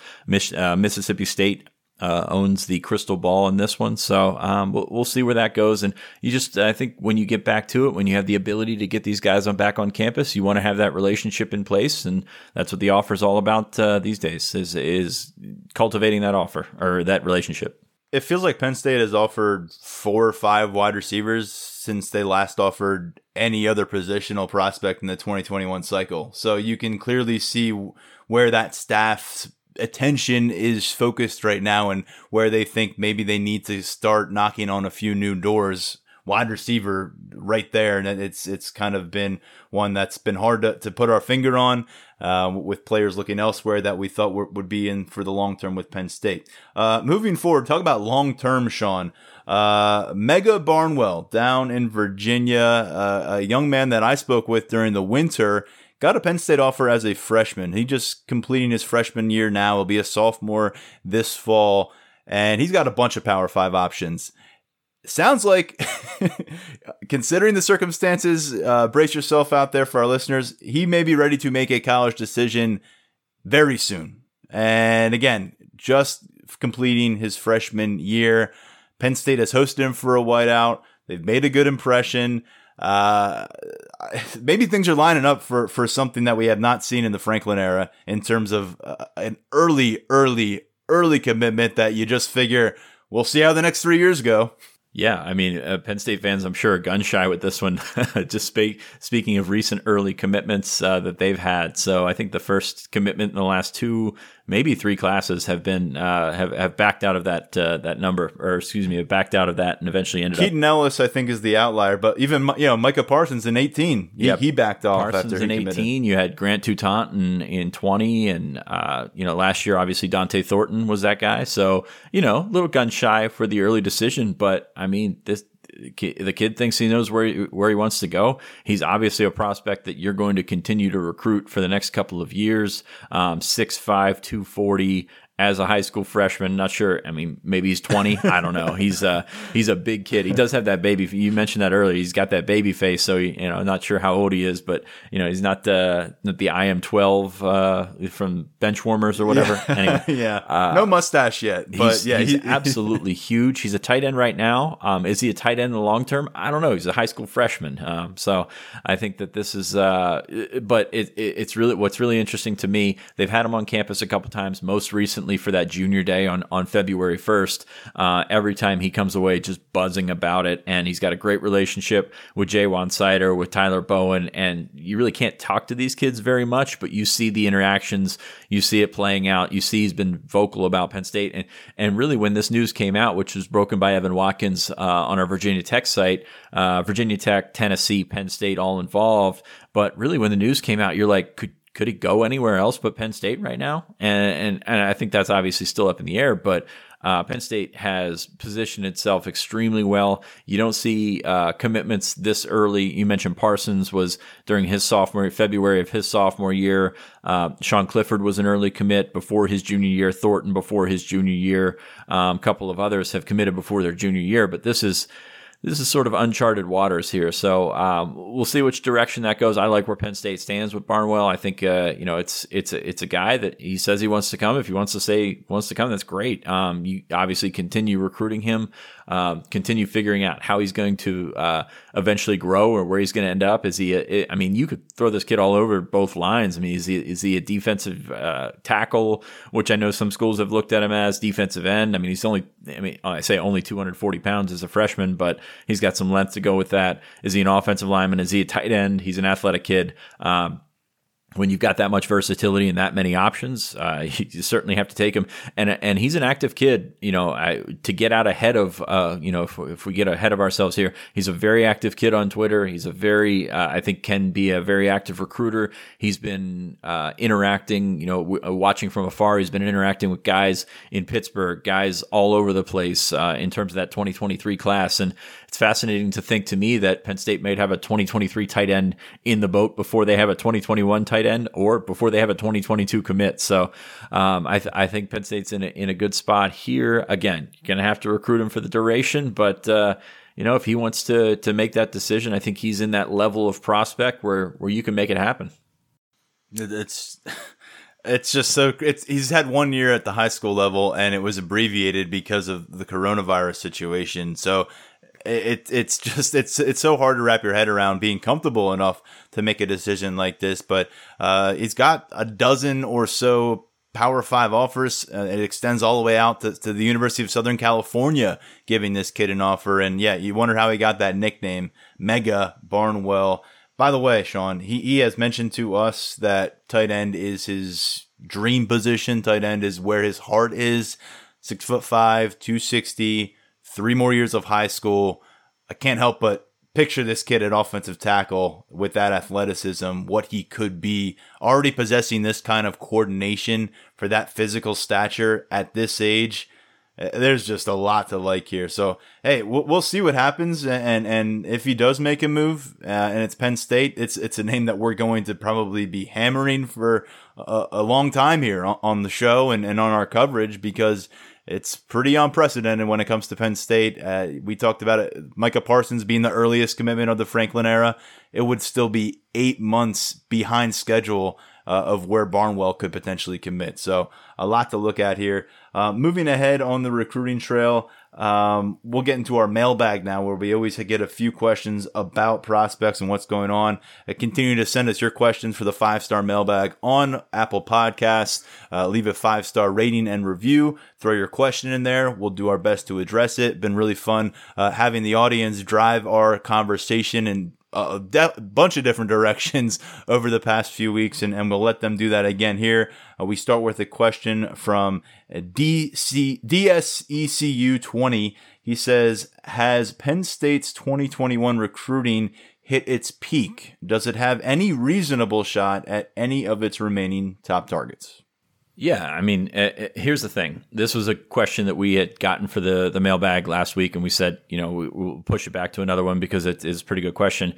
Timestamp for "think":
6.74-6.96, 32.64-32.98, 102.14-102.32, 111.08-111.30, 158.96-159.18, 194.94-195.12, 221.38-221.64, 263.82-264.04, 276.20-276.48, 284.88-285.12, 292.40-292.58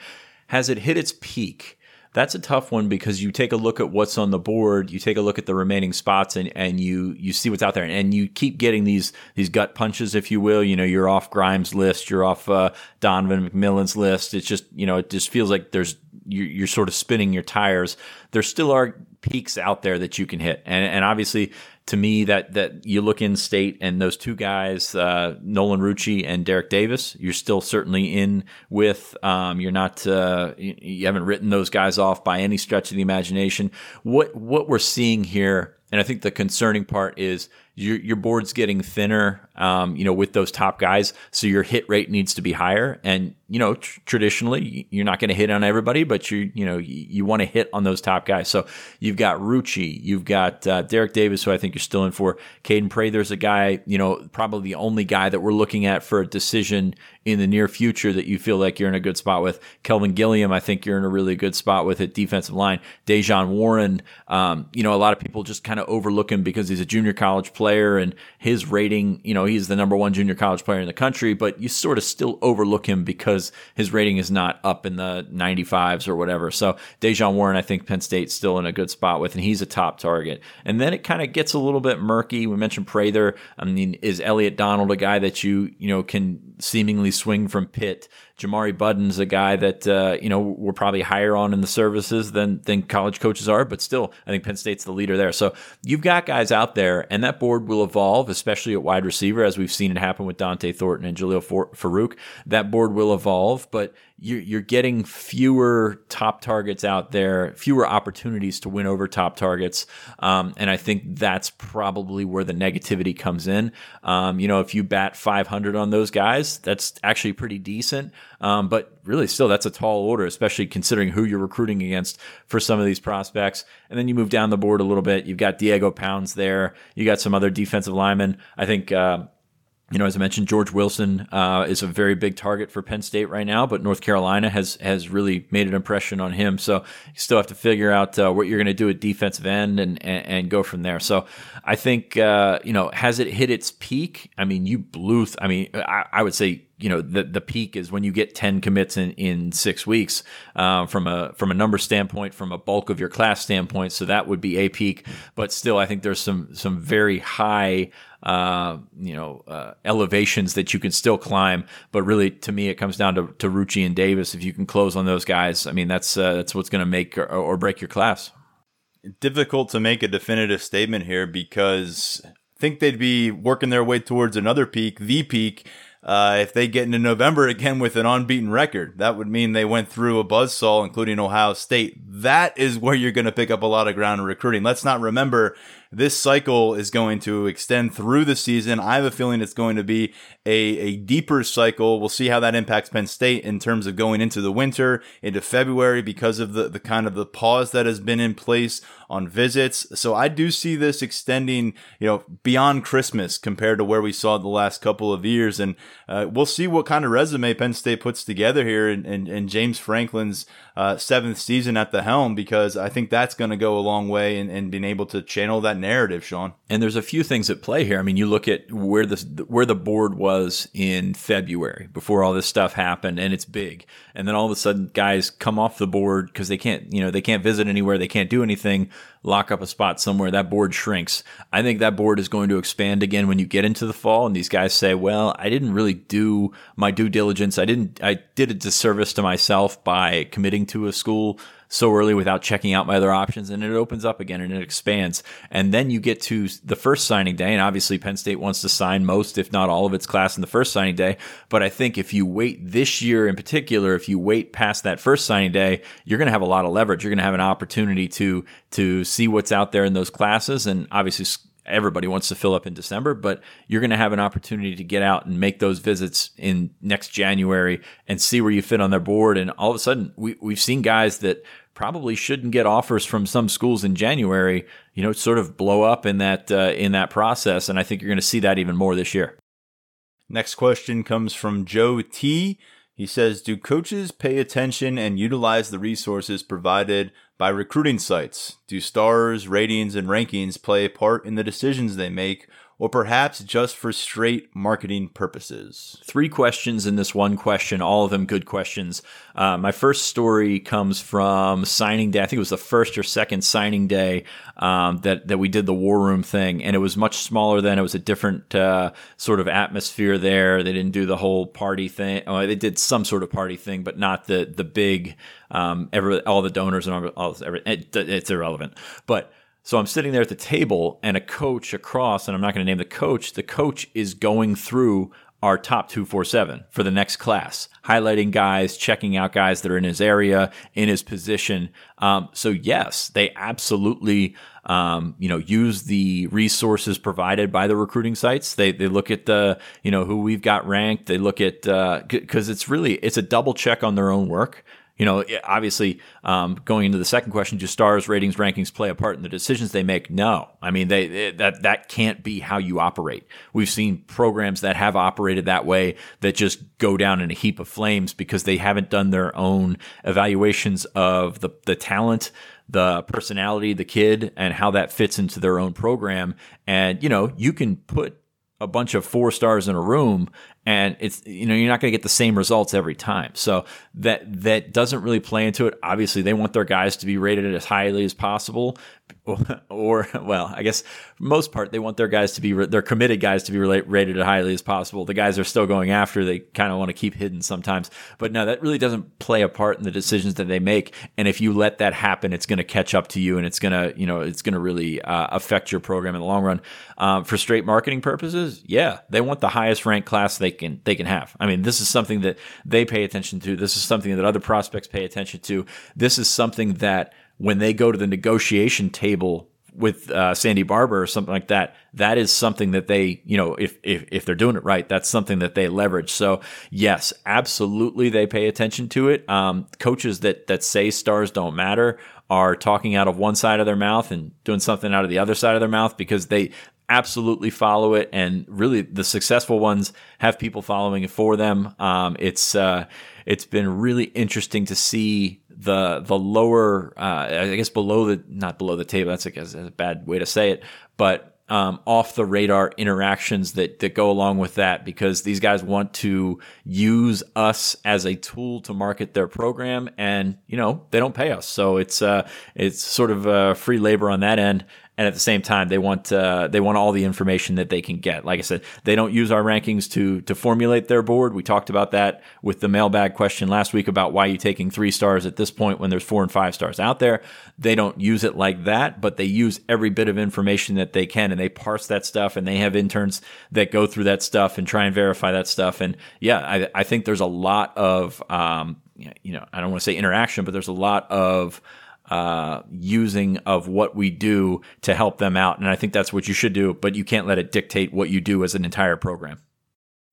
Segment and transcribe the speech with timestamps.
[0.48, 1.80] Has it hit its peak?
[2.14, 5.00] That's a tough one because you take a look at what's on the board, you
[5.00, 7.84] take a look at the remaining spots, and, and you you see what's out there,
[7.84, 10.64] and you keep getting these these gut punches, if you will.
[10.64, 14.34] You know, you're off Grimes' list, you're off uh, Donovan McMillon's list.
[14.34, 15.96] It's just you know, it just feels like there's
[16.28, 17.98] you're sort of spinning your tires.
[18.32, 18.98] There still are
[19.30, 20.62] peaks out there that you can hit.
[20.66, 21.52] And, and obviously,
[21.88, 26.26] to me, that that you look in state and those two guys, uh, Nolan Rucci
[26.26, 29.16] and Derrick Davis, you're still certainly in with.
[29.24, 32.96] Um, you're not uh, you, you haven't written those guys off by any stretch of
[32.96, 33.72] the imagination.
[34.04, 38.54] What what we're seeing here, and I think the concerning part is your your board's
[38.54, 41.14] getting thinner, um, you know, with those top guys.
[41.32, 42.99] So your hit rate needs to be higher.
[43.03, 46.65] And you know, tr- traditionally, you're not going to hit on everybody, but you you
[46.65, 48.48] know you, you want to hit on those top guys.
[48.48, 48.68] So
[48.99, 52.38] you've got Rucci, you've got uh, Derrick Davis, who I think you're still in for.
[52.64, 56.22] Kaden Prather's a guy, you know, probably the only guy that we're looking at for
[56.22, 56.95] a decision
[57.26, 59.60] in the near future that you feel like you're in a good spot with.
[59.82, 62.80] Kelvin Gilliam, I think you're in a really good spot with at defensive line.
[63.07, 66.69] Dejon Warren, um, you know, a lot of people just kind of overlook him because
[66.69, 70.36] he's a junior college player and his rating, you know, he's the number one junior
[70.36, 74.18] college player in the country, but you sort of still overlook him because his rating
[74.18, 76.52] is not up in the 95s or whatever.
[76.52, 79.62] So Dejon Warren, I think Penn State's still in a good spot with, and he's
[79.62, 80.42] a top target.
[80.64, 82.48] And then it kind of gets a little bit murky.
[82.48, 83.36] We mentioned Prather.
[83.58, 87.68] I mean, is Elliot Donald a guy that you, you know, can seemingly swing from
[87.68, 88.08] Pitt.
[88.38, 92.34] Jamari Budden's a guy that uh, you know we're probably higher on in the services
[92.34, 95.32] than than college coaches are, but still, I think Penn State's the leader there.
[95.32, 95.53] So
[95.84, 99.57] you've got guys out there, and that board will evolve, especially at wide receiver, as
[99.57, 102.18] we've seen it happen with Dont'e Thornton and Jalil Farooq.
[102.45, 108.62] That board will evolve, but you're, you're getting fewer top targets out there, fewer opportunities
[108.62, 109.86] to win over top targets.
[110.20, 113.74] Um, and I think that's probably where the negativity comes in.
[114.03, 118.14] Um, you know, if you bat 500 on those guys, that's actually pretty decent.
[118.41, 122.60] Um, but really, still, that's a tall order, especially considering who you're recruiting against for
[122.60, 123.66] some of these prospects.
[123.90, 125.26] And then you move down the board a little bit.
[125.26, 126.74] You've got Diego Pounds there.
[126.95, 128.38] You got some other defensive linemen.
[128.57, 128.91] I think.
[128.91, 129.26] Uh,
[129.91, 133.03] you know, as I mentioned, George Wilson uh, is a very big target for Penn
[133.03, 136.57] State right now, but North Carolina has has really made an impression on him.
[136.57, 136.84] So
[137.14, 139.80] you still have to figure out uh, what you're going to do at defensive end
[139.80, 140.99] and, and, and go from there.
[140.99, 141.28] So
[141.64, 144.32] I think uh, you know, has it hit its peak?
[144.40, 145.28] I mean, you blew.
[145.28, 148.12] Th- I mean, I, I, would say you know the the peak is when you
[148.12, 150.24] get ten commits in in six weeks
[150.56, 153.92] uh, from a from a number standpoint, from a bulk of your class standpoint.
[153.92, 157.92] So that would be a peak, but still, I think there's some some very high
[158.26, 161.64] uh, you know, uh, elevations that you can still climb.
[161.92, 164.34] But really, to me, it comes down to, to Rucci and Davis.
[164.34, 166.88] If you can close on those guys, I mean, that's uh, that's what's going to
[166.88, 168.32] make or, or break your class.
[169.20, 174.00] Difficult to make a definitive statement here because I think they'd be working their way
[174.00, 175.68] towards another peak, the peak.
[176.06, 179.65] Uh, if they get into November again with an unbeaten record, that would mean they
[179.65, 181.99] went through a buzzsaw, including Ohio State.
[182.07, 184.61] That is where you're going to pick up a lot of ground in recruiting.
[184.61, 185.57] Let's not remember
[185.96, 188.80] this cycle is going to extend through the season.
[188.80, 190.14] I have a feeling it's going to be
[190.46, 192.00] a, a deeper cycle.
[192.00, 195.40] We'll see how that impacts Penn State in terms of going into the winter, into
[195.40, 199.28] February, because of the, the kind of the pause that has been in place on
[199.28, 199.88] visits.
[200.00, 204.38] So I do see this extending, you know, beyond Christmas compared to where we saw
[204.38, 205.60] the last couple of years.
[205.60, 205.76] And
[206.10, 209.48] uh, we'll see what kind of resume Penn State puts together here in, in, in
[209.48, 210.46] James Franklin's
[210.76, 214.10] uh, seventh season at the helm, because I think that's going to go a long
[214.10, 216.53] way in, in being able to channel that narrative, Sean.
[216.70, 217.99] And there's a few things at play here.
[217.99, 222.34] I mean, you look at where the where the board was in February before all
[222.34, 223.86] this stuff happened, and it's big.
[224.16, 227.02] And then all of a sudden, guys come off the board because they can't, you
[227.02, 228.90] know, they can't visit anywhere, they can't do anything.
[229.24, 230.30] Lock up a spot somewhere.
[230.30, 231.24] That board shrinks.
[231.52, 234.26] I think that board is going to expand again when you get into the fall,
[234.26, 237.57] and these guys say, "Well, I didn't really do my due diligence.
[237.57, 238.03] I didn't.
[238.03, 242.74] I did a disservice to myself by committing to a school." So early without checking
[242.74, 245.24] out my other options and it opens up again and it expands.
[245.50, 247.54] And then you get to the first signing day.
[247.54, 250.42] And obviously Penn State wants to sign most, if not all of its class in
[250.42, 251.18] the first signing day.
[251.50, 255.00] But I think if you wait this year in particular, if you wait past that
[255.00, 257.04] first signing day, you're going to have a lot of leverage.
[257.04, 260.68] You're going to have an opportunity to, to see what's out there in those classes.
[260.68, 261.26] And obviously
[261.66, 264.84] everybody wants to fill up in December, but you're going to have an opportunity to
[264.84, 268.92] get out and make those visits in next January and see where you fit on
[268.92, 269.38] their board.
[269.38, 271.44] And all of a sudden, we, we've seen guys that
[271.74, 276.06] probably shouldn't get offers from some schools in January, you know, sort of blow up
[276.06, 277.70] in that uh, in that process.
[277.70, 279.38] And I think you're going to see that even more this year.
[280.30, 282.60] Next question comes from Joe T.
[282.96, 288.57] He says, Do coaches pay attention and utilize the resources provided by recruiting sites?
[288.68, 292.48] Do stars, ratings, and rankings play a part in the decisions they make,
[292.78, 295.98] or perhaps just for straight marketing purposes?
[296.04, 299.02] Three questions in this one question, all of them good questions.
[299.36, 302.22] Uh, my first story comes from signing day.
[302.22, 304.26] I think it was the first or second signing day
[304.58, 307.80] um, that that we did the war room thing, and it was much smaller then.
[307.80, 310.64] It was a different uh, sort of atmosphere there.
[310.64, 312.24] They didn't do the whole party thing.
[312.26, 315.16] They did some sort of party thing, but not the the big
[315.52, 318.74] um, every, all the donors and all, all it, it's irrelevant,
[319.06, 319.32] but
[319.66, 322.64] so I'm sitting there at the table, and a coach across, and I'm not going
[322.64, 325.12] to name the coach, the coach is going through
[325.42, 329.84] our top 247 for the next class, highlighting guys, checking out guys that are in
[329.84, 331.70] his area, in his position.
[331.98, 334.36] Um, so yes, they absolutely,
[334.66, 338.54] um, you know, use the resources provided by the recruiting sites.
[338.54, 341.08] They they look at the, you know, who we've got ranked.
[341.08, 341.64] They look at
[342.08, 344.64] because uh, it's really it's a double check on their own work
[344.98, 348.96] you know, obviously, um, going into the second question, do stars, ratings, rankings play a
[348.96, 350.10] part in the decisions they make?
[350.10, 353.28] No, I mean they that that can't be how you operate.
[353.52, 357.60] We've seen programs that have operated that way that just go down in a heap
[357.60, 362.32] of flames because they haven't done their own evaluations of the the talent,
[362.70, 366.36] the personality, the kid, and how that fits into their own program.
[366.66, 368.18] And you know, you can put
[368.62, 370.30] a bunch of four stars in a room
[370.66, 373.32] and it's you know you're not going to get the same results every time.
[373.36, 373.66] So
[373.96, 375.78] that that doesn't really play into it.
[375.84, 378.78] Obviously they want their guys to be rated as highly as possible.
[379.70, 380.84] Or well i guess
[381.20, 384.24] most part they want their guys to be their committed guys to be rated as
[384.24, 385.06] highly as possible.
[385.06, 387.90] The guys are still going after they kind of want to keep hidden sometimes.
[388.18, 390.94] But no that really doesn't play a part in the decisions that they make.
[391.18, 393.60] And if you let that happen it's going to catch up to you and it's
[393.60, 396.44] going to you know it's going to really uh, affect your program in the long
[396.44, 396.62] run.
[396.98, 400.95] Um, for straight marketing purposes yeah they want the highest ranked class they can they
[400.95, 404.15] can have i mean this is something that they pay attention to this is something
[404.15, 405.65] that other prospects pay attention to
[405.95, 411.02] this is something that when they go to the negotiation table with uh, Sandy Barbour
[411.02, 414.36] or something like that, that is something that they, you know, if, if if they're
[414.36, 416.11] doing it right, that's something that they leverage.
[416.11, 419.27] So yes, absolutely, they pay attention to it.
[419.30, 421.99] Um, coaches that that say stars don't matter
[422.30, 425.19] are talking out of one side of their mouth and doing something out of the
[425.19, 426.52] other side of their mouth because they
[426.90, 431.74] absolutely follow it, and really the successful ones have people following it for them.
[431.80, 432.86] Um, it's uh,
[433.26, 438.57] it's been really interesting to see the the lower, uh, I guess below the not
[438.57, 439.12] below the table.
[439.12, 440.64] That's a, a bad way to say it,
[440.98, 445.64] but um, off the radar interactions that that go along with that because these guys
[445.64, 450.99] want to use us as a tool to market their program and you know they
[450.99, 454.66] don't pay us so it's uh it's sort of uh, free labor on that end
[454.98, 457.82] and at the same time they want uh, they want all the information that they
[457.82, 458.26] can get.
[458.26, 461.34] Like I said, they don't use our rankings to to formulate their board.
[461.34, 464.92] We talked about that with the mailbag question last week about why you taking three
[464.92, 467.22] stars at this point when there's four and five stars out there.
[467.58, 471.06] They don't use it like that, but they use every bit of information that they
[471.06, 474.58] can and they parse that stuff and they have interns that go through that stuff
[474.58, 475.82] and try and verify that stuff.
[475.82, 479.82] And yeah, I, I think there's a lot of um, you know I don't want
[479.82, 481.62] to say interaction, but there's a lot of
[482.10, 485.60] uh, using of what we do to help them out.
[485.60, 488.10] And I think that's what you should do, but you can't let it dictate what
[488.10, 489.41] you do as an entire program.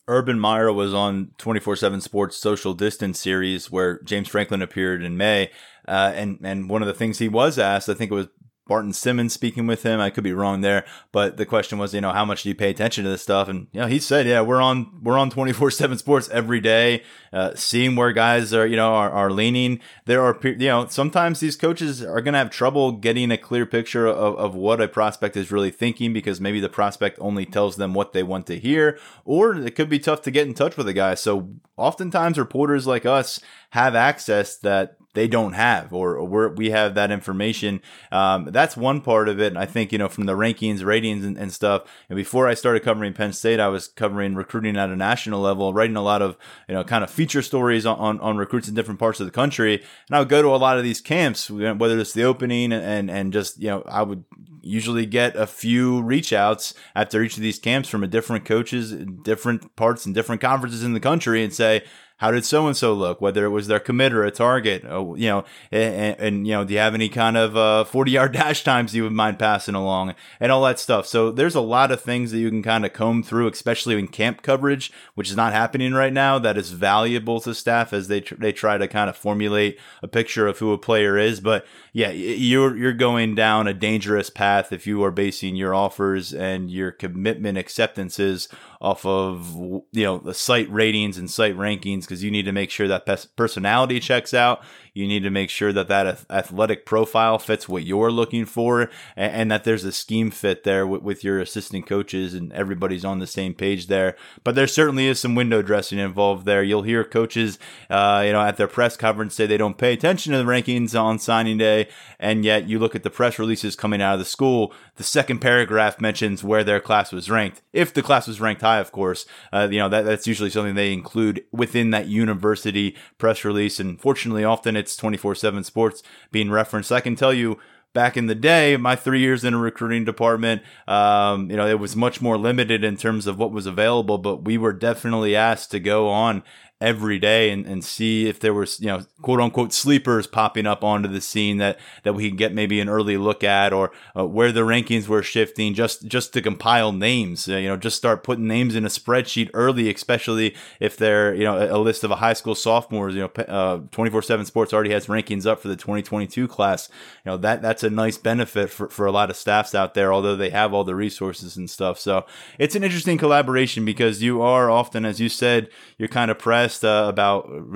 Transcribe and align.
Urban 0.09 0.39
Meyer 0.39 0.73
was 0.73 0.93
on 0.93 1.31
24 1.39 1.77
7 1.77 2.01
Sports 2.01 2.36
Social 2.36 2.74
Distance 2.74 3.20
series 3.20 3.70
where 3.70 4.01
James 4.01 4.28
Franklin 4.28 4.62
appeared 4.62 5.02
in 5.02 5.16
May. 5.16 5.51
Uh, 5.86 6.12
and, 6.14 6.39
and 6.43 6.69
one 6.69 6.82
of 6.82 6.89
the 6.89 6.94
things 6.94 7.19
he 7.19 7.28
was 7.28 7.59
asked, 7.59 7.89
I 7.89 7.94
think 7.94 8.10
it 8.10 8.14
was 8.14 8.28
Barton 8.73 8.94
Simmons 8.94 9.35
speaking 9.35 9.66
with 9.66 9.82
him. 9.82 10.01
I 10.01 10.09
could 10.09 10.24
be 10.24 10.32
wrong 10.32 10.62
there, 10.62 10.86
but 11.12 11.36
the 11.36 11.44
question 11.44 11.78
was, 11.78 11.93
you 11.93 12.01
know, 12.01 12.12
how 12.12 12.24
much 12.24 12.43
do 12.43 12.49
you 12.49 12.55
pay 12.55 12.70
attention 12.70 13.05
to 13.05 13.11
this 13.11 13.20
stuff? 13.20 13.47
And 13.47 13.66
you 13.70 13.81
know, 13.81 13.86
he 13.86 13.99
said, 13.99 14.27
yeah, 14.27 14.40
we're 14.40 14.62
on 14.62 15.03
we're 15.03 15.19
on 15.19 15.28
twenty 15.28 15.53
four 15.53 15.70
seven 15.70 15.99
Sports 15.99 16.31
every 16.31 16.59
day, 16.59 17.03
uh, 17.35 17.55
seeing 17.55 17.97
where 17.97 18.12
guys 18.12 18.55
are, 18.55 18.66
you 18.66 18.77
know, 18.77 18.94
are, 18.94 19.11
are 19.11 19.31
leaning. 19.31 19.78
There 20.07 20.23
are, 20.23 20.40
you 20.43 20.69
know, 20.69 20.86
sometimes 20.86 21.40
these 21.40 21.55
coaches 21.55 22.03
are 22.03 22.23
going 22.23 22.32
to 22.32 22.39
have 22.39 22.49
trouble 22.49 22.93
getting 22.93 23.31
a 23.31 23.36
clear 23.36 23.66
picture 23.66 24.07
of, 24.07 24.36
of 24.36 24.55
what 24.55 24.81
a 24.81 24.89
prospect 24.89 25.36
is 25.36 25.53
really 25.53 25.70
thinking 25.70 26.15
because 26.15 26.40
maybe 26.40 26.59
the 26.59 26.70
prospect 26.70 27.19
only 27.20 27.44
tells 27.44 27.77
them 27.77 27.93
what 27.93 28.15
they 28.15 28.23
want 28.23 28.47
to 28.47 28.59
hear, 28.59 28.99
or 29.27 29.55
it 29.55 29.74
could 29.74 29.90
be 29.90 29.99
tough 29.99 30.23
to 30.23 30.31
get 30.31 30.47
in 30.47 30.55
touch 30.55 30.78
with 30.78 30.89
a 30.89 30.94
guy. 30.94 31.15
So 31.15 31.51
oftentimes 31.77 32.39
reporters 32.39 32.86
like 32.86 33.05
us 33.05 33.39
have 33.73 33.94
access 33.94 34.57
that 34.57 34.97
they 35.15 35.29
don't 35.29 35.53
have, 35.53 35.93
or, 35.93 36.17
or 36.17 36.49
we 36.49 36.71
have 36.71 36.95
that 36.95 37.11
information. 37.11 37.81
Um, 38.11 38.47
that's 38.47 38.77
one 38.77 39.01
part 39.01 39.29
of 39.29 39.41
it. 39.41 39.49
And 39.49 39.59
I 39.59 39.67
think, 39.67 39.93
you 39.93 39.99
know, 39.99 40.09
from 40.09 40.27
the 40.27 40.33
rankings, 40.33 40.85
ratings, 40.85 41.25
and, 41.25 41.37
and, 41.37 41.53
stuff. 41.53 41.83
And 42.09 42.17
before 42.17 42.49
I 42.49 42.55
started 42.55 42.83
covering 42.83 43.13
Penn 43.13 43.33
State, 43.33 43.61
I 43.61 43.69
was 43.69 43.89
covering 43.89 44.35
recruiting 44.35 44.77
at 44.77 44.91
a 44.91 44.97
national 44.97 45.41
level, 45.41 45.75
writing 45.75 45.97
a 45.97 46.03
lot 46.03 46.23
of, 46.23 46.37
you 46.69 46.75
know, 46.75 46.85
kind 46.85 47.05
of 47.05 47.11
feature 47.11 47.43
stories 47.43 47.85
on, 47.85 47.99
on, 47.99 48.21
on 48.21 48.37
recruits 48.39 48.69
in 48.69 48.75
different 48.75 49.01
parts 49.01 49.21
of 49.21 49.27
the 49.27 49.33
country. 49.33 49.83
And 50.09 50.17
I 50.17 50.19
would 50.19 50.29
go 50.29 50.41
to 50.41 50.49
a 50.49 50.57
lot 50.57 50.79
of 50.79 50.85
these 50.85 51.01
camps, 51.01 51.51
whether 51.51 51.99
it's 51.99 52.15
the 52.15 52.25
opening 52.25 52.73
and, 52.73 53.11
and 53.11 53.33
just, 53.33 53.61
you 53.61 53.69
know, 53.69 53.83
I 53.87 54.03
would 54.03 54.25
usually 54.63 55.07
get 55.07 55.37
a 55.37 55.47
few 55.47 56.01
reach 56.03 56.33
outs 56.33 56.73
after 56.95 57.23
each 57.23 57.37
of 57.37 57.43
these 57.43 57.59
camps 57.59 57.89
from 57.89 58.05
a 58.05 58.07
different 58.07 58.45
coaches 58.45 58.93
different 59.23 59.75
parts 59.77 60.07
and 60.07 60.15
different 60.15 60.41
conferences 60.41 60.83
in 60.83 60.95
the 60.95 61.01
country 61.01 61.43
and 61.43 61.53
say, 61.53 61.83
how 62.23 62.31
did 62.31 62.44
so 62.44 62.69
and 62.69 62.77
so 62.77 62.94
look? 62.94 63.20
Whether 63.20 63.44
it 63.44 63.49
was 63.49 63.66
their 63.66 63.81
commit 63.81 64.12
or 64.12 64.23
a 64.23 64.31
target, 64.31 64.85
uh, 64.85 65.12
you 65.15 65.27
know, 65.27 65.44
and, 65.73 66.16
and, 66.20 66.47
you 66.47 66.53
know, 66.53 66.65
do 66.65 66.73
you 66.73 66.78
have 66.78 66.94
any 66.94 67.09
kind 67.09 67.36
of 67.36 67.57
uh, 67.57 67.82
40 67.82 68.12
yard 68.12 68.32
dash 68.39 68.62
times 68.62 68.94
you 68.94 69.03
would 69.03 69.12
mind 69.12 69.40
passing 69.40 69.74
along 69.74 70.15
and 70.39 70.53
all 70.53 70.62
that 70.62 70.78
stuff? 70.78 71.05
So 71.05 71.32
there's 71.32 71.57
a 71.57 71.61
lot 71.61 71.90
of 71.90 72.01
things 72.01 72.31
that 72.31 72.39
you 72.39 72.49
can 72.49 72.62
kind 72.62 72.86
of 72.86 72.93
comb 72.93 73.24
through, 73.24 73.49
especially 73.49 73.99
in 73.99 74.07
camp 74.07 74.43
coverage, 74.43 74.93
which 75.16 75.31
is 75.31 75.36
not 75.36 75.53
happening 75.53 75.94
right 75.94 76.12
now. 76.12 76.39
That 76.39 76.57
is 76.57 76.70
valuable 76.70 77.40
to 77.40 77.57
staff 77.57 77.93
as 77.93 78.07
they 78.07 78.20
tr- 78.20 78.36
they 78.36 78.53
try 78.53 78.78
to 78.78 78.86
kind 78.86 79.11
of 79.11 79.16
formulate 79.16 79.81
a 80.01 80.07
picture 80.07 80.47
of 80.47 80.61
who 80.61 80.73
a 80.73 80.78
player 80.78 81.19
is. 81.19 81.40
But 81.40 81.66
yeah, 81.93 82.11
you're 82.11 82.77
you're 82.77 82.93
going 82.93 83.35
down 83.35 83.66
a 83.66 83.74
dangerous 83.74 84.31
path 84.31 84.73
if 84.73 84.86
you 84.86 85.03
are 85.03 85.11
basing 85.11 85.57
your 85.57 85.74
offers 85.74 86.32
and 86.32 86.70
your 86.70 86.93
commitment 86.93 87.59
acceptances 87.59 88.47
off 88.83 89.07
of 89.07 89.55
you 89.93 90.05
know 90.05 90.19
the 90.19 90.35
site 90.35 90.71
ratings 90.71 91.17
and 91.17 91.31
site 91.31 91.57
rankings 91.57 92.01
because 92.01 92.25
you 92.25 92.33
need 92.33 92.45
to 92.45 92.53
make 92.53 92.69
sure 92.69 92.89
that 92.89 93.07
personality 93.37 94.01
checks 94.01 94.35
out 94.35 94.61
you 94.94 95.06
need 95.06 95.23
to 95.23 95.31
make 95.31 95.48
sure 95.48 95.73
that 95.73 95.89
that 95.89 96.24
athletic 96.31 96.85
profile 96.85 97.39
fits 97.39 97.69
what 97.69 97.85
you're 97.85 98.10
looking 98.10 98.44
for 98.44 98.90
and, 99.16 99.32
and 99.32 99.51
that 99.51 99.64
there's 99.64 99.85
a 99.85 99.93
scheme 99.93 100.31
fit 100.31 100.64
there 100.64 100.86
with, 100.86 101.02
with, 101.02 101.23
your 101.23 101.39
assistant 101.40 101.86
coaches 101.86 102.35
and 102.35 102.52
everybody's 102.52 103.05
on 103.05 103.20
the 103.20 103.27
same 103.27 103.55
page 103.55 103.86
there. 103.86 104.16
But 104.43 104.55
there 104.55 104.66
certainly 104.66 105.06
is 105.06 105.20
some 105.20 105.36
window 105.36 105.62
dressing 105.62 105.98
involved 105.98 106.47
there. 106.47 106.64
You'll 106.64 106.82
hear 106.82 107.05
coaches, 107.05 107.59
uh, 107.89 108.23
you 108.27 108.32
know, 108.32 108.40
at 108.40 108.56
their 108.56 108.66
press 108.66 108.97
conference 108.97 109.35
say 109.35 109.47
they 109.47 109.56
don't 109.56 109.78
pay 109.78 109.93
attention 109.93 110.32
to 110.32 110.39
the 110.39 110.44
rankings 110.44 111.01
on 111.01 111.19
signing 111.19 111.59
day. 111.59 111.89
And 112.19 112.44
yet 112.44 112.69
you 112.69 112.78
look 112.78 112.94
at 112.94 113.02
the 113.02 113.10
press 113.10 113.39
releases 113.39 113.77
coming 113.77 114.02
out 114.02 114.14
of 114.14 114.19
the 114.19 114.24
school, 114.24 114.74
the 114.97 115.05
second 115.05 115.39
paragraph 115.39 116.01
mentions 116.01 116.43
where 116.43 116.64
their 116.64 116.81
class 116.81 117.12
was 117.12 117.31
ranked. 117.31 117.62
If 117.73 117.94
the 117.94 118.02
class 118.02 118.27
was 118.27 118.40
ranked 118.40 118.62
high, 118.62 118.78
of 118.78 118.93
course, 118.93 119.27
uh, 119.52 119.69
you 119.70 119.78
know, 119.78 119.89
that, 119.89 120.05
that's 120.05 120.27
usually 120.27 120.51
something 120.51 120.74
they 120.74 120.93
include 120.93 121.44
within 121.52 121.90
that 121.90 122.09
university 122.09 122.97
press 123.19 123.44
release. 123.44 123.78
And 123.81 124.01
fortunately, 124.01 124.44
often 124.44 124.77
it's 124.83 124.97
24 124.97 125.37
7 125.37 125.65
sports 125.65 126.03
being 126.31 126.51
referenced. 126.51 126.93
I 126.93 127.01
can 127.01 127.17
tell 127.17 127.33
you 127.33 127.59
back 127.93 128.17
in 128.17 128.27
the 128.27 128.35
day, 128.35 128.77
my 128.77 128.97
three 128.97 129.21
years 129.21 129.45
in 129.45 129.55
a 129.55 129.59
recruiting 129.59 130.05
department, 130.05 130.63
um, 130.89 131.51
you 131.51 131.57
know, 131.57 131.69
it 131.69 131.79
was 131.79 131.95
much 131.95 132.21
more 132.21 132.39
limited 132.39 132.85
in 132.85 132.97
terms 132.97 133.27
of 133.27 133.39
what 133.39 133.53
was 133.53 133.67
available, 133.67 134.19
but 134.19 134.45
we 134.45 134.57
were 134.59 134.73
definitely 134.73 135.37
asked 135.37 135.71
to 135.71 135.81
go 135.81 136.09
on 136.09 136.43
every 136.83 137.19
day 137.19 137.51
and, 137.51 137.65
and 137.67 137.85
see 137.85 138.29
if 138.29 138.41
there 138.41 138.53
was, 138.53 138.81
you 138.81 138.89
know, 138.89 139.05
quote 139.23 139.41
unquote 139.41 139.73
sleepers 139.73 140.27
popping 140.27 140.67
up 140.67 140.83
onto 140.83 141.09
the 141.09 141.21
scene 141.21 141.59
that, 141.59 141.79
that 142.03 142.15
we 142.15 142.29
can 142.29 142.37
get 142.37 142.53
maybe 142.53 142.81
an 142.81 142.89
early 142.89 143.17
look 143.17 143.45
at 143.45 143.73
or 143.73 143.93
uh, 144.17 144.27
where 144.27 144.53
the 144.53 144.61
rankings 144.61 145.07
were 145.07 145.23
shifting 145.23 145.75
just, 145.75 146.07
just 146.07 146.33
to 146.33 146.43
compile 146.43 146.93
names, 146.93 147.49
uh, 147.49 147.57
you 147.57 147.69
know, 147.69 147.77
just 147.77 147.97
start 147.97 148.25
putting 148.25 148.47
names 148.47 148.75
in 148.75 148.85
a 148.85 148.89
spreadsheet 148.89 149.49
early, 149.55 149.93
especially 149.93 150.55
if 150.81 150.97
they're, 150.97 151.35
you 151.35 151.45
know, 151.45 151.57
a, 151.57 151.77
a 151.77 151.79
list 151.79 152.03
of 152.03 152.11
a 152.11 152.17
high 152.17 152.33
school 152.33 152.55
sophomores, 152.55 153.15
you 153.15 153.23
know, 153.23 153.45
uh, 153.45 153.79
24 153.93 154.23
seven 154.23 154.45
sports 154.45 154.73
already 154.73 154.91
has 154.91 155.07
rankings 155.07 155.47
up 155.47 155.61
for 155.61 155.69
the 155.69 155.77
2022 155.77 156.49
class. 156.49 156.89
You 157.25 157.31
know, 157.31 157.37
that, 157.39 157.63
that's 157.63 157.85
a 157.85 157.91
nice 157.91 158.19
benefit 158.19 158.71
for, 158.71 158.89
for 158.89 159.07
a 159.07 159.13
lot 159.13 159.31
of 159.31 159.37
staffs 159.37 159.75
out 159.75 159.95
there, 159.95 160.13
although 160.13 160.37
they 160.37 160.51
have 160.51 160.75
all 160.75 160.85
the 160.85 160.97
resources 160.97 161.57
and 161.57 161.71
stuff. 161.71 161.99
So 161.99 162.27
it's 162.59 162.75
an 162.75 162.83
interesting 162.83 163.19
collaboration 163.19 163.85
because 163.85 164.23
you 164.23 164.43
are 164.43 164.71
often, 164.71 165.05
as 165.05 165.21
you 165.21 165.29
said, 165.29 165.69
you're 165.99 166.09
kind 166.09 166.31
of 166.31 166.39
pressed 166.39 166.72
uh, 166.85 167.07
about 167.09 167.49
you 167.49 167.73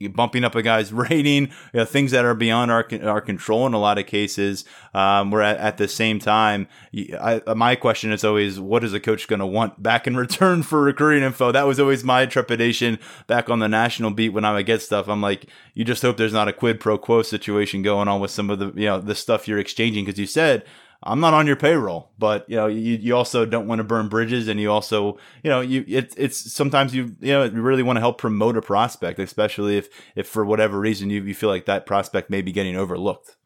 know 0.00 0.08
bumping 0.08 0.44
up 0.44 0.54
a 0.54 0.62
guy's 0.62 0.92
rating, 0.92 1.44
you 1.44 1.50
know, 1.74 1.84
things 1.84 2.10
that 2.12 2.24
are 2.24 2.34
beyond 2.34 2.70
our 2.70 2.86
our 3.02 3.20
control 3.20 3.66
in 3.66 3.74
a 3.74 3.78
lot 3.78 3.98
of 3.98 4.06
cases. 4.06 4.64
Um, 4.92 5.30
where 5.30 5.42
at, 5.42 5.56
at, 5.58 5.76
the 5.78 5.86
same 5.86 6.18
time, 6.18 6.66
I, 6.92 7.40
my 7.54 7.76
question 7.76 8.10
is 8.10 8.24
always, 8.24 8.58
what 8.58 8.82
is 8.82 8.92
a 8.92 8.98
coach 8.98 9.28
going 9.28 9.38
to 9.38 9.46
want 9.46 9.80
back 9.80 10.08
in 10.08 10.16
return 10.26 10.64
for 10.64 10.82
recruiting 10.82 11.22
info? 11.22 11.52
That 11.52 11.66
was 11.66 11.78
always 11.78 12.02
my 12.02 12.26
trepidation 12.26 12.98
back 13.28 13.48
on 13.48 13.60
the 13.60 13.68
national 13.68 14.10
beat 14.10 14.30
when 14.30 14.44
I 14.44 14.52
would 14.52 14.66
get 14.66 14.82
stuff. 14.82 15.08
I'm 15.08 15.20
like, 15.20 15.46
you 15.74 15.84
just 15.84 16.02
hope 16.02 16.16
there's 16.16 16.32
not 16.32 16.48
a 16.48 16.52
quid 16.52 16.80
pro 16.80 16.98
quo 16.98 17.22
situation 17.22 17.82
going 17.82 18.08
on 18.08 18.20
with 18.20 18.30
some 18.30 18.50
of 18.50 18.58
the 18.58 18.72
you 18.74 18.86
know 18.86 19.00
the 19.00 19.14
stuff 19.14 19.46
you're 19.46 19.58
exchanging 19.58 20.04
because 20.04 20.18
you 20.18 20.26
said 20.26 20.64
I'm 21.02 21.20
not 21.20 21.32
on 21.32 21.46
your 21.46 21.56
payroll, 21.56 22.10
but 22.18 22.48
you 22.48 22.56
know, 22.56 22.66
you, 22.66 22.96
you 22.96 23.16
also 23.16 23.46
don't 23.46 23.66
want 23.66 23.78
to 23.78 23.84
burn 23.84 24.08
bridges, 24.08 24.48
and 24.48 24.60
you 24.60 24.70
also, 24.70 25.18
you 25.42 25.48
know, 25.48 25.60
you 25.60 25.84
it, 25.88 26.12
it's 26.16 26.52
sometimes 26.52 26.94
you 26.94 27.16
you 27.20 27.32
know 27.32 27.44
you 27.44 27.62
really 27.62 27.82
want 27.82 27.96
to 27.96 28.00
help 28.00 28.18
promote 28.18 28.56
a 28.56 28.62
prospect, 28.62 29.18
especially 29.18 29.78
if 29.78 29.88
if 30.14 30.28
for 30.28 30.44
whatever 30.44 30.78
reason 30.78 31.08
you, 31.08 31.22
you 31.22 31.34
feel 31.34 31.48
like 31.48 31.64
that 31.64 31.86
prospect 31.86 32.28
may 32.28 32.42
be 32.42 32.52
getting 32.52 32.76
overlooked. 32.76 33.36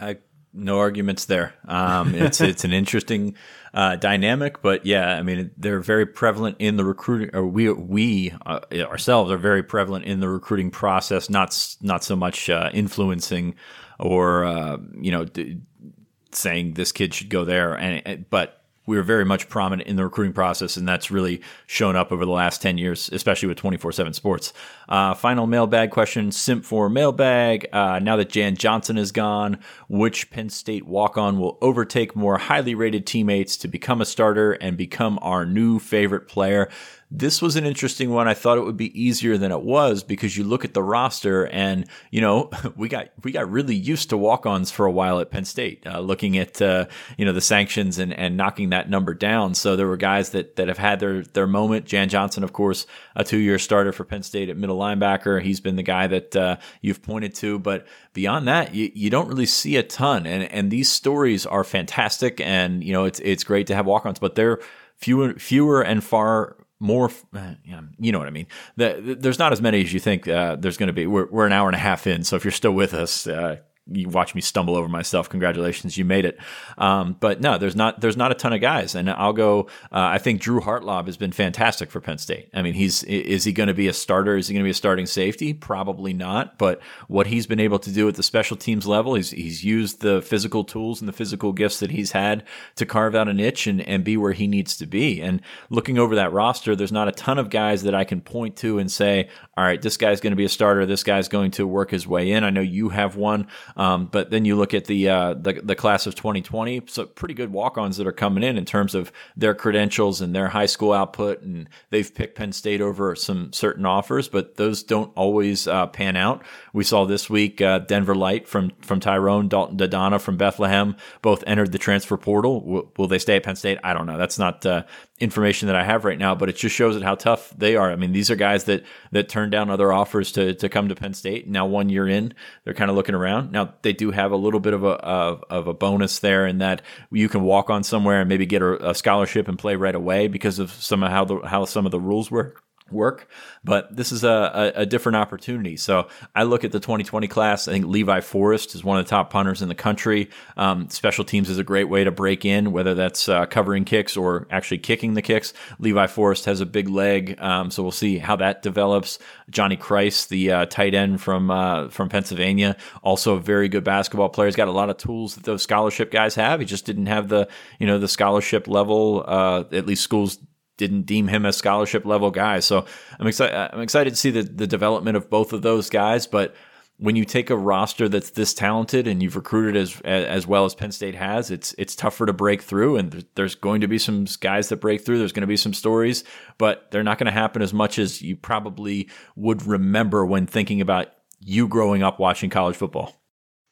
I, 0.00 0.18
no 0.52 0.78
arguments 0.78 1.24
there. 1.24 1.54
Um, 1.66 2.14
it's 2.14 2.40
it's 2.40 2.64
an 2.64 2.72
interesting 2.72 3.34
uh, 3.74 3.96
dynamic, 3.96 4.62
but 4.62 4.86
yeah, 4.86 5.16
I 5.16 5.22
mean 5.22 5.50
they're 5.56 5.80
very 5.80 6.06
prevalent 6.06 6.56
in 6.60 6.76
the 6.76 6.84
recruiting, 6.84 7.34
or 7.34 7.44
we 7.46 7.72
we 7.72 8.32
uh, 8.46 8.60
ourselves 8.74 9.30
are 9.32 9.38
very 9.38 9.62
prevalent 9.62 10.04
in 10.04 10.20
the 10.20 10.28
recruiting 10.28 10.70
process. 10.70 11.28
Not 11.28 11.76
not 11.80 12.04
so 12.04 12.14
much 12.14 12.48
uh, 12.48 12.70
influencing 12.72 13.56
or 13.98 14.44
uh, 14.44 14.76
you 15.00 15.10
know. 15.10 15.24
D- 15.24 15.60
saying 16.32 16.74
this 16.74 16.92
kid 16.92 17.14
should 17.14 17.28
go 17.28 17.44
there. 17.44 17.74
And 17.74 18.28
but 18.30 18.62
we 18.86 18.96
were 18.96 19.02
very 19.02 19.24
much 19.24 19.48
prominent 19.48 19.88
in 19.88 19.96
the 19.96 20.02
recruiting 20.02 20.32
process, 20.32 20.76
and 20.76 20.88
that's 20.88 21.10
really 21.10 21.40
shown 21.66 21.94
up 21.94 22.10
over 22.10 22.24
the 22.24 22.32
last 22.32 22.60
10 22.62 22.78
years, 22.78 23.08
especially 23.12 23.48
with 23.48 23.56
24 23.56 23.92
7 23.92 24.12
sports. 24.12 24.52
Uh, 24.88 25.14
final 25.14 25.46
mailbag 25.46 25.90
question 25.90 26.32
Simp 26.32 26.64
for 26.64 26.88
mailbag. 26.88 27.68
Uh, 27.72 28.00
now 28.00 28.16
that 28.16 28.28
Jan 28.28 28.56
Johnson 28.56 28.98
is 28.98 29.12
gone, 29.12 29.60
which 29.88 30.30
Penn 30.30 30.50
State 30.50 30.84
walk 30.84 31.16
on 31.16 31.38
will 31.38 31.58
overtake 31.60 32.16
more 32.16 32.38
highly 32.38 32.74
rated 32.74 33.06
teammates 33.06 33.56
to 33.58 33.68
become 33.68 34.00
a 34.00 34.04
starter 34.04 34.52
and 34.52 34.76
become 34.76 35.18
our 35.22 35.46
new 35.46 35.78
favorite 35.78 36.26
player? 36.26 36.68
This 37.14 37.42
was 37.42 37.56
an 37.56 37.66
interesting 37.66 38.08
one. 38.08 38.26
I 38.26 38.32
thought 38.32 38.56
it 38.56 38.62
would 38.64 38.78
be 38.78 38.98
easier 38.98 39.36
than 39.36 39.52
it 39.52 39.60
was 39.60 40.02
because 40.02 40.34
you 40.34 40.44
look 40.44 40.64
at 40.64 40.72
the 40.72 40.82
roster 40.82 41.46
and, 41.48 41.86
you 42.10 42.22
know, 42.22 42.48
we 42.76 42.88
got, 42.88 43.08
we 43.22 43.32
got 43.32 43.50
really 43.50 43.74
used 43.74 44.08
to 44.10 44.16
walk-ons 44.16 44.70
for 44.70 44.86
a 44.86 44.90
while 44.90 45.20
at 45.20 45.30
Penn 45.30 45.44
State, 45.44 45.86
uh, 45.86 46.00
looking 46.00 46.38
at, 46.38 46.62
uh, 46.62 46.86
you 47.18 47.26
know, 47.26 47.32
the 47.32 47.42
sanctions 47.42 47.98
and, 47.98 48.14
and 48.14 48.38
knocking 48.38 48.70
that 48.70 48.88
number 48.88 49.12
down. 49.12 49.54
So 49.54 49.76
there 49.76 49.86
were 49.86 49.98
guys 49.98 50.30
that, 50.30 50.56
that 50.56 50.68
have 50.68 50.78
had 50.78 51.00
their, 51.00 51.22
their 51.22 51.46
moment. 51.46 51.84
Jan 51.84 52.08
Johnson, 52.08 52.42
of 52.42 52.54
course, 52.54 52.86
a 53.14 53.24
two-year 53.24 53.58
starter 53.58 53.92
for 53.92 54.04
Penn 54.04 54.22
State 54.22 54.48
at 54.48 54.56
middle 54.56 54.78
linebacker. 54.78 55.42
He's 55.42 55.60
been 55.60 55.76
the 55.76 55.82
guy 55.82 56.06
that, 56.06 56.34
uh, 56.34 56.56
you've 56.80 57.02
pointed 57.02 57.34
to, 57.34 57.58
but 57.58 57.86
beyond 58.14 58.48
that, 58.48 58.74
you, 58.74 58.90
you 58.94 59.10
don't 59.10 59.28
really 59.28 59.44
see 59.44 59.76
a 59.76 59.82
ton. 59.82 60.26
And, 60.26 60.44
and 60.44 60.70
these 60.70 60.90
stories 60.90 61.44
are 61.44 61.62
fantastic. 61.62 62.40
And, 62.40 62.82
you 62.82 62.94
know, 62.94 63.04
it's, 63.04 63.20
it's 63.20 63.44
great 63.44 63.66
to 63.66 63.74
have 63.74 63.84
walk-ons, 63.84 64.18
but 64.18 64.34
they're, 64.34 64.60
fewer 65.02 65.34
fewer 65.34 65.82
and 65.82 66.04
far 66.04 66.56
more, 66.82 67.10
uh, 67.34 67.54
you 67.98 68.12
know 68.12 68.18
what 68.18 68.28
I 68.28 68.32
mean. 68.32 68.46
The, 68.76 69.16
there's 69.18 69.38
not 69.38 69.52
as 69.52 69.62
many 69.62 69.80
as 69.82 69.92
you 69.92 70.00
think 70.00 70.26
uh, 70.26 70.56
there's 70.56 70.76
going 70.76 70.88
to 70.88 70.92
be. 70.92 71.06
We're, 71.06 71.26
we're 71.26 71.46
an 71.46 71.52
hour 71.52 71.68
and 71.68 71.76
a 71.76 71.78
half 71.78 72.06
in, 72.06 72.24
so 72.24 72.36
if 72.36 72.44
you're 72.44 72.50
still 72.50 72.72
with 72.72 72.92
us, 72.92 73.26
uh, 73.26 73.56
you 73.90 74.08
watch 74.08 74.34
me 74.34 74.40
stumble 74.40 74.76
over 74.76 74.88
myself. 74.88 75.28
Congratulations, 75.28 75.96
you 75.98 76.04
made 76.04 76.24
it. 76.24 76.38
Um, 76.78 77.16
but 77.18 77.40
no, 77.40 77.58
there's 77.58 77.74
not 77.74 78.00
there's 78.00 78.16
not 78.16 78.30
a 78.30 78.34
ton 78.34 78.52
of 78.52 78.60
guys, 78.60 78.94
and 78.94 79.10
I'll 79.10 79.32
go. 79.32 79.62
Uh, 79.90 80.10
I 80.12 80.18
think 80.18 80.40
Drew 80.40 80.60
Hartlaub 80.60 81.06
has 81.06 81.16
been 81.16 81.32
fantastic 81.32 81.90
for 81.90 82.00
Penn 82.00 82.18
State. 82.18 82.48
I 82.54 82.62
mean, 82.62 82.74
he's 82.74 83.02
is 83.04 83.44
he 83.44 83.52
going 83.52 83.66
to 83.66 83.74
be 83.74 83.88
a 83.88 83.92
starter? 83.92 84.36
Is 84.36 84.48
he 84.48 84.54
going 84.54 84.62
to 84.62 84.66
be 84.66 84.70
a 84.70 84.74
starting 84.74 85.06
safety? 85.06 85.52
Probably 85.52 86.12
not. 86.12 86.58
But 86.58 86.80
what 87.08 87.26
he's 87.26 87.46
been 87.46 87.60
able 87.60 87.80
to 87.80 87.90
do 87.90 88.08
at 88.08 88.14
the 88.14 88.22
special 88.22 88.56
teams 88.56 88.86
level, 88.86 89.14
he's 89.14 89.30
he's 89.30 89.64
used 89.64 90.00
the 90.00 90.22
physical 90.22 90.62
tools 90.62 91.00
and 91.00 91.08
the 91.08 91.12
physical 91.12 91.52
gifts 91.52 91.80
that 91.80 91.90
he's 91.90 92.12
had 92.12 92.44
to 92.76 92.86
carve 92.86 93.14
out 93.14 93.28
a 93.28 93.32
niche 93.32 93.66
and 93.66 93.80
and 93.82 94.04
be 94.04 94.16
where 94.16 94.32
he 94.32 94.46
needs 94.46 94.76
to 94.76 94.86
be. 94.86 95.20
And 95.20 95.40
looking 95.70 95.98
over 95.98 96.14
that 96.14 96.32
roster, 96.32 96.76
there's 96.76 96.92
not 96.92 97.08
a 97.08 97.12
ton 97.12 97.38
of 97.38 97.50
guys 97.50 97.82
that 97.82 97.94
I 97.94 98.04
can 98.04 98.20
point 98.20 98.56
to 98.58 98.78
and 98.78 98.90
say, 98.90 99.28
all 99.56 99.64
right, 99.64 99.82
this 99.82 99.96
guy's 99.96 100.20
going 100.20 100.30
to 100.32 100.36
be 100.36 100.44
a 100.44 100.48
starter. 100.48 100.86
This 100.86 101.02
guy's 101.02 101.28
going 101.28 101.50
to 101.52 101.66
work 101.66 101.90
his 101.90 102.06
way 102.06 102.30
in. 102.30 102.44
I 102.44 102.50
know 102.50 102.60
you 102.60 102.90
have 102.90 103.16
one 103.16 103.48
Um, 103.76 104.06
but 104.06 104.30
then 104.30 104.44
you 104.44 104.56
look 104.56 104.74
at 104.74 104.86
the, 104.86 105.08
uh, 105.08 105.34
the 105.34 105.60
the 105.62 105.74
class 105.74 106.06
of 106.06 106.14
2020, 106.14 106.82
so 106.86 107.06
pretty 107.06 107.34
good 107.34 107.52
walk-ons 107.52 107.96
that 107.96 108.06
are 108.06 108.12
coming 108.12 108.42
in 108.42 108.58
in 108.58 108.64
terms 108.64 108.94
of 108.94 109.12
their 109.36 109.54
credentials 109.54 110.20
and 110.20 110.34
their 110.34 110.48
high 110.48 110.66
school 110.66 110.92
output, 110.92 111.42
and 111.42 111.68
they've 111.90 112.14
picked 112.14 112.36
Penn 112.36 112.52
State 112.52 112.80
over 112.80 113.14
some 113.14 113.52
certain 113.52 113.86
offers, 113.86 114.28
but 114.28 114.56
those 114.56 114.82
don't 114.82 115.12
always 115.16 115.66
uh, 115.66 115.86
pan 115.86 116.16
out. 116.16 116.42
We 116.72 116.84
saw 116.84 117.04
this 117.04 117.28
week 117.28 117.60
uh, 117.60 117.80
Denver 117.80 118.14
Light 118.14 118.48
from 118.48 118.72
from 118.80 118.98
Tyrone, 118.98 119.48
Dalton 119.48 119.76
Dadana 119.76 120.20
from 120.20 120.38
Bethlehem, 120.38 120.96
both 121.20 121.44
entered 121.46 121.70
the 121.72 121.78
transfer 121.78 122.16
portal. 122.16 122.64
Will, 122.64 122.92
will 122.96 123.08
they 123.08 123.18
stay 123.18 123.36
at 123.36 123.42
Penn 123.42 123.56
State? 123.56 123.78
I 123.84 123.92
don't 123.92 124.06
know. 124.06 124.16
That's 124.16 124.38
not 124.38 124.64
uh, 124.64 124.84
information 125.20 125.66
that 125.66 125.76
I 125.76 125.84
have 125.84 126.04
right 126.06 126.18
now, 126.18 126.34
but 126.34 126.48
it 126.48 126.56
just 126.56 126.74
shows 126.74 126.96
it 126.96 127.02
how 127.02 127.14
tough 127.14 127.52
they 127.56 127.76
are. 127.76 127.92
I 127.92 127.96
mean, 127.96 128.12
these 128.12 128.30
are 128.30 128.36
guys 128.36 128.64
that 128.64 128.84
that 129.10 129.28
turned 129.28 129.52
down 129.52 129.68
other 129.68 129.92
offers 129.92 130.32
to 130.32 130.54
to 130.54 130.68
come 130.70 130.88
to 130.88 130.94
Penn 130.94 131.12
State. 131.12 131.46
Now, 131.46 131.66
one 131.66 131.90
year 131.90 132.08
in, 132.08 132.32
they're 132.64 132.74
kind 132.74 132.90
of 132.90 132.96
looking 132.96 133.14
around. 133.14 133.52
Now, 133.52 133.74
they 133.82 133.92
do 133.92 134.10
have 134.10 134.32
a 134.32 134.36
little 134.36 134.60
bit 134.60 134.72
of 134.72 134.82
a 134.82 134.92
of, 134.92 135.44
of 135.50 135.66
a 135.66 135.74
bonus 135.74 136.20
there 136.20 136.46
in 136.46 136.58
that 136.58 136.80
you 137.10 137.28
can 137.28 137.42
walk 137.42 137.68
on 137.68 137.82
somewhere 137.82 138.20
and 138.20 138.28
maybe 138.30 138.46
get 138.46 138.62
a, 138.62 138.90
a 138.90 138.94
scholarship 138.94 139.46
and 139.46 139.58
play 139.58 139.76
right 139.76 139.94
away 139.94 140.26
because 140.26 140.58
of 140.58 140.70
some 140.70 141.02
of 141.02 141.10
how 141.10 141.24
the 141.24 141.40
how 141.40 141.66
some 141.66 141.84
of 141.84 141.92
the 141.92 142.00
rules 142.00 142.30
work 142.30 142.64
work, 142.92 143.28
but 143.64 143.94
this 143.94 144.12
is 144.12 144.24
a, 144.24 144.72
a, 144.76 144.82
a, 144.82 144.86
different 144.86 145.16
opportunity. 145.16 145.76
So 145.76 146.08
I 146.34 146.42
look 146.42 146.64
at 146.64 146.72
the 146.72 146.80
2020 146.80 147.28
class. 147.28 147.68
I 147.68 147.72
think 147.72 147.86
Levi 147.86 148.20
Forrest 148.20 148.74
is 148.74 148.84
one 148.84 148.98
of 148.98 149.04
the 149.04 149.10
top 149.10 149.30
punters 149.30 149.62
in 149.62 149.68
the 149.68 149.74
country. 149.74 150.30
Um, 150.56 150.88
special 150.90 151.24
teams 151.24 151.48
is 151.48 151.58
a 151.58 151.64
great 151.64 151.88
way 151.88 152.04
to 152.04 152.10
break 152.10 152.44
in, 152.44 152.72
whether 152.72 152.94
that's 152.94 153.28
uh, 153.28 153.46
covering 153.46 153.84
kicks 153.84 154.16
or 154.16 154.46
actually 154.50 154.78
kicking 154.78 155.14
the 155.14 155.22
kicks. 155.22 155.52
Levi 155.78 156.06
Forrest 156.06 156.44
has 156.44 156.60
a 156.60 156.66
big 156.66 156.88
leg, 156.88 157.40
um, 157.40 157.70
so 157.70 157.82
we'll 157.82 157.92
see 157.92 158.18
how 158.18 158.36
that 158.36 158.62
develops. 158.62 159.18
Johnny 159.50 159.76
Christ, 159.76 160.28
the 160.28 160.50
uh, 160.50 160.66
tight 160.66 160.94
end 160.94 161.20
from 161.20 161.50
uh, 161.50 161.88
from 161.88 162.08
Pennsylvania, 162.08 162.76
also 163.02 163.36
a 163.36 163.40
very 163.40 163.68
good 163.68 163.84
basketball 163.84 164.28
player. 164.28 164.46
He's 164.46 164.56
got 164.56 164.68
a 164.68 164.72
lot 164.72 164.90
of 164.90 164.96
tools 164.96 165.34
that 165.34 165.44
those 165.44 165.62
scholarship 165.62 166.10
guys 166.10 166.34
have. 166.34 166.60
He 166.60 166.66
just 166.66 166.84
didn't 166.84 167.06
have 167.06 167.28
the 167.28 167.48
you 167.78 167.86
know 167.86 167.98
the 167.98 168.08
scholarship 168.08 168.66
level. 168.68 169.24
Uh, 169.26 169.64
at 169.72 169.86
least 169.86 170.02
schools 170.02 170.38
didn't 170.82 171.02
deem 171.02 171.28
him 171.28 171.46
a 171.46 171.52
scholarship 171.52 172.04
level 172.04 172.32
guy. 172.32 172.58
So 172.58 172.86
I'm 173.20 173.26
excited. 173.28 173.54
I'm 173.54 173.80
excited 173.80 174.10
to 174.10 174.16
see 174.16 174.30
the 174.30 174.42
the 174.42 174.66
development 174.66 175.16
of 175.16 175.30
both 175.30 175.52
of 175.52 175.62
those 175.62 175.88
guys. 175.88 176.26
But 176.26 176.56
when 176.98 177.14
you 177.14 177.24
take 177.24 177.50
a 177.50 177.56
roster 177.56 178.08
that's 178.08 178.30
this 178.30 178.52
talented 178.52 179.06
and 179.06 179.22
you've 179.22 179.36
recruited 179.36 179.76
as 179.76 180.00
as 180.04 180.44
well 180.44 180.64
as 180.64 180.74
Penn 180.74 180.90
State 180.90 181.14
has, 181.14 181.52
it's 181.52 181.72
it's 181.78 181.94
tougher 181.94 182.26
to 182.26 182.32
break 182.32 182.62
through. 182.62 182.96
And 182.96 183.24
there's 183.36 183.54
going 183.54 183.80
to 183.82 183.88
be 183.88 183.98
some 183.98 184.26
guys 184.40 184.68
that 184.70 184.80
break 184.80 185.04
through. 185.04 185.18
There's 185.18 185.32
going 185.32 185.42
to 185.42 185.46
be 185.46 185.56
some 185.56 185.74
stories, 185.74 186.24
but 186.58 186.90
they're 186.90 187.04
not 187.04 187.18
going 187.18 187.26
to 187.26 187.32
happen 187.32 187.62
as 187.62 187.72
much 187.72 188.00
as 188.00 188.20
you 188.20 188.34
probably 188.34 189.08
would 189.36 189.64
remember 189.64 190.26
when 190.26 190.46
thinking 190.46 190.80
about 190.80 191.08
you 191.38 191.68
growing 191.68 192.02
up 192.02 192.18
watching 192.18 192.50
college 192.50 192.76
football. 192.76 193.22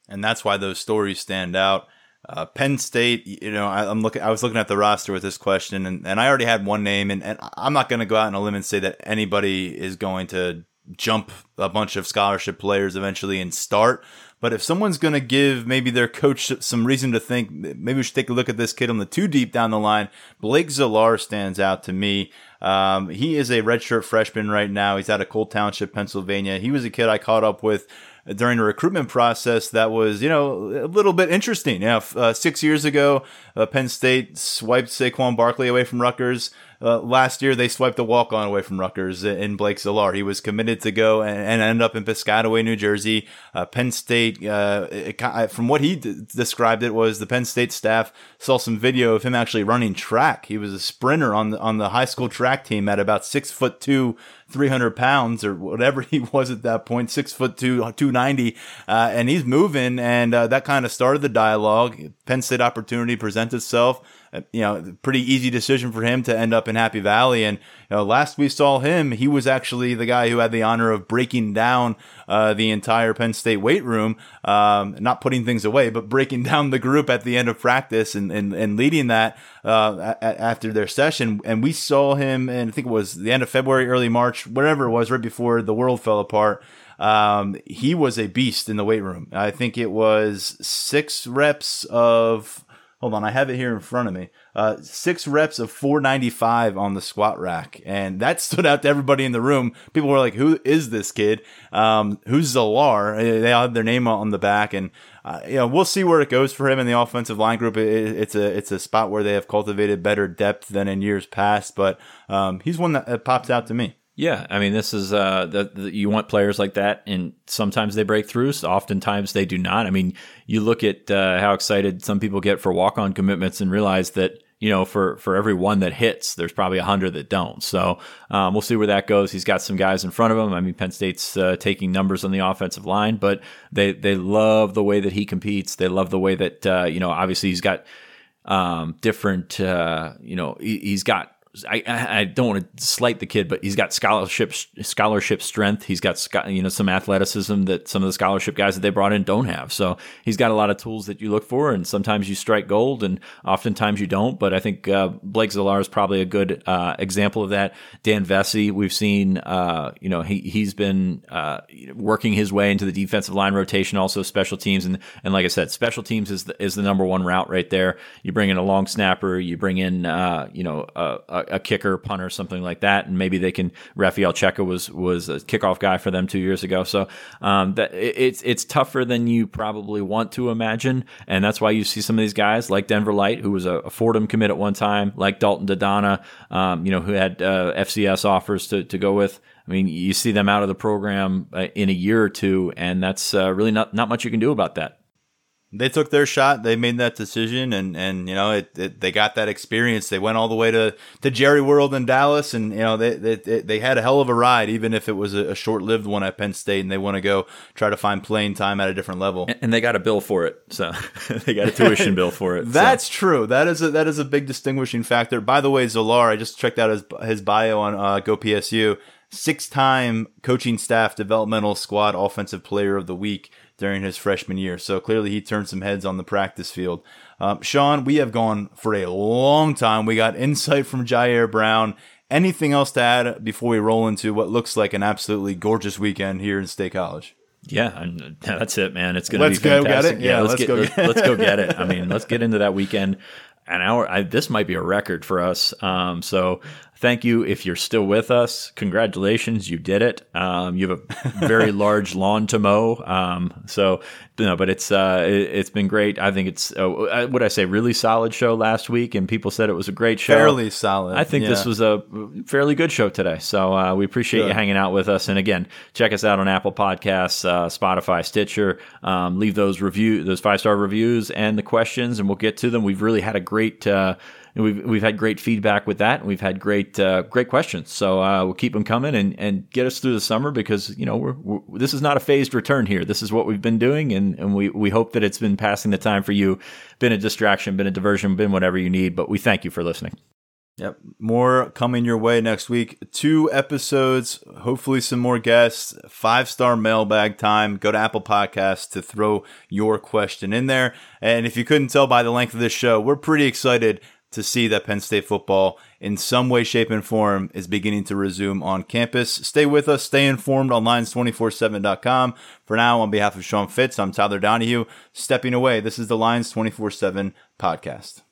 And 0.09 0.23
that's 0.23 0.45
why 0.45 0.57
those 0.57 0.78
stories 0.78 1.19
stand 1.19 1.57
out. 1.57 1.89
Uh, 2.29 2.47
Penn 2.47 2.79
State, 2.79 3.27
you 3.27 3.51
know, 3.51 3.67
I, 3.67 3.91
am 3.91 4.03
looking. 4.03 4.23
I 4.23 4.31
was 4.31 4.43
looking 4.43 4.59
at 4.59 4.69
the 4.69 4.77
roster 4.77 5.13
with 5.13 5.23
this 5.23 5.39
question, 5.39 5.87
and, 5.87 6.07
and 6.07 6.21
I 6.21 6.29
already 6.29 6.45
had 6.45 6.67
one 6.67 6.85
name, 6.85 7.11
and, 7.11 7.23
and 7.23 7.39
I'm 7.57 7.73
not 7.73 7.89
going 7.89 8.01
to 8.01 8.07
go 8.07 8.17
out 8.17 8.27
on 8.27 8.35
a 8.35 8.41
limb 8.41 8.55
and 8.55 8.65
say 8.65 8.79
that 8.81 9.01
anybody 9.05 9.77
is 9.79 9.97
going 9.97 10.27
to 10.29 10.65
jump 10.97 11.31
a 11.57 11.69
bunch 11.69 11.97
of 11.97 12.07
scholarship 12.07 12.59
players 12.59 12.97
eventually 12.97 13.41
and 13.41 13.55
start. 13.55 14.05
But 14.41 14.55
if 14.55 14.63
someone's 14.63 14.97
going 14.97 15.15
to 15.15 15.21
give 15.21 15.67
maybe 15.67 15.91
their 15.91 16.09
coach 16.09 16.51
some 16.61 16.87
reason 16.87 17.13
to 17.13 17.21
think, 17.21 17.51
maybe 17.51 17.95
we 17.95 18.03
should 18.03 18.15
take 18.15 18.31
a 18.31 18.33
look 18.33 18.49
at 18.49 18.57
this 18.57 18.73
kid 18.73 18.89
on 18.89 18.99
the 18.99 19.05
two 19.05 19.29
deep 19.29 19.53
down 19.53 19.71
the 19.71 19.79
line. 19.79 20.09
Blake 20.41 20.69
Zillar 20.69 21.21
stands 21.21 21.61
out 21.61 21.83
to 21.85 21.93
me. 21.93 22.33
Um, 22.63 23.11
he 23.11 23.37
is 23.37 23.51
a 23.51 23.63
redshirt 23.63 24.05
freshman 24.05 24.51
right 24.51 24.71
now. 24.71 24.97
He's 24.97 25.11
out 25.11 25.21
of 25.21 25.29
Cole 25.29 25.47
Township, 25.47 25.93
Pennsylvania. 25.93 26.59
He 26.59 26.71
was 26.71 26.85
a 26.85 26.91
kid 26.91 27.09
I 27.09 27.19
caught 27.19 27.45
up 27.45 27.63
with 27.63 27.87
during 28.27 28.59
the 28.59 28.65
recruitment 28.65 29.09
process 29.09 29.69
that 29.71 29.91
was, 29.91 30.23
you 30.23 30.29
know, 30.29 30.85
a 30.85 30.87
little 30.87 31.13
bit 31.13 31.31
interesting. 31.31 31.83
Yeah, 31.83 32.01
uh, 32.17 32.33
six 32.33 32.63
years 32.63 32.85
ago, 32.85 33.25
uh, 33.57 33.67
Penn 33.67 33.89
State 33.89 34.39
swiped 34.39 34.89
Saquon 34.89 35.37
Barkley 35.37 35.69
away 35.69 35.85
from 35.85 36.01
Rutgers. 36.01 36.51
Uh, 36.82 36.98
last 37.01 37.43
year, 37.43 37.55
they 37.55 37.69
swiped 37.69 37.98
a 37.98 38.05
walk 38.05 38.32
on 38.32 38.47
away 38.47 38.62
from 38.62 38.81
Rutgers 38.81 39.23
in 39.23 39.57
Blake 39.57 39.77
Zillar. 39.77 40.15
He 40.15 40.23
was 40.23 40.40
committed 40.40 40.81
to 40.81 40.90
go 40.90 41.23
and, 41.23 41.39
and 41.39 41.62
end 41.62 41.82
up 41.82 41.94
in 41.94 42.05
Piscataway, 42.05 42.65
New 42.65 42.77
Jersey. 42.77 43.28
Uh, 43.55 43.66
Penn 43.66 43.93
State, 43.93 44.44
uh, 44.44 44.89
it, 44.90 45.51
from 45.51 45.69
what 45.69 45.81
he 45.81 45.97
d- 45.97 46.23
described, 46.35 46.82
it 46.82 46.94
was 46.94 47.19
the 47.19 47.27
Penn 47.27 47.44
State 47.44 47.73
staff 47.73 48.12
saw 48.39 48.57
some 48.57 48.78
video 48.78 49.15
of 49.15 49.23
him 49.23 49.35
actually 49.35 49.62
running 49.62 49.93
track. 49.93 50.47
He 50.47 50.57
was 50.57 50.73
a 50.73 50.81
sprinter 50.81 51.35
on 51.35 51.51
the 51.51 51.61
on 51.61 51.78
the 51.78 51.90
high 51.90 52.07
school 52.07 52.28
track 52.28 52.65
team 52.65 52.89
at 52.89 52.98
about 52.98 53.27
six 53.27 53.51
foot 53.51 53.81
two, 53.81 54.16
300 54.51 54.97
pounds 54.97 55.44
or 55.44 55.55
whatever 55.55 56.01
he 56.11 56.20
was 56.20 56.51
at 56.51 56.62
that 56.62 56.86
point, 56.86 57.11
six 57.11 57.32
foot 57.32 57.57
two, 57.57 57.78
290. 57.78 58.57
Uh, 58.89 59.11
and 59.12 59.28
he's 59.28 59.44
moving. 59.44 59.98
And 59.98 60.35
uh, 60.35 60.47
that 60.48 60.65
kind 60.65 60.85
of 60.85 60.93
started 60.93 61.23
the 61.23 61.28
dialogue. 61.28 62.12
Penn 62.27 62.43
State 62.43 62.61
opportunity 62.61 63.16
presents 63.16 63.55
itself. 63.55 64.02
Uh, 64.32 64.43
you 64.52 64.61
know, 64.61 64.97
pretty 65.02 65.20
easy 65.20 65.51
decision 65.51 65.90
for 65.90 66.02
him 66.02 66.23
to 66.23 66.36
end 66.36 66.55
up 66.55 66.69
in 66.69 66.77
Happy 66.77 67.01
Valley. 67.01 67.44
And 67.44 67.59
you 67.59 67.97
know, 67.97 68.05
last 68.05 68.39
we 68.39 68.48
saw 68.48 68.78
him, 68.78 69.11
he 69.11 69.27
was 69.27 69.47
actually 69.47 69.94
the 69.94 70.07
guy 70.07 70.28
who 70.28 70.39
had 70.39 70.52
the 70.52 70.62
honor 70.62 70.93
of 70.93 71.09
breaking 71.09 71.52
down 71.52 71.97
uh, 72.28 72.55
the 72.55 72.70
entire 72.70 73.12
Penn 73.12 73.32
State 73.32 73.57
weight 73.57 73.82
room, 73.82 74.16
um, 74.44 74.97
not 75.01 75.20
putting 75.20 75.44
things 75.44 75.65
away, 75.65 75.90
but 75.90 76.09
breaking 76.09 76.43
down 76.44 76.70
the 76.70 76.78
group 76.78 77.11
at 77.11 77.24
the 77.24 77.36
end 77.36 77.48
of 77.48 77.59
practice 77.59 78.15
and, 78.15 78.31
and, 78.31 78.52
and 78.52 78.77
leading 78.77 79.09
that 79.09 79.36
uh, 79.65 80.15
a- 80.23 80.40
after 80.40 80.73
their 80.73 80.86
session. 80.86 81.40
And 81.44 81.61
we 81.61 81.73
saw 81.73 82.15
him, 82.15 82.48
and 82.48 82.70
I 82.70 82.73
think 82.73 82.86
it 82.86 82.90
was 82.90 83.15
the 83.15 83.32
end 83.32 83.43
of 83.43 83.48
February, 83.48 83.89
early 83.89 84.09
March, 84.09 84.47
whatever 84.47 84.85
it 84.85 84.90
was, 84.90 85.11
right 85.11 85.20
before 85.20 85.61
the 85.61 85.74
world 85.74 86.01
fell 86.01 86.20
apart. 86.20 86.62
Um, 87.01 87.57
he 87.65 87.94
was 87.94 88.19
a 88.19 88.28
beast 88.28 88.69
in 88.69 88.77
the 88.77 88.85
weight 88.85 89.02
room. 89.02 89.28
I 89.32 89.51
think 89.51 89.77
it 89.77 89.90
was 89.90 90.57
six 90.61 91.27
reps 91.27 91.85
of 91.85 92.65
hold 93.01 93.15
on, 93.15 93.25
I 93.25 93.31
have 93.31 93.49
it 93.49 93.57
here 93.57 93.73
in 93.73 93.81
front 93.81 94.09
of 94.09 94.15
me. 94.15 94.29
Uh, 94.55 94.77
six 94.83 95.27
reps 95.27 95.59
of 95.59 95.71
495 95.71 96.77
on 96.77 96.93
the 96.93 97.01
squat 97.01 97.41
rack. 97.41 97.81
And 97.87 98.21
that 98.21 98.41
stood 98.41 98.67
out 98.67 98.83
to 98.83 98.89
everybody 98.89 99.25
in 99.25 99.33
the 99.33 99.41
room. 99.41 99.73
People 99.93 100.11
were 100.11 100.19
like, 100.19 100.35
who 100.35 100.61
is 100.65 100.91
this 100.91 101.11
kid? 101.11 101.43
Um, 101.73 102.21
who's 102.27 102.55
Zillar? 102.55 103.17
They 103.19 103.53
all 103.53 103.63
had 103.63 103.75
their 103.75 103.83
name 103.83 104.07
on 104.07 104.31
the 104.31 104.39
back. 104.39 104.75
And, 104.75 104.91
uh, 105.25 105.41
you 105.47 105.55
know, 105.55 105.67
we'll 105.67 105.87
see 105.87 106.05
where 106.05 106.21
it 106.21 106.29
goes 106.29 106.53
for 106.53 106.69
him 106.69 106.79
in 106.79 106.87
the 106.87 106.99
offensive 106.99 107.39
line 107.39 107.59
group. 107.59 107.79
It, 107.79 108.17
it's 108.17 108.35
a, 108.35 108.57
it's 108.57 108.71
a 108.71 108.79
spot 108.79 109.11
where 109.11 109.23
they 109.23 109.33
have 109.33 109.49
cultivated 109.49 110.03
better 110.03 110.29
depth 110.29 110.69
than 110.69 110.87
in 110.87 111.01
years 111.01 111.27
past, 111.27 111.75
but, 111.75 111.99
um, 112.29 112.61
he's 112.61 112.79
one 112.79 112.93
that 112.93 113.25
pops 113.25 113.49
out 113.49 113.67
to 113.69 113.75
me. 113.75 113.97
Yeah, 114.21 114.47
I 114.51 114.59
mean, 114.59 114.75
this 114.75 114.93
is 114.93 115.15
uh, 115.15 115.67
you 115.75 116.11
want 116.11 116.29
players 116.29 116.59
like 116.59 116.75
that, 116.75 117.03
and 117.07 117.33
sometimes 117.47 117.95
they 117.95 118.03
break 118.03 118.29
through. 118.29 118.53
So 118.53 118.69
oftentimes 118.69 119.33
they 119.33 119.47
do 119.47 119.57
not. 119.57 119.87
I 119.87 119.91
mean, 119.91 120.13
you 120.45 120.61
look 120.61 120.85
at 120.85 121.11
uh, 121.11 121.41
how 121.41 121.55
excited 121.55 122.05
some 122.05 122.21
people 122.21 122.43
get 122.43 122.61
for 122.61 122.71
walk 122.71 122.99
on 122.99 123.15
commitments 123.15 123.63
and 123.63 123.71
realize 123.71 124.11
that 124.11 124.43
you 124.59 124.69
know 124.69 124.85
for 124.85 125.17
for 125.17 125.37
every 125.37 125.55
one 125.55 125.81
that 125.81 125.95
hits, 125.95 126.35
there's 126.35 126.53
probably 126.53 126.77
a 126.77 126.85
hundred 126.85 127.15
that 127.15 127.31
don't. 127.31 127.63
So 127.63 127.99
um, 128.31 128.53
we'll 128.53 128.61
see 128.61 128.77
where 128.77 128.89
that 128.89 129.07
goes. 129.07 129.33
He's 129.33 129.45
got 129.45 129.63
some 129.63 129.77
guys 129.77 130.05
in 130.05 130.11
front 130.11 130.35
of 130.35 130.39
him. 130.39 130.53
I 130.53 130.61
mean, 130.61 130.75
Penn 130.75 130.91
State's 130.91 131.39
uh, 131.39 131.57
taking 131.57 131.91
numbers 131.91 132.23
on 132.23 132.31
the 132.31 132.41
offensive 132.41 132.85
line, 132.85 133.17
but 133.17 133.41
they 133.73 133.93
they 133.93 134.17
love 134.17 134.75
the 134.75 134.85
way 134.85 135.01
that 135.01 135.15
he 135.15 135.25
competes. 135.25 135.77
They 135.77 135.89
love 135.89 136.11
the 136.11 136.21
way 136.21 136.35
that 136.35 136.67
uh, 136.67 136.85
you 136.85 137.01
know. 137.01 137.09
Obviously, 137.09 137.49
he's 137.49 137.63
got 137.63 137.87
um, 138.45 138.97
different. 139.01 139.59
Uh, 139.59 140.13
you 140.21 140.37
know, 140.37 140.59
he, 140.61 140.91
has 140.91 141.05
got 141.05 141.40
I, 141.69 141.83
I 141.87 142.25
don't 142.25 142.47
want 142.47 142.77
to 142.77 142.85
slight 142.85 143.19
the 143.19 143.27
kid, 143.27 143.49
but 143.49 143.63
he's 143.65 143.75
got 143.75 143.93
scholarship 143.93 144.53
scholarship 144.83 145.43
strength. 145.43 145.83
He's 145.83 145.99
got 145.99 146.25
you 146.49 146.63
know 146.63 146.69
some 146.69 146.89
athleticism 146.89 147.65
that 147.65 147.89
some 147.89 148.03
of 148.05 148.07
the 148.07 148.13
scholarship 148.13 148.55
guys 148.55 148.77
that 148.77 148.83
they 148.83 148.91
brought 148.91 149.13
in 149.13 149.25
don't 149.25 149.47
have. 149.47 149.73
So 149.73 149.97
he's 150.25 150.37
got 150.37 150.53
a 150.53 150.55
lot 150.55 150.71
of 150.71 150.77
tools 150.77 151.07
that 151.07 151.21
you 151.21 151.31
look 151.31 151.45
for, 151.45 151.73
and 151.73 151.85
sometimes 151.85 152.29
you 152.29 152.37
strike 152.37 152.69
gold, 152.69 153.03
and 153.03 153.19
oftentimes 153.45 154.01
you 154.01 154.07
don't. 154.07 154.39
But 154.39 154.55
I 154.55 154.61
think 154.61 154.87
uh, 154.87 155.09
Blake 155.25 155.51
Zillar 155.51 155.81
is 155.81 155.89
probably 155.89 156.21
a 156.21 156.25
good 156.25 156.63
uh, 156.67 156.95
example 157.01 157.43
of 157.43 157.51
that. 157.51 157.75
Dan 158.05 158.25
Vesey, 158.25 158.71
we've 158.71 158.93
seen, 158.93 159.39
uh, 159.39 159.93
you 160.01 160.09
know, 160.09 160.23
he 160.23 160.39
he's 160.39 160.73
been 160.73 161.25
uh, 161.29 161.63
working 161.95 162.33
his 162.33 162.53
way 162.53 162.71
into 162.71 162.85
the 162.85 162.93
defensive 162.93 163.35
line 163.35 163.55
rotation, 163.55 163.99
also 163.99 164.23
special 164.23 164.57
teams, 164.57 164.85
and 164.85 165.01
and 165.25 165.35
like 165.35 165.45
I 165.45 165.49
said, 165.49 165.73
special 165.73 166.05
teams 166.05 166.31
is 166.31 166.45
the, 166.45 166.63
is 166.63 166.77
the 166.77 166.83
number 166.83 167.05
one 167.05 167.25
route 167.25 167.51
right 167.51 167.69
there. 167.71 167.99
You 168.23 168.31
bring 168.31 168.51
in 168.51 168.57
a 168.57 168.63
long 168.63 168.87
snapper, 168.87 169.37
you 169.37 169.57
bring 169.57 169.79
in, 169.79 170.07
uh, 170.07 170.49
you 170.53 170.63
know, 170.63 170.87
a 170.95 171.19
a, 171.29 171.40
kicker, 171.59 171.97
punter, 171.99 172.31
something 172.31 172.62
like 172.62 172.81
that, 172.81 173.07
and 173.07 173.19
maybe 173.19 173.39
they 173.39 173.53
can. 173.53 173.73
Rafael 173.95 174.33
Checa 174.33 174.65
was 174.65 174.91
was 174.91 175.29
a 175.29 175.37
kickoff 175.37 175.79
guy 175.79 175.99
for 175.99 176.11
them 176.11 176.27
two 176.27 176.39
years 176.39 176.62
ago, 176.62 176.85
so 176.85 177.09
um, 177.41 177.75
that 177.75 177.93
it's 177.95 178.43
it's 178.43 178.65
tougher 178.65 179.05
than 179.05 179.27
you 179.27 179.47
probably 179.47 180.03
want 180.03 180.33
to 180.33 180.51
imagine, 180.51 181.05
and 181.27 181.45
that's 181.45 181.61
why 181.61 181.71
you 181.71 181.85
see 181.85 182.01
some 182.01 182.19
of 182.19 182.23
these 182.23 182.35
guys 182.35 182.71
like 182.71 182.87
Denver 182.87 183.12
Light, 183.12 183.41
who 183.41 183.51
was 183.51 183.67
a, 183.67 183.77
a 183.77 183.91
Fordham 183.91 184.27
commit 184.27 184.51
at 184.51 184.59
one 184.59 184.75
time, 184.75 185.12
like 185.17 185.39
Dalton 185.41 185.67
Dadana, 185.67 186.23
um, 186.51 186.85
you 186.85 186.93
know, 186.93 187.01
who 187.01 187.12
had 187.12 187.43
uh, 187.43 187.73
FCS 187.77 188.25
offers 188.25 188.69
to 188.69 188.85
to 188.85 188.99
go 188.99 189.12
with. 189.12 189.41
I 189.67 189.73
mean, 189.73 189.87
you 189.87 190.12
see 190.15 190.33
them 190.33 190.49
out 190.49 190.62
of 190.62 190.69
the 190.69 190.75
program 190.75 191.47
uh, 191.53 191.69
in 191.75 191.89
a 191.89 191.93
year 191.93 192.23
or 192.23 192.29
two, 192.29 192.73
and 192.77 193.03
that's 193.03 193.35
uh, 193.35 193.53
really 193.53 193.71
not 193.71 193.95
not 193.95 194.09
much 194.09 194.25
you 194.25 194.31
can 194.31 194.41
do 194.41 194.51
about 194.51 194.77
that. 194.77 195.00
They 195.73 195.89
took 195.89 196.11
their 196.11 196.27
shot. 196.27 196.65
They 196.65 196.75
made 196.75 196.99
that 196.99 197.15
decision, 197.15 197.73
and 197.73 197.97
and 197.97 198.29
you 198.29 198.35
know 198.35 198.51
it, 198.51 198.77
it, 198.77 199.01
they 199.01 199.13
got 199.13 199.37
that 199.37 199.49
experience. 199.49 200.09
They 200.09 200.19
went 200.19 200.37
all 200.37 200.49
the 200.49 200.57
way 200.57 200.73
to 200.73 200.97
to 201.21 201.31
Jerry 201.31 201.61
World 201.61 201.95
in 201.95 202.07
Dallas, 202.07 202.55
and 202.55 202.73
you 202.73 202.79
know 202.79 202.97
they 202.97 203.15
they, 203.15 203.61
they 203.61 203.79
had 203.79 203.97
a 203.97 204.03
hell 204.03 204.21
of 204.21 204.29
a 204.29 204.35
ride, 204.35 204.69
even 204.69 204.93
if 204.93 205.09
it 205.09 205.13
was 205.13 205.33
a, 205.33 205.55
short 205.55 205.83
lived 205.83 206.07
one 206.07 206.25
at 206.25 206.37
Penn 206.37 206.55
State. 206.55 206.81
And 206.81 206.91
they 206.91 206.99
want 206.99 207.17
to 207.17 207.21
go 207.21 207.47
try 207.75 207.89
to 207.89 207.97
find 207.97 208.23
playing 208.23 208.55
time 208.55 208.81
at 208.81 208.89
a 208.89 208.95
different 208.95 209.21
level. 209.21 209.49
And 209.63 209.73
they 209.73 209.81
got 209.81 209.95
a 209.95 210.01
bill 210.01 210.21
for 210.21 210.45
it, 210.45 210.61
so 210.71 210.93
they 211.45 211.55
got 211.55 211.69
a 211.69 211.73
tuition 211.73 212.17
bill 212.17 212.33
for 212.33 212.57
it. 212.57 212.65
That's 212.67 213.05
so. 213.05 213.13
true. 213.13 213.47
That 213.47 213.69
is 213.69 213.81
a 213.81 213.91
that 213.93 214.09
is 214.09 214.19
a 214.19 214.25
big 214.25 214.47
distinguishing 214.47 215.05
factor. 215.05 215.41
By 215.41 215.61
the 215.61 215.71
way, 215.71 215.87
Zolar, 215.87 216.31
I 216.31 216.37
just 216.37 216.59
checked 216.59 216.81
out 216.81 216.91
his 216.91 217.05
his 217.23 217.43
bio 217.43 217.79
on 217.79 217.95
uh, 217.95 218.21
GoPSU. 218.21 218.99
Six 219.33 219.69
time 219.69 220.27
coaching 220.43 220.77
staff 220.77 221.15
developmental 221.15 221.77
squad 221.77 222.17
offensive 222.17 222.65
player 222.65 222.97
of 222.97 223.07
the 223.07 223.15
week 223.15 223.53
during 223.81 224.02
his 224.02 224.16
freshman 224.16 224.59
year. 224.59 224.78
So 224.78 225.01
clearly 225.01 225.31
he 225.31 225.40
turned 225.40 225.69
some 225.69 225.81
heads 225.81 226.05
on 226.05 226.19
the 226.19 226.23
practice 226.23 226.70
field. 226.70 227.02
Um, 227.40 227.62
Sean, 227.62 228.05
we 228.05 228.16
have 228.16 228.31
gone 228.31 228.69
for 228.77 228.94
a 228.94 229.07
long 229.07 229.74
time. 229.74 230.07
We 230.07 230.15
got 230.15 230.36
insight 230.36 230.86
from 230.86 231.05
Ji'Ayir 231.05 231.51
Brown. 231.51 231.97
Anything 232.31 232.73
else 232.73 232.93
to 232.93 233.01
add 233.01 233.43
before 233.43 233.70
we 233.70 233.78
roll 233.78 234.07
into 234.07 234.32
what 234.32 234.48
looks 234.48 234.77
like 234.77 234.93
an 234.93 235.02
absolutely 235.02 235.57
gorgeous 235.57 235.98
weekend 235.98 236.40
here 236.43 236.61
in 236.61 236.69
State 236.69 236.93
College? 236.93 237.35
Yeah, 237.62 238.07
that's 238.40 238.78
it, 238.78 238.94
man. 238.94 239.16
It's 239.16 239.28
going 239.28 239.43
to 239.43 239.48
be 239.48 239.62
fantastic. 239.62 240.19
Go 240.19 240.24
yeah, 240.24 240.40
let's, 240.40 240.51
let's 240.51 240.61
get, 240.61 240.66
go 240.69 240.74
let's, 240.77 240.97
let's 240.97 241.23
go 241.23 241.36
get 241.36 241.59
it. 241.59 241.78
I 241.78 241.85
mean, 241.85 242.09
let's 242.09 242.24
get 242.24 242.43
into 242.43 242.59
that 242.59 242.73
weekend 242.74 243.19
an 243.66 243.81
hour. 243.81 244.11
I, 244.11 244.23
this 244.23 244.51
might 244.51 244.66
be 244.66 244.74
a 244.74 244.82
record 244.82 245.24
for 245.24 245.40
us. 245.40 245.74
Um, 245.82 246.23
so 246.23 246.61
thank 247.01 247.25
you 247.25 247.43
if 247.43 247.65
you're 247.65 247.77
still 247.77 248.05
with 248.05 248.31
us. 248.31 248.71
Congratulations, 248.77 249.71
you 249.71 249.79
did 249.79 250.03
it. 250.03 250.23
Um, 250.35 250.77
you 250.77 250.91
have 250.91 251.01
a 251.25 251.47
very 251.47 251.73
large 251.87 252.15
lawn 252.15 252.47
to 252.49 252.59
mow. 252.59 253.03
Um, 253.07 253.65
so 253.67 254.03
no, 254.39 254.55
but 254.57 254.69
it's 254.69 254.93
uh, 254.93 255.25
it, 255.27 255.55
has 255.55 255.71
been 255.71 255.89
great. 255.89 256.19
I 256.19 256.31
think 256.31 256.49
it's 256.49 256.73
uh, 256.77 257.27
what 257.31 257.43
I 257.43 257.49
say, 257.49 257.65
really 257.65 257.93
solid 257.95 258.35
show 258.35 258.55
last 258.55 258.91
week, 258.91 259.15
and 259.15 259.29
people 259.29 259.51
said 259.51 259.71
it 259.71 259.75
was 259.75 259.89
a 259.89 259.93
great 259.93 260.21
show. 260.21 260.35
Fairly 260.35 260.71
solid. 260.71 261.17
I 261.17 261.25
think 261.25 261.45
yeah. 261.45 261.51
this 261.51 261.65
was 261.65 261.81
a 261.81 262.03
fairly 262.47 262.75
good 262.75 262.93
show 262.93 263.09
today. 263.09 263.39
So 263.39 263.75
uh, 263.75 263.95
we 263.95 264.05
appreciate 264.05 264.47
you 264.47 264.53
hanging 264.53 264.77
out 264.77 264.93
with 264.93 265.09
us. 265.09 265.29
And 265.29 265.39
again, 265.39 265.69
check 265.95 266.13
us 266.13 266.23
out 266.23 266.39
on 266.39 266.49
Apple 266.49 266.73
Podcasts, 266.73 267.45
uh, 267.45 267.67
Spotify, 267.67 268.25
Stitcher. 268.25 268.79
Um, 269.03 269.39
leave 269.39 269.55
those 269.55 269.81
review, 269.81 270.23
those 270.25 270.41
five 270.41 270.61
star 270.61 270.77
reviews, 270.77 271.31
and 271.31 271.57
the 271.57 271.63
questions, 271.63 272.19
and 272.19 272.29
we'll 272.29 272.37
get 272.37 272.59
to 272.59 272.71
them. 272.71 272.83
We've 272.83 273.03
really 273.03 273.21
had 273.23 273.37
a 273.37 273.41
great 273.41 273.87
uh, 273.87 274.17
we've 274.55 274.85
we've 274.85 275.03
had 275.03 275.17
great 275.17 275.41
feedback 275.41 275.87
with 275.87 275.99
that, 275.99 276.21
and 276.21 276.29
we've 276.29 276.41
had 276.41 276.59
great 276.59 276.99
uh, 276.99 277.23
great 277.23 277.49
questions. 277.49 277.91
So 277.91 278.23
uh, 278.23 278.45
we'll 278.45 278.55
keep 278.55 278.73
them 278.73 278.85
coming 278.85 279.15
and, 279.15 279.39
and 279.39 279.71
get 279.71 279.87
us 279.87 279.99
through 279.99 280.15
the 280.15 280.21
summer 280.21 280.51
because 280.51 280.97
you 280.99 281.07
know 281.07 281.17
we're, 281.17 281.33
we're, 281.35 281.79
this 281.79 281.95
is 281.95 282.03
not 282.03 282.17
a 282.17 282.21
phased 282.21 282.55
return 282.55 282.87
here. 282.87 283.05
This 283.05 283.23
is 283.23 283.33
what 283.33 283.47
we've 283.47 283.63
been 283.63 283.79
doing, 283.79 284.13
and, 284.13 284.39
and 284.39 284.55
we 284.55 284.71
we 284.71 284.91
hope 284.91 285.13
that 285.13 285.23
it's 285.23 285.39
been 285.39 285.57
passing 285.57 285.91
the 285.91 285.99
time 285.99 286.23
for 286.23 286.33
you, 286.33 286.59
been 286.99 287.13
a 287.13 287.19
distraction, 287.19 287.77
been 287.77 287.87
a 287.87 287.93
diversion, 287.93 288.37
been 288.37 288.53
whatever 288.53 288.79
you 288.79 288.91
need. 288.91 289.15
But 289.15 289.29
we 289.29 289.39
thank 289.39 289.65
you 289.65 289.71
for 289.71 289.85
listening. 289.85 290.17
Yep. 290.81 290.99
More 291.19 291.71
coming 291.71 292.07
your 292.07 292.17
way 292.17 292.41
next 292.41 292.71
week. 292.71 292.99
Two 293.13 293.53
episodes, 293.53 294.43
hopefully 294.61 295.03
some 295.03 295.19
more 295.19 295.39
guests, 295.39 295.95
five 296.09 296.49
star 296.49 296.75
mailbag 296.75 297.37
time. 297.37 297.77
Go 297.77 297.93
to 297.93 297.99
Apple 297.99 298.23
Podcasts 298.23 298.89
to 298.93 299.03
throw 299.03 299.45
your 299.69 299.99
question 299.99 300.55
in 300.55 300.67
there. 300.67 300.95
And 301.21 301.47
if 301.47 301.55
you 301.55 301.67
couldn't 301.67 301.89
tell 301.89 302.07
by 302.07 302.23
the 302.23 302.31
length 302.31 302.55
of 302.55 302.61
this 302.61 302.73
show, 302.73 302.99
we're 302.99 303.17
pretty 303.17 303.45
excited 303.45 304.01
to 304.31 304.43
see 304.43 304.69
that 304.69 304.85
Penn 304.85 305.01
State 305.01 305.27
football, 305.27 305.78
in 306.01 306.16
some 306.16 306.48
way, 306.48 306.65
shape, 306.65 306.90
and 306.90 307.05
form, 307.05 307.51
is 307.52 307.66
beginning 307.66 308.05
to 308.05 308.16
resume 308.16 308.62
on 308.62 308.85
campus. 308.85 309.32
Stay 309.32 309.66
with 309.66 309.89
us, 309.89 310.05
stay 310.05 310.27
informed 310.27 310.73
on 310.73 310.85
Lions247.com. 310.85 312.35
For 312.65 312.77
now, 312.77 313.01
on 313.01 313.11
behalf 313.11 313.36
of 313.36 313.44
Sean 313.44 313.69
Fitz, 313.69 313.98
I'm 313.98 314.12
Tyler 314.12 314.39
Donohue, 314.39 314.85
stepping 315.12 315.55
away. 315.55 315.81
This 315.81 315.98
is 315.98 316.09
the 316.09 316.16
Lions 316.16 316.51
24 316.51 316.90
7 316.90 317.35
podcast. 317.59 318.23